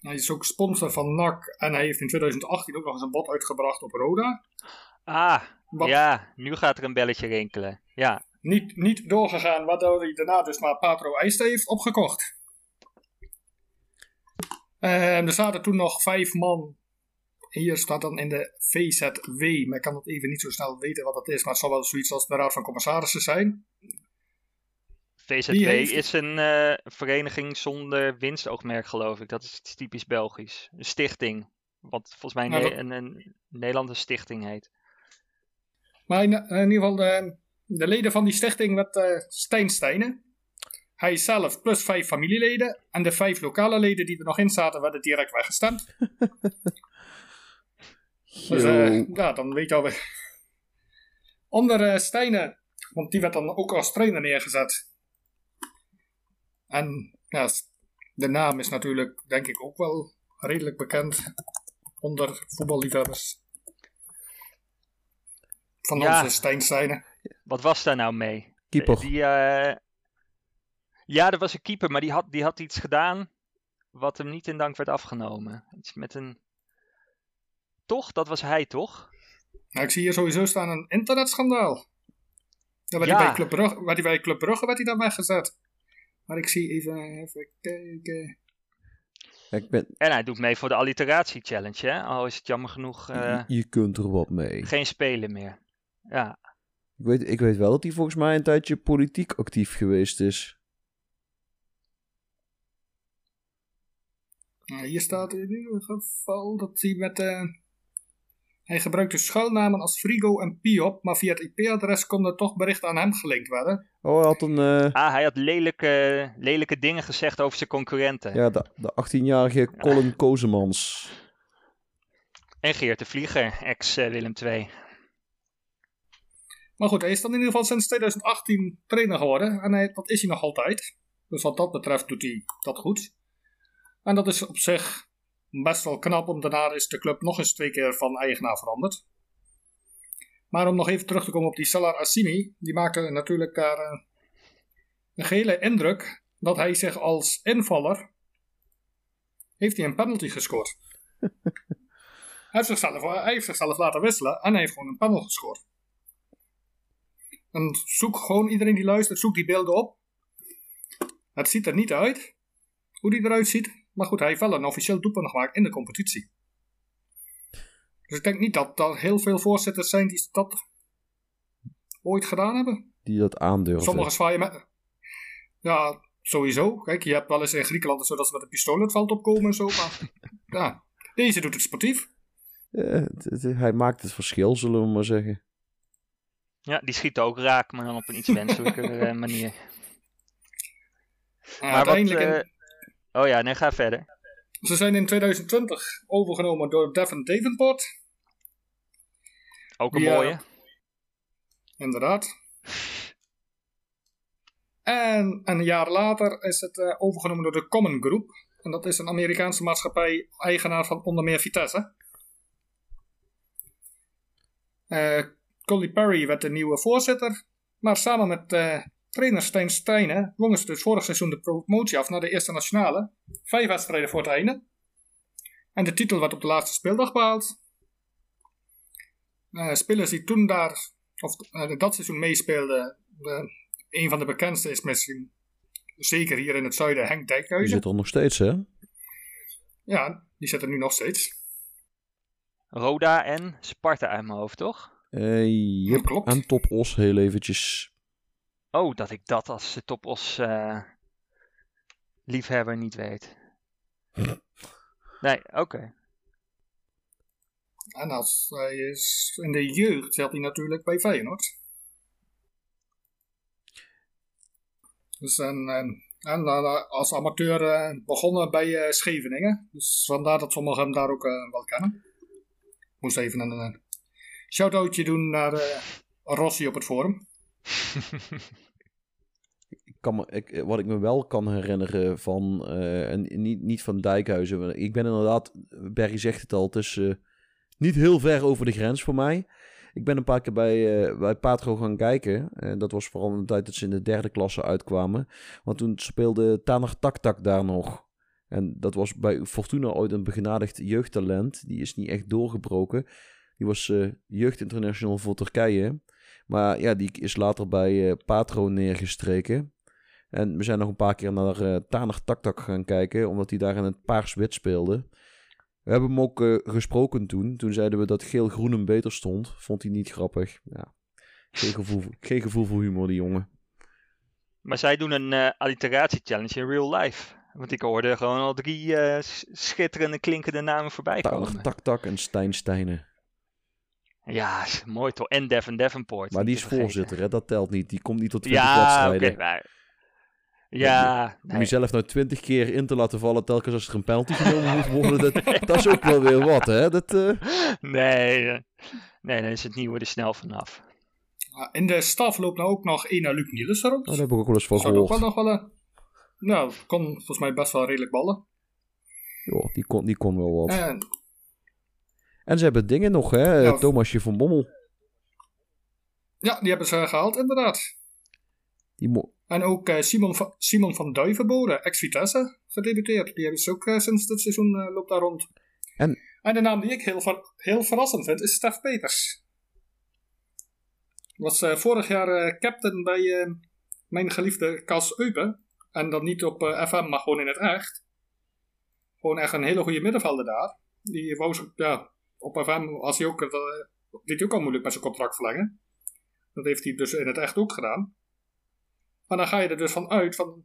Hij 0.01 0.15
is 0.15 0.31
ook 0.31 0.45
sponsor 0.45 0.91
van 0.91 1.15
NAC 1.15 1.47
en 1.47 1.73
hij 1.73 1.85
heeft 1.85 2.01
in 2.01 2.09
2018 2.09 2.77
ook 2.77 2.85
nog 2.85 2.93
eens 2.93 3.03
een 3.03 3.11
bod 3.11 3.29
uitgebracht 3.29 3.83
op 3.83 3.93
Roda. 3.93 4.45
Ah, 5.05 5.43
Wat 5.69 5.89
ja, 5.89 6.33
nu 6.37 6.57
gaat 6.57 6.79
er 6.79 6.85
een 6.85 6.93
belletje 6.93 7.27
rinkelen. 7.27 7.81
Ja, 7.95 8.25
niet, 8.41 8.77
niet 8.77 9.09
doorgegaan, 9.09 9.65
waardoor 9.65 10.01
hij 10.01 10.13
daarna 10.13 10.43
dus 10.43 10.59
maar 10.59 10.79
Patro 10.79 11.17
IJste 11.17 11.45
heeft 11.45 11.69
opgekocht. 11.69 12.37
En 14.79 15.27
er 15.27 15.33
zaten 15.33 15.63
toen 15.63 15.77
nog 15.77 16.03
vijf 16.03 16.35
man. 16.35 16.77
Hier 17.51 17.77
staat 17.77 18.01
dan 18.01 18.19
in 18.19 18.29
de 18.29 18.53
VZW, 18.59 19.67
maar 19.67 19.77
ik 19.77 19.83
kan 19.83 19.95
het 19.95 20.09
even 20.09 20.29
niet 20.29 20.41
zo 20.41 20.51
snel 20.51 20.79
weten 20.79 21.05
wat 21.05 21.15
dat 21.15 21.29
is, 21.29 21.43
maar 21.45 21.53
het 21.53 21.63
zal 21.63 21.71
wel 21.71 21.85
zoiets 21.85 22.13
als 22.13 22.27
de 22.27 22.37
Raad 22.37 22.53
van 22.53 22.63
Commissarissen 22.63 23.21
zijn. 23.21 23.65
VZW 25.15 25.53
heeft- 25.65 25.93
is 25.93 26.13
een 26.13 26.39
eh, 26.39 26.75
vereniging 26.85 27.57
zonder 27.57 28.19
winstoogmerk, 28.19 28.87
geloof 28.87 29.21
ik. 29.21 29.29
Dat 29.29 29.43
is 29.43 29.61
typisch 29.75 30.07
Belgisch. 30.07 30.69
Een 30.77 30.85
stichting. 30.85 31.49
Wat 31.81 32.09
volgens 32.09 32.35
mij 32.35 32.49
Nou, 32.49 32.63
dat- 32.63 32.79
een, 32.79 32.91
een 32.91 33.35
Nederland 33.49 33.89
een 33.89 33.97
stichting 33.97 34.45
heet. 34.45 34.71
Maar 36.07 36.23
in, 36.23 36.33
in 36.33 36.71
ieder 36.71 36.73
geval, 36.89 36.97
de, 36.97 37.35
de 37.65 37.87
leden 37.87 38.13
van 38.13 38.25
die 38.25 38.33
stichting 38.35 38.75
met 38.75 38.97
eh 38.97 39.19
Stijn 39.29 39.71
Stijnen. 39.71 40.23
Hij 40.97 41.17
zelf 41.17 41.63
plus 41.63 41.83
vijf 41.83 42.07
familieleden. 42.07 42.79
En 42.91 43.03
de 43.03 43.13
vijf 43.13 43.41
lokale 43.41 43.79
leden 43.79 44.07
die 44.07 44.19
er 44.19 44.25
nog 44.25 44.39
in 44.39 44.49
zaten, 44.51 44.81
werden 44.81 45.01
direct 45.03 45.33
weggestemd. 45.33 45.87
Dus 48.49 48.63
eh, 48.63 49.09
ja, 49.15 49.33
dan 49.33 49.55
weet 49.55 49.69
je 49.69 49.75
alweer. 49.75 50.17
Onder 51.49 51.81
eh 51.93 51.99
Stijnen, 51.99 52.59
want 52.93 53.11
die 53.11 53.21
werd 53.21 53.33
dan 53.33 53.57
ook 53.57 53.73
als 53.73 53.93
trainer 53.93 54.21
neergezet. 54.21 54.89
En 56.67 57.19
ja, 57.29 57.49
de 58.15 58.29
naam 58.29 58.59
is 58.59 58.69
natuurlijk, 58.69 59.23
denk 59.27 59.47
ik, 59.47 59.65
ook 59.65 59.77
wel 59.77 60.13
redelijk 60.39 60.77
bekend 60.77 61.33
onder 62.01 62.45
voetballiefhebbers. 62.49 63.41
Van 65.81 65.99
Ja. 65.99 66.19
onze 66.23 66.35
Stijn 66.35 66.61
Stijnen. 66.61 67.05
Wat 67.45 67.61
was 67.61 67.83
daar 67.83 67.97
nou 67.97 68.13
mee? 68.13 68.55
Keeper. 68.69 69.01
Die, 69.01 69.23
eh, 69.23 69.77
Ja, 71.07 71.31
er 71.31 71.39
was 71.39 71.55
een 71.55 71.63
keeper, 71.63 71.91
maar 71.91 72.01
die 72.01 72.13
had, 72.13 72.31
die 72.31 72.43
had 72.43 72.61
iets 72.61 72.79
gedaan 72.79 73.31
wat 73.91 74.19
hem 74.19 74.29
niet 74.31 74.47
in 74.47 74.59
dank 74.59 74.77
werd 74.77 74.89
afgenomen. 74.89 75.65
Iets 75.77 75.95
met 75.95 76.15
een... 76.15 76.39
Toch? 77.89 78.13
Dat 78.13 78.29
was 78.29 78.41
hij, 78.41 78.67
toch? 78.67 79.11
Nou, 79.71 79.87
ik 79.87 79.93
zie 79.93 80.03
hier 80.03 80.13
sowieso 80.13 80.45
staan 80.45 80.69
een 80.69 80.85
internetschandaal. 80.89 81.87
Ja, 82.85 82.99
werd, 82.99 83.11
Ja. 83.11 83.17
Hij 83.17 83.27
bij 83.27 83.35
Club 83.35 83.49
Brugge, 83.49 83.85
werd 83.85 83.99
hij 83.99 84.11
bij 84.11 84.21
Club 84.21 84.39
Brugge 84.39 84.67
werd 84.67 84.79
hij 84.79 84.87
dan 84.87 84.99
weggezet. 84.99 85.57
Maar 86.25 86.39
ik 86.39 86.49
zie 86.49 86.71
even, 86.71 86.97
even 86.97 87.49
kijken. 87.61 88.39
Ik 89.51 89.71
ben, 89.71 89.87
En 89.97 90.11
hij 90.11 90.23
doet 90.23 90.39
mee 90.39 90.57
voor 90.57 90.69
de 90.69 90.75
alliteratie 90.75 91.41
challenge, 91.45 91.87
hè? 91.87 92.03
Al 92.03 92.27
is 92.27 92.37
het 92.37 92.47
jammer 92.47 92.71
genoeg 92.71 93.11
eh, 93.11 93.45
je 93.47 93.65
kunt 93.65 93.97
er 93.97 94.11
wat 94.11 94.31
mee. 94.31 94.65
geen 94.67 94.87
spelen 94.87 95.33
meer. 95.33 95.59
Ja, 96.09 96.39
Ik 96.99 97.05
weet, 97.05 97.29
ik 97.29 97.41
weet 97.41 97.57
wel 97.57 97.71
dat 97.71 97.83
hij 97.83 97.93
volgens 97.93 98.17
mij 98.17 98.35
een 98.35 98.43
tijdje 98.43 98.77
politiek 98.77 99.33
actief 99.33 99.77
geweest 99.77 100.21
is. 100.21 100.59
Nou, 104.65 104.87
hier 104.87 105.01
staat 105.01 105.33
in 105.33 105.51
ieder 105.51 105.83
geval 105.83 106.57
dat 106.57 106.81
hij 106.81 106.95
met... 106.95 107.19
eh, 107.19 107.43
hij 108.69 108.81
gebruikte 108.81 109.19
schuilnamen 109.19 109.81
als 109.81 110.01
Frigo 110.01 110.41
en 110.41 110.59
Piop, 110.61 111.03
maar 111.05 111.17
via 111.17 111.33
het 111.35 111.41
IP-adres 111.41 112.07
konden 112.07 112.37
toch 112.37 112.57
berichten 112.57 112.89
aan 112.89 112.97
hem 112.97 113.13
gelinkt 113.13 113.49
worden. 113.49 113.91
Oh, 114.03 114.17
hij 114.19 114.27
had 114.27 114.43
een... 114.43 114.59
eh, 114.59 114.93
ah, 114.93 115.13
hij 115.13 115.23
had 115.23 115.37
lelijke, 115.37 116.33
lelijke 116.37 116.79
dingen 116.79 117.03
gezegd 117.03 117.41
over 117.41 117.59
zijn 117.59 117.69
concurrenten. 117.71 118.35
ja, 118.35 118.51
de, 118.51 118.65
de 118.77 118.93
18-jarige 119.05 119.71
Colin 119.79 120.17
Kozemans. 120.17 121.11
En 122.61 122.75
Geert 122.75 122.99
de 122.99 123.05
Vlieger, 123.05 123.59
ex-Willem 123.63 124.33
II. 124.43 124.69
Maar 126.77 126.89
goed, 126.89 127.03
hij 127.03 127.11
is 127.11 127.21
dan 127.21 127.31
in 127.31 127.37
ieder 127.39 127.53
geval 127.53 127.67
sinds 127.67 127.87
2018 127.87 128.83
trainer 128.87 129.19
geworden. 129.19 129.61
En 129.61 129.73
hij, 129.73 129.93
dat 129.93 130.11
is 130.11 130.21
hij 130.21 130.31
nog 130.31 130.43
altijd. 130.43 130.97
Dus 131.29 131.43
wat 131.43 131.57
dat 131.57 131.71
betreft 131.71 132.09
doet 132.09 132.23
hij 132.23 132.45
dat 132.61 132.79
goed. 132.79 133.15
En 134.03 134.15
dat 134.15 134.27
is 134.27 134.47
op 134.47 134.59
zich 134.59 135.08
best 135.51 135.85
wel 135.85 135.99
knap, 135.99 136.27
want 136.27 136.43
daarna 136.43 136.73
is 136.73 136.89
de 136.89 136.99
club 136.99 137.21
nog 137.21 137.39
eens 137.39 137.55
twee 137.55 137.71
keer 137.71 137.95
van 137.95 138.19
eigenaar 138.19 138.59
veranderd. 138.59 139.07
Maar 140.49 140.69
om 140.69 140.77
nog 140.77 140.89
even 140.89 141.07
terug 141.07 141.25
te 141.25 141.31
komen 141.31 141.49
op 141.49 141.57
die 141.57 141.67
Salar 141.67 141.97
Assimi, 141.97 142.55
die 142.59 142.75
maakte 142.75 143.11
natuurlijk 143.11 143.55
daar 143.55 143.79
eh, 143.79 144.01
een 145.15 145.25
gele 145.25 145.59
indruk 145.59 146.23
dat 146.39 146.57
hij 146.57 146.75
zich 146.75 146.99
als 146.99 147.41
invaller 147.43 148.11
heeft 149.59 149.77
hij 149.77 149.87
een 149.87 149.95
penalty 149.95 150.29
gescoord. 150.29 150.77
hij, 151.21 151.31
heeft 152.51 152.67
zichzelf, 152.67 153.03
hij 153.03 153.33
heeft 153.33 153.45
zichzelf 153.45 153.79
laten 153.79 154.01
wisselen 154.01 154.41
en 154.41 154.51
hij 154.53 154.61
heeft 154.61 154.73
gewoon 154.73 154.89
een 154.89 154.97
penalty 154.97 155.25
gescoord. 155.25 155.67
En 157.51 157.79
zoek 157.85 158.17
gewoon 158.17 158.49
iedereen 158.49 158.75
die 158.75 158.85
luistert, 158.85 159.19
zoek 159.19 159.35
die 159.35 159.45
beelden 159.45 159.75
op. 159.75 159.97
Het 161.33 161.49
ziet 161.49 161.67
er 161.67 161.75
niet 161.75 161.93
uit 161.93 162.35
hoe 163.01 163.11
die 163.11 163.25
eruit 163.25 163.49
ziet. 163.49 163.78
Maar 163.99 164.07
goed, 164.07 164.19
hij 164.19 164.29
heeft 164.29 164.41
wel 164.41 164.55
een 164.55 164.65
officieel 164.65 165.01
doelpunt 165.01 165.31
gemaakt 165.31 165.57
in 165.57 165.63
de 165.63 165.71
competitie. 165.71 166.31
Dus 168.07 168.19
ik 168.19 168.25
denk 168.25 168.39
niet 168.39 168.55
dat 168.55 168.79
er 168.79 168.99
heel 168.99 169.19
veel 169.19 169.39
voorzitters 169.39 169.89
zijn 169.91 170.09
die 170.09 170.29
dat 170.33 170.67
ooit 172.03 172.25
gedaan 172.25 172.55
hebben. 172.57 172.93
Die 173.03 173.19
dat 173.19 173.39
aandurven. 173.39 173.83
Sommigen 173.85 174.13
zwaaien 174.13 174.39
met... 174.39 174.67
Ja, 175.61 176.01
sowieso. 176.23 176.77
Kijk, 176.77 177.03
je 177.03 177.13
hebt 177.13 177.29
wel 177.29 177.41
eens 177.41 177.55
in 177.55 177.65
Griekenland 177.65 178.07
zo 178.07 178.17
dat 178.17 178.27
ze 178.27 178.33
met 178.33 178.43
een 178.43 178.49
pistool 178.49 178.81
het 178.81 178.93
veld 178.93 179.11
opkomen 179.11 179.45
en 179.45 179.53
zo. 179.53 179.65
Maar 179.67 180.11
ja, 180.61 180.83
deze 181.15 181.41
doet 181.41 181.55
het 181.55 181.63
sportief. 181.63 182.09
Eh, 182.71 183.05
hij 183.57 183.73
maakt 183.73 184.03
het 184.03 184.13
verschil, 184.13 184.57
zullen 184.57 184.81
we 184.81 184.87
maar 184.87 185.05
zeggen. 185.05 185.43
Ja, 186.61 186.79
die 186.79 186.95
schiet 186.95 187.19
ook 187.19 187.39
raak, 187.39 187.73
maar 187.73 187.85
dan 187.85 187.97
op 187.97 188.09
een 188.09 188.17
iets 188.17 188.29
wenselijker 188.29 189.01
eh, 189.01 189.15
manier. 189.15 189.53
Ja, 191.61 191.71
Maar 191.71 191.85
wat, 191.85 191.95
uiteindelijk 191.95 192.21
in- 192.21 192.33
eh, 192.33 192.57
Oh 193.19 193.27
ja, 193.27 193.43
nee, 193.43 193.55
ga 193.55 193.73
verder. 193.73 194.05
Ze 194.61 194.77
zijn 194.77 194.95
in 194.95 195.07
2020 195.07 196.03
overgenomen 196.07 196.71
door 196.71 196.93
Devon 196.93 197.25
Davenport. 197.25 197.99
Ook 199.77 199.95
een 199.95 200.03
mooie. 200.03 200.39
Inderdaad. 201.77 202.37
En 204.83 205.41
een 205.45 205.65
jaar 205.65 205.91
later 205.91 206.43
is 206.43 206.61
het 206.61 206.79
eh, 206.79 206.95
overgenomen 206.99 207.43
door 207.43 207.53
de 207.53 207.69
Common 207.69 208.03
Group. 208.03 208.31
En 208.63 208.71
dat 208.71 208.87
is 208.87 208.99
een 208.99 209.09
Amerikaanse 209.09 209.63
maatschappij, 209.63 210.29
eigenaar 210.39 210.87
van 210.87 211.03
onder 211.03 211.25
meer 211.25 211.41
Vitesse. 211.41 211.93
Eh 214.89 215.25
Colly 215.65 215.93
Perry 215.93 216.27
werd 216.27 216.41
de 216.41 216.51
nieuwe 216.51 216.79
voorzitter. 216.79 217.43
Maar 217.79 217.97
samen 217.97 218.29
met 218.29 218.53
eh, 218.53 218.83
trainer 219.11 219.43
Stijn 219.43 219.71
Stijnen 219.71 220.33
dwongen 220.37 220.59
ze 220.59 220.67
dus 220.67 220.83
vorig 220.83 221.05
seizoen 221.05 221.31
de 221.31 221.41
promotie 221.41 221.99
af 221.99 222.09
naar 222.09 222.21
de 222.21 222.31
eerste 222.31 222.53
nationale. 222.53 223.11
Vijf 223.45 223.67
wedstrijden 223.69 224.09
voor 224.09 224.21
het 224.21 224.31
einde. 224.31 224.63
En 225.73 225.85
de 225.85 225.93
titel 225.93 226.21
werd 226.21 226.33
op 226.33 226.41
de 226.41 226.47
laatste 226.47 226.75
speeldag 226.75 227.13
behaald. 227.13 227.61
Eh, 229.51 229.75
spelers 229.75 230.11
die 230.11 230.25
toen 230.25 230.47
daar, 230.47 230.91
of 231.21 231.37
eh, 231.51 231.77
dat 231.77 231.95
seizoen 231.95 232.19
meespeelden, 232.19 232.97
de, 233.19 233.51
een 233.91 234.09
van 234.09 234.19
de 234.19 234.25
bekendste 234.25 234.71
is 234.71 234.81
misschien, 234.81 235.33
zeker 235.97 236.37
hier 236.37 236.55
in 236.55 236.65
het 236.65 236.75
zuiden, 236.75 237.07
Henk 237.07 237.19
Die 237.19 237.27
Dijkhuizen. 237.27 237.77
zit 237.77 237.85
er 237.85 237.95
nog 237.95 238.07
steeds, 238.07 238.39
hè? 238.39 238.53
Ja, 239.85 240.27
die 240.39 240.49
zit 240.49 240.63
er 240.63 240.69
nu 240.69 240.79
nog 240.79 240.93
steeds. 240.93 241.37
Roda 242.69 243.25
en 243.25 243.57
Sparta 243.61 244.07
uit 244.07 244.27
mijn 244.27 244.39
hoofd, 244.39 244.57
toch? 244.57 244.93
Eh 245.11 245.47
yep. 245.87 246.03
Klopt. 246.03 246.29
En 246.29 246.47
Top 246.47 246.71
Os 246.71 246.95
heel 246.95 247.19
eventjes. 247.19 247.93
Oh, 248.71 248.95
dat 248.95 249.11
ik 249.11 249.27
dat 249.27 249.49
als 249.49 249.77
eh, 249.77 249.83
topos 249.85 250.39
eh 250.39 250.83
liefhebber 252.25 252.77
niet 252.77 252.95
weet. 252.95 253.37
Nee, 255.21 255.41
oké. 255.53 255.95
En 257.89 258.11
als 258.11 258.47
hij 258.49 258.77
is 258.77 259.33
in 259.43 259.53
de 259.53 259.73
jeugd 259.73 260.15
zat 260.15 260.33
hij 260.33 260.41
natuurlijk 260.41 260.85
bij 260.85 260.99
Feyenoord. 260.99 261.57
Dus 265.19 265.39
en, 265.39 265.69
en, 265.69 266.03
en 266.19 266.47
eh, 266.47 266.89
als 266.89 267.15
amateur 267.15 267.63
eh, 267.63 267.97
begonnen 268.05 268.51
bij 268.51 268.77
eh, 268.77 268.91
Scheveningen. 268.91 269.69
Dus 269.73 270.05
vandaar 270.07 270.39
dat 270.39 270.53
sommigen 270.53 270.83
hem 270.83 270.93
daar 270.93 271.11
ook 271.11 271.23
wel 271.51 271.65
kennen. 271.65 272.05
Moest 272.99 273.17
even 273.17 273.41
een, 273.41 273.51
een 273.51 273.83
shout-outje 274.49 275.05
doen 275.05 275.31
naar 275.31 275.53
eh, 275.53 275.83
Rossi 276.25 276.67
op 276.67 276.75
het 276.75 276.85
forum. 276.85 277.28
Ik 279.85 279.97
kan 280.01 280.29
ik, 280.29 280.63
wat 280.67 280.79
ik 280.79 280.87
me 280.87 280.99
wel 280.99 281.25
kan 281.25 281.53
herinneren 281.53 282.19
van, 282.19 282.67
eh, 282.67 283.11
en 283.11 283.43
niet, 283.43 283.63
niet 283.63 283.83
van 283.83 284.01
Dijkhuizen. 284.01 284.79
Ik 284.79 284.93
ben 284.93 285.07
inderdaad, 285.07 285.53
Berry 285.93 286.19
zegt 286.19 286.41
het 286.41 286.53
al, 286.53 286.69
tussen 286.69 287.21
niet 287.79 287.95
heel 287.95 288.21
ver 288.21 288.45
over 288.45 288.65
de 288.65 288.73
grens 288.73 289.03
voor 289.03 289.15
mij. 289.15 289.47
Ik 289.93 290.05
ben 290.05 290.17
een 290.17 290.25
paar 290.25 290.41
keer 290.41 290.53
bij, 290.53 291.07
eh, 291.07 291.19
bij 291.19 291.35
Patro 291.35 291.77
gaan 291.77 291.97
kijken. 291.97 292.49
En 292.53 292.79
dat 292.79 292.93
was 292.93 293.09
vooral 293.09 293.33
in 293.33 293.39
de 293.39 293.45
tijd 293.45 293.67
dat 293.67 293.75
ze 293.75 293.85
in 293.85 293.91
de 293.91 294.03
derde 294.03 294.29
klasse 294.29 294.63
uitkwamen. 294.63 295.29
Want 295.65 295.79
toen 295.79 295.93
speelde 295.97 296.63
Taner 296.63 296.99
Taktak 296.99 297.45
daar 297.45 297.65
nog. 297.65 298.07
En 298.49 298.75
dat 298.81 298.95
was 298.95 299.15
bij 299.15 299.45
Fortuna 299.45 299.89
ooit 299.89 300.13
een 300.13 300.25
begenadigd 300.25 300.81
jeugdtalent. 300.83 301.67
Die 301.67 301.81
is 301.81 301.95
niet 301.95 302.09
echt 302.09 302.29
doorgebroken. 302.29 303.07
Die 303.57 303.67
was 303.67 303.89
uh, 303.89 304.13
jeugdinternational 304.27 305.19
voor 305.19 305.35
Turkije. 305.35 306.01
Maar 306.49 306.81
ja, 306.81 306.95
die 306.95 307.11
is 307.13 307.37
later 307.37 307.69
bij 307.69 307.93
uh, 307.93 308.13
Patro 308.25 308.69
neergestreken. 308.69 309.73
En 310.31 310.57
we 310.57 310.65
zijn 310.65 310.79
nog 310.79 310.89
een 310.89 310.97
paar 310.97 311.15
keer 311.15 311.33
naar 311.33 311.61
uh, 311.61 311.77
Taner 311.89 312.25
Taktak 312.25 312.61
gaan 312.61 312.85
kijken. 312.85 313.29
Omdat 313.29 313.51
hij 313.51 313.59
daar 313.59 313.77
in 313.77 313.85
het 313.85 314.03
paars-wit 314.03 314.55
speelde. 314.55 315.07
We 315.83 315.91
hebben 315.91 316.09
hem 316.09 316.21
ook 316.21 316.41
uh, 316.41 316.59
gesproken 316.63 317.27
toen. 317.27 317.57
Toen 317.57 317.73
zeiden 317.73 317.99
we 317.99 318.07
dat 318.07 318.23
geel-groen 318.23 318.73
hem 318.73 318.85
beter 318.85 319.13
stond. 319.13 319.55
Vond 319.57 319.83
hij 319.83 319.93
niet 319.93 320.11
grappig. 320.11 320.61
Ja. 320.65 320.95
Geen, 321.51 321.73
gevoel, 321.73 322.03
geen 322.21 322.41
gevoel 322.41 322.65
voor 322.65 322.83
humor, 322.83 323.07
die 323.07 323.17
jongen. 323.17 323.49
Maar 324.61 324.79
zij 324.79 324.97
doen 324.97 325.11
een 325.11 325.33
uh, 325.33 325.51
alliteratie-challenge 325.59 326.61
in 326.61 326.67
real 326.67 326.97
life. 326.97 327.35
Want 327.53 327.73
ik 327.73 327.83
hoorde 327.83 328.17
gewoon 328.17 328.39
al 328.39 328.55
drie 328.55 328.87
uh, 328.87 329.19
schitterende 329.53 330.19
klinkende 330.19 330.61
namen 330.61 330.91
voorbij 330.91 331.21
komen. 331.21 331.63
Tak 331.63 331.81
Tak 331.81 332.07
en 332.07 332.19
Stijn 332.19 332.55
Stijnen. 332.55 333.07
Ja, 334.29 334.65
mooi 334.87 335.13
toch. 335.13 335.29
En 335.29 335.49
Devin 335.49 335.77
Davenport. 335.77 336.33
Maar 336.33 336.45
die 336.45 336.55
is 336.55 336.65
voorzitter, 336.65 337.19
hè? 337.19 337.29
dat 337.29 337.47
telt 337.47 337.71
niet. 337.71 337.89
Die 337.89 338.03
komt 338.03 338.21
niet 338.21 338.31
tot 338.31 338.43
20 338.43 338.65
ja, 338.65 338.81
wedstrijden. 338.81 339.33
Okay, 339.33 339.47
maar... 339.47 339.77
Ja, 340.71 341.39
Om 341.43 341.59
jezelf 341.59 341.93
nou 341.93 342.05
twintig 342.05 342.41
keer 342.41 342.75
in 342.75 342.87
te 342.87 342.97
laten 342.97 343.19
vallen 343.19 343.45
telkens 343.45 343.75
als 343.75 343.89
er 343.89 343.95
een 343.95 344.05
penalty 344.05 344.33
genomen 344.33 344.77
moet 344.77 344.87
worden, 344.87 345.33
dat, 345.33 345.45
dat 345.69 345.77
is 345.77 345.89
ook 345.89 346.03
wel 346.03 346.21
weer 346.21 346.45
wat, 346.45 346.67
hè? 346.67 346.91
Dat, 346.91 347.15
uh... 347.15 347.31
Nee, 347.81 348.65
nee, 349.23 349.43
dan 349.43 349.51
is 349.51 349.63
het 349.63 349.75
nieuwe 349.75 349.99
er 349.99 350.07
snel 350.07 350.35
vanaf. 350.35 350.83
In 351.73 351.87
de 351.87 352.01
staf 352.01 352.39
loopt 352.39 352.59
nou 352.59 352.71
ook 352.71 352.85
nog 352.85 353.09
Ena 353.09 353.31
Luc 353.31 353.51
Niels 353.51 353.83
rond. 353.83 354.07
Oh, 354.07 354.13
daar 354.13 354.23
heb 354.23 354.31
ik 354.31 354.39
ook 354.39 354.47
wel 354.47 354.55
eens 354.55 354.67
van 354.67 354.79
Zou 354.79 354.93
gehoord. 354.93 355.13
ook 355.13 355.19
wel 355.19 355.29
nog 355.29 355.37
wel 355.37 355.53
een... 355.53 355.73
Nou, 356.39 356.73
kon 356.87 357.05
volgens 357.05 357.39
mij 357.39 357.53
best 357.53 357.73
wel 357.73 357.87
redelijk 357.87 358.11
ballen. 358.11 358.47
Ja, 359.45 359.71
die 359.73 359.87
kon, 359.87 360.05
die 360.05 360.17
kon 360.17 360.37
wel 360.37 360.55
wat. 360.55 360.69
En, 360.69 360.99
En 362.49 362.59
ze 362.59 362.65
hebben 362.65 362.87
dingen 362.87 363.11
nog, 363.11 363.31
hè? 363.31 363.59
Ja. 363.61 363.79
Thomasje 363.79 364.21
van 364.21 364.37
Bommel. 364.37 364.69
ja, 366.39 366.61
die 366.61 366.69
hebben 366.69 366.87
ze 366.87 367.07
gehaald, 367.07 367.37
inderdaad. 367.37 367.97
Die 368.97 369.09
mo- 369.09 369.33
En 369.47 369.63
ook 369.63 369.89
eh, 369.89 370.01
Simon, 370.01 370.35
van, 370.35 370.55
Simon 370.59 370.95
van 370.95 371.13
Duivenbode, 371.13 371.81
ex-Vitesse, 371.81 372.59
gedebuteerd. 372.67 373.35
Die 373.35 373.43
hebben 373.45 373.63
ze 373.63 373.71
ook 373.71 373.87
eh, 373.87 373.99
sinds 373.99 374.27
dit 374.27 374.41
seizoen 374.41 374.81
eh, 374.81 374.95
loopt 374.95 375.09
daar 375.09 375.19
rond. 375.21 375.47
En- 375.97 376.19
en 376.43 376.55
de 376.55 376.61
naam 376.61 376.81
die 376.81 376.91
ik 376.91 377.03
heel, 377.03 377.21
ver- 377.21 377.53
heel 377.57 377.83
verrassend 377.83 378.25
vind, 378.25 378.41
is 378.43 378.55
Stef 378.55 378.81
Peters. 378.81 379.43
Was 381.37 381.59
vorig 381.75 382.09
jaar 382.09 382.59
captain 382.59 383.03
bij 383.03 383.55
mijn 384.09 384.31
geliefde 384.31 384.85
Cas 384.85 385.19
Eupen. 385.19 385.65
En 385.91 386.11
dan 386.11 386.25
niet 386.25 386.45
op 386.45 386.63
FM, 386.89 387.09
maar 387.09 387.19
gewoon 387.21 387.41
in 387.41 387.47
het 387.47 387.59
echt. 387.59 388.05
Gewoon 389.17 389.39
echt 389.39 389.53
een 389.53 389.63
hele 389.63 389.83
goede 389.83 390.01
middenvelder 390.01 390.45
daar. 390.45 390.77
Die 391.03 391.37
wou 391.37 391.55
ze, 391.55 391.73
ja, 391.75 392.11
op 392.39 392.63
FM 392.63 392.87
was 392.87 393.19
hij 393.19 393.27
ook, 393.27 393.43
eh, 393.43 393.49
deed 394.25 394.39
hij 394.39 394.49
ook 394.49 394.55
al 394.55 394.61
moeilijk 394.61 394.85
met 394.85 394.93
zijn 394.93 395.05
contract 395.05 395.37
verlengen. 395.37 395.81
Dat 396.53 396.65
heeft 396.65 396.85
hij 396.85 396.95
dus 396.95 397.13
in 397.13 397.27
het 397.27 397.39
echt 397.39 397.57
ook 397.57 397.73
gedaan. 397.73 398.15
Maar 399.27 399.39
dan 399.39 399.47
ga 399.47 399.59
je 399.59 399.69
er 399.69 399.77
dus 399.77 399.93
van 399.93 400.11
uit 400.11 400.35
van, 400.35 400.65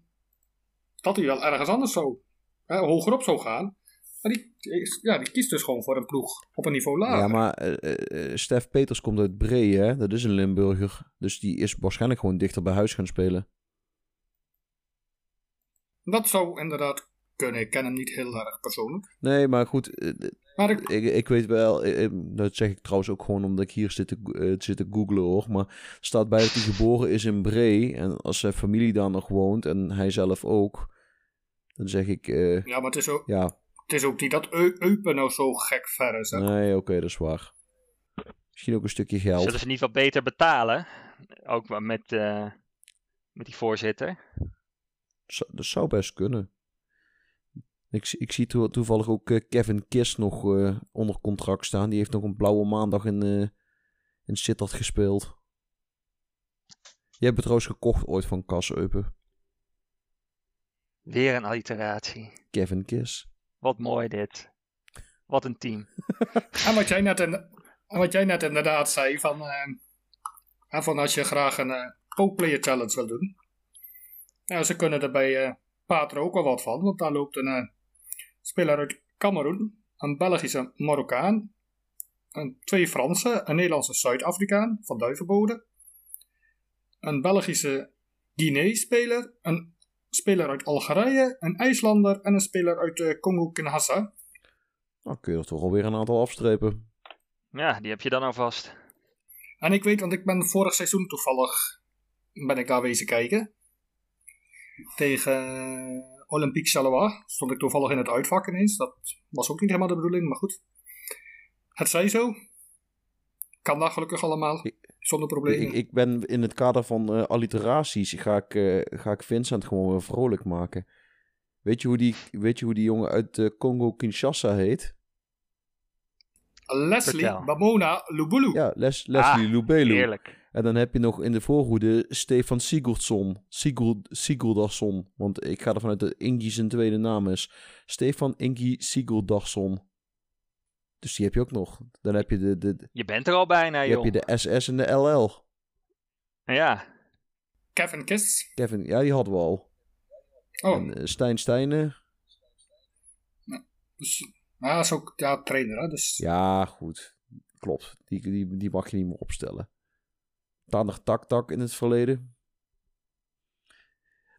dat 1.02 1.16
hij 1.16 1.26
wel 1.26 1.44
ergens 1.44 1.70
anders 1.70 1.92
zou, 1.92 2.18
hè, 2.66 2.78
hogerop 2.78 3.24
zou 3.24 3.40
gaan. 3.40 3.76
Maar 4.22 4.32
die, 4.32 4.54
ja, 5.02 5.18
die 5.18 5.32
kiest 5.32 5.50
dus 5.50 5.64
gewoon 5.64 5.84
voor 5.84 5.98
een 5.98 6.06
ploeg 6.06 6.46
op 6.54 6.66
een 6.66 6.72
niveau 6.72 6.98
lager. 6.98 7.18
Ja, 7.18 7.28
maar 7.28 7.54
eh, 7.54 7.92
eh, 7.92 8.32
eh, 8.32 8.38
Stef 8.38 8.70
Peters 8.70 9.02
komt 9.02 9.20
uit 9.20 9.38
Bree, 9.38 9.78
hè? 9.78 9.96
Dat 9.96 10.14
is 10.14 10.24
een 10.24 10.32
Limburger. 10.32 11.12
Dus 11.18 11.40
die 11.40 11.58
is 11.58 11.76
waarschijnlijk 11.80 12.20
gewoon 12.20 12.38
dichter 12.38 12.62
bij 12.62 12.74
huis 12.74 12.94
gaan 12.94 13.08
spelen. 13.08 13.48
Dat 16.04 16.28
zou 16.28 16.60
inderdaad 16.60 17.10
kunnen. 17.36 17.62
Ik 17.62 17.70
ken 17.70 17.86
hem 17.86 17.94
niet 17.94 18.10
heel 18.10 18.36
erg 18.36 18.60
persoonlijk. 18.60 19.16
Nee, 19.20 19.48
maar 19.48 19.68
goed, 19.68 19.98
eh, 19.98 20.10
eh, 20.10 20.16
Maar 20.56 20.70
ik, 20.70 20.80
ik, 20.90 21.04
ik 21.04 21.28
weet 21.28 21.46
wel, 21.46 21.84
dat 22.36 22.56
zeg 22.56 22.70
ik 22.70 22.80
trouwens 22.80 23.10
ook 23.10 23.24
gewoon 23.24 23.44
omdat 23.44 23.64
ik 23.64 23.72
hier 23.72 23.92
zit 23.92 24.08
te, 24.08 24.18
eh, 24.32 24.56
zit 24.58 24.78
te 24.78 24.88
googlen 24.92 25.24
hoor. 25.24 25.46
Maar 25.50 25.66
er 25.68 25.98
staat 26.00 26.30
bij 26.30 26.40
dat 26.40 26.54
hij 26.54 26.62
geboren 26.62 27.10
is 27.10 27.26
in 27.26 27.42
Bree. 27.42 27.96
En 27.96 28.18
als 28.18 28.40
zijn 28.40 28.54
familie 28.54 28.94
daar 28.94 29.10
nog 29.10 29.28
woont 29.28 29.66
en 29.66 29.92
hij 29.92 30.10
zelf 30.12 30.46
ook, 30.46 30.94
dan 31.76 31.88
zeg 31.90 32.08
ik, 32.08 32.28
eh, 32.28 32.64
ja, 32.64 32.76
maar 32.78 32.86
het 32.92 32.96
is 32.96 33.10
ook, 33.10 33.24
ja, 33.26 33.44
het 33.86 33.94
is 33.94 34.04
ook 34.04 34.22
niet 34.22 34.32
dat 34.32 34.48
Eu- 34.54 34.76
Eupen 34.80 35.16
nou 35.16 35.30
zo 35.30 35.54
gek 35.54 35.88
ver 35.88 36.20
is. 36.20 36.30
nee, 36.32 36.76
oké, 36.76 36.94
dat 36.94 37.04
is 37.10 37.18
waar. 37.18 37.52
Misschien 38.52 38.76
ook 38.76 38.84
een 38.84 38.90
stukje 38.90 39.20
geld. 39.20 39.44
Zullen 39.44 39.60
ze 39.60 39.68
niet 39.68 39.80
wat 39.80 39.92
beter 39.92 40.24
betalen? 40.24 40.88
Ook 41.46 41.80
met, 41.80 42.12
eh, 42.12 42.46
met 43.32 43.46
die 43.46 43.56
voorzitter. 43.56 44.20
Zo- 45.26 45.46
Dat 45.52 45.66
zou 45.66 45.88
best 45.88 46.14
kunnen. 46.14 46.52
Ik, 47.94 48.06
zie- 48.06 48.20
ik 48.20 48.32
zie 48.32 48.46
toe- 48.46 48.70
toevallig 48.70 49.08
ook 49.08 49.30
eh, 49.30 49.40
Kevin 49.50 49.88
Kiss 49.88 50.16
nog 50.16 50.56
eh, 50.58 50.78
onder 50.92 51.20
contract 51.20 51.66
staan. 51.66 51.90
Die 51.90 51.98
heeft 51.98 52.12
nog 52.12 52.24
een 52.24 52.36
blauwe 52.36 52.66
maandag 52.66 53.06
in, 53.06 53.24
eh 53.24 53.48
in 54.26 54.36
Sittard 54.36 54.74
gespeeld. 54.74 55.38
Je 57.10 57.26
hebt 57.26 57.34
het 57.36 57.42
trouwens 57.42 57.66
gekocht 57.68 58.06
ooit 58.08 58.26
van 58.26 58.46
Cas 58.46 58.72
Eupen. 58.72 59.16
Weer 61.02 61.36
een 61.36 61.44
alliteratie. 61.46 62.32
Kevin 62.50 62.86
Kiss. 62.86 63.28
Wat 63.58 63.80
mooi 63.80 64.08
dit. 64.08 64.52
Wat 65.26 65.46
een 65.46 65.58
team. 65.58 65.88
En 66.68 66.76
wat 66.76 66.88
jij 66.88 67.02
net, 67.02 67.20
in, 67.20 67.34
en 67.88 67.98
wat 68.00 68.12
jij 68.12 68.26
net 68.26 68.44
inderdaad 68.44 68.90
zei, 68.90 69.20
van, 69.20 69.42
eh, 69.42 69.74
hè, 70.68 70.84
van 70.84 71.00
als 71.00 71.14
je 71.14 71.24
graag 71.24 71.58
een 71.58 71.72
eh 71.72 71.92
po-player 72.16 72.60
challenge 72.62 72.96
wil 72.96 73.08
doen. 73.08 73.36
Ja, 74.46 74.64
ze 74.64 74.76
kunnen 74.76 75.02
er 75.02 75.12
bij 75.12 75.46
eh 75.46 75.54
Patro 75.86 76.24
ook 76.24 76.34
wel 76.34 76.44
wat 76.44 76.62
van, 76.62 76.82
want 76.82 77.00
daar 77.00 77.12
loopt 77.12 77.36
een 77.38 77.72
speler 78.44 78.78
uit 78.78 79.02
Cameroen, 79.18 79.84
een 79.98 80.18
Belgische 80.18 80.72
Marokkaan, 80.76 81.54
een, 82.32 82.58
twee 82.64 82.88
Fransen, 82.88 83.50
een 83.50 83.56
Nederlandse 83.56 83.94
Zuid-Afrikaan 83.94 84.80
van 84.82 84.98
Duivenbode, 84.98 85.66
een 87.00 87.22
Belgische 87.22 87.92
Guinea-speler, 88.36 89.34
een 89.42 89.76
speler 90.10 90.50
uit 90.50 90.66
Algerije, 90.66 91.36
een 91.40 91.56
IJslander 91.56 92.22
en 92.22 92.34
een 92.34 92.40
speler 92.40 92.80
uit 92.80 93.00
eh, 93.00 93.20
Congo-Kinshasa. 93.20 94.14
Nou 95.04 95.18
kun 95.22 95.34
je 95.34 95.40
er 95.40 95.46
toch 95.46 95.62
alweer 95.62 95.86
een 95.86 95.96
aantal 95.96 96.22
afstrepen. 96.22 96.92
Ja, 97.52 97.80
die 97.80 97.90
heb 97.90 98.02
je 98.02 98.10
dan 98.10 98.24
alvast. 98.24 98.76
En 99.58 99.74
ik 99.74 99.84
weet, 99.84 100.00
want 100.00 100.14
ik 100.14 100.26
ben 100.26 100.46
vorig 100.46 100.74
seizoen 100.74 101.08
toevallig 101.08 101.82
ben 102.34 102.58
ik 102.58 102.68
daar 102.68 102.82
wezen 102.82 103.06
kijken. 103.06 103.54
Tegen 104.96 106.13
Olympique 106.34 106.70
Charleroi. 106.70 107.12
Stond 107.26 107.52
ik 107.52 107.60
toevallig 107.60 107.92
in 107.92 107.98
het 107.98 108.10
uitvak 108.10 108.48
ineens. 108.48 108.78
Dat 108.78 108.96
was 109.30 109.50
ook 109.50 109.60
niet 109.60 109.70
helemaal 109.70 109.90
de 109.90 110.02
bedoeling, 110.02 110.28
maar 110.28 110.38
goed. 110.38 110.62
Het 111.70 111.90
zij 111.90 112.08
zo. 112.08 112.34
Kan 113.62 113.80
dat 113.80 113.92
gelukkig 113.92 114.24
allemaal. 114.24 114.66
Zonder 115.00 115.28
problemen. 115.28 115.68
Ik, 115.68 115.74
ik 115.74 115.92
ben 115.92 116.22
in 116.26 116.42
het 116.42 116.54
kader 116.54 116.84
van 116.84 117.14
eh, 117.14 117.24
alliteraties 117.24 118.14
ga 118.14 118.36
ik, 118.38 118.56
eh, 118.56 119.00
ga 119.00 119.12
ik 119.12 119.24
Vincent 119.24 119.66
gewoon 119.66 119.90
weer 119.90 120.02
vrolijk 120.02 120.44
maken. 120.44 120.88
Weet 121.62 121.82
je 121.82 121.88
hoe 121.88 121.98
die, 121.98 122.16
weet 122.32 122.60
je 122.60 122.66
hoe 122.66 122.74
die 122.74 122.84
jongen 122.84 123.10
uit 123.10 123.38
eh, 123.38 123.50
Congo-Kinshasa 123.58 124.56
heet? 124.56 124.96
Leslie 126.66 127.26
Vertel. 127.26 127.44
Bamona 127.44 128.02
Lubulu. 128.06 128.54
Ja, 128.54 128.72
Les, 128.76 129.08
Leslie 129.08 129.46
Ah, 129.46 129.52
Lubelu. 129.52 129.94
Heerlijk. 129.94 130.42
En 130.54 130.64
dan 130.64 130.76
heb 130.76 130.94
je 130.94 131.00
nog 131.00 131.24
in 131.24 131.32
de 131.32 131.42
voorhoede 131.42 132.06
Stefan 132.10 132.60
Sigurdsson. 132.60 133.44
Sigurd, 133.50 134.08
Sigurdarsson. 134.10 135.12
Want 135.16 135.46
ik 135.46 135.62
ga 135.62 135.74
ervan 135.74 135.90
uit 135.90 136.00
dat 136.00 136.14
Ingi 136.14 136.50
zijn 136.50 136.68
tweede 136.70 136.98
naam 136.98 137.30
is. 137.30 137.52
Stefan 137.86 138.34
Ingi 138.38 138.76
Sigurdarsson. 138.80 139.82
Dus 141.00 141.16
die 141.16 141.26
heb 141.26 141.34
je 141.34 141.40
ook 141.40 141.52
nog. 141.52 141.80
Dan 142.02 142.16
heb 142.16 142.30
je 142.30 142.38
de, 142.38 142.58
de, 142.58 142.90
Je 142.92 143.06
bent 143.06 143.28
er 143.28 143.34
al 143.34 143.46
bijna, 143.46 143.82
je 143.82 143.90
joh. 143.90 144.04
heb 144.04 144.14
je 144.14 144.20
de 144.26 144.38
SS 144.38 144.68
en 144.68 144.78
de 144.78 144.92
LL. 144.92 145.32
Ja, 146.46 146.86
Kevin 147.74 148.06
Kiss. 148.06 148.54
Kevin, 148.54 148.84
ja, 148.84 149.00
die 149.00 149.14
hadden 149.14 149.34
we 149.34 149.40
al. 149.40 149.72
Oh, 150.62 150.76
En 150.76 150.94
eh, 150.94 151.06
Stijn 151.06 151.38
Stijnen. 151.38 151.96
dus, 153.98 154.32
nou, 154.58 154.76
dat 154.76 154.86
is 154.86 154.92
ook 154.92 155.14
ja, 155.16 155.44
trainer. 155.44 155.82
Hè, 155.82 155.88
dus 155.88 156.18
Ja, 156.18 156.66
goed. 156.66 157.16
Klopt. 157.58 157.98
Die, 158.06 158.22
die, 158.22 158.58
die 158.58 158.70
mag 158.70 158.90
je 158.90 158.98
niet 158.98 159.06
meer 159.06 159.16
opstellen. 159.16 159.70
Tander 160.66 161.04
Tak 161.04 161.26
Tak 161.26 161.52
in 161.52 161.60
het 161.60 161.74
verleden. 161.74 162.36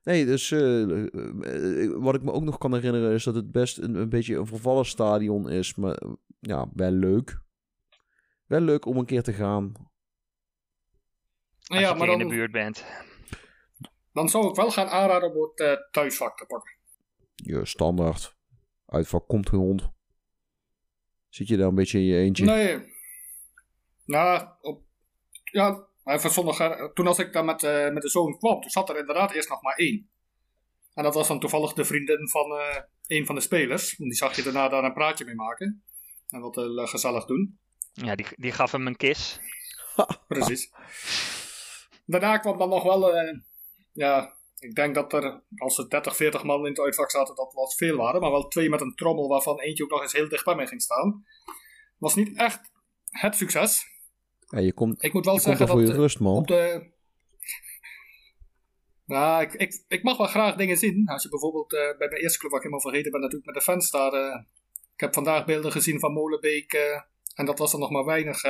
Nee, 0.02 0.24
dus 0.24 0.50
eh, 0.50 0.82
eh, 0.82 1.84
eh, 1.84 1.90
wat 1.94 2.14
ik 2.14 2.22
me 2.22 2.32
ook 2.32 2.42
nog 2.42 2.58
kan 2.58 2.74
herinneren 2.74 3.12
is 3.12 3.24
dat 3.24 3.34
het 3.34 3.52
best 3.52 3.78
een, 3.78 3.94
een 3.94 4.08
beetje 4.08 4.36
een 4.36 4.46
vervallen 4.46 4.86
stadion 4.86 5.50
is. 5.50 5.74
Maar 5.74 6.02
ja, 6.40 6.68
wel 6.74 6.90
leuk. 6.90 7.42
Wel 8.46 8.60
leuk 8.60 8.84
om 8.84 8.96
een 8.96 9.04
keer 9.06 9.22
te 9.22 9.32
gaan. 9.32 9.62
nou 9.62 9.82
als 11.66 11.80
ja, 11.80 11.88
je 11.88 11.94
maar 11.94 11.96
keer 11.96 12.12
in 12.12 12.18
dan, 12.18 12.28
de 12.28 12.34
buurt 12.34 12.52
bent. 12.52 12.84
dan 14.12 14.28
zou 14.28 14.48
ik 14.48 14.54
wel 14.54 14.70
gaan 14.70 14.88
aanraden 14.88 15.34
om 15.34 15.42
het 15.42 15.60
eh, 15.60 15.90
thuisvak 15.90 16.36
te 16.36 16.44
pakken. 16.46 16.72
Je 17.34 17.64
standaard. 17.66 18.36
Uitvak 18.86 19.28
komt 19.28 19.48
geen 19.48 19.60
hond. 19.60 19.90
Zit 21.28 21.48
je 21.48 21.56
daar 21.56 21.68
een 21.68 21.74
beetje 21.74 21.98
in 21.98 22.04
je 22.04 22.16
eentje? 22.16 22.44
Nee. 22.44 22.92
Nou, 24.04 24.48
op, 24.60 24.82
ja, 25.44 25.86
even 26.04 26.30
zonder, 26.30 26.92
toen 26.92 27.06
als 27.06 27.18
ik 27.18 27.32
daar 27.32 27.44
met, 27.44 27.62
uh, 27.62 27.90
met 27.90 28.02
de 28.02 28.08
zoon 28.08 28.38
kwam, 28.38 28.60
toen 28.60 28.70
zat 28.70 28.88
er 28.88 28.98
inderdaad 28.98 29.32
eerst 29.32 29.48
nog 29.48 29.62
maar 29.62 29.76
één. 29.76 30.10
En 30.94 31.02
dat 31.02 31.14
was 31.14 31.28
dan 31.28 31.40
toevallig 31.40 31.72
de 31.72 31.84
vriendin 31.84 32.28
van 32.28 32.52
uh, 32.52 32.76
een 33.06 33.26
van 33.26 33.34
de 33.34 33.40
spelers. 33.40 33.96
Die 33.96 34.14
zag 34.14 34.36
je 34.36 34.42
daarna 34.42 34.68
daar 34.68 34.84
een 34.84 34.92
praatje 34.92 35.24
mee 35.24 35.34
maken. 35.34 35.84
En 36.28 36.40
wat 36.40 36.56
uh, 36.56 36.86
gezellig 36.86 37.24
doen. 37.24 37.58
Ja, 37.92 38.14
die, 38.14 38.26
die 38.36 38.52
gaf 38.52 38.72
hem 38.72 38.86
een 38.86 38.96
kis. 38.96 39.40
Precies. 40.28 40.70
Daarna 42.06 42.38
kwam 42.38 42.58
dan 42.58 42.68
nog 42.68 42.82
wel, 42.82 43.14
ja, 43.92 44.34
ik 44.58 44.74
denk 44.74 44.94
dat 44.94 45.12
er, 45.12 45.42
als 45.56 45.78
er 45.78 45.88
30, 45.88 46.16
40 46.16 46.42
man 46.42 46.58
in 46.58 46.70
het 46.70 46.80
uitvak 46.80 47.10
zaten, 47.10 47.34
dat 47.34 47.52
wat 47.52 47.74
veel 47.74 47.96
waren. 47.96 48.20
Maar 48.20 48.30
wel 48.30 48.48
twee 48.48 48.68
met 48.68 48.80
een 48.80 48.94
trommel, 48.94 49.28
waarvan 49.28 49.60
eentje 49.60 49.84
ook 49.84 49.90
nog 49.90 50.02
eens 50.02 50.12
heel 50.12 50.28
dicht 50.28 50.44
bij 50.44 50.54
mij 50.54 50.66
ging 50.66 50.82
staan. 50.82 51.26
Was 51.98 52.14
niet 52.14 52.36
echt 52.36 52.70
het 53.10 53.36
succes. 53.36 53.93
Ja, 54.54 54.60
je 54.60 54.72
komt, 54.72 55.02
ik 55.02 55.12
moet 55.12 55.24
wel 55.24 55.38
zeggen 55.38 55.68
voor 55.68 55.80
dat 55.80 55.88
je 55.88 55.94
rust, 55.94 56.20
man. 56.20 56.36
op 56.36 56.46
de. 56.46 56.92
Nou, 59.06 59.42
ik, 59.42 59.52
ik, 59.52 59.84
ik 59.88 60.02
mag 60.02 60.16
wel 60.16 60.26
graag 60.26 60.56
dingen 60.56 60.76
zien. 60.76 61.08
Als 61.08 61.22
je 61.22 61.28
bijvoorbeeld 61.28 61.72
uh, 61.72 61.80
bij 61.80 62.08
mijn 62.08 62.22
eerste 62.22 62.38
club 62.38 62.50
waar 62.50 62.60
ik 62.60 62.66
helemaal 62.66 62.90
vergeten 62.90 63.12
ben, 63.12 63.20
natuurlijk 63.20 63.46
met 63.46 63.54
de 63.54 63.70
fans 63.70 63.90
daar. 63.90 64.14
Uh, 64.14 64.40
ik 64.94 65.00
heb 65.00 65.14
vandaag 65.14 65.44
beelden 65.44 65.72
gezien 65.72 66.00
van 66.00 66.12
Molenbeek. 66.12 66.72
Uh, 66.72 67.00
en 67.34 67.46
dat 67.46 67.58
was 67.58 67.72
er 67.72 67.78
nog 67.78 67.90
maar 67.90 68.04
weinig. 68.04 68.42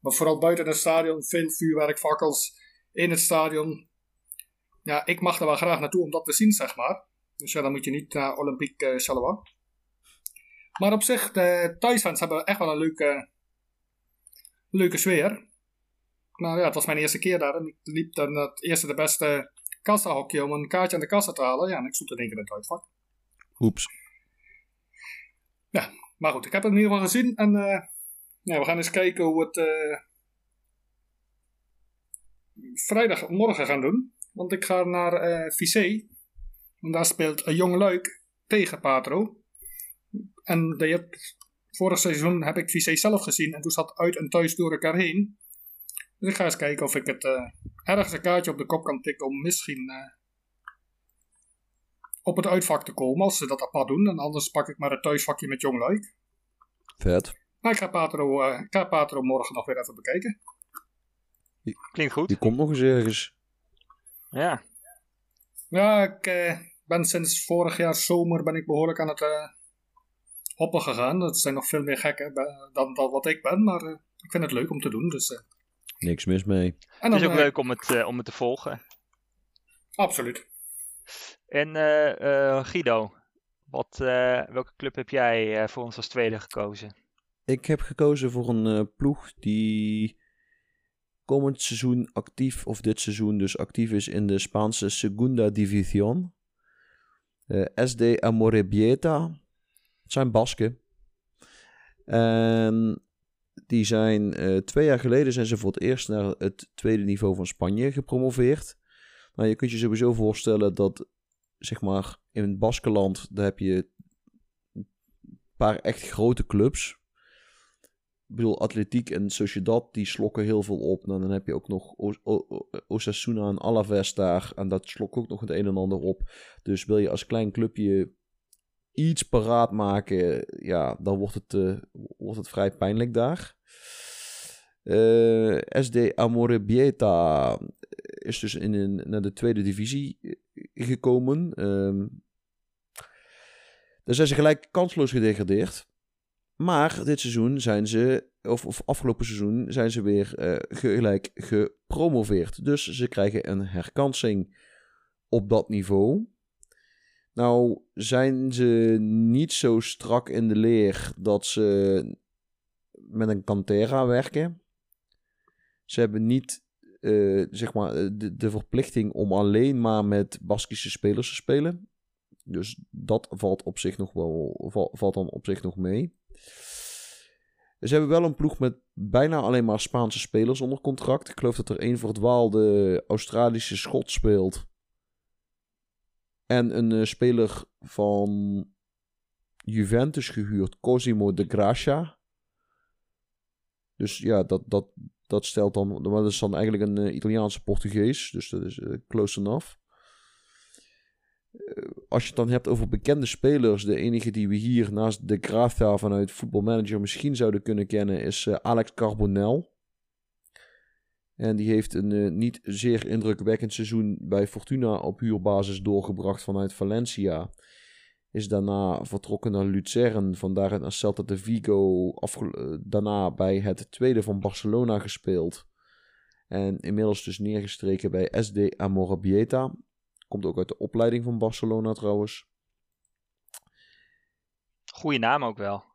maar 0.00 0.12
vooral 0.12 0.38
buiten 0.38 0.66
het 0.66 0.76
stadion, 0.76 1.24
veel 1.24 1.50
vuurwerkfakkels 1.50 2.54
in 2.92 3.10
het 3.10 3.20
stadion 3.20 3.88
ja, 4.84 5.06
ik 5.06 5.20
mag 5.20 5.40
er 5.40 5.46
wel 5.46 5.56
graag 5.56 5.80
naartoe 5.80 6.02
om 6.02 6.10
dat 6.10 6.24
te 6.24 6.32
zien, 6.32 6.52
zeg 6.52 6.76
maar. 6.76 7.04
Dus 7.36 7.52
ja, 7.52 7.62
dan 7.62 7.72
moet 7.72 7.84
je 7.84 7.90
niet 7.90 8.14
naar 8.14 8.36
Olympique 8.36 8.94
uh. 9.08 9.42
Maar 10.80 10.92
op 10.92 11.02
zich, 11.02 11.32
de 11.32 11.76
thuisfans 11.78 12.20
hebben 12.20 12.44
echt 12.44 12.58
wel 12.58 12.70
een 12.70 12.78
leuke, 12.78 13.28
leuke 14.74 14.96
sfeer. 14.96 15.46
Nou 16.36 16.58
ja, 16.58 16.64
het 16.64 16.74
was 16.74 16.86
mijn 16.86 16.98
eerste 16.98 17.18
keer 17.18 17.38
daar. 17.38 17.54
En 17.54 17.66
ik 17.66 17.76
liep 17.82 18.14
dan 18.14 18.36
het 18.36 18.62
eerste 18.62 18.86
de 18.86 18.94
beste 18.94 19.50
kassahokje 19.82 20.44
om 20.44 20.52
een 20.52 20.68
kaartje 20.68 20.96
aan 20.96 21.02
de 21.02 21.08
kassa 21.08 21.32
te 21.32 21.42
halen. 21.42 21.68
Ja, 21.68 21.76
en 21.76 21.86
ik 21.86 21.94
stond 21.94 22.10
in 22.10 22.16
één 22.16 22.28
keer 22.28 22.36
in 22.36 22.42
het 22.44 22.52
uitvak. 22.52 22.84
Oeps. 23.58 23.88
Ja, 25.70 25.92
maar 26.18 26.32
goed, 26.32 26.46
ik 26.46 26.52
heb 26.52 26.62
het 26.62 26.72
in 26.72 26.78
ieder 26.78 26.92
geval 26.92 27.06
gezien. 27.06 27.34
En 27.34 27.54
uh, 27.54 27.80
ja, 28.42 28.58
we 28.58 28.64
gaan 28.64 28.76
eens 28.76 28.90
kijken 28.90 29.24
hoe 29.24 29.38
we 29.38 29.44
het 29.44 29.56
uh, 29.56 29.98
vrijdagmorgen 32.86 33.66
gaan 33.66 33.80
doen. 33.80 34.14
Want 34.32 34.52
ik 34.52 34.64
ga 34.64 34.84
naar 34.84 35.28
uh, 35.28 35.50
Vissé. 35.50 36.06
En 36.80 36.90
daar 36.90 37.06
speelt 37.06 37.46
een 37.46 37.54
Jong 37.54 37.74
Luik 37.74 38.22
tegen 38.46 38.80
Patro. 38.80 39.36
En 40.42 40.70
de, 40.70 41.08
vorig 41.76 41.98
seizoen 41.98 42.44
heb 42.44 42.56
ik 42.56 42.70
Vissé 42.70 42.96
zelf 42.96 43.22
gezien. 43.22 43.52
En 43.52 43.60
toen 43.60 43.70
zat 43.70 43.98
uit 43.98 44.18
en 44.18 44.28
thuis 44.28 44.54
door 44.54 44.72
elkaar 44.72 44.96
heen. 44.96 45.38
Dus 46.18 46.30
ik 46.30 46.36
ga 46.36 46.44
eens 46.44 46.56
kijken 46.56 46.86
of 46.86 46.94
ik 46.94 47.06
het 47.06 47.24
uh, 47.24 47.50
ergens 47.82 48.12
een 48.12 48.20
kaartje 48.20 48.50
op 48.50 48.58
de 48.58 48.66
kop 48.66 48.84
kan 48.84 49.00
tikken. 49.00 49.26
Om 49.26 49.40
misschien 49.40 49.90
uh, 49.90 50.12
op 52.22 52.36
het 52.36 52.46
uitvak 52.46 52.84
te 52.84 52.92
komen. 52.92 53.24
Als 53.24 53.36
ze 53.36 53.46
dat 53.46 53.62
apart 53.62 53.88
doen. 53.88 54.08
En 54.08 54.18
anders 54.18 54.48
pak 54.48 54.68
ik 54.68 54.78
maar 54.78 54.90
het 54.90 55.02
thuisvakje 55.02 55.48
met 55.48 55.60
Jong 55.60 55.78
Luik. 55.78 56.14
Vet. 56.98 57.34
Maar 57.60 57.72
ik 57.72 57.78
ga 57.78 57.88
Patro, 57.88 58.52
ik 58.52 58.66
ga 58.70 58.84
Patro 58.84 59.22
morgen 59.22 59.54
nog 59.54 59.66
weer 59.66 59.78
even 59.78 59.94
bekijken. 59.94 60.40
Klinkt 61.92 62.12
goed. 62.12 62.28
Die 62.28 62.36
komt 62.36 62.56
nog 62.56 62.68
eens 62.68 62.80
ergens. 62.80 63.34
Ja. 64.30 64.62
Ja, 65.68 66.02
ik 66.02 66.26
uh, 66.26 66.58
ben 66.84 67.04
sinds 67.04 67.44
vorig 67.44 67.76
jaar 67.76 67.94
zomer 67.94 68.42
ben 68.42 68.54
ik 68.54 68.66
behoorlijk 68.66 69.00
aan 69.00 69.08
het 69.08 69.20
hoppen 70.54 70.80
gegaan. 70.80 71.18
Dat 71.18 71.38
zijn 71.38 71.54
nog 71.54 71.66
veel 71.66 71.82
meer 71.82 71.98
gekken 71.98 72.34
dan, 72.72 72.94
dan 72.94 73.10
wat 73.10 73.26
ik 73.26 73.42
ben, 73.42 73.64
maar 73.64 73.82
uh, 73.82 73.96
ik 74.20 74.30
vind 74.30 74.42
het 74.42 74.52
leuk 74.52 74.70
om 74.70 74.80
te 74.80 74.90
doen. 74.90 75.08
Dus, 75.08 75.42
Niks 75.98 76.24
mis 76.24 76.44
mee. 76.44 76.76
En 77.00 77.10
dan, 77.10 77.12
het 77.12 77.20
is 77.20 77.26
ook 77.26 77.34
leuk 77.34 77.58
om 77.58 77.70
het, 77.70 78.04
om 78.04 78.16
het 78.16 78.26
te 78.26 78.32
volgen. 78.32 78.82
Absoluut. 79.94 80.46
En 81.46 81.74
Guido, 82.66 83.14
wat, 83.64 83.96
welke 83.98 84.72
club 84.76 84.94
heb 84.94 85.08
jij 85.08 85.68
voor 85.68 85.84
ons 85.84 85.96
als 85.96 86.08
tweede 86.08 86.40
gekozen? 86.40 86.96
Ik 87.44 87.64
heb 87.64 87.80
gekozen 87.80 88.30
voor 88.30 88.48
een 88.48 88.94
ploeg 88.96 89.32
die 89.34 90.16
komend 91.24 91.62
seizoen 91.62 92.08
actief, 92.12 92.66
of 92.66 92.80
dit 92.80 93.00
seizoen 93.00 93.38
dus 93.38 93.58
actief 93.58 93.90
is 93.92 94.08
in 94.08 94.26
de 94.26 94.38
Spaanse 94.38 94.88
Segunda 94.88 95.50
División. 95.50 96.32
Uh, 97.48 97.64
SD 97.74 98.20
Amorebieta. 98.20 99.30
Het 100.04 100.12
zijn 100.12 100.30
Basken. 100.30 100.78
En 102.04 103.02
die 103.66 103.84
zijn 103.84 104.40
uh, 104.40 104.56
twee 104.56 104.86
jaar 104.86 104.98
geleden 104.98 105.32
zijn 105.32 105.46
ze 105.46 105.56
voor 105.56 105.72
het 105.72 105.80
eerst 105.80 106.08
naar 106.08 106.34
het 106.38 106.70
tweede 106.74 107.02
niveau 107.02 107.34
van 107.34 107.46
Spanje 107.46 107.92
gepromoveerd. 107.92 108.76
Nou, 109.34 109.48
je 109.48 109.54
kunt 109.54 109.70
je 109.70 109.76
sowieso 109.76 110.12
voorstellen 110.12 110.74
dat, 110.74 111.06
zeg 111.58 111.80
maar, 111.80 112.16
in 112.32 112.58
Baskenland, 112.58 113.28
daar 113.30 113.44
heb 113.44 113.58
je 113.58 113.88
een 114.72 114.88
paar 115.56 115.76
echt 115.76 116.00
grote 116.00 116.46
clubs. 116.46 117.02
Ik 118.26 118.36
bedoel, 118.36 118.60
Atletiek 118.60 119.10
en 119.10 119.30
Sociedad, 119.30 119.94
die 119.94 120.06
slokken 120.06 120.44
heel 120.44 120.62
veel 120.62 120.78
op. 120.78 121.06
Nou, 121.06 121.20
dan 121.20 121.30
heb 121.30 121.46
je 121.46 121.54
ook 121.54 121.68
nog 121.68 121.94
Osasuna 122.86 123.48
en 123.48 123.58
Alaves 123.58 124.14
daar. 124.14 124.52
En 124.56 124.68
dat 124.68 124.88
slok 124.88 125.16
ook 125.16 125.28
nog 125.28 125.40
het 125.40 125.50
een 125.50 125.66
en 125.66 125.76
ander 125.76 125.98
op. 125.98 126.30
Dus 126.62 126.84
wil 126.84 126.98
je 126.98 127.10
als 127.10 127.26
klein 127.26 127.52
clubje 127.52 128.12
iets 128.94 129.22
paraat 129.22 129.72
maken, 129.72 130.46
ja, 130.58 130.96
dan 131.00 131.18
wordt 131.18 131.34
het, 131.34 131.52
uh, 131.52 131.78
wordt 132.16 132.38
het 132.38 132.48
vrij 132.48 132.70
pijnlijk 132.70 133.14
daar. 133.14 133.56
Uh, 134.82 135.56
eh, 135.56 135.82
SD 135.82 136.14
Amorebieta 136.14 137.58
is 138.06 138.38
dus 138.38 138.54
in 138.54 138.72
een, 138.72 139.02
naar 139.04 139.20
de 139.20 139.32
tweede 139.32 139.62
divisie 139.62 140.18
gekomen. 140.74 141.64
Um, 141.64 142.22
daar 144.04 144.14
zijn 144.14 144.28
ze 144.28 144.34
gelijk 144.34 144.68
kansloos 144.70 145.10
gedegradeerd. 145.10 145.86
Maar 146.56 147.04
dit 147.04 147.20
seizoen 147.20 147.60
zijn 147.60 147.86
ze, 147.86 148.28
of, 148.42 148.66
of 148.66 148.82
afgelopen 148.84 149.24
seizoen, 149.24 149.72
zijn 149.72 149.90
ze 149.90 150.02
weer 150.02 150.32
gelijk 150.68 151.30
gepromoveerd. 151.34 152.64
Dus 152.64 152.88
ze 152.88 153.08
krijgen 153.08 153.50
een 153.50 153.66
herkansing 153.66 154.56
op 155.28 155.48
dat 155.48 155.68
niveau. 155.68 156.33
Nou 157.34 157.78
zijn 157.94 158.52
ze 158.52 158.96
niet 159.00 159.52
zo 159.52 159.80
strak 159.80 160.28
in 160.28 160.48
de 160.48 160.56
leer 160.56 161.12
dat 161.16 161.46
ze 161.46 162.16
met 162.92 163.28
een 163.28 163.44
Cantera 163.44 164.06
werken. 164.06 164.62
Ze 165.84 166.00
hebben 166.00 166.26
niet 166.26 166.64
uh, 167.00 167.46
zeg 167.50 167.74
maar, 167.74 167.92
de, 167.92 168.36
de 168.36 168.50
verplichting 168.50 169.12
om 169.12 169.32
alleen 169.32 169.80
maar 169.80 170.04
met 170.04 170.38
Baskische 170.42 170.90
spelers 170.90 171.28
te 171.28 171.34
spelen. 171.34 171.88
Dus 172.44 172.80
dat 172.90 173.26
valt 173.30 173.62
op 173.62 173.78
zich 173.78 173.96
nog 173.96 174.12
wel, 174.12 174.70
valt 174.92 175.14
dan 175.14 175.30
op 175.30 175.44
zich 175.46 175.62
nog 175.62 175.76
mee. 175.76 176.16
Ze 177.80 177.92
hebben 177.92 178.08
wel 178.08 178.24
een 178.24 178.34
ploeg 178.34 178.58
met 178.58 178.76
bijna 178.92 179.38
alleen 179.38 179.64
maar 179.64 179.80
Spaanse 179.80 180.18
spelers 180.18 180.60
onder 180.60 180.80
contract. 180.80 181.28
Ik 181.28 181.38
geloof 181.38 181.56
dat 181.56 181.68
er 181.68 181.78
één 181.78 181.98
verdwaalde 181.98 183.04
Australische 183.06 183.76
schot 183.76 184.10
speelt. 184.10 184.66
En 186.46 186.76
een 186.76 186.90
uh, 186.90 187.04
speler 187.04 187.62
van 187.80 188.64
Juventus 189.56 190.28
gehuurd, 190.28 190.80
Cosimo 190.80 191.34
de 191.34 191.44
Gracia. 191.48 192.18
Dus 193.96 194.18
ja, 194.18 194.42
dat, 194.42 194.62
dat, 194.66 194.86
dat 195.26 195.44
stelt 195.44 195.74
dan. 195.74 196.02
Dat 196.02 196.26
is 196.26 196.38
dan 196.38 196.54
eigenlijk 196.54 196.84
een 196.84 197.06
uh, 197.06 197.14
Italiaanse 197.14 197.62
Portugees. 197.62 198.30
Dus 198.30 198.48
dat 198.48 198.64
is 198.64 198.78
uh, 198.78 198.96
close 199.08 199.40
enough. 199.40 199.66
Eh, 201.52 201.84
als 202.08 202.22
je 202.22 202.28
het 202.28 202.36
dan 202.36 202.48
hebt 202.48 202.68
over 202.68 202.88
bekende 202.88 203.26
spelers, 203.26 203.84
de 203.84 203.96
enige 203.96 204.30
die 204.30 204.48
we 204.48 204.54
hier 204.54 204.92
naast 204.92 205.28
de 205.28 205.38
Gracia 205.40 205.96
vanuit 205.96 206.30
voetbalmanager 206.30 207.00
misschien 207.00 207.36
zouden 207.36 207.62
kunnen 207.62 207.86
kennen, 207.86 208.20
is 208.20 208.48
Alex 208.48 208.94
Carbonel. 208.94 209.72
En 211.36 211.56
die 211.56 211.70
heeft 211.70 211.94
een 211.94 212.10
uh, 212.10 212.30
niet 212.30 212.60
zeer 212.62 213.06
indrukwekkend 213.06 213.72
seizoen 213.72 214.18
bij 214.20 214.46
Fortuna 214.46 214.96
op 214.96 215.18
huurbasis 215.18 215.80
doorgebracht 215.80 216.42
vanuit 216.42 216.72
Valencia. 216.72 217.50
Is 218.30 218.48
daarna 218.48 219.04
vertrokken 219.04 219.52
naar 219.52 219.64
Lucerne, 219.64 220.34
vandaar 220.34 220.80
naar 220.80 220.92
Celta 220.92 221.22
de 221.22 221.38
Vigo. 221.38 222.12
daarna 222.82 223.30
bij 223.30 223.60
het 223.60 223.90
tweede 223.90 224.22
van 224.22 224.40
Barcelona 224.40 224.98
gespeeld. 224.98 225.66
En 226.46 226.78
inmiddels 226.78 227.24
dus 227.24 227.38
neergestreken 227.38 228.10
bij 228.10 228.32
SD 228.42 228.76
Amorebieta. 228.76 229.74
Komt 230.28 230.46
ook 230.46 230.58
uit 230.58 230.68
de 230.68 230.78
opleiding 230.78 231.24
van 231.24 231.38
Barcelona 231.38 231.92
trouwens. 231.92 232.46
Goeie 234.92 235.18
naam 235.18 235.44
ook 235.44 235.56
wel. 235.56 235.93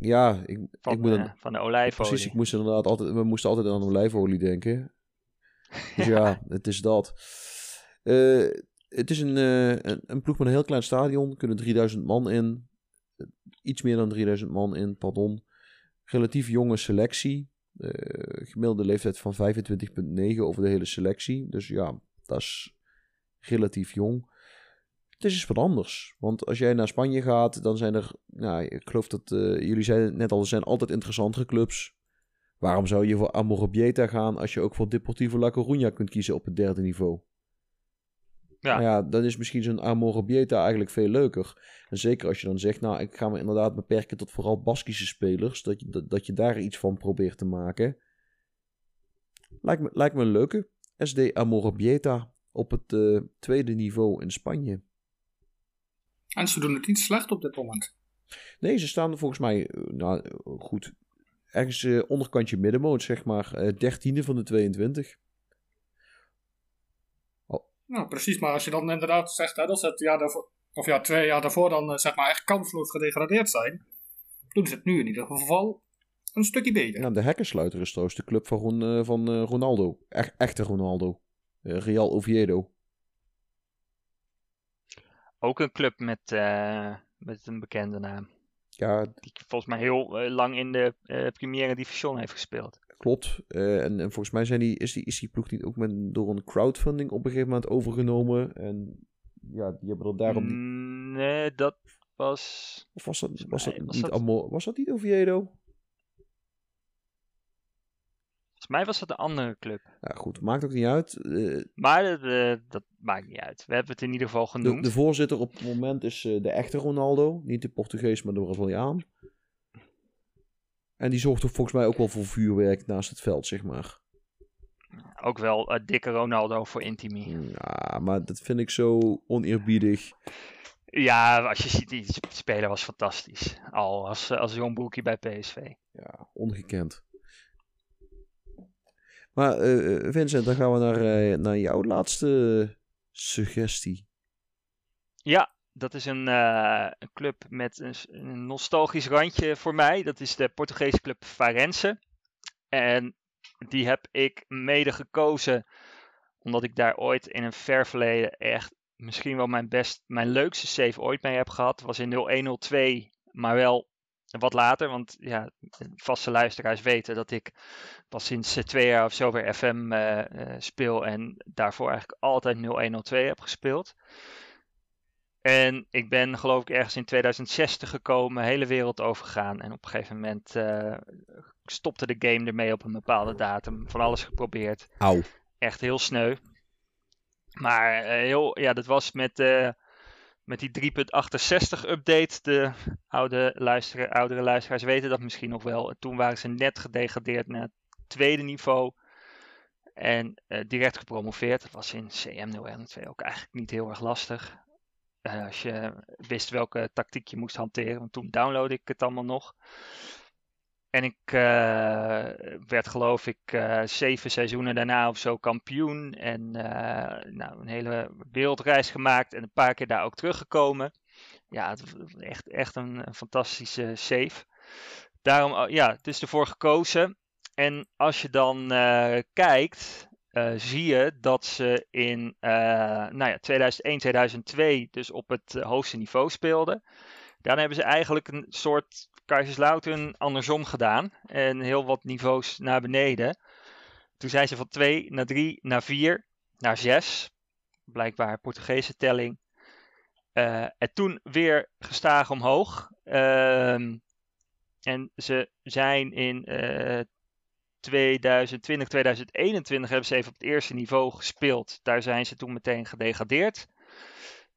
Ja, 0.00 0.42
ik, 0.46 0.58
van, 0.80 0.92
ik 0.92 0.98
moet 0.98 1.10
uh, 1.10 1.32
van 1.36 1.52
de 1.52 1.58
olijfolie. 1.58 2.10
Precies, 2.10 2.26
ik 2.26 2.34
moest 2.34 2.52
inderdaad 2.52 2.86
altijd, 2.86 3.12
we 3.12 3.24
moesten 3.24 3.50
altijd 3.50 3.66
aan 3.66 3.82
olijfolie 3.82 4.38
denken. 4.38 4.94
Dus 5.96 6.06
ja, 6.06 6.42
het 6.48 6.66
is 6.66 6.80
dat. 6.80 7.14
Uh, 8.02 8.46
het 8.88 9.10
is 9.10 9.20
een, 9.20 9.36
uh, 9.36 9.70
een, 9.70 10.00
een, 10.06 10.22
ploeg 10.22 10.38
met 10.38 10.46
een 10.46 10.52
heel 10.52 10.64
klein 10.64 10.82
stadion. 10.82 11.30
Er 11.30 11.36
kunnen 11.36 11.56
3000 11.56 12.04
man 12.04 12.30
in. 12.30 12.68
Iets 13.62 13.82
meer 13.82 13.96
dan 13.96 14.08
3000 14.08 14.50
man 14.50 14.76
in, 14.76 14.96
pardon. 14.96 15.44
relatief 16.04 16.48
jonge 16.48 16.76
selectie. 16.76 17.50
Gemiddelde 18.28 18.84
leeftijd 18.84 19.18
van 19.18 19.34
25,9 19.34 20.38
over 20.38 20.62
de 20.62 20.68
hele 20.68 20.84
selectie. 20.84 21.48
Dus 21.48 21.68
ja, 21.68 22.00
dat 22.24 22.38
is 22.38 22.76
relatief 23.40 23.94
jong. 23.94 24.27
Het 25.18 25.26
is 25.26 25.32
eens 25.32 25.46
wat 25.46 25.58
anders. 25.58 26.16
Want 26.18 26.46
als 26.46 26.58
jij 26.58 26.74
naar 26.74 26.88
Spanje 26.88 27.22
gaat, 27.22 27.62
dan 27.62 27.76
zijn 27.76 27.94
er... 27.94 28.10
Nou, 28.26 28.64
ik 28.64 28.88
geloof 28.88 29.08
dat 29.08 29.30
uh, 29.30 29.60
jullie 29.60 29.82
zeiden 29.82 30.16
net 30.16 30.32
al, 30.32 30.40
er 30.40 30.46
zijn 30.46 30.62
altijd 30.62 30.90
interessantere 30.90 31.44
clubs. 31.44 31.96
Waarom 32.58 32.86
zou 32.86 33.06
je 33.06 33.16
voor 33.16 33.32
Amorebieta 33.32 34.06
gaan 34.06 34.36
als 34.36 34.54
je 34.54 34.60
ook 34.60 34.74
voor 34.74 34.88
Deportivo 34.88 35.38
La 35.38 35.50
Coruña 35.50 35.92
kunt 35.92 36.10
kiezen 36.10 36.34
op 36.34 36.44
het 36.44 36.56
derde 36.56 36.80
niveau? 36.80 37.20
Ja. 38.60 38.72
Nou 38.72 38.82
ja, 38.82 39.02
dan 39.02 39.24
is 39.24 39.36
misschien 39.36 39.62
zo'n 39.62 39.82
Amorebieta 39.82 40.60
eigenlijk 40.60 40.90
veel 40.90 41.08
leuker. 41.08 41.62
En 41.88 41.98
zeker 41.98 42.28
als 42.28 42.40
je 42.40 42.46
dan 42.46 42.58
zegt, 42.58 42.80
nou, 42.80 43.00
ik 43.00 43.16
ga 43.16 43.28
me 43.28 43.38
inderdaad 43.38 43.74
beperken 43.74 44.16
tot 44.16 44.30
vooral 44.30 44.62
Baskische 44.62 45.06
spelers. 45.06 45.62
Dat 45.62 45.80
je, 45.80 45.88
dat, 45.88 46.10
dat 46.10 46.26
je 46.26 46.32
daar 46.32 46.60
iets 46.60 46.78
van 46.78 46.96
probeert 46.96 47.38
te 47.38 47.44
maken. 47.44 47.96
Lijkt 49.60 49.82
me, 49.82 49.90
lijkt 49.92 50.14
me 50.14 50.22
een 50.22 50.30
leuke. 50.30 50.68
SD 50.98 51.34
Amorebieta 51.34 52.32
op 52.52 52.70
het 52.70 52.92
uh, 52.92 53.20
tweede 53.38 53.72
niveau 53.72 54.22
in 54.22 54.30
Spanje. 54.30 54.82
En 56.38 56.48
ze 56.48 56.60
doen 56.60 56.74
het 56.74 56.86
niet 56.86 56.98
slecht 56.98 57.30
op 57.30 57.42
dit 57.42 57.56
moment. 57.56 57.94
Nee, 58.60 58.76
ze 58.76 58.88
staan 58.88 59.18
volgens 59.18 59.40
mij, 59.40 59.66
eh, 59.66 59.82
nou 59.86 60.22
goed, 60.58 60.92
ergens 61.46 61.82
uh, 61.82 62.02
onderkantje 62.08 62.56
middenmoot, 62.56 63.02
zeg 63.02 63.24
maar. 63.24 63.74
Dertiende 63.78 64.22
van 64.22 64.36
de 64.36 64.42
22. 64.42 65.16
Nou, 67.86 68.08
precies. 68.08 68.38
Maar 68.38 68.52
als 68.52 68.64
je 68.64 68.70
dan 68.70 68.90
inderdaad 68.90 69.32
zegt 69.32 69.56
hè, 69.56 69.66
dat 69.66 69.80
ze 69.80 69.86
het 69.86 69.98
jaar 69.98 70.18
daarvoor, 70.18 70.48
of 70.72 70.86
ja, 70.86 71.00
twee 71.00 71.26
jaar 71.26 71.40
daarvoor 71.40 71.70
dan 71.70 71.90
eh, 71.90 71.96
zeg 71.96 72.16
maar 72.16 72.28
echt 72.28 72.44
kansloos 72.44 72.90
gedegradeerd 72.90 73.50
zijn, 73.50 73.86
doen 74.48 74.66
ze 74.66 74.74
het 74.74 74.84
nu 74.84 74.98
in 74.98 75.06
ieder 75.06 75.26
geval 75.26 75.82
een 76.32 76.44
stukje 76.44 76.72
beter. 76.72 77.00
Nou, 77.00 77.14
de 77.14 77.22
Hekkersluiter 77.22 77.80
is 77.80 77.90
trouwens 77.90 78.16
de 78.16 78.24
club 78.24 78.46
van, 78.46 79.04
van 79.04 79.40
Ronaldo. 79.40 79.98
Echt, 80.08 80.34
echte 80.36 80.62
Ronaldo. 80.62 81.20
Real 81.62 82.10
Oviedo. 82.12 82.70
Ook 85.38 85.60
een 85.60 85.72
club 85.72 85.98
met, 85.98 86.20
met 87.18 87.46
een 87.46 87.60
bekende 87.60 87.98
naam. 87.98 88.28
Ja. 88.68 89.04
Die 89.04 89.32
volgens 89.46 89.70
mij 89.70 89.78
heel 89.78 90.28
lang 90.30 90.56
in 90.56 90.72
de 90.72 90.94
Premiere 91.32 91.74
Division 91.74 92.18
heeft 92.18 92.32
gespeeld. 92.32 92.78
Klopt. 92.98 93.40
Uh, 93.48 93.84
en, 93.84 94.00
en, 94.00 94.12
volgens 94.12 94.30
mij 94.30 94.44
zijn 94.44 94.60
die, 94.60 94.78
is, 94.78 94.92
die, 94.92 95.04
is 95.04 95.20
die 95.20 95.28
ploeg 95.28 95.50
niet 95.50 95.64
ook 95.64 95.76
met, 95.76 96.14
door 96.14 96.30
een 96.30 96.44
crowdfunding 96.44 97.10
op 97.10 97.24
een 97.24 97.30
gegeven 97.30 97.48
moment 97.48 97.68
overgenomen. 97.68 98.52
En 98.52 99.06
ja, 99.50 99.70
die 99.70 99.88
hebben 99.88 100.06
er 100.06 100.16
daarom 100.16 100.42
niet... 100.42 101.16
Nee, 101.16 101.52
dat 101.54 101.76
was... 102.16 102.88
Of 102.92 103.04
was 103.04 103.20
dat, 103.20 103.44
was 103.48 103.64
dat 103.64 103.78
niet 103.80 104.10
allemaal... 104.10 104.50
Was 104.50 104.64
dat 104.64 104.76
niet 104.76 104.90
Oviedo? 104.90 105.57
Volgens 108.68 108.86
mij 108.86 108.98
was 108.98 108.98
dat 108.98 109.10
een 109.10 109.24
andere 109.24 109.56
club. 109.60 109.80
Ja, 110.00 110.14
goed. 110.14 110.40
Maakt 110.40 110.64
ook 110.64 110.72
niet 110.72 110.84
uit. 110.84 111.18
Uh, 111.22 111.64
maar 111.74 112.24
uh, 112.24 112.56
dat 112.68 112.82
maakt 112.98 113.28
niet 113.28 113.38
uit. 113.38 113.64
We 113.66 113.74
hebben 113.74 113.92
het 113.92 114.02
in 114.02 114.12
ieder 114.12 114.26
geval 114.26 114.46
genoemd. 114.46 114.82
De, 114.82 114.88
de 114.88 114.94
voorzitter 114.94 115.38
op 115.38 115.52
het 115.52 115.64
moment 115.64 116.04
is 116.04 116.20
de 116.20 116.50
echte 116.50 116.78
Ronaldo. 116.78 117.40
Niet 117.44 117.62
de 117.62 117.68
Portugees, 117.68 118.22
maar 118.22 118.34
de 118.34 118.40
Braziliaan. 118.40 119.02
En 120.96 121.10
die 121.10 121.18
zorgt 121.18 121.42
er 121.42 121.48
volgens 121.48 121.76
mij 121.76 121.86
ook 121.86 121.96
wel 121.96 122.08
voor 122.08 122.24
vuurwerk 122.24 122.86
naast 122.86 123.10
het 123.10 123.20
veld, 123.20 123.46
zeg 123.46 123.62
maar. 123.62 123.98
Ook 125.22 125.38
wel 125.38 125.80
dikke 125.84 126.10
Ronaldo 126.10 126.64
voor 126.64 126.82
Intimi. 126.82 127.38
Ja, 127.52 127.98
maar 127.98 128.24
dat 128.24 128.38
vind 128.38 128.60
ik 128.60 128.70
zo 128.70 129.20
oneerbiedig. 129.26 130.10
Ja, 130.84 131.48
als 131.48 131.58
je 131.58 131.68
ziet, 131.68 131.88
die 131.88 132.06
speler 132.28 132.68
was 132.68 132.84
fantastisch. 132.84 133.60
Al 133.70 134.08
als, 134.08 134.30
als 134.30 134.54
jong 134.54 134.74
broekie 134.74 135.02
bij 135.02 135.16
PSV. 135.16 135.56
Ja, 135.92 136.28
ongekend. 136.32 137.06
Maar 139.38 139.58
uh, 139.58 140.12
Vincent, 140.12 140.44
dan 140.44 140.54
gaan 140.54 140.72
we 140.72 140.78
naar, 140.78 141.02
uh, 141.02 141.36
naar 141.36 141.58
jouw 141.58 141.82
laatste 141.82 142.76
suggestie. 143.10 144.06
Ja, 145.14 145.54
dat 145.72 145.94
is 145.94 146.04
een, 146.04 146.26
een 146.26 147.10
club 147.12 147.44
met 147.48 147.80
een, 147.80 147.94
een, 148.10 148.46
nostalgisch 148.46 149.08
randje 149.08 149.56
voor 149.56 149.74
mij. 149.74 150.02
Dat 150.02 150.20
is 150.20 150.36
de 150.36 150.48
Portugese 150.48 151.00
club 151.00 151.24
Farense. 151.24 151.98
En 152.68 153.14
die 153.68 153.86
heb 153.86 154.06
ik 154.10 154.44
mede 154.48 154.92
gekozen 154.92 155.66
omdat 156.38 156.62
ik 156.62 156.76
daar 156.76 156.96
ooit 156.96 157.26
in 157.26 157.44
een 157.44 157.52
ver 157.52 157.86
verleden 157.86 158.30
echt 158.30 158.74
misschien 158.96 159.36
wel 159.36 159.46
mijn, 159.46 159.68
best, 159.68 160.04
mijn 160.06 160.28
leukste 160.28 160.66
save 160.66 161.00
ooit 161.00 161.22
mee 161.22 161.36
heb 161.36 161.48
gehad. 161.48 161.80
was 161.80 161.98
in 161.98 162.12
0102, 162.12 163.10
maar 163.30 163.54
wel 163.54 163.88
wat 164.30 164.52
later. 164.52 164.88
Want 164.88 165.16
ja, 165.20 165.50
vaste 165.96 166.30
luisteraars 166.30 166.80
weten 166.80 167.14
dat 167.14 167.30
ik 167.30 167.52
pas 168.08 168.24
sinds 168.24 168.54
twee 168.64 168.86
jaar 168.86 169.04
of 169.04 169.12
zo 169.12 169.30
weer 169.30 169.54
FM 169.54 169.92
uh, 169.92 170.18
uh, 170.18 170.54
speel. 170.58 171.06
En 171.06 171.36
daarvoor 171.44 171.90
eigenlijk 171.90 172.22
altijd 172.22 172.56
0102 172.56 173.26
heb 173.26 173.40
gespeeld. 173.40 173.94
En 175.40 175.86
ik 175.90 176.08
ben 176.08 176.38
geloof 176.38 176.60
ik 176.62 176.70
ergens 176.70 176.96
in 176.96 177.04
2060 177.04 177.90
gekomen, 177.90 178.44
hele 178.44 178.66
wereld 178.66 179.00
overgegaan. 179.00 179.60
En 179.60 179.72
op 179.72 179.84
een 179.84 179.90
gegeven 179.90 180.14
moment 180.14 180.54
uh, 180.56 180.96
stopte 181.64 182.06
de 182.06 182.16
game 182.18 182.46
ermee 182.46 182.72
op 182.72 182.84
een 182.84 182.92
bepaalde 182.92 183.34
datum. 183.34 183.90
Van 183.90 184.00
alles 184.00 184.24
geprobeerd. 184.24 184.88
Auw. 184.98 185.20
Echt 185.58 185.80
heel 185.80 185.98
sneu. 185.98 186.34
Maar 187.52 188.04
heel, 188.04 188.60
ja, 188.60 188.72
dat 188.72 188.86
was 188.86 189.12
met, 189.12 189.38
met 190.48 190.58
die 190.58 190.92
3.68 190.92 191.88
update. 191.88 192.38
De 192.42 192.72
oude 193.08 193.52
luisteraar, 193.54 194.08
oudere 194.08 194.42
luisteraars 194.42 194.82
weten 194.82 195.10
dat 195.10 195.20
misschien 195.20 195.50
nog 195.50 195.62
wel. 195.62 195.94
Toen 195.98 196.16
waren 196.16 196.38
ze 196.38 196.48
net 196.48 196.78
gedegradeerd 196.78 197.46
naar 197.46 197.62
het 197.62 197.70
tweede 198.06 198.42
niveau. 198.42 198.92
En 199.94 200.42
direct 200.66 200.98
gepromoveerd. 200.98 201.62
Dat 201.62 201.70
was 201.70 201.94
in 201.94 202.10
CM012 202.10 203.06
ook 203.06 203.20
eigenlijk 203.20 203.52
niet 203.52 203.70
heel 203.70 203.88
erg 203.88 204.00
lastig. 204.00 204.56
Uh, 205.22 205.44
als 205.44 205.62
je 205.62 205.92
wist 206.16 206.50
welke 206.50 206.90
tactiek 206.92 207.28
je 207.28 207.36
moest 207.36 207.56
hanteren. 207.56 207.98
Want 207.98 208.12
toen 208.12 208.30
downloadde 208.30 208.74
ik 208.74 208.88
het 208.88 209.02
allemaal 209.02 209.24
nog. 209.24 209.54
En 210.90 211.04
ik 211.04 211.32
uh, 211.32 212.24
werd 212.66 212.88
geloof 212.88 213.26
ik 213.26 213.52
uh, 213.54 213.82
zeven 213.84 214.30
seizoenen 214.30 214.74
daarna 214.74 215.08
of 215.08 215.18
zo 215.18 215.36
kampioen. 215.36 216.12
En 216.12 216.50
nou, 217.30 217.60
een 217.60 217.68
hele 217.68 218.10
wereldreis 218.32 218.90
gemaakt 218.90 219.34
en 219.34 219.42
een 219.42 219.50
paar 219.52 219.74
keer 219.74 219.86
daar 219.86 220.04
ook 220.04 220.14
teruggekomen. 220.14 220.92
Ja, 221.48 221.70
het 221.70 221.82
echt, 222.18 222.50
echt 222.50 222.76
een, 222.76 223.04
fantastische 223.14 223.92
save. 223.94 224.44
Daarom, 225.22 225.68
ja, 225.70 225.90
het 225.90 226.06
is 226.06 226.20
ervoor 226.20 226.46
gekozen. 226.46 227.18
En 227.54 227.88
als 227.96 228.22
je 228.22 228.30
dan 228.30 228.68
kijkt, 229.32 230.08
zie 230.56 230.84
je 230.84 231.16
dat 231.20 231.44
ze 231.44 231.86
in 231.90 232.36
nou 232.40 233.26
ja, 233.26 233.38
2001, 233.38 233.98
2002 233.98 234.88
dus 234.90 235.10
op 235.10 235.28
het 235.28 235.52
hoogste 235.52 235.96
niveau 235.96 236.30
speelden. 236.30 236.82
Daarna 237.40 237.60
hebben 237.60 237.78
ze 237.78 237.84
eigenlijk 237.84 238.28
een 238.28 238.46
soort 238.48 239.08
Kaiserslautern 239.28 240.16
andersom 240.16 240.64
gedaan. 240.64 241.10
En 241.26 241.60
heel 241.60 241.84
wat 241.84 242.04
niveaus 242.04 242.58
naar 242.58 242.80
beneden. 242.80 243.38
Toen 244.16 244.30
zijn 244.30 244.48
ze 244.48 244.56
van 244.56 244.68
2 244.68 245.06
naar 245.10 245.24
3 245.24 245.58
naar 245.62 245.82
4 245.82 246.24
naar 246.58 246.76
6. 246.76 247.30
Blijkbaar 247.84 248.38
Portugese 248.38 248.96
telling. 248.96 249.38
en 250.78 250.90
toen 250.92 251.20
weer 251.22 251.68
gestaag 251.78 252.30
omhoog. 252.30 252.90
Ehm, 253.04 253.96
en 254.82 255.10
ze 255.16 255.50
zijn 255.62 256.12
in 256.12 256.44
2020, 257.80 258.88
2021 258.88 259.88
hebben 259.90 260.08
ze 260.08 260.16
even 260.16 260.28
op 260.28 260.38
het 260.38 260.48
eerste 260.48 260.74
niveau 260.74 261.10
gespeeld. 261.10 261.80
Daar 261.82 262.02
zijn 262.02 262.26
ze 262.26 262.36
toen 262.36 262.52
meteen 262.52 262.86
gedegradeerd. 262.86 263.66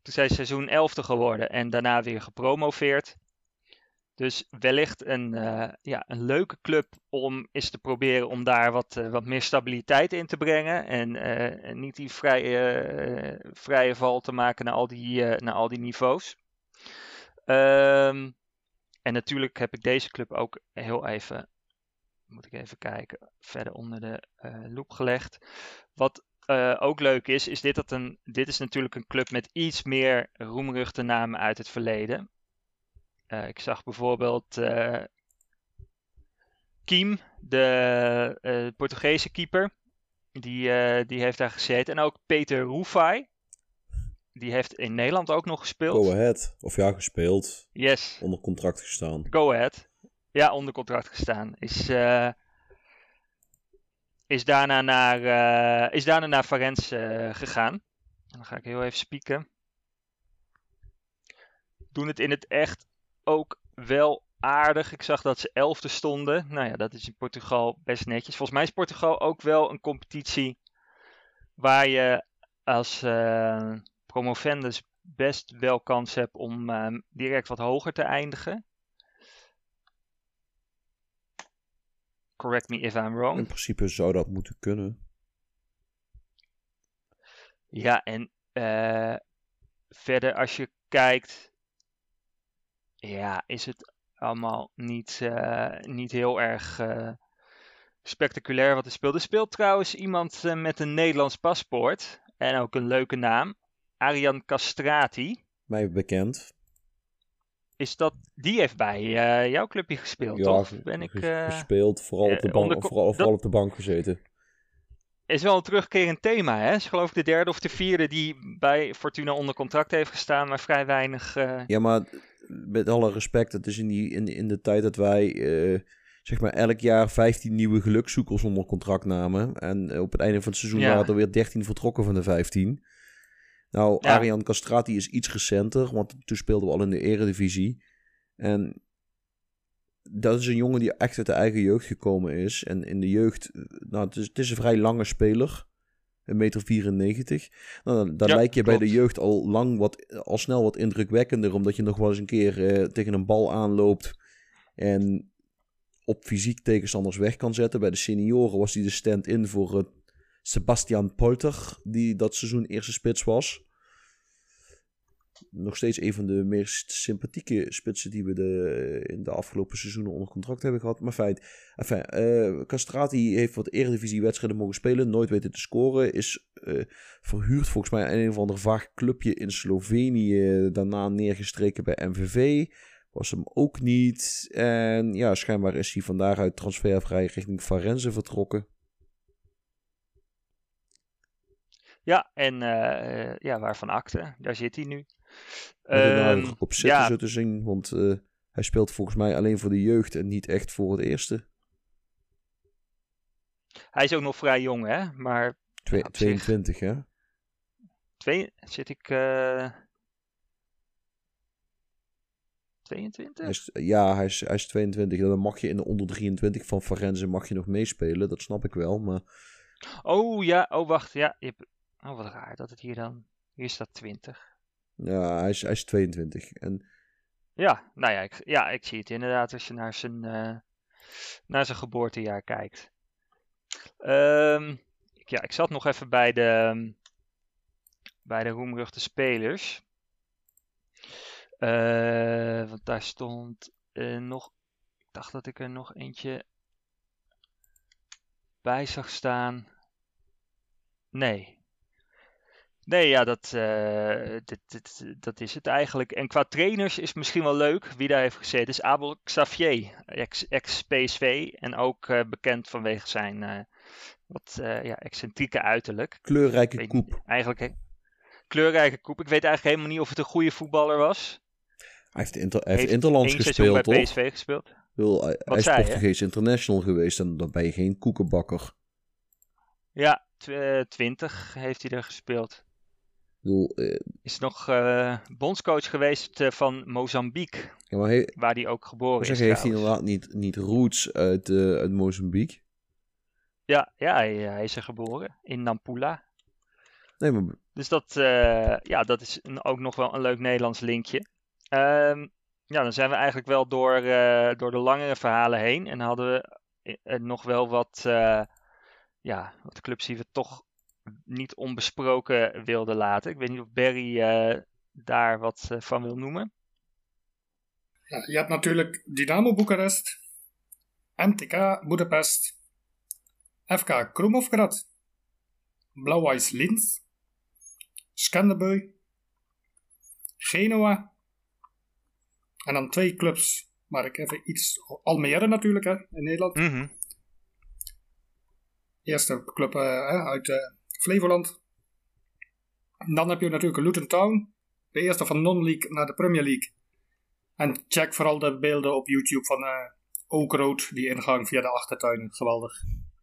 Toen 0.01 0.13
zijn 0.13 0.27
ze 0.27 0.35
seizoen 0.35 0.67
11 0.67 0.93
geworden 0.93 1.49
en 1.49 1.69
daarna 1.69 2.03
weer 2.03 2.21
gepromoveerd. 2.21 3.15
Dus 4.21 4.47
wellicht 4.59 5.05
een, 5.05 5.33
uh, 5.33 5.69
ja, 5.81 6.03
een 6.07 6.25
leuke 6.25 6.57
club 6.61 6.93
om 7.09 7.47
eens 7.51 7.69
te 7.69 7.77
proberen 7.77 8.29
om 8.29 8.43
daar 8.43 8.71
wat, 8.71 8.95
uh, 8.95 9.09
wat 9.09 9.25
meer 9.25 9.41
stabiliteit 9.41 10.13
in 10.13 10.25
te 10.25 10.37
brengen. 10.37 10.85
En 10.85 11.15
uh, 11.15 11.73
niet 11.73 11.95
die 11.95 12.11
vrije, 12.11 13.51
vrije 13.51 13.95
val 13.95 14.19
te 14.19 14.31
maken 14.31 14.65
naar 14.65 14.73
al 14.73 14.87
die, 14.87 15.23
naar 15.23 15.53
al 15.53 15.67
die 15.67 15.79
niveaus. 15.79 16.37
Um, 17.45 18.35
en 19.01 19.13
natuurlijk 19.13 19.59
heb 19.59 19.73
ik 19.73 19.81
deze 19.81 20.09
club 20.09 20.31
ook 20.31 20.59
heel 20.73 21.07
even 21.07 21.49
moet 22.25 22.45
ik 22.45 22.53
even 22.53 22.77
kijken, 22.77 23.29
verder 23.39 23.73
onder 23.73 23.99
de 23.99 24.23
loep 24.69 24.91
gelegd. 24.91 25.37
Wat 25.93 26.23
ook 26.79 26.99
leuk 26.99 27.27
is, 27.27 27.47
is 27.47 27.61
dit, 27.61 27.75
dat 27.75 27.91
een, 27.91 28.19
dit 28.23 28.47
is 28.47 28.57
natuurlijk 28.57 28.95
een 28.95 29.07
club 29.07 29.31
met 29.31 29.49
iets 29.51 29.83
meer 29.83 30.29
roemruchte 30.33 31.01
namen 31.01 31.39
uit 31.39 31.57
het 31.57 31.69
verleden. 31.69 32.29
Uh, 33.33 33.47
ik 33.47 33.59
zag 33.59 33.83
bijvoorbeeld 33.83 34.59
Kiem, 36.83 37.19
de 37.39 38.73
Portugese 38.77 39.29
keeper. 39.29 39.69
Die, 40.31 40.69
die 41.05 41.21
heeft 41.21 41.37
daar 41.37 41.51
gezeten. 41.51 41.97
En 41.97 42.03
ook 42.03 42.17
Peter 42.25 42.61
Roefai. 42.61 43.27
Die 44.33 44.51
heeft 44.51 44.73
in 44.73 44.95
Nederland 44.95 45.29
ook 45.29 45.45
nog 45.45 45.59
gespeeld. 45.59 46.05
Go 46.05 46.11
Ahead. 46.11 46.55
Of 46.59 46.75
ja, 46.75 46.91
gespeeld. 46.91 47.67
Yes. 47.71 48.19
Onder 48.21 48.39
contract 48.39 48.81
gestaan. 48.81 49.25
Go 49.29 49.53
Ahead. 49.53 49.89
Ja, 50.31 50.53
onder 50.53 50.73
contract 50.73 51.07
gestaan. 51.07 51.53
Is, 51.55 51.89
eh, 51.89 52.29
is 54.27 54.45
daarna 54.45 54.81
naar, 54.81 55.23
eh, 55.23 55.95
is 55.95 56.03
daarna 56.03 56.27
naar 56.27 56.43
Farense 56.43 56.97
eh, 56.97 57.35
gegaan. 57.35 57.73
En 57.73 58.37
dan 58.37 58.45
ga 58.45 58.57
ik 58.57 58.63
heel 58.63 58.83
even 58.83 58.97
spieken. 58.97 59.49
Doen 61.89 62.07
het 62.07 62.19
in 62.19 62.29
het 62.29 62.47
echt 62.47 62.85
ook 63.23 63.59
wel 63.73 64.23
aardig. 64.39 64.91
Ik 64.91 65.01
zag 65.03 65.21
dat 65.21 65.39
ze 65.39 65.49
elfde 65.53 65.87
stonden. 65.87 66.45
Nou 66.49 66.67
ja, 66.67 66.75
dat 66.75 66.93
is 66.93 67.07
in 67.07 67.15
Portugal 67.15 67.77
best 67.83 68.05
netjes. 68.05 68.35
Volgens 68.35 68.57
mij 68.57 68.67
is 68.67 68.73
Portugal 68.73 69.19
ook 69.21 69.41
wel 69.41 69.71
een 69.71 69.79
competitie 69.79 70.57
waar 71.53 71.87
je 71.87 72.25
als 72.63 73.03
eh, 73.03 73.73
promovendus 74.05 74.83
best 75.01 75.51
wel 75.59 75.79
kans 75.79 76.13
hebt 76.15 76.35
om 76.35 76.69
eh, 76.69 76.97
direct 77.09 77.47
wat 77.47 77.57
hoger 77.57 77.91
te 77.91 78.01
eindigen. 78.01 78.65
Correct 82.35 82.69
me 82.69 82.79
if 82.79 82.95
I'm 82.95 83.05
In 83.05 83.15
wrong. 83.15 83.45
principe 83.45 83.87
zou 83.87 84.11
dat 84.11 84.27
moeten 84.27 84.55
kunnen. 84.59 84.99
Ja, 87.69 88.03
en 88.03 88.29
eh, 88.51 89.15
verder 89.89 90.33
als 90.33 90.55
je 90.55 90.69
kijkt, 90.87 91.50
ja, 93.09 93.43
is 93.45 93.65
het 93.65 93.93
allemaal 94.15 94.71
niet, 94.75 95.19
eh, 95.21 95.79
niet 95.79 96.11
heel 96.11 96.41
erg 96.41 96.79
eh, 96.79 97.09
spectaculair 98.03 98.75
wat 98.75 98.85
er 98.85 98.91
speelt. 98.91 99.15
Er 99.15 99.21
speelt 99.21 99.51
trouwens 99.51 99.95
iemand 99.95 100.41
eh, 100.45 100.53
met 100.53 100.79
een 100.79 100.93
Nederlands 100.93 101.35
paspoort 101.35 102.21
en 102.37 102.57
ook 102.59 102.75
een 102.75 102.87
leuke 102.87 103.15
naam, 103.15 103.55
Arian 103.97 104.45
Castrati. 104.45 105.43
Mij 105.65 105.89
bekend. 105.91 106.53
Is 107.75 107.95
dat, 107.95 108.13
die 108.35 108.59
heeft 108.59 108.77
bij 108.77 109.01
jouw 109.49 109.67
clubje 109.67 109.97
gespeeld, 109.97 110.37
Ja, 110.37 110.43
toch? 110.43 110.83
Ben 110.83 111.01
ik, 111.01 111.09
ges- 111.11 111.53
gespeeld, 111.53 112.01
vooral, 112.01 112.31
op 112.31 112.39
de 112.39 112.49
bank, 112.51 112.63
onder- 112.73 112.81
vooral, 112.89 113.15
dat- 113.15 113.27
op 113.27 113.41
de 113.41 113.49
bank 113.49 113.75
gezeten. 113.75 114.21
is 115.25 115.41
wel 115.43 115.55
een 115.55 115.61
terugkerend 115.61 116.21
thema, 116.21 116.57
hè? 116.59 116.73
Is 116.75 116.85
geloof 116.87 117.07
ik 117.09 117.15
de 117.15 117.23
derde 117.23 117.49
of 117.49 117.59
de 117.59 117.69
vierde 117.69 118.07
die 118.07 118.55
bij 118.59 118.93
Fortuna 118.93 119.31
onder 119.33 119.55
contract 119.55 119.91
heeft 119.91 120.11
gestaan, 120.11 120.47
maar 120.47 120.59
vrij 120.59 120.85
weinig. 120.85 121.33
Ja, 121.67 121.79
maar 121.79 122.05
met 122.47 122.89
alle 122.89 123.11
respect, 123.11 123.51
het 123.51 123.67
is 123.67 123.77
in, 123.77 123.87
die, 123.87 124.09
in, 124.09 124.27
in 124.27 124.47
de 124.47 124.61
tijd 124.61 124.83
dat 124.83 124.95
wij 124.95 125.35
eh, 125.35 125.79
zeg 126.23 126.41
maar 126.41 126.53
elk 126.53 126.79
jaar 126.79 127.09
15 127.09 127.55
nieuwe 127.55 127.81
gelukzoekers 127.81 128.43
onder 128.43 128.65
contract 128.65 129.05
namen. 129.05 129.53
En 129.55 129.89
eh, 129.89 130.01
op 130.01 130.11
het 130.11 130.21
einde 130.21 130.41
van 130.41 130.51
het 130.51 130.59
seizoen 130.59 130.79
Ja. 130.81 130.93
waren 130.93 131.07
er 131.07 131.15
weer 131.15 131.31
13 131.31 131.63
vertrokken 131.63 132.03
van 132.03 132.13
de 132.13 132.23
15. 132.23 132.83
Nou, 133.69 133.97
Ja. 133.99 134.15
Arian 134.15 134.43
Castrati 134.43 134.95
is 134.95 135.07
iets 135.07 135.31
recenter, 135.33 135.93
want 135.93 136.15
toen 136.25 136.37
speelden 136.37 136.67
we 136.67 136.73
al 136.73 136.81
in 136.81 136.89
de 136.89 136.99
eredivisie. 136.99 137.83
En 138.35 138.81
dat 140.03 140.39
is 140.39 140.47
een 140.47 140.55
jongen 140.55 140.79
die 140.79 140.93
echt 140.93 141.17
uit 141.17 141.27
de 141.27 141.33
eigen 141.33 141.61
jeugd 141.61 141.85
gekomen 141.85 142.33
is. 142.33 142.63
En 142.63 142.83
in 142.83 142.99
de 142.99 143.09
jeugd, 143.09 143.49
eh, 143.49 143.61
nou, 143.89 144.05
het 144.05 144.15
is, 144.15 144.27
het 144.27 144.39
is 144.39 144.49
een 144.49 144.55
vrij 144.55 144.77
lange 144.77 145.03
speler. 145.03 145.69
Een 146.25 146.37
meter 146.37 146.61
94. 146.61 147.49
Nou, 147.83 147.97
dan, 147.97 148.17
dan 148.17 148.27
Ja, 148.27 148.35
lijk 148.35 148.53
je 148.53 148.63
bij 148.63 148.77
de 148.77 148.89
jeugd 148.89 149.19
al 149.19 149.47
lang 149.47 149.77
wat, 149.77 150.23
al 150.23 150.37
snel 150.37 150.63
wat 150.63 150.77
indrukwekkender. 150.77 151.53
Omdat 151.53 151.75
je 151.75 151.81
nog 151.81 151.97
wel 151.97 152.09
eens 152.09 152.17
een 152.17 152.25
keer 152.25 152.67
eh, 152.67 152.85
tegen 152.85 153.13
een 153.13 153.25
bal 153.25 153.53
aanloopt. 153.53 154.19
En 154.75 155.31
op 156.05 156.23
fysiek 156.23 156.59
tegenstanders 156.59 157.17
weg 157.17 157.35
kan 157.35 157.53
zetten. 157.53 157.79
Bij 157.79 157.89
de 157.89 157.95
senioren 157.95 158.59
was 158.59 158.73
hij 158.73 158.83
de 158.83 158.89
stand-in 158.89 159.47
voor 159.47 159.77
eh, 159.77 159.83
Sebastian 160.41 161.15
Polter. 161.15 161.79
Die 161.83 162.15
dat 162.15 162.35
seizoen 162.35 162.65
eerste 162.65 162.91
spits 162.91 163.23
was. 163.23 163.69
Nog 165.49 165.77
steeds 165.77 166.01
een 166.01 166.13
van 166.13 166.25
de 166.25 166.43
meest 166.43 166.91
sympathieke 166.91 167.65
spitsen 167.69 168.11
die 168.11 168.23
we 168.23 168.33
de, 168.33 169.03
in 169.05 169.23
de 169.23 169.31
afgelopen 169.31 169.77
seizoenen 169.77 170.11
onder 170.11 170.27
contract 170.27 170.61
hebben 170.61 170.81
gehad. 170.81 170.99
Maar 170.99 171.13
feit, 171.13 171.45
enfin, 171.75 172.01
eh, 172.01 172.65
Castrati 172.65 173.35
heeft 173.35 173.55
wat 173.55 173.69
Eredivisie-wedstrijden 173.69 174.57
mogen 174.57 174.75
spelen. 174.75 175.09
Nooit 175.09 175.29
weten 175.29 175.51
te 175.51 175.59
scoren. 175.59 176.13
Is 176.13 176.47
eh, 176.53 176.83
verhuurd 177.21 177.67
volgens 177.67 177.93
mij 177.93 178.05
aan 178.05 178.17
een 178.17 178.29
of 178.29 178.37
ander 178.37 178.57
vaag 178.57 178.93
clubje 178.93 179.33
in 179.33 179.51
Slovenië. 179.51 180.69
Daarna 180.71 181.09
neergestreken 181.09 181.83
bij 181.83 182.07
MVV. 182.07 182.65
Was 183.11 183.31
hem 183.31 183.41
ook 183.43 183.81
niet. 183.81 184.47
En 184.51 185.13
ja, 185.13 185.35
schijnbaar 185.35 185.75
is 185.75 185.93
hij 185.93 186.03
van 186.03 186.17
daaruit 186.17 186.55
transfervrij 186.55 187.25
richting 187.25 187.61
Farense 187.61 188.11
vertrokken. 188.11 188.65
Ja, 192.03 192.31
en 192.33 192.61
eh, 192.61 193.35
ja, 193.37 193.59
waarvan 193.59 193.89
akte? 193.89 194.35
Daar 194.37 194.55
zit 194.55 194.75
hij 194.75 194.85
nu. 194.85 195.05
Er 195.81 196.15
nou 196.15 196.55
op 196.57 196.73
zitten 196.73 196.99
ja, 196.99 197.07
zo 197.07 197.15
te 197.15 197.27
zien. 197.27 197.63
Want 197.63 197.91
eh, 197.91 198.13
hij 198.51 198.63
speelt 198.63 198.91
volgens 198.91 199.17
mij 199.17 199.35
alleen 199.35 199.59
voor 199.59 199.69
de 199.69 199.81
jeugd 199.81 200.15
en 200.15 200.27
niet 200.27 200.47
echt 200.47 200.71
voor 200.71 200.91
het 200.97 201.05
eerste. 201.05 201.45
hij 203.91 204.03
is 204.03 204.13
ook 204.13 204.21
nog 204.21 204.35
vrij 204.35 204.61
jong, 204.61 204.85
hè? 204.87 205.11
Maar 205.11 205.57
Twee- 205.83 205.99
Ja, 205.99 206.05
op 206.07 206.17
zich. 206.17 206.43
22, 206.43 206.79
hè? 206.79 206.93
twee, 208.17 208.53
zit 208.55 208.89
ik. 208.89 209.09
eh 209.09 209.69
22? 212.81 213.43
Hij 213.45 213.49
is, 213.53 213.69
ja, 213.73 214.15
hij 214.15 214.25
is, 214.25 214.39
hij 214.39 214.55
is 214.55 214.67
22. 214.67 215.19
Dan 215.19 215.39
mag 215.39 215.59
je 215.59 215.67
in 215.67 215.75
de 215.75 215.85
onder 215.85 216.07
23 216.07 216.65
van 216.65 216.81
Farense 216.81 217.27
mag 217.27 217.47
je 217.47 217.53
nog 217.53 217.67
meespelen. 217.67 218.29
Dat 218.29 218.41
snap 218.41 218.65
ik 218.65 218.73
wel. 218.73 218.99
Maar 218.99 219.21
Oh 220.01 220.43
ja, 220.43 220.67
oh 220.69 220.87
wacht, 220.87 221.13
ja. 221.13 221.35
Je 221.39 221.45
hebt... 221.45 221.69
Oh, 222.03 222.15
wat 222.15 222.33
raar 222.33 222.55
dat 222.55 222.69
het 222.69 222.79
hier 222.79 222.95
dan. 222.95 223.25
Hier 223.53 223.69
staat 223.69 223.93
20. 223.93 224.55
ja, 224.95 225.39
hij 225.39 225.49
is, 225.49 225.61
hij 225.61 225.71
is 225.71 225.83
22. 225.83 226.51
En 226.51 226.85
Ja, 227.53 227.91
nou 227.95 228.13
ja 228.13 228.21
ik, 228.21 228.41
ja, 228.45 228.69
ik 228.69 228.85
zie 228.85 228.99
het 228.99 229.09
inderdaad 229.09 229.53
als 229.53 229.67
je 229.67 229.73
naar 229.73 229.93
zijn, 229.93 230.23
eh, 230.23 230.55
naar 231.45 231.65
zijn 231.65 231.77
geboortejaar 231.77 232.41
kijkt. 232.41 232.91
Ehm, 233.97 234.75
ja, 235.13 235.41
ik 235.41 235.51
zat 235.51 235.69
nog 235.69 235.85
even 235.85 236.09
bij 236.09 236.31
de, 236.31 236.93
bij 238.21 238.43
de 238.43 238.49
roemruchte 238.49 238.99
spelers. 238.99 239.83
Eh, 241.57 242.69
want 242.69 242.85
daar 242.85 243.01
stond 243.01 243.71
eh, 243.91 244.17
nog. 244.17 244.53
Ik 244.99 245.07
dacht 245.11 245.31
dat 245.31 245.47
ik 245.47 245.59
er 245.59 245.69
nog 245.69 245.95
eentje 245.95 246.45
bij 248.61 248.85
zag 248.85 249.09
staan. 249.09 249.67
Nee. 251.09 251.60
Nee, 252.85 253.07
ja, 253.07 253.23
dat, 253.23 253.51
eh, 253.53 254.37
dit, 254.45 254.59
dit- 254.67 255.15
dat 255.19 255.39
is 255.39 255.53
het 255.53 255.67
eigenlijk. 255.67 256.11
En 256.11 256.27
qua 256.27 256.43
trainers 256.43 256.97
is 256.99 257.13
misschien 257.13 257.43
wel 257.43 257.55
leuk 257.55 257.85
wie 257.85 258.07
daar 258.07 258.21
heeft 258.21 258.35
gezeten. 258.35 258.67
is 258.67 258.81
Abel 258.81 259.17
Xavier, 259.23 260.03
ex- 260.05 260.47
ex-PSV. 260.47 261.49
en 261.53 261.75
ook 261.75 262.07
eh, 262.09 262.21
bekend 262.29 262.69
vanwege 262.69 263.07
zijn 263.07 263.43
eh, 263.43 263.59
wat 264.25 264.59
ja, 264.61 264.95
excentrieke 264.99 265.61
uiterlijk. 265.61 266.19
kleurrijke 266.21 266.77
weet 266.77 266.87
koep. 266.87 267.21
Eigenlijk 267.25 267.73
kleurrijke 268.47 268.97
koep. 268.97 269.19
Ik 269.21 269.27
weet 269.27 269.43
eigenlijk 269.43 269.75
helemaal 269.75 269.95
niet 269.95 269.99
of 270.03 270.09
het 270.09 270.17
een 270.17 270.23
goede 270.23 270.51
voetballer 270.51 270.97
was. 270.97 271.41
Hij 272.11 272.21
heeft, 272.23 272.35
inter, 272.35 272.61
hij 272.63 272.75
heeft 272.75 272.91
Interlands 272.91 273.33
gespeeld, 273.35 273.73
bij 273.73 273.81
toch? 273.81 274.03
PSV 274.03 274.31
gespeeld. 274.31 274.67
Ik 274.69 274.75
bedoel, 274.97 275.23
hij, 275.23 275.35
hij 275.39 275.57
is? 275.57 275.63
Portugees 275.65 276.21
international 276.21 276.81
geweest 276.81 277.19
en 277.19 277.37
dan 277.37 277.51
ben 277.51 277.63
je 277.63 277.71
geen 277.71 277.97
koekenbakker. 277.97 278.71
Ja, 279.91 280.25
tw- 280.37 280.49
eh, 280.49 280.79
20 280.81 281.53
heeft 281.53 281.81
hij 281.81 281.91
er 281.97 282.03
gespeeld. 282.03 282.63
Bedoel, 283.41 283.69
eh, 283.75 283.99
Is 284.21 284.39
nog 284.39 284.67
eh, 284.67 285.17
bondscoach 285.37 285.89
geweest 285.89 286.39
eh, 286.41 286.51
van 286.51 286.83
Mozambique, 286.91 287.61
ja, 287.87 287.97
maar 287.97 288.07
hij, 288.09 288.29
waar 288.35 288.53
hij 288.53 288.67
ook 288.67 288.85
geboren 288.85 289.25
zeg, 289.25 289.35
is. 289.35 289.41
heeft 289.41 289.61
hij 289.61 289.71
inderdaad 289.71 290.01
niet, 290.01 290.33
niet 290.33 290.55
roots 290.55 291.13
uit, 291.13 291.49
uit 291.49 291.91
Mozambique? 291.91 292.59
Ja, 293.65 293.91
ja 293.97 294.13
hij, 294.13 294.35
hij 294.35 294.63
is 294.63 294.75
er 294.75 294.83
geboren 294.83 295.37
in 295.41 295.63
Nampula. 295.63 296.23
Nee, 297.17 297.31
maar 297.31 297.55
Dus 297.73 297.89
dat, 297.89 298.13
ja, 298.83 299.03
dat 299.05 299.21
is 299.21 299.39
een- 299.41 299.63
ook 299.63 299.79
nog 299.79 299.95
wel 299.95 300.13
een 300.15 300.21
leuk 300.21 300.39
Nederlands 300.39 300.79
linkje. 300.79 301.25
Ehm, 301.69 302.27
ja, 302.65 302.83
dan 302.83 302.93
zijn 302.93 303.09
we 303.09 303.15
eigenlijk 303.15 303.47
wel 303.47 303.67
door, 303.67 304.01
door 304.57 304.71
de 304.71 304.77
langere 304.77 305.15
verhalen 305.15 305.59
heen. 305.59 305.87
En 305.87 305.99
hadden 305.99 306.41
we 306.83 307.19
nog 307.19 307.43
wel 307.43 307.69
wat, 307.69 308.01
ja, 309.21 309.53
wat 309.63 309.81
clubs 309.81 310.05
die 310.05 310.17
we 310.17 310.25
toch 310.31 310.63
niet 311.25 311.55
onbesproken 311.55 312.63
wilden 312.63 312.95
laten. 312.95 313.31
Ik 313.31 313.37
weet 313.37 313.49
niet 313.49 313.59
of 313.59 313.71
Barry 313.73 314.21
eh, 314.21 314.57
daar 314.91 315.39
wat 315.39 315.67
eh, 315.69 315.79
van 315.81 316.03
wil 316.03 316.15
noemen. 316.15 316.51
Ja, 318.07 318.23
je 318.25 318.37
hebt 318.37 318.49
natuurlijk 318.49 319.01
Dynamo 319.05 319.53
Boekarest, 319.53 320.19
MTK 321.15 321.83
Budapest, 321.87 322.59
FK 323.65 324.09
Krumovgrad, 324.13 324.89
Blauw-Wijs 325.93 326.49
Linz, 326.49 326.99
Skanderborg, 328.13 328.83
Genoa. 330.37 331.11
En 332.65 332.73
dan 332.73 332.89
twee 332.89 333.15
clubs 333.15 333.71
waar 333.87 334.05
ik 334.05 334.17
even 334.17 334.41
iets... 334.43 334.79
Almere 335.03 335.47
natuurlijk, 335.47 335.85
hè, 335.85 335.93
in 335.93 336.23
Nederland. 336.23 336.55
Mhm. 336.55 336.87
Eerste 339.03 339.43
club 339.43 339.73
hè, 339.73 340.23
uit 340.23 340.77
Flevoland. 341.01 341.61
Dan 343.13 343.29
heb 343.29 343.41
je 343.41 343.49
natuurlijk 343.49 343.83
Luton 343.83 344.07
Town. 344.07 344.53
De 344.91 345.01
eerste 345.01 345.25
van 345.25 345.41
non-league 345.41 345.91
naar 345.91 346.05
de 346.05 346.13
Premier 346.13 346.43
League. 346.43 346.71
En 347.55 347.85
check 347.87 348.13
vooral 348.13 348.39
de 348.39 348.59
beelden 348.59 348.95
op 348.95 349.07
YouTube 349.07 349.45
van 349.45 349.63
eh 349.63 349.99
ook 350.31 350.53
rood, 350.53 350.95
die 350.95 351.07
ingang 351.07 351.47
via 351.47 351.61
de 351.61 351.69
achtertuin. 351.69 352.33
Geweldig. 352.33 352.73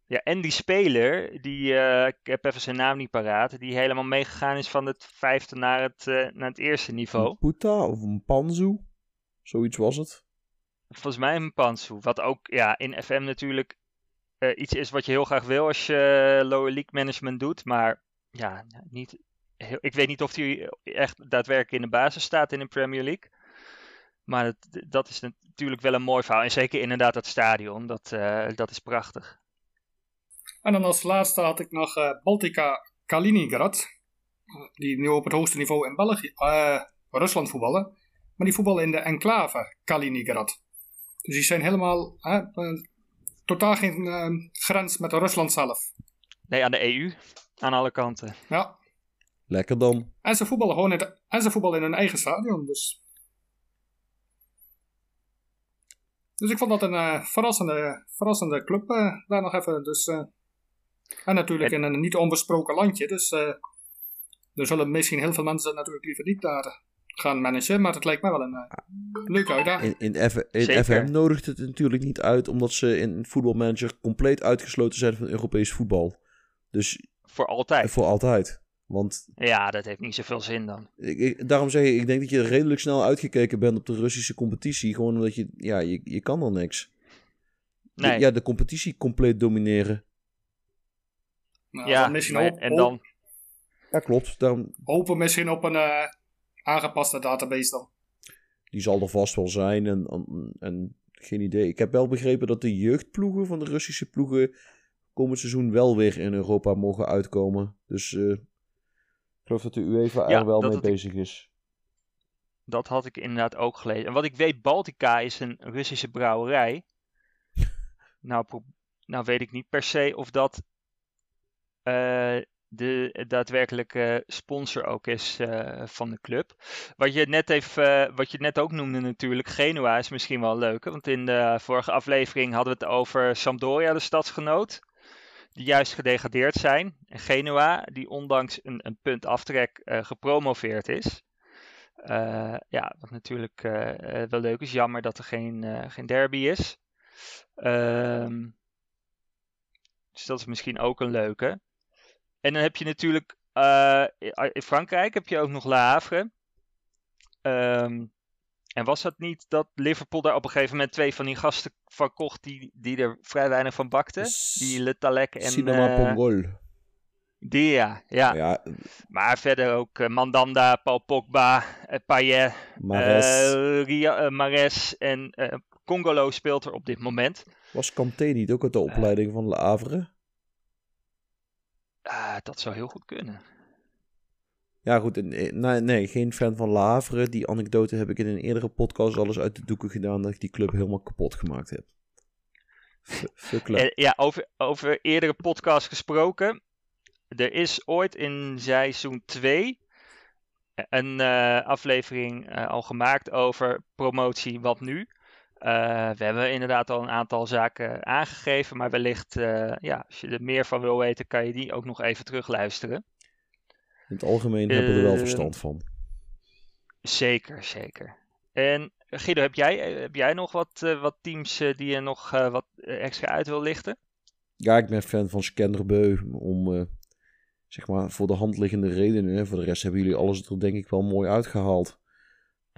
Ja, 0.05 0.23
en 0.23 0.41
die 0.41 0.51
speler, 0.51 1.41
die, 1.41 1.75
eh, 1.75 2.07
ik 2.07 2.17
heb 2.23 2.45
even 2.45 2.61
zijn 2.61 2.75
naam 2.75 2.97
niet 2.97 3.09
paraat, 3.09 3.59
die 3.59 3.77
helemaal 3.77 4.03
meegegaan 4.03 4.57
is 4.57 4.69
van 4.69 4.85
het 4.85 5.09
vijfde 5.13 5.55
naar 5.55 5.81
het, 5.81 6.07
eh, 6.07 6.31
naar 6.33 6.49
het 6.49 6.57
eerste 6.57 6.91
niveau. 6.91 7.29
Een 7.29 7.37
Puta 7.37 7.85
of 7.85 8.01
een 8.01 8.23
Panzu. 8.25 8.77
Zoiets 9.41 9.77
was 9.77 9.97
het. 9.97 10.23
Volgens 10.87 11.17
mij 11.17 11.35
een 11.35 11.53
Pansu. 11.53 11.97
Wat 12.01 12.21
ook 12.21 12.39
ja, 12.41 12.77
in 12.77 13.03
FM 13.03 13.23
natuurlijk 13.23 13.78
eh, 14.39 14.51
iets 14.55 14.73
is 14.73 14.89
wat 14.89 15.05
je 15.05 15.11
heel 15.11 15.25
graag 15.25 15.43
wil 15.43 15.67
als 15.67 15.85
je 15.85 16.37
eh, 16.41 16.47
lower 16.47 16.71
league 16.71 16.91
management 16.91 17.39
doet. 17.39 17.65
Maar 17.65 18.01
ja, 18.29 18.65
niet, 18.89 19.17
heel- 19.57 19.77
ik 19.81 19.93
weet 19.93 20.07
niet 20.07 20.21
of 20.21 20.35
hij 20.35 20.69
echt 20.83 21.29
daadwerkelijk 21.29 21.71
in 21.71 21.81
de 21.81 21.97
basis 21.97 22.23
staat 22.23 22.51
in 22.51 22.59
de 22.59 22.65
Premier 22.65 23.03
League. 23.03 23.31
Maar 24.23 24.53
dat, 24.87 25.09
is 25.09 25.19
natuurlijk 25.19 25.81
wel 25.81 25.93
een 25.93 26.01
mooi 26.01 26.23
verhaal. 26.23 26.43
En 26.43 26.51
zeker 26.51 26.81
inderdaad 26.81 27.13
dat 27.13 27.25
stadion, 27.25 27.87
dat, 27.87 28.11
eh, 28.11 28.47
dat 28.55 28.69
is 28.71 28.79
prachtig. 28.79 29.39
En 30.61 30.73
dan 30.73 30.83
als 30.83 31.03
laatste 31.03 31.41
had 31.41 31.59
ik 31.59 31.71
nog 31.71 31.93
Baltica 32.23 32.77
Kaliningrad. 33.05 33.87
Die 34.73 34.97
nu 34.99 35.07
op 35.07 35.23
het 35.23 35.33
hoogste 35.33 35.57
niveau 35.57 35.87
in 35.87 35.95
België, 35.95 36.33
Rusland 37.11 37.49
voetballen. 37.49 37.97
Maar 38.35 38.47
die 38.47 38.53
voetballen 38.55 38.83
in 38.83 38.91
de 38.91 38.97
enclave 38.97 39.75
Kaliningrad. 39.83 40.61
Dus 41.21 41.35
die 41.35 41.43
zijn 41.43 41.61
helemaal 41.61 42.17
totaal 43.49 43.75
geen 43.75 44.07
eh, 44.07 44.29
grens 44.51 44.97
met 44.97 45.13
Rusland 45.13 45.51
zelf. 45.51 45.79
Nee, 46.47 46.63
aan 46.63 46.71
de 46.71 46.83
EU, 46.83 47.13
aan 47.57 47.73
alle 47.73 47.91
kanten. 47.91 48.35
Ja. 48.49 48.77
Lekker 49.47 49.77
dan. 49.77 50.11
En 50.21 50.35
ze 50.35 50.45
voetballen 50.45 50.75
gewoon 50.75 50.91
in, 50.91 50.97
de- 50.97 51.17
en 51.27 51.41
ze 51.41 51.51
voetballen 51.51 51.77
in 51.77 51.83
hun 51.83 51.93
eigen 51.93 52.17
stadion. 52.17 52.65
Dus, 52.65 53.01
dus 56.35 56.51
ik 56.51 56.57
vond 56.57 56.69
dat 56.69 56.81
een 56.81 56.93
eh, 56.93 57.23
verrassende, 57.25 58.05
verrassende 58.07 58.63
club 58.63 58.89
eh, 58.89 59.13
daar 59.27 59.41
nog 59.41 59.53
even. 59.53 59.83
Dus, 59.83 60.07
eh, 60.07 60.21
en 61.25 61.35
natuurlijk 61.35 61.71
in 61.71 61.83
een 61.83 61.99
niet 61.99 62.15
onbesproken 62.15 62.75
landje. 62.75 63.07
Dus 63.07 63.31
eh, 63.31 63.53
er 64.55 64.67
zullen 64.67 64.91
misschien 64.91 65.19
heel 65.19 65.33
veel 65.33 65.43
mensen 65.43 65.75
natuurlijk 65.75 66.05
liever 66.05 66.23
niet 66.25 66.41
daar 66.41 66.81
gaan 67.21 67.41
managen. 67.41 67.81
Maar 67.81 67.93
het 67.93 68.05
lijkt 68.05 68.21
mij 68.21 68.31
wel 68.31 68.41
een 68.41 68.53
eh, 68.53 68.77
leuke 69.25 69.53
uitdaging. 69.53 69.95
In, 69.97 70.13
in, 70.13 70.29
F- 70.29 70.43
in. 70.51 70.83
FM 70.83 71.11
nodigt 71.11 71.45
het 71.45 71.57
natuurlijk 71.57 72.03
niet 72.03 72.21
uit, 72.21 72.47
omdat 72.47 72.71
ze 72.71 72.97
in 72.97 73.25
voetbalmanager 73.25 73.91
compleet 74.01 74.43
uitgesloten 74.43 74.99
zijn 74.99 75.15
van 75.15 75.27
Europees 75.27 75.71
voetbal. 75.71 76.15
Dus 76.71 77.05
Voor 77.23 77.45
altijd. 77.45 77.91
voor 77.91 78.03
altijd. 78.03 78.61
Want 78.85 79.27
Ja, 79.35 79.71
dat 79.71 79.85
heeft 79.85 79.99
niet 79.99 80.15
zoveel 80.15 80.41
zin 80.41 80.65
dan. 80.65 80.87
ik, 80.97 81.17
ik- 81.17 81.47
daarom 81.47 81.69
zeg 81.69 81.85
ik, 81.85 81.99
ik 81.99 82.07
denk 82.07 82.19
dat 82.19 82.29
je 82.29 82.41
redelijk 82.41 82.79
snel 82.79 83.03
uitgekeken 83.03 83.59
bent 83.59 83.77
op 83.77 83.85
de 83.85 83.95
Russische 83.95 84.33
competitie. 84.33 84.95
Gewoon 84.95 85.15
omdat 85.15 85.35
je, 85.35 85.47
ja, 85.57 85.79
je, 85.79 86.01
je 86.03 86.19
kan 86.21 86.39
dan 86.39 86.53
niks. 86.53 86.91
De- 87.93 88.07
Nee. 88.07 88.19
ja, 88.19 88.31
de 88.31 88.41
competitie 88.41 88.97
compleet 88.97 89.39
domineren. 89.39 90.03
Nou, 91.71 91.89
ja, 91.89 92.01
dan 92.03 92.11
misschien 92.11 92.35
hoop- 92.37 92.57
en 92.57 92.75
dan, 92.75 93.01
Ja, 93.91 93.99
klopt. 93.99 94.39
Daarom, 94.39 94.73
hopen 94.83 95.17
misschien 95.17 95.49
op 95.49 95.63
een 95.63 95.75
eh, 95.75 96.05
aangepaste 96.69 97.19
database 97.19 97.69
dan. 97.71 97.89
die 98.69 98.81
zal 98.81 99.01
er 99.01 99.09
vast 99.09 99.35
wel 99.35 99.47
zijn. 99.47 99.85
En, 99.87 100.05
en, 100.07 100.51
en 100.59 100.95
geen 101.11 101.41
idee. 101.41 101.67
Ik 101.67 101.77
heb 101.77 101.91
wel 101.91 102.07
begrepen 102.07 102.47
dat 102.47 102.61
de 102.61 102.77
jeugdploegen 102.77 103.45
van 103.45 103.59
de 103.59 103.65
Russische 103.65 104.09
ploegen 104.09 104.55
komend 105.13 105.39
seizoen 105.39 105.71
wel 105.71 105.97
weer 105.97 106.17
in 106.17 106.33
Europa 106.33 106.73
mogen 106.73 107.05
uitkomen. 107.05 107.75
Dus 107.87 108.13
eh, 108.13 108.29
ik 108.31 108.41
geloof 109.45 109.61
dat 109.61 109.73
de 109.73 109.81
UEFA 109.81 110.29
Ja, 110.29 110.39
er 110.39 110.45
wel 110.45 110.61
mee 110.61 110.71
ik- 110.75 110.81
bezig 110.81 111.13
is. 111.13 111.49
dat 112.63 112.87
had 112.87 113.05
ik 113.05 113.17
inderdaad 113.17 113.55
ook 113.55 113.77
gelezen. 113.77 114.05
En 114.07 114.13
wat 114.13 114.23
ik 114.23 114.35
weet, 114.35 114.61
Baltica 114.61 115.19
is 115.19 115.39
een 115.39 115.57
Russische 115.59 116.07
brouwerij. 116.07 116.83
Nou, 118.21 118.45
nou 119.05 119.23
weet 119.25 119.41
ik 119.41 119.51
niet 119.51 119.69
per 119.69 119.83
se 119.83 120.13
of 120.15 120.31
dat 120.31 120.61
eh, 121.83 122.37
de 122.69 123.25
daadwerkelijke 123.27 124.23
sponsor 124.27 124.85
ook 124.85 125.07
is 125.07 125.39
eh, 125.39 125.81
van 125.85 126.09
de 126.09 126.19
club. 126.21 126.53
Wat 126.95 127.13
je, 127.13 127.25
net 127.25 127.49
even, 127.49 128.07
eh, 128.07 128.15
wat 128.15 128.31
je 128.31 128.37
net 128.37 128.59
ook 128.59 128.71
noemde 128.71 128.99
natuurlijk, 128.99 129.47
Genua 129.47 129.97
is 129.97 130.09
misschien 130.09 130.41
wel 130.41 130.57
leuk. 130.57 130.83
Want 130.83 131.07
in 131.07 131.25
de 131.25 131.57
vorige 131.59 131.91
aflevering 131.91 132.53
hadden 132.53 132.77
we 132.77 132.85
het 132.85 132.93
over 132.93 133.35
Sampdoria, 133.35 133.93
de 133.93 133.99
stadsgenoot. 133.99 134.79
Die 135.51 135.65
juist 135.65 135.93
gedegradeerd 135.93 136.55
zijn. 136.55 136.97
En 137.05 137.19
Genua, 137.19 137.81
die 137.91 138.09
ondanks 138.09 138.59
een, 138.63 138.79
een 138.83 138.97
punt 139.01 139.25
aftrek 139.25 139.77
eh, 139.77 140.03
gepromoveerd 140.03 140.87
is. 140.87 141.23
Ja, 142.69 142.95
wat 142.99 143.09
natuurlijk 143.09 143.61
wel 144.29 144.39
leuk 144.39 144.59
is. 144.59 144.71
Jammer 144.71 145.01
dat 145.01 145.17
er 145.17 145.23
geen, 145.23 145.85
geen 145.91 146.05
derby 146.05 146.37
is. 146.37 146.77
Ehm, 147.55 148.47
dus 150.11 150.25
dat 150.25 150.39
is 150.39 150.45
misschien 150.45 150.79
ook 150.79 151.01
een 151.01 151.11
leuke. 151.11 151.59
En 152.41 152.53
dan 152.53 152.61
heb 152.61 152.75
je 152.75 152.85
natuurlijk 152.85 153.37
eh, 153.53 154.05
in 154.51 154.61
Frankrijk 154.61 155.13
heb 155.13 155.27
je 155.27 155.39
ook 155.39 155.49
nog 155.49 155.65
Le 155.65 155.75
Havre. 155.75 156.31
Ehm, 157.41 158.05
en 158.73 158.85
was 158.85 159.01
dat 159.01 159.13
niet 159.17 159.45
dat 159.47 159.67
Liverpool 159.75 160.21
daar 160.21 160.35
op 160.35 160.43
een 160.43 160.49
gegeven 160.49 160.75
moment 160.75 160.93
twee 160.93 161.13
van 161.13 161.25
die 161.25 161.35
gasten 161.35 161.71
van 161.85 162.13
kocht 162.13 162.43
die, 162.43 162.71
die 162.73 162.97
er 162.97 163.17
vrij 163.21 163.49
weinig 163.49 163.73
van 163.73 163.89
bakten? 163.89 164.27
Die 164.53 164.81
Le 164.81 164.97
Talek 164.97 165.35
en 165.35 165.51
Cinema 165.51 165.89
eh, 165.89 165.95
Pongol. 165.95 166.43
die 167.39 167.71
ja, 167.71 168.01
ja. 168.07 168.33
Ja, 168.33 168.63
Maar 169.07 169.37
verder 169.37 169.73
ook 169.73 169.99
eh, 169.99 170.07
Mandanda, 170.07 170.75
Paul 170.75 170.99
Pogba, 170.99 171.63
Payet, 172.05 172.53
Mares. 172.81 173.53
Ria, 173.85 174.29
Mares 174.29 174.97
en 174.97 175.33
Congolo 175.85 176.31
speelt 176.31 176.65
er 176.65 176.71
op 176.71 176.85
dit 176.85 176.99
moment. 176.99 177.45
Was 177.71 177.93
Kanté 177.93 178.25
niet 178.25 178.51
ook 178.51 178.63
uit 178.63 178.73
de 178.73 178.79
opleiding 178.79 179.33
van 179.33 179.47
Le 179.47 179.55
Havre? 179.55 180.07
Ah, 182.01 182.37
dat 182.43 182.59
zou 182.59 182.75
heel 182.75 182.87
goed 182.87 183.05
kunnen. 183.05 183.41
Ja, 184.81 184.99
goed. 184.99 185.17
eh, 185.17 185.51
Nee, 185.51 185.79
nee, 185.81 186.07
geen 186.07 186.33
fan 186.33 186.55
van 186.55 186.75
Havre. 186.75 187.29
Die 187.29 187.47
anekdote 187.47 187.95
heb 187.95 188.09
ik 188.09 188.19
in 188.19 188.27
een 188.27 188.37
eerdere 188.37 188.67
podcast 188.67 189.17
alles 189.17 189.39
uit 189.39 189.55
de 189.55 189.65
doeken 189.65 189.89
gedaan 189.89 190.21
dat 190.21 190.31
ik 190.31 190.39
die 190.39 190.49
club 190.49 190.71
helemaal 190.71 190.99
kapot 190.99 191.35
gemaakt 191.35 191.69
heb. 191.69 191.85
Fuck 193.35 193.69
Eh, 193.69 193.91
ja, 193.95 194.13
over, 194.17 194.47
over 194.57 194.99
eerdere 195.01 195.33
podcast 195.33 195.87
gesproken. 195.87 196.61
Er 197.27 197.53
is 197.53 197.87
ooit 197.87 198.15
in 198.15 198.57
seizoen 198.59 199.21
2 199.25 199.79
een 200.89 201.19
eh, 201.19 201.65
aflevering 201.65 202.49
eh, 202.49 202.67
al 202.67 202.81
gemaakt 202.81 203.31
over 203.31 203.83
promotie 203.95 204.59
wat 204.59 204.79
nu. 204.79 205.07
Eh, 205.59 206.09
we 206.11 206.23
hebben 206.23 206.51
inderdaad 206.51 206.89
al 206.89 207.01
een 207.01 207.09
aantal 207.09 207.47
zaken 207.47 208.05
aangegeven, 208.05 208.77
maar 208.77 208.89
wellicht, 208.89 209.35
eh, 209.37 209.73
ja, 209.81 210.03
als 210.07 210.21
je 210.21 210.27
er 210.27 210.43
meer 210.43 210.65
van 210.65 210.81
wil 210.81 210.97
weten, 210.97 211.27
kan 211.27 211.45
je 211.45 211.53
die 211.53 211.73
ook 211.73 211.85
nog 211.85 212.01
even 212.01 212.25
terugluisteren. 212.25 213.03
In 214.09 214.15
het 214.15 214.23
algemeen 214.23 214.69
hebben 214.69 214.91
we 214.91 214.97
er 214.97 215.03
wel 215.03 215.13
Eh, 215.13 215.19
verstand 215.19 215.57
van. 215.57 215.81
Zeker, 217.01 217.63
zeker. 217.63 218.15
En 218.53 218.91
Guido, 219.09 219.41
heb 219.41 219.53
jij, 219.55 219.77
heb 219.91 220.15
jij 220.15 220.33
nog 220.33 220.51
wat, 220.51 220.95
wat 221.01 221.17
teams 221.21 221.57
die 221.57 221.85
je 221.85 221.99
nog 221.99 222.29
wat 222.29 222.65
extra 222.81 223.27
uit 223.27 223.47
wil 223.47 223.61
lichten? 223.61 223.97
Ja, 224.55 224.77
ik 224.77 224.87
ben 224.87 225.01
fan 225.01 225.29
van 225.29 225.43
Scanderbeu. 225.43 226.17
Om, 226.31 226.87
zeg 227.67 227.87
maar, 227.87 228.11
voor 228.11 228.27
de 228.27 228.33
hand 228.33 228.57
liggende 228.57 228.89
redenen. 228.89 229.35
hè. 229.35 229.45
Voor 229.45 229.57
de 229.57 229.63
rest 229.63 229.83
hebben 229.83 230.01
jullie 230.01 230.15
alles 230.15 230.49
er 230.49 230.59
denk 230.59 230.75
ik 230.75 230.89
wel 230.89 231.01
mooi 231.01 231.29
uitgehaald. 231.29 231.99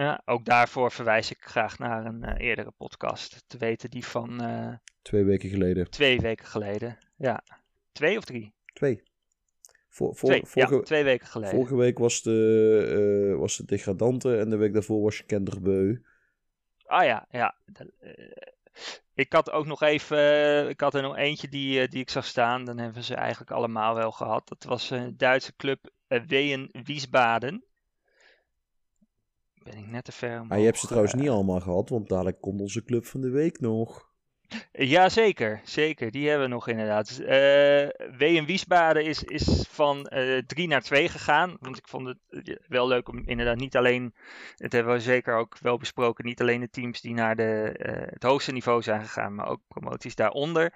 Ja, 0.02 0.22
ook 0.26 0.46
daarvoor 0.46 0.92
verwijs 0.92 1.32
ik 1.32 1.38
graag 1.42 1.80
naar 1.80 2.06
een 2.06 2.24
eh, 2.24 2.48
eerdere 2.48 2.72
podcast. 2.72 3.44
Te 3.48 3.58
weten 3.58 3.90
die 3.90 4.06
van 4.06 4.42
eh, 4.42 4.74
Twee 5.02 5.24
weken 5.24 5.50
geleden. 5.50 5.90
twee 5.90 6.20
weken 6.20 6.46
geleden. 6.46 6.98
Ja, 7.16 7.44
twee 7.92 8.18
of 8.18 8.24
drie? 8.24 8.54
Twee. 8.74 9.04
Voor, 9.90 10.16
voor, 10.16 10.30
twee, 10.30 10.46
vorige, 10.46 10.76
ja, 10.76 10.82
twee 10.82 11.04
weken 11.04 11.28
geleden. 11.28 11.56
vorige 11.56 11.76
week 11.76 11.98
was 11.98 12.22
de, 12.22 13.32
eh, 13.34 13.40
was 13.40 13.58
de 13.58 13.66
degradante 13.66 14.38
en 14.38 14.50
de 14.50 14.56
week 14.56 14.74
daarvoor 14.74 15.02
was 15.02 15.16
Scanderbeu. 15.16 16.02
Ah 16.86 17.04
ja, 17.04 17.28
ja. 17.32 17.56
Ik 19.14 19.34
had 19.34 19.52
ook 19.52 19.66
nog 19.66 19.82
even, 19.82 20.70
ik 20.70 20.80
had 20.80 20.94
er 20.94 21.02
nog 21.02 21.18
eentje 21.18 21.48
die, 21.50 21.88
die 21.88 22.02
ik 22.02 22.10
zag 22.10 22.26
staan. 22.26 22.66
Dan 22.66 22.78
hebben 22.78 23.04
ze 23.04 23.16
eigenlijk 23.16 23.52
allemaal 23.52 23.96
wel 23.96 24.12
gehad. 24.12 24.48
Dat 24.48 24.64
was 24.64 24.90
een 24.90 25.18
Duitse 25.18 25.56
club, 25.56 25.90
Ween 26.08 26.70
Wiesbaden. 26.84 27.64
Ben 29.64 29.78
ik 29.78 29.88
net 29.88 30.06
te 30.06 30.12
ver 30.12 30.46
Ah, 30.48 30.58
je 30.58 30.66
hebt 30.66 30.80
ze 30.80 30.86
trouwens 30.86 31.14
eh, 31.14 31.20
niet 31.20 31.30
allemaal 31.30 31.60
gehad, 31.60 31.90
want 31.90 32.10
dadelijk 32.10 32.42
komt 32.42 32.62
onze 32.62 32.84
club 32.84 33.06
van 33.06 33.22
de 33.22 33.30
week 33.30 33.60
nog. 33.60 34.10
Ja, 34.72 35.10
zeker. 35.10 35.62
Zeker. 35.64 36.12
Die 36.12 36.30
hebben 36.30 36.48
we 36.48 36.54
nog 36.54 36.68
inderdaad. 36.68 37.20
Eh 37.20 37.88
WM 38.18 38.46
Wiesbaden 38.46 39.06
is, 39.06 39.24
is 39.24 39.66
van 39.70 40.08
eh 40.08 40.38
3 40.46 40.68
naar 40.68 40.82
2 40.82 41.10
gegaan. 41.10 41.58
Want 41.60 41.78
ik 41.78 41.88
vond 41.88 42.08
het 42.08 42.18
eh, 42.30 42.56
wel 42.68 42.88
leuk 42.88 43.10
om 43.10 43.22
inderdaad 43.26 43.58
niet 43.58 43.78
alleen, 43.78 44.14
het 44.56 44.72
hebben 44.72 44.94
we 44.94 45.00
zeker 45.00 45.36
ook 45.36 45.58
wel 45.60 45.78
besproken, 45.78 46.26
niet 46.26 46.42
alleen 46.42 46.60
de 46.60 46.70
teams 46.70 47.02
die 47.02 47.14
naar 47.14 47.36
de, 47.36 47.76
eh, 47.78 48.12
het 48.14 48.24
hoogste 48.24 48.52
niveau 48.52 48.82
zijn 48.82 49.02
gegaan, 49.02 49.36
maar 49.36 49.48
ook 49.48 49.62
promoties 49.68 50.16
daaronder. 50.16 50.74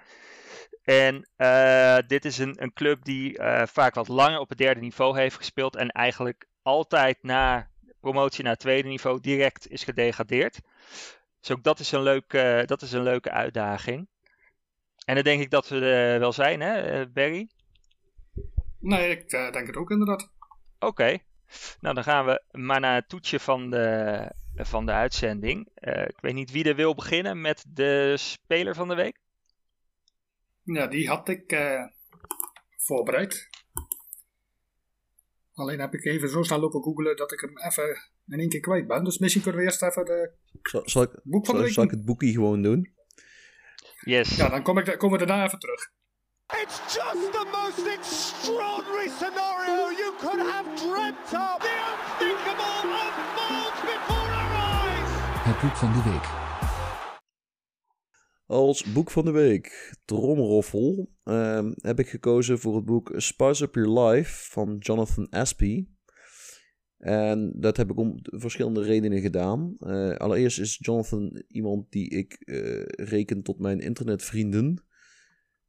En 0.82 1.28
eh, 1.36 1.98
dit 2.06 2.24
is 2.24 2.38
een, 2.38 2.62
een 2.62 2.72
club 2.72 3.04
die 3.04 3.38
eh, 3.38 3.66
vaak 3.66 3.94
wat 3.94 4.08
langer 4.08 4.38
op 4.38 4.48
het 4.48 4.58
derde 4.58 4.80
niveau 4.80 5.18
heeft 5.18 5.36
gespeeld 5.36 5.76
en 5.76 5.90
eigenlijk 5.90 6.46
altijd 6.62 7.18
na 7.22 7.70
promotie 8.00 8.42
naar 8.42 8.52
het 8.52 8.60
tweede 8.60 8.88
niveau 8.88 9.20
direct 9.20 9.70
is 9.70 9.84
gedegradeerd. 9.84 10.60
Dus 11.40 11.50
ook 11.50 11.62
dat 11.62 11.78
is 11.78 11.92
een, 11.92 12.02
leuk, 12.02 12.32
eh, 12.32 12.64
dat 12.64 12.82
is 12.82 12.92
een 12.92 13.02
leuke 13.02 13.30
uitdaging. 13.30 14.08
En 15.04 15.14
dan 15.14 15.24
denk 15.24 15.40
ik 15.40 15.50
dat 15.50 15.68
we 15.68 15.80
er 15.80 16.18
wel 16.18 16.32
zijn, 16.32 16.60
hè, 16.60 16.80
eh, 16.80 17.06
Barry? 17.12 17.48
Nee, 18.80 19.10
ik 19.10 19.32
eh, 19.32 19.52
denk 19.52 19.66
het 19.66 19.76
ook 19.76 19.90
inderdaad. 19.90 20.30
Oké. 20.78 21.18
Nou, 21.80 21.94
dan 21.94 22.04
gaan 22.04 22.26
we 22.26 22.42
maar 22.50 22.80
naar 22.80 22.94
het 22.94 23.08
toetje 23.08 23.40
van 23.40 23.70
de, 23.70 24.30
van 24.54 24.86
de 24.86 24.92
uitzending. 24.92 25.68
Eh, 25.74 26.02
ik 26.02 26.20
weet 26.20 26.34
niet 26.34 26.50
wie 26.50 26.64
er 26.64 26.74
wil 26.74 26.94
beginnen 26.94 27.40
met 27.40 27.64
de 27.68 28.14
speler 28.16 28.74
van 28.74 28.88
de 28.88 28.94
week. 28.94 29.18
Ja, 30.62 30.86
die 30.86 31.08
had 31.08 31.28
ik 31.28 31.52
eh, 31.52 31.84
voorbereid. 32.76 33.48
Alleen 35.56 35.80
heb 35.80 35.94
ik 35.94 36.04
even 36.04 36.28
zo 36.28 36.42
snel 36.42 36.60
lopen 36.60 36.82
googelen 36.82 37.16
dat 37.16 37.32
ik 37.32 37.40
hem 37.40 37.58
even 37.58 37.88
in 38.26 38.38
één 38.38 38.48
keer 38.48 38.60
kwijt 38.60 38.86
ben. 38.86 39.04
Dus 39.04 39.18
misschien 39.18 39.42
kunnen 39.42 39.60
we 39.60 39.66
eerst 39.66 39.82
even 39.82 40.04
de 40.04 40.32
Zal, 40.62 40.82
zal, 40.84 41.02
ik, 41.02 41.10
boek 41.22 41.46
van 41.46 41.54
de 41.54 41.60
zal, 41.60 41.66
week 41.66 41.72
zal 41.72 41.84
ik 41.84 41.90
het 41.90 42.04
boekie 42.04 42.32
gewoon 42.32 42.62
doen? 42.62 42.94
Yes. 44.00 44.36
Ja, 44.36 44.48
dan 44.48 44.62
kom 44.62 44.78
ik, 44.78 44.98
komen 44.98 45.18
we 45.18 45.26
daarna 45.26 45.44
even 45.44 45.58
terug. 45.58 45.90
It's 46.62 46.94
just 46.94 47.32
the 47.32 47.44
most 47.52 47.86
extraordinary 47.96 49.08
scenario 49.08 49.90
you 50.02 50.12
could 50.18 50.50
have 50.50 50.68
dreamt 50.74 51.32
of. 51.32 51.58
The 51.58 51.74
unthinkable 51.92 52.90
unfolds 53.04 53.80
before 53.80 54.30
our 54.40 54.52
eyes. 54.52 55.10
Het 55.44 55.60
boek 55.60 55.76
van 55.76 55.92
de 55.92 56.10
week. 56.10 56.45
Als 58.46 58.92
boek 58.92 59.10
van 59.10 59.24
de 59.24 59.30
week, 59.30 59.96
tromroffel, 60.04 61.10
ehm, 61.24 61.72
heb 61.76 61.98
ik 61.98 62.08
gekozen 62.08 62.58
voor 62.58 62.76
het 62.76 62.84
boek 62.84 63.12
Spice 63.16 63.64
Up 63.64 63.74
Your 63.74 64.00
Life 64.00 64.50
van 64.50 64.76
Jonathan 64.78 65.28
Aspey. 65.28 65.88
En 66.98 67.52
dat 67.56 67.76
heb 67.76 67.90
ik 67.90 67.96
om 67.96 68.18
verschillende 68.22 68.82
redenen 68.82 69.20
gedaan. 69.20 69.76
Eh, 69.78 70.14
allereerst 70.16 70.58
is 70.58 70.78
Jonathan 70.80 71.42
iemand 71.48 71.92
die 71.92 72.08
ik 72.08 72.32
eh, 72.32 72.82
reken 72.86 73.42
tot 73.42 73.58
mijn 73.58 73.80
internetvrienden. 73.80 74.84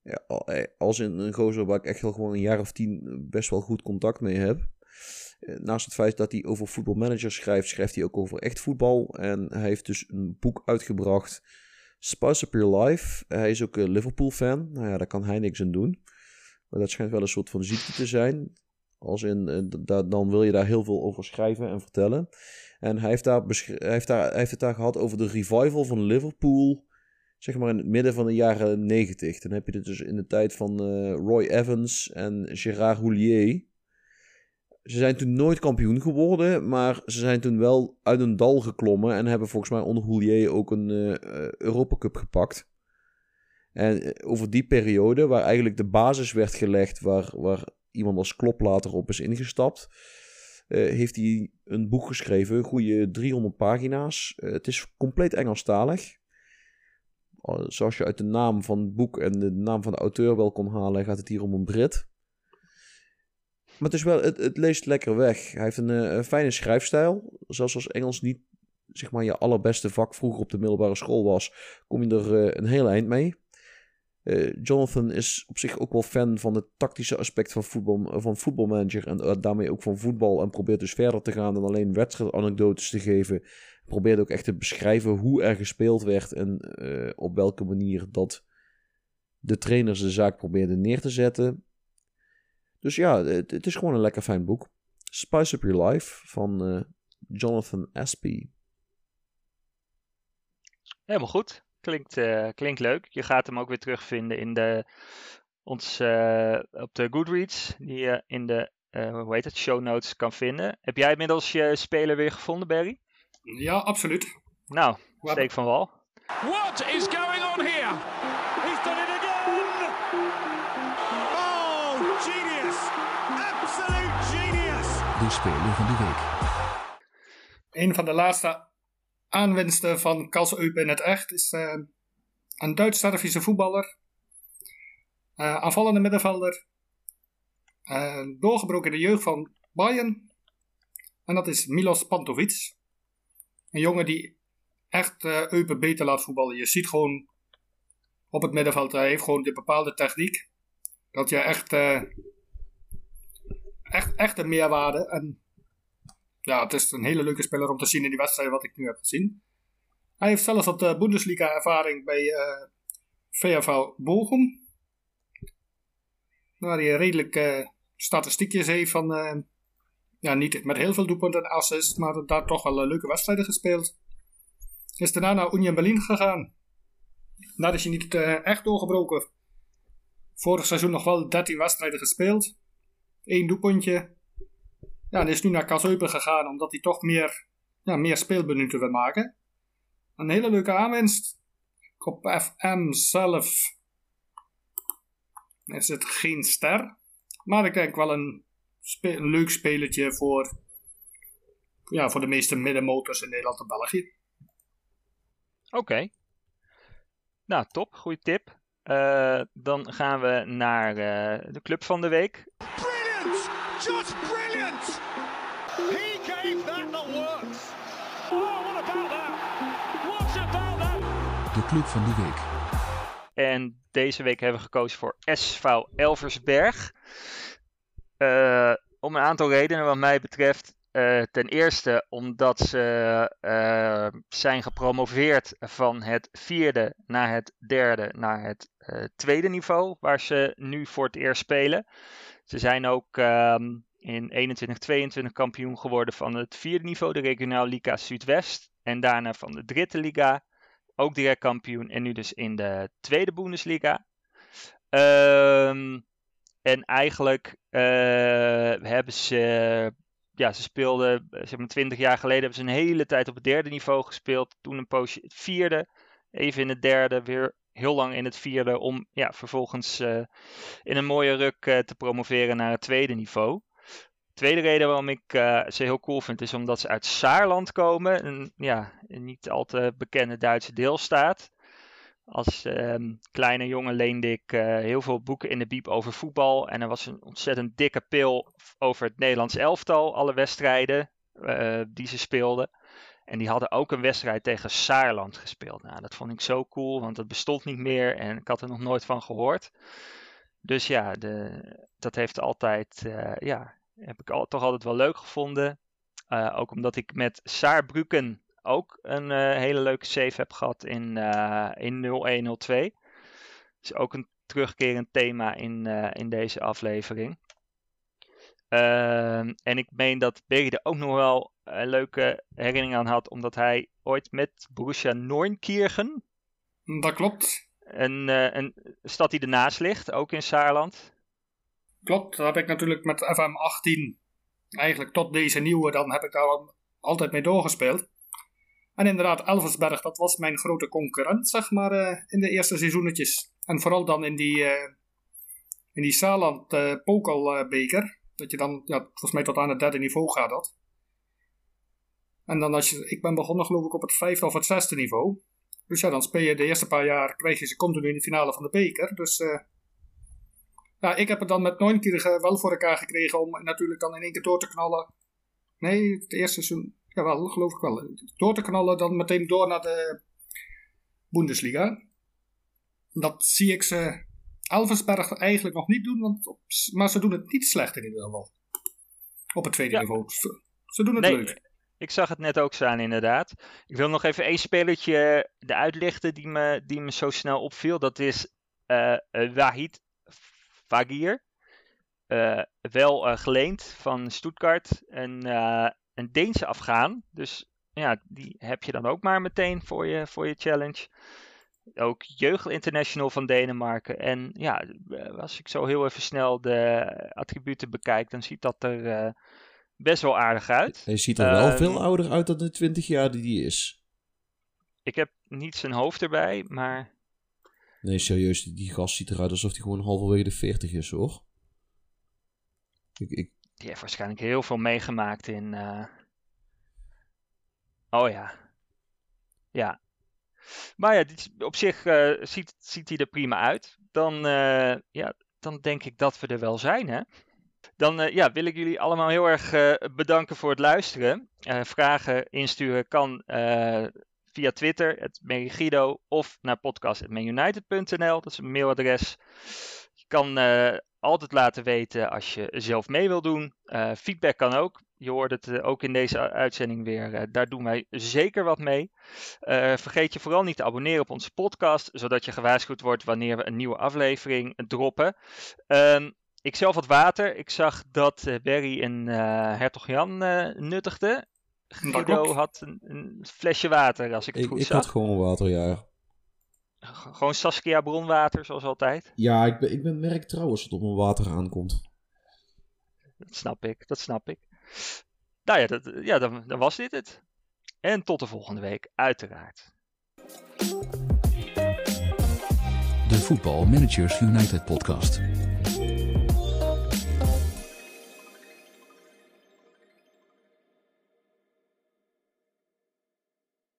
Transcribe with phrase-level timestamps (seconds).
[0.01, 3.25] Ja, eh, als in een gozer waar ik echt wel gewoon een jaar of tien
[3.29, 4.67] best wel goed contact mee heb.
[5.39, 9.15] Naast het feit dat hij over voetbalmanager schrijft, schrijft hij ook over echt voetbal.
[9.19, 11.41] En hij heeft dus een boek uitgebracht
[11.99, 13.25] Spice Up Your Life.
[13.27, 14.71] Hij is ook een Liverpool-fan.
[14.71, 15.99] Nou ja, daar kan hij niks aan doen.
[16.69, 18.53] Maar dat schijnt wel een soort van ziekte te zijn.
[18.97, 22.29] Als in, eh, dan wil je daar heel veel over schrijven en vertellen.
[22.79, 26.85] En hij heeft, daar heeft daar, heeft het daar gehad over de revival van Liverpool.
[27.37, 29.39] Zeg maar in het midden van de jaren 90.
[29.39, 33.65] Dan heb je het dus in de tijd van eh, Roy Evans en Gérard Houllier.
[34.87, 39.15] Ze zijn toen nooit kampioen geworden, maar ze zijn toen wel uit een dal geklommen
[39.15, 42.69] en hebben volgens mij onder Houllier ook een eh, Europa Cup gepakt.
[43.73, 48.35] En eh, over die periode, waar eigenlijk de basis werd gelegd, waar, waar iemand als
[48.35, 49.87] Klop later op is ingestapt,
[50.67, 54.33] heeft hij een boek geschreven, goede 300 pagina's.
[54.35, 56.15] Het is compleet Engelstalig.
[57.41, 60.35] Uh, Zoals je uit de naam van het boek en de naam van de auteur
[60.35, 62.07] wel kon halen, gaat het hier om een Brit.
[63.79, 65.51] Maar het, wel, het, leest lekker weg.
[65.51, 67.39] Hij heeft een, eh, een fijne schrijfstijl.
[67.47, 68.39] Zelfs als Engels niet
[68.87, 71.53] zeg maar, je allerbeste vak vroeger op de middelbare school was,
[71.87, 73.35] kom je er eh, een heel eind mee.
[74.23, 78.37] Eh, Jonathan is op zich ook wel fan van het tactische aspect van, voetbal, van
[78.37, 80.41] voetbalmanager en daarmee ook van voetbal.
[80.41, 83.43] En probeert dus verder te gaan dan alleen wedstrijdanekdotes te geven.
[83.85, 86.59] Probeert ook echt te beschrijven hoe er gespeeld werd en
[87.15, 88.43] op welke manier dat
[89.39, 91.63] de trainers de zaak probeerden neer te zetten.
[92.87, 94.69] Dus ja, het, het is gewoon een lekker fijn boek.
[95.03, 96.81] Spice Up Your Life van eh,
[97.27, 98.49] Jonathan Aspey.
[101.05, 101.63] Helemaal goed.
[101.79, 103.07] Klinkt, eh, klinkt leuk.
[103.09, 104.85] Je gaat hem ook weer terugvinden in de,
[105.63, 110.15] ons, eh, op de Goodreads, die je in de eh, hoe heet het, show notes
[110.15, 110.77] kan vinden.
[110.81, 112.99] Heb jij inmiddels je speler weer gevonden, Barry?
[113.41, 114.39] Ja, absoluut.
[114.65, 115.91] Nou, steek van wal.
[116.25, 118.16] What is going on here?
[125.27, 126.19] De speler van de week.
[127.71, 128.67] Een van de laatste
[129.29, 131.77] aanwinsten van Kals Eupen in het echt is eh,
[132.55, 133.97] een Duits-Servische voetballer.
[135.35, 136.65] Eh, aanvallende middenvelder.
[137.83, 140.31] Eh, doorgebroken in de jeugd van Bayern.
[141.25, 142.75] En dat is Milos Pantovic.
[143.71, 144.37] Een jongen die
[144.89, 146.57] echt Eupen beter laat voetballen.
[146.57, 147.27] Je ziet gewoon
[148.29, 150.49] op het middenveld, hij heeft gewoon de bepaalde techniek.
[151.11, 151.73] Dat je echt,
[153.89, 155.09] echt, echt een meerwaarde.
[155.09, 155.41] En
[156.41, 158.75] ja, het is een hele leuke speler om te zien in die wedstrijden wat ik
[158.75, 159.41] nu heb gezien.
[160.17, 162.67] Hij heeft zelfs wat uh, Bundesliga-ervaring bij eh
[163.29, 164.65] VFL Bochum.
[166.57, 169.13] Waar hij redelijk eh, statistiekjes heeft van...
[169.13, 169.37] eh,
[170.19, 173.45] ja, niet met heel veel doelpunten en assists, maar daar toch wel eh, leuke wedstrijden
[173.45, 173.97] gespeeld.
[174.95, 176.53] Is daarna naar Union Berlin gegaan.
[177.55, 179.27] Daar is hij niet eh, echt doorgebroken.
[180.35, 182.57] Vorig seizoen nog wel 13 wedstrijden gespeeld.
[183.27, 184.15] Eén doelpuntje.
[185.09, 187.47] Ja, en is nu naar Kazeupen gegaan omdat hij toch meer,
[187.83, 189.35] ja, meer speelminuten wil maken.
[190.15, 191.39] Een hele leuke aanwinst.
[191.97, 193.75] Op FM zelf
[195.65, 196.97] is het geen ster.
[197.43, 198.45] Maar ik denk wel een,
[199.01, 200.57] leuk spelletje voor,
[201.85, 204.11] ja, voor de meeste middenmotors in Nederland en België.
[205.69, 206.09] Oké.
[207.45, 207.93] Nou, top.
[207.93, 208.59] Goeie tip.
[208.83, 212.45] Eh, dan gaan we naar eh, de club van de week.
[213.17, 213.49] Brilliant.
[213.79, 214.83] Just brilliant.
[215.75, 217.71] He gave that the works.
[218.31, 219.31] Oh, what about that?
[220.05, 221.53] What about that?
[221.53, 222.39] De club van de week.
[223.33, 225.65] En deze week hebben we gekozen voor SV
[225.95, 226.93] Elversberg.
[228.17, 230.75] Eh, om een aantal redenen wat mij betreft.
[230.91, 238.43] Uh, ten eerste omdat ze uh, zijn gepromoveerd van het vierde naar het derde naar
[238.43, 241.85] het uh, tweede niveau, waar ze nu voor het eerst spelen.
[242.47, 244.55] Ze zijn ook um, in
[245.21, 248.71] 21-22 kampioen geworden van het vierde niveau, de regionaal Liga Zuidwest.
[248.83, 250.43] En daarna van de Dritte Liga,
[250.95, 251.89] ook direct kampioen.
[251.89, 254.05] En nu dus in de tweede Bundesliga.
[254.89, 256.05] Um,
[256.61, 257.81] en eigenlijk uh,
[258.81, 259.93] hebben ze,
[260.31, 263.43] ja, ze speelden, zeg maar 20 jaar geleden, hebben ze een hele tijd op het
[263.43, 264.55] derde niveau gespeeld.
[264.61, 265.87] Toen een poosje het vierde,
[266.31, 268.79] even in het derde, weer heel lang in het vierde.
[268.79, 270.21] Om ja, vervolgens uh,
[270.83, 273.61] in een mooie ruk uh, te promoveren naar het tweede niveau.
[274.33, 278.25] Tweede reden waarom ik uh, ze heel cool vind, is omdat ze uit Saarland komen.
[278.25, 281.51] Een, ja, een niet al te bekende Duitse deelstaat.
[282.25, 284.51] Als um, kleine jongen leende ik
[284.81, 286.69] heel veel boeken in de biep over voetbal.
[286.69, 291.11] En er was een ontzettend dikke pil over het Nederlands elftal, alle wedstrijden
[291.87, 292.69] die ze speelden.
[293.27, 295.83] En die hadden ook een wedstrijd tegen Saarland gespeeld.
[295.83, 298.67] Nou, dat vond ik zo cool, want dat bestond niet meer en ik had er
[298.67, 299.71] nog nooit van gehoord.
[300.61, 301.61] Dus ja, de,
[301.99, 305.79] dat heeft altijd, uh, ja, heb ik toch altijd wel leuk gevonden.
[306.53, 311.71] ook omdat ik met Saarbrücken ook een uh, hele leuke save heb gehad in, uh,
[311.75, 312.93] in 0102.
[313.81, 317.37] is ook een terugkerend thema in, in deze aflevering.
[318.67, 323.29] Ehm, en ik meen dat Berry er ook nog wel een leuke herinnering aan had,
[323.29, 326.23] omdat hij ooit met Borussia Neunkirchen.
[327.01, 327.69] Dat klopt.
[327.79, 328.27] Een,
[328.57, 328.73] een
[329.03, 331.13] stad die ernaast ligt, ook in Saarland.
[332.03, 334.17] Klopt, daar heb ik natuurlijk met FM 18,
[334.69, 338.07] eigenlijk tot deze nieuwe, dan heb ik daar altijd mee doorgespeeld.
[338.95, 343.51] En inderdaad, Elversberg, dat was mijn grote concurrent, zeg maar, uh, in de eerste seizoenetjes.
[343.65, 344.71] En vooral dan in die, uh,
[345.93, 348.19] in die Saarland uh, Pokalbeker.
[348.35, 350.75] Dat je dan, ja, volgens mij tot aan het derde niveau gaat dat.
[352.47, 354.95] En dan als je, ik ben begonnen geloof ik op het vijfde of het zesde
[354.95, 355.39] niveau.
[355.87, 358.21] Dus ja, dan speel je de eerste paar jaar, krijg je ze continu in de
[358.21, 359.15] finale van de beker.
[359.15, 359.37] Dus
[360.99, 364.21] ja, ik heb het dan met Neunkirchen wel voor elkaar gekregen om natuurlijk dan in
[364.21, 365.13] één keer door te knallen.
[365.77, 368.09] Nee, het eerste seizoen, Jawel, geloof ik wel.
[368.35, 370.21] Door te knallen, dan meteen door naar de
[371.29, 372.01] Bundesliga.
[373.13, 374.25] Dat zie ik ze
[374.61, 376.59] Elversberg eigenlijk nog niet doen, want op,
[376.93, 378.49] maar ze doen het niet slecht in ieder geval.
[379.53, 379.99] Op het tweede ja.
[379.99, 380.23] niveau.
[380.85, 381.61] Ze doen het nee, leuk.
[381.97, 383.53] Ik zag het net ook staan, inderdaad.
[383.85, 387.99] Ik wil nog even één spelletje eruit lichten die me, die me zo snel opviel.
[387.99, 388.47] Dat is
[388.87, 389.17] uh,
[389.53, 390.01] Wahid
[390.87, 391.43] Fagir.
[392.81, 395.03] Wel geleend van Stuttgart.
[395.09, 395.45] En
[396.13, 397.23] een Deense Afghaan.
[397.31, 401.07] Dus ja, die heb je dan ook maar meteen voor je, voor je challenge.
[401.95, 404.19] Ook Jeugd International van Denemarken.
[404.19, 404.85] En ja,
[405.37, 409.33] als ik zo heel even snel de attributen bekijk, dan ziet dat er
[409.97, 411.01] best wel aardig uit.
[411.05, 414.05] Hij ziet er wel um, veel ouder uit dan de 20 jaar die hij is.
[415.03, 417.15] Ik heb niet zijn hoofd erbij, maar.
[418.01, 421.43] Nee, serieus, die gast ziet eruit alsof hij gewoon halverwege de 40 is hoor.
[423.17, 425.73] Ik, ik, die heeft waarschijnlijk heel veel meegemaakt in.
[425.73, 426.05] Uh...
[428.09, 428.53] Oh ja.
[429.71, 430.01] Ja.
[430.95, 433.97] Maar ja, dit, op zich uh, ziet, ziet hij er prima uit.
[434.11, 437.21] Dan, uh, ja, dan denk ik dat we er wel zijn, hè?
[437.95, 441.49] Dan ja, wil ik jullie allemaal heel erg bedanken voor het luisteren.
[441.81, 443.43] vragen insturen kan
[444.51, 448.41] via Twitter, het Merigido, of naar podcast.manunited.nl.
[448.41, 449.37] Dat is een mailadres.
[450.13, 450.57] Je kan
[451.19, 453.73] altijd laten weten als je zelf mee wil doen.
[454.17, 455.01] Feedback kan ook.
[455.17, 457.51] Je hoort het ook in deze uitzending weer.
[457.51, 459.11] Daar doen wij zeker wat mee.
[459.95, 463.67] vergeet je vooral niet te abonneren op onze podcast, zodat je gewaarschuwd wordt wanneer we
[463.67, 465.35] een nieuwe aflevering droppen.
[465.87, 467.55] Um, ik zelf wat water.
[467.55, 470.37] Ik zag dat Barry een Hertog Jan
[470.87, 471.47] nuttigde.
[471.87, 474.97] Guido had een, een, flesje water, als ik het ik, goed ik zag.
[474.97, 476.05] Ik had gewoon water, ja.
[476.99, 479.33] Gewoon Saskia bronwater, zoals altijd?
[479.35, 482.01] Ja, ik ben, ik ben merk trouw als het op mijn water aankomt.
[483.37, 484.59] Dat snap ik, dat snap ik.
[485.63, 487.41] Nou ja, dat, ja dan, dan was dit het.
[487.99, 489.91] En tot de volgende week, uiteraard.
[493.27, 495.41] De Voetbal Managers United podcast.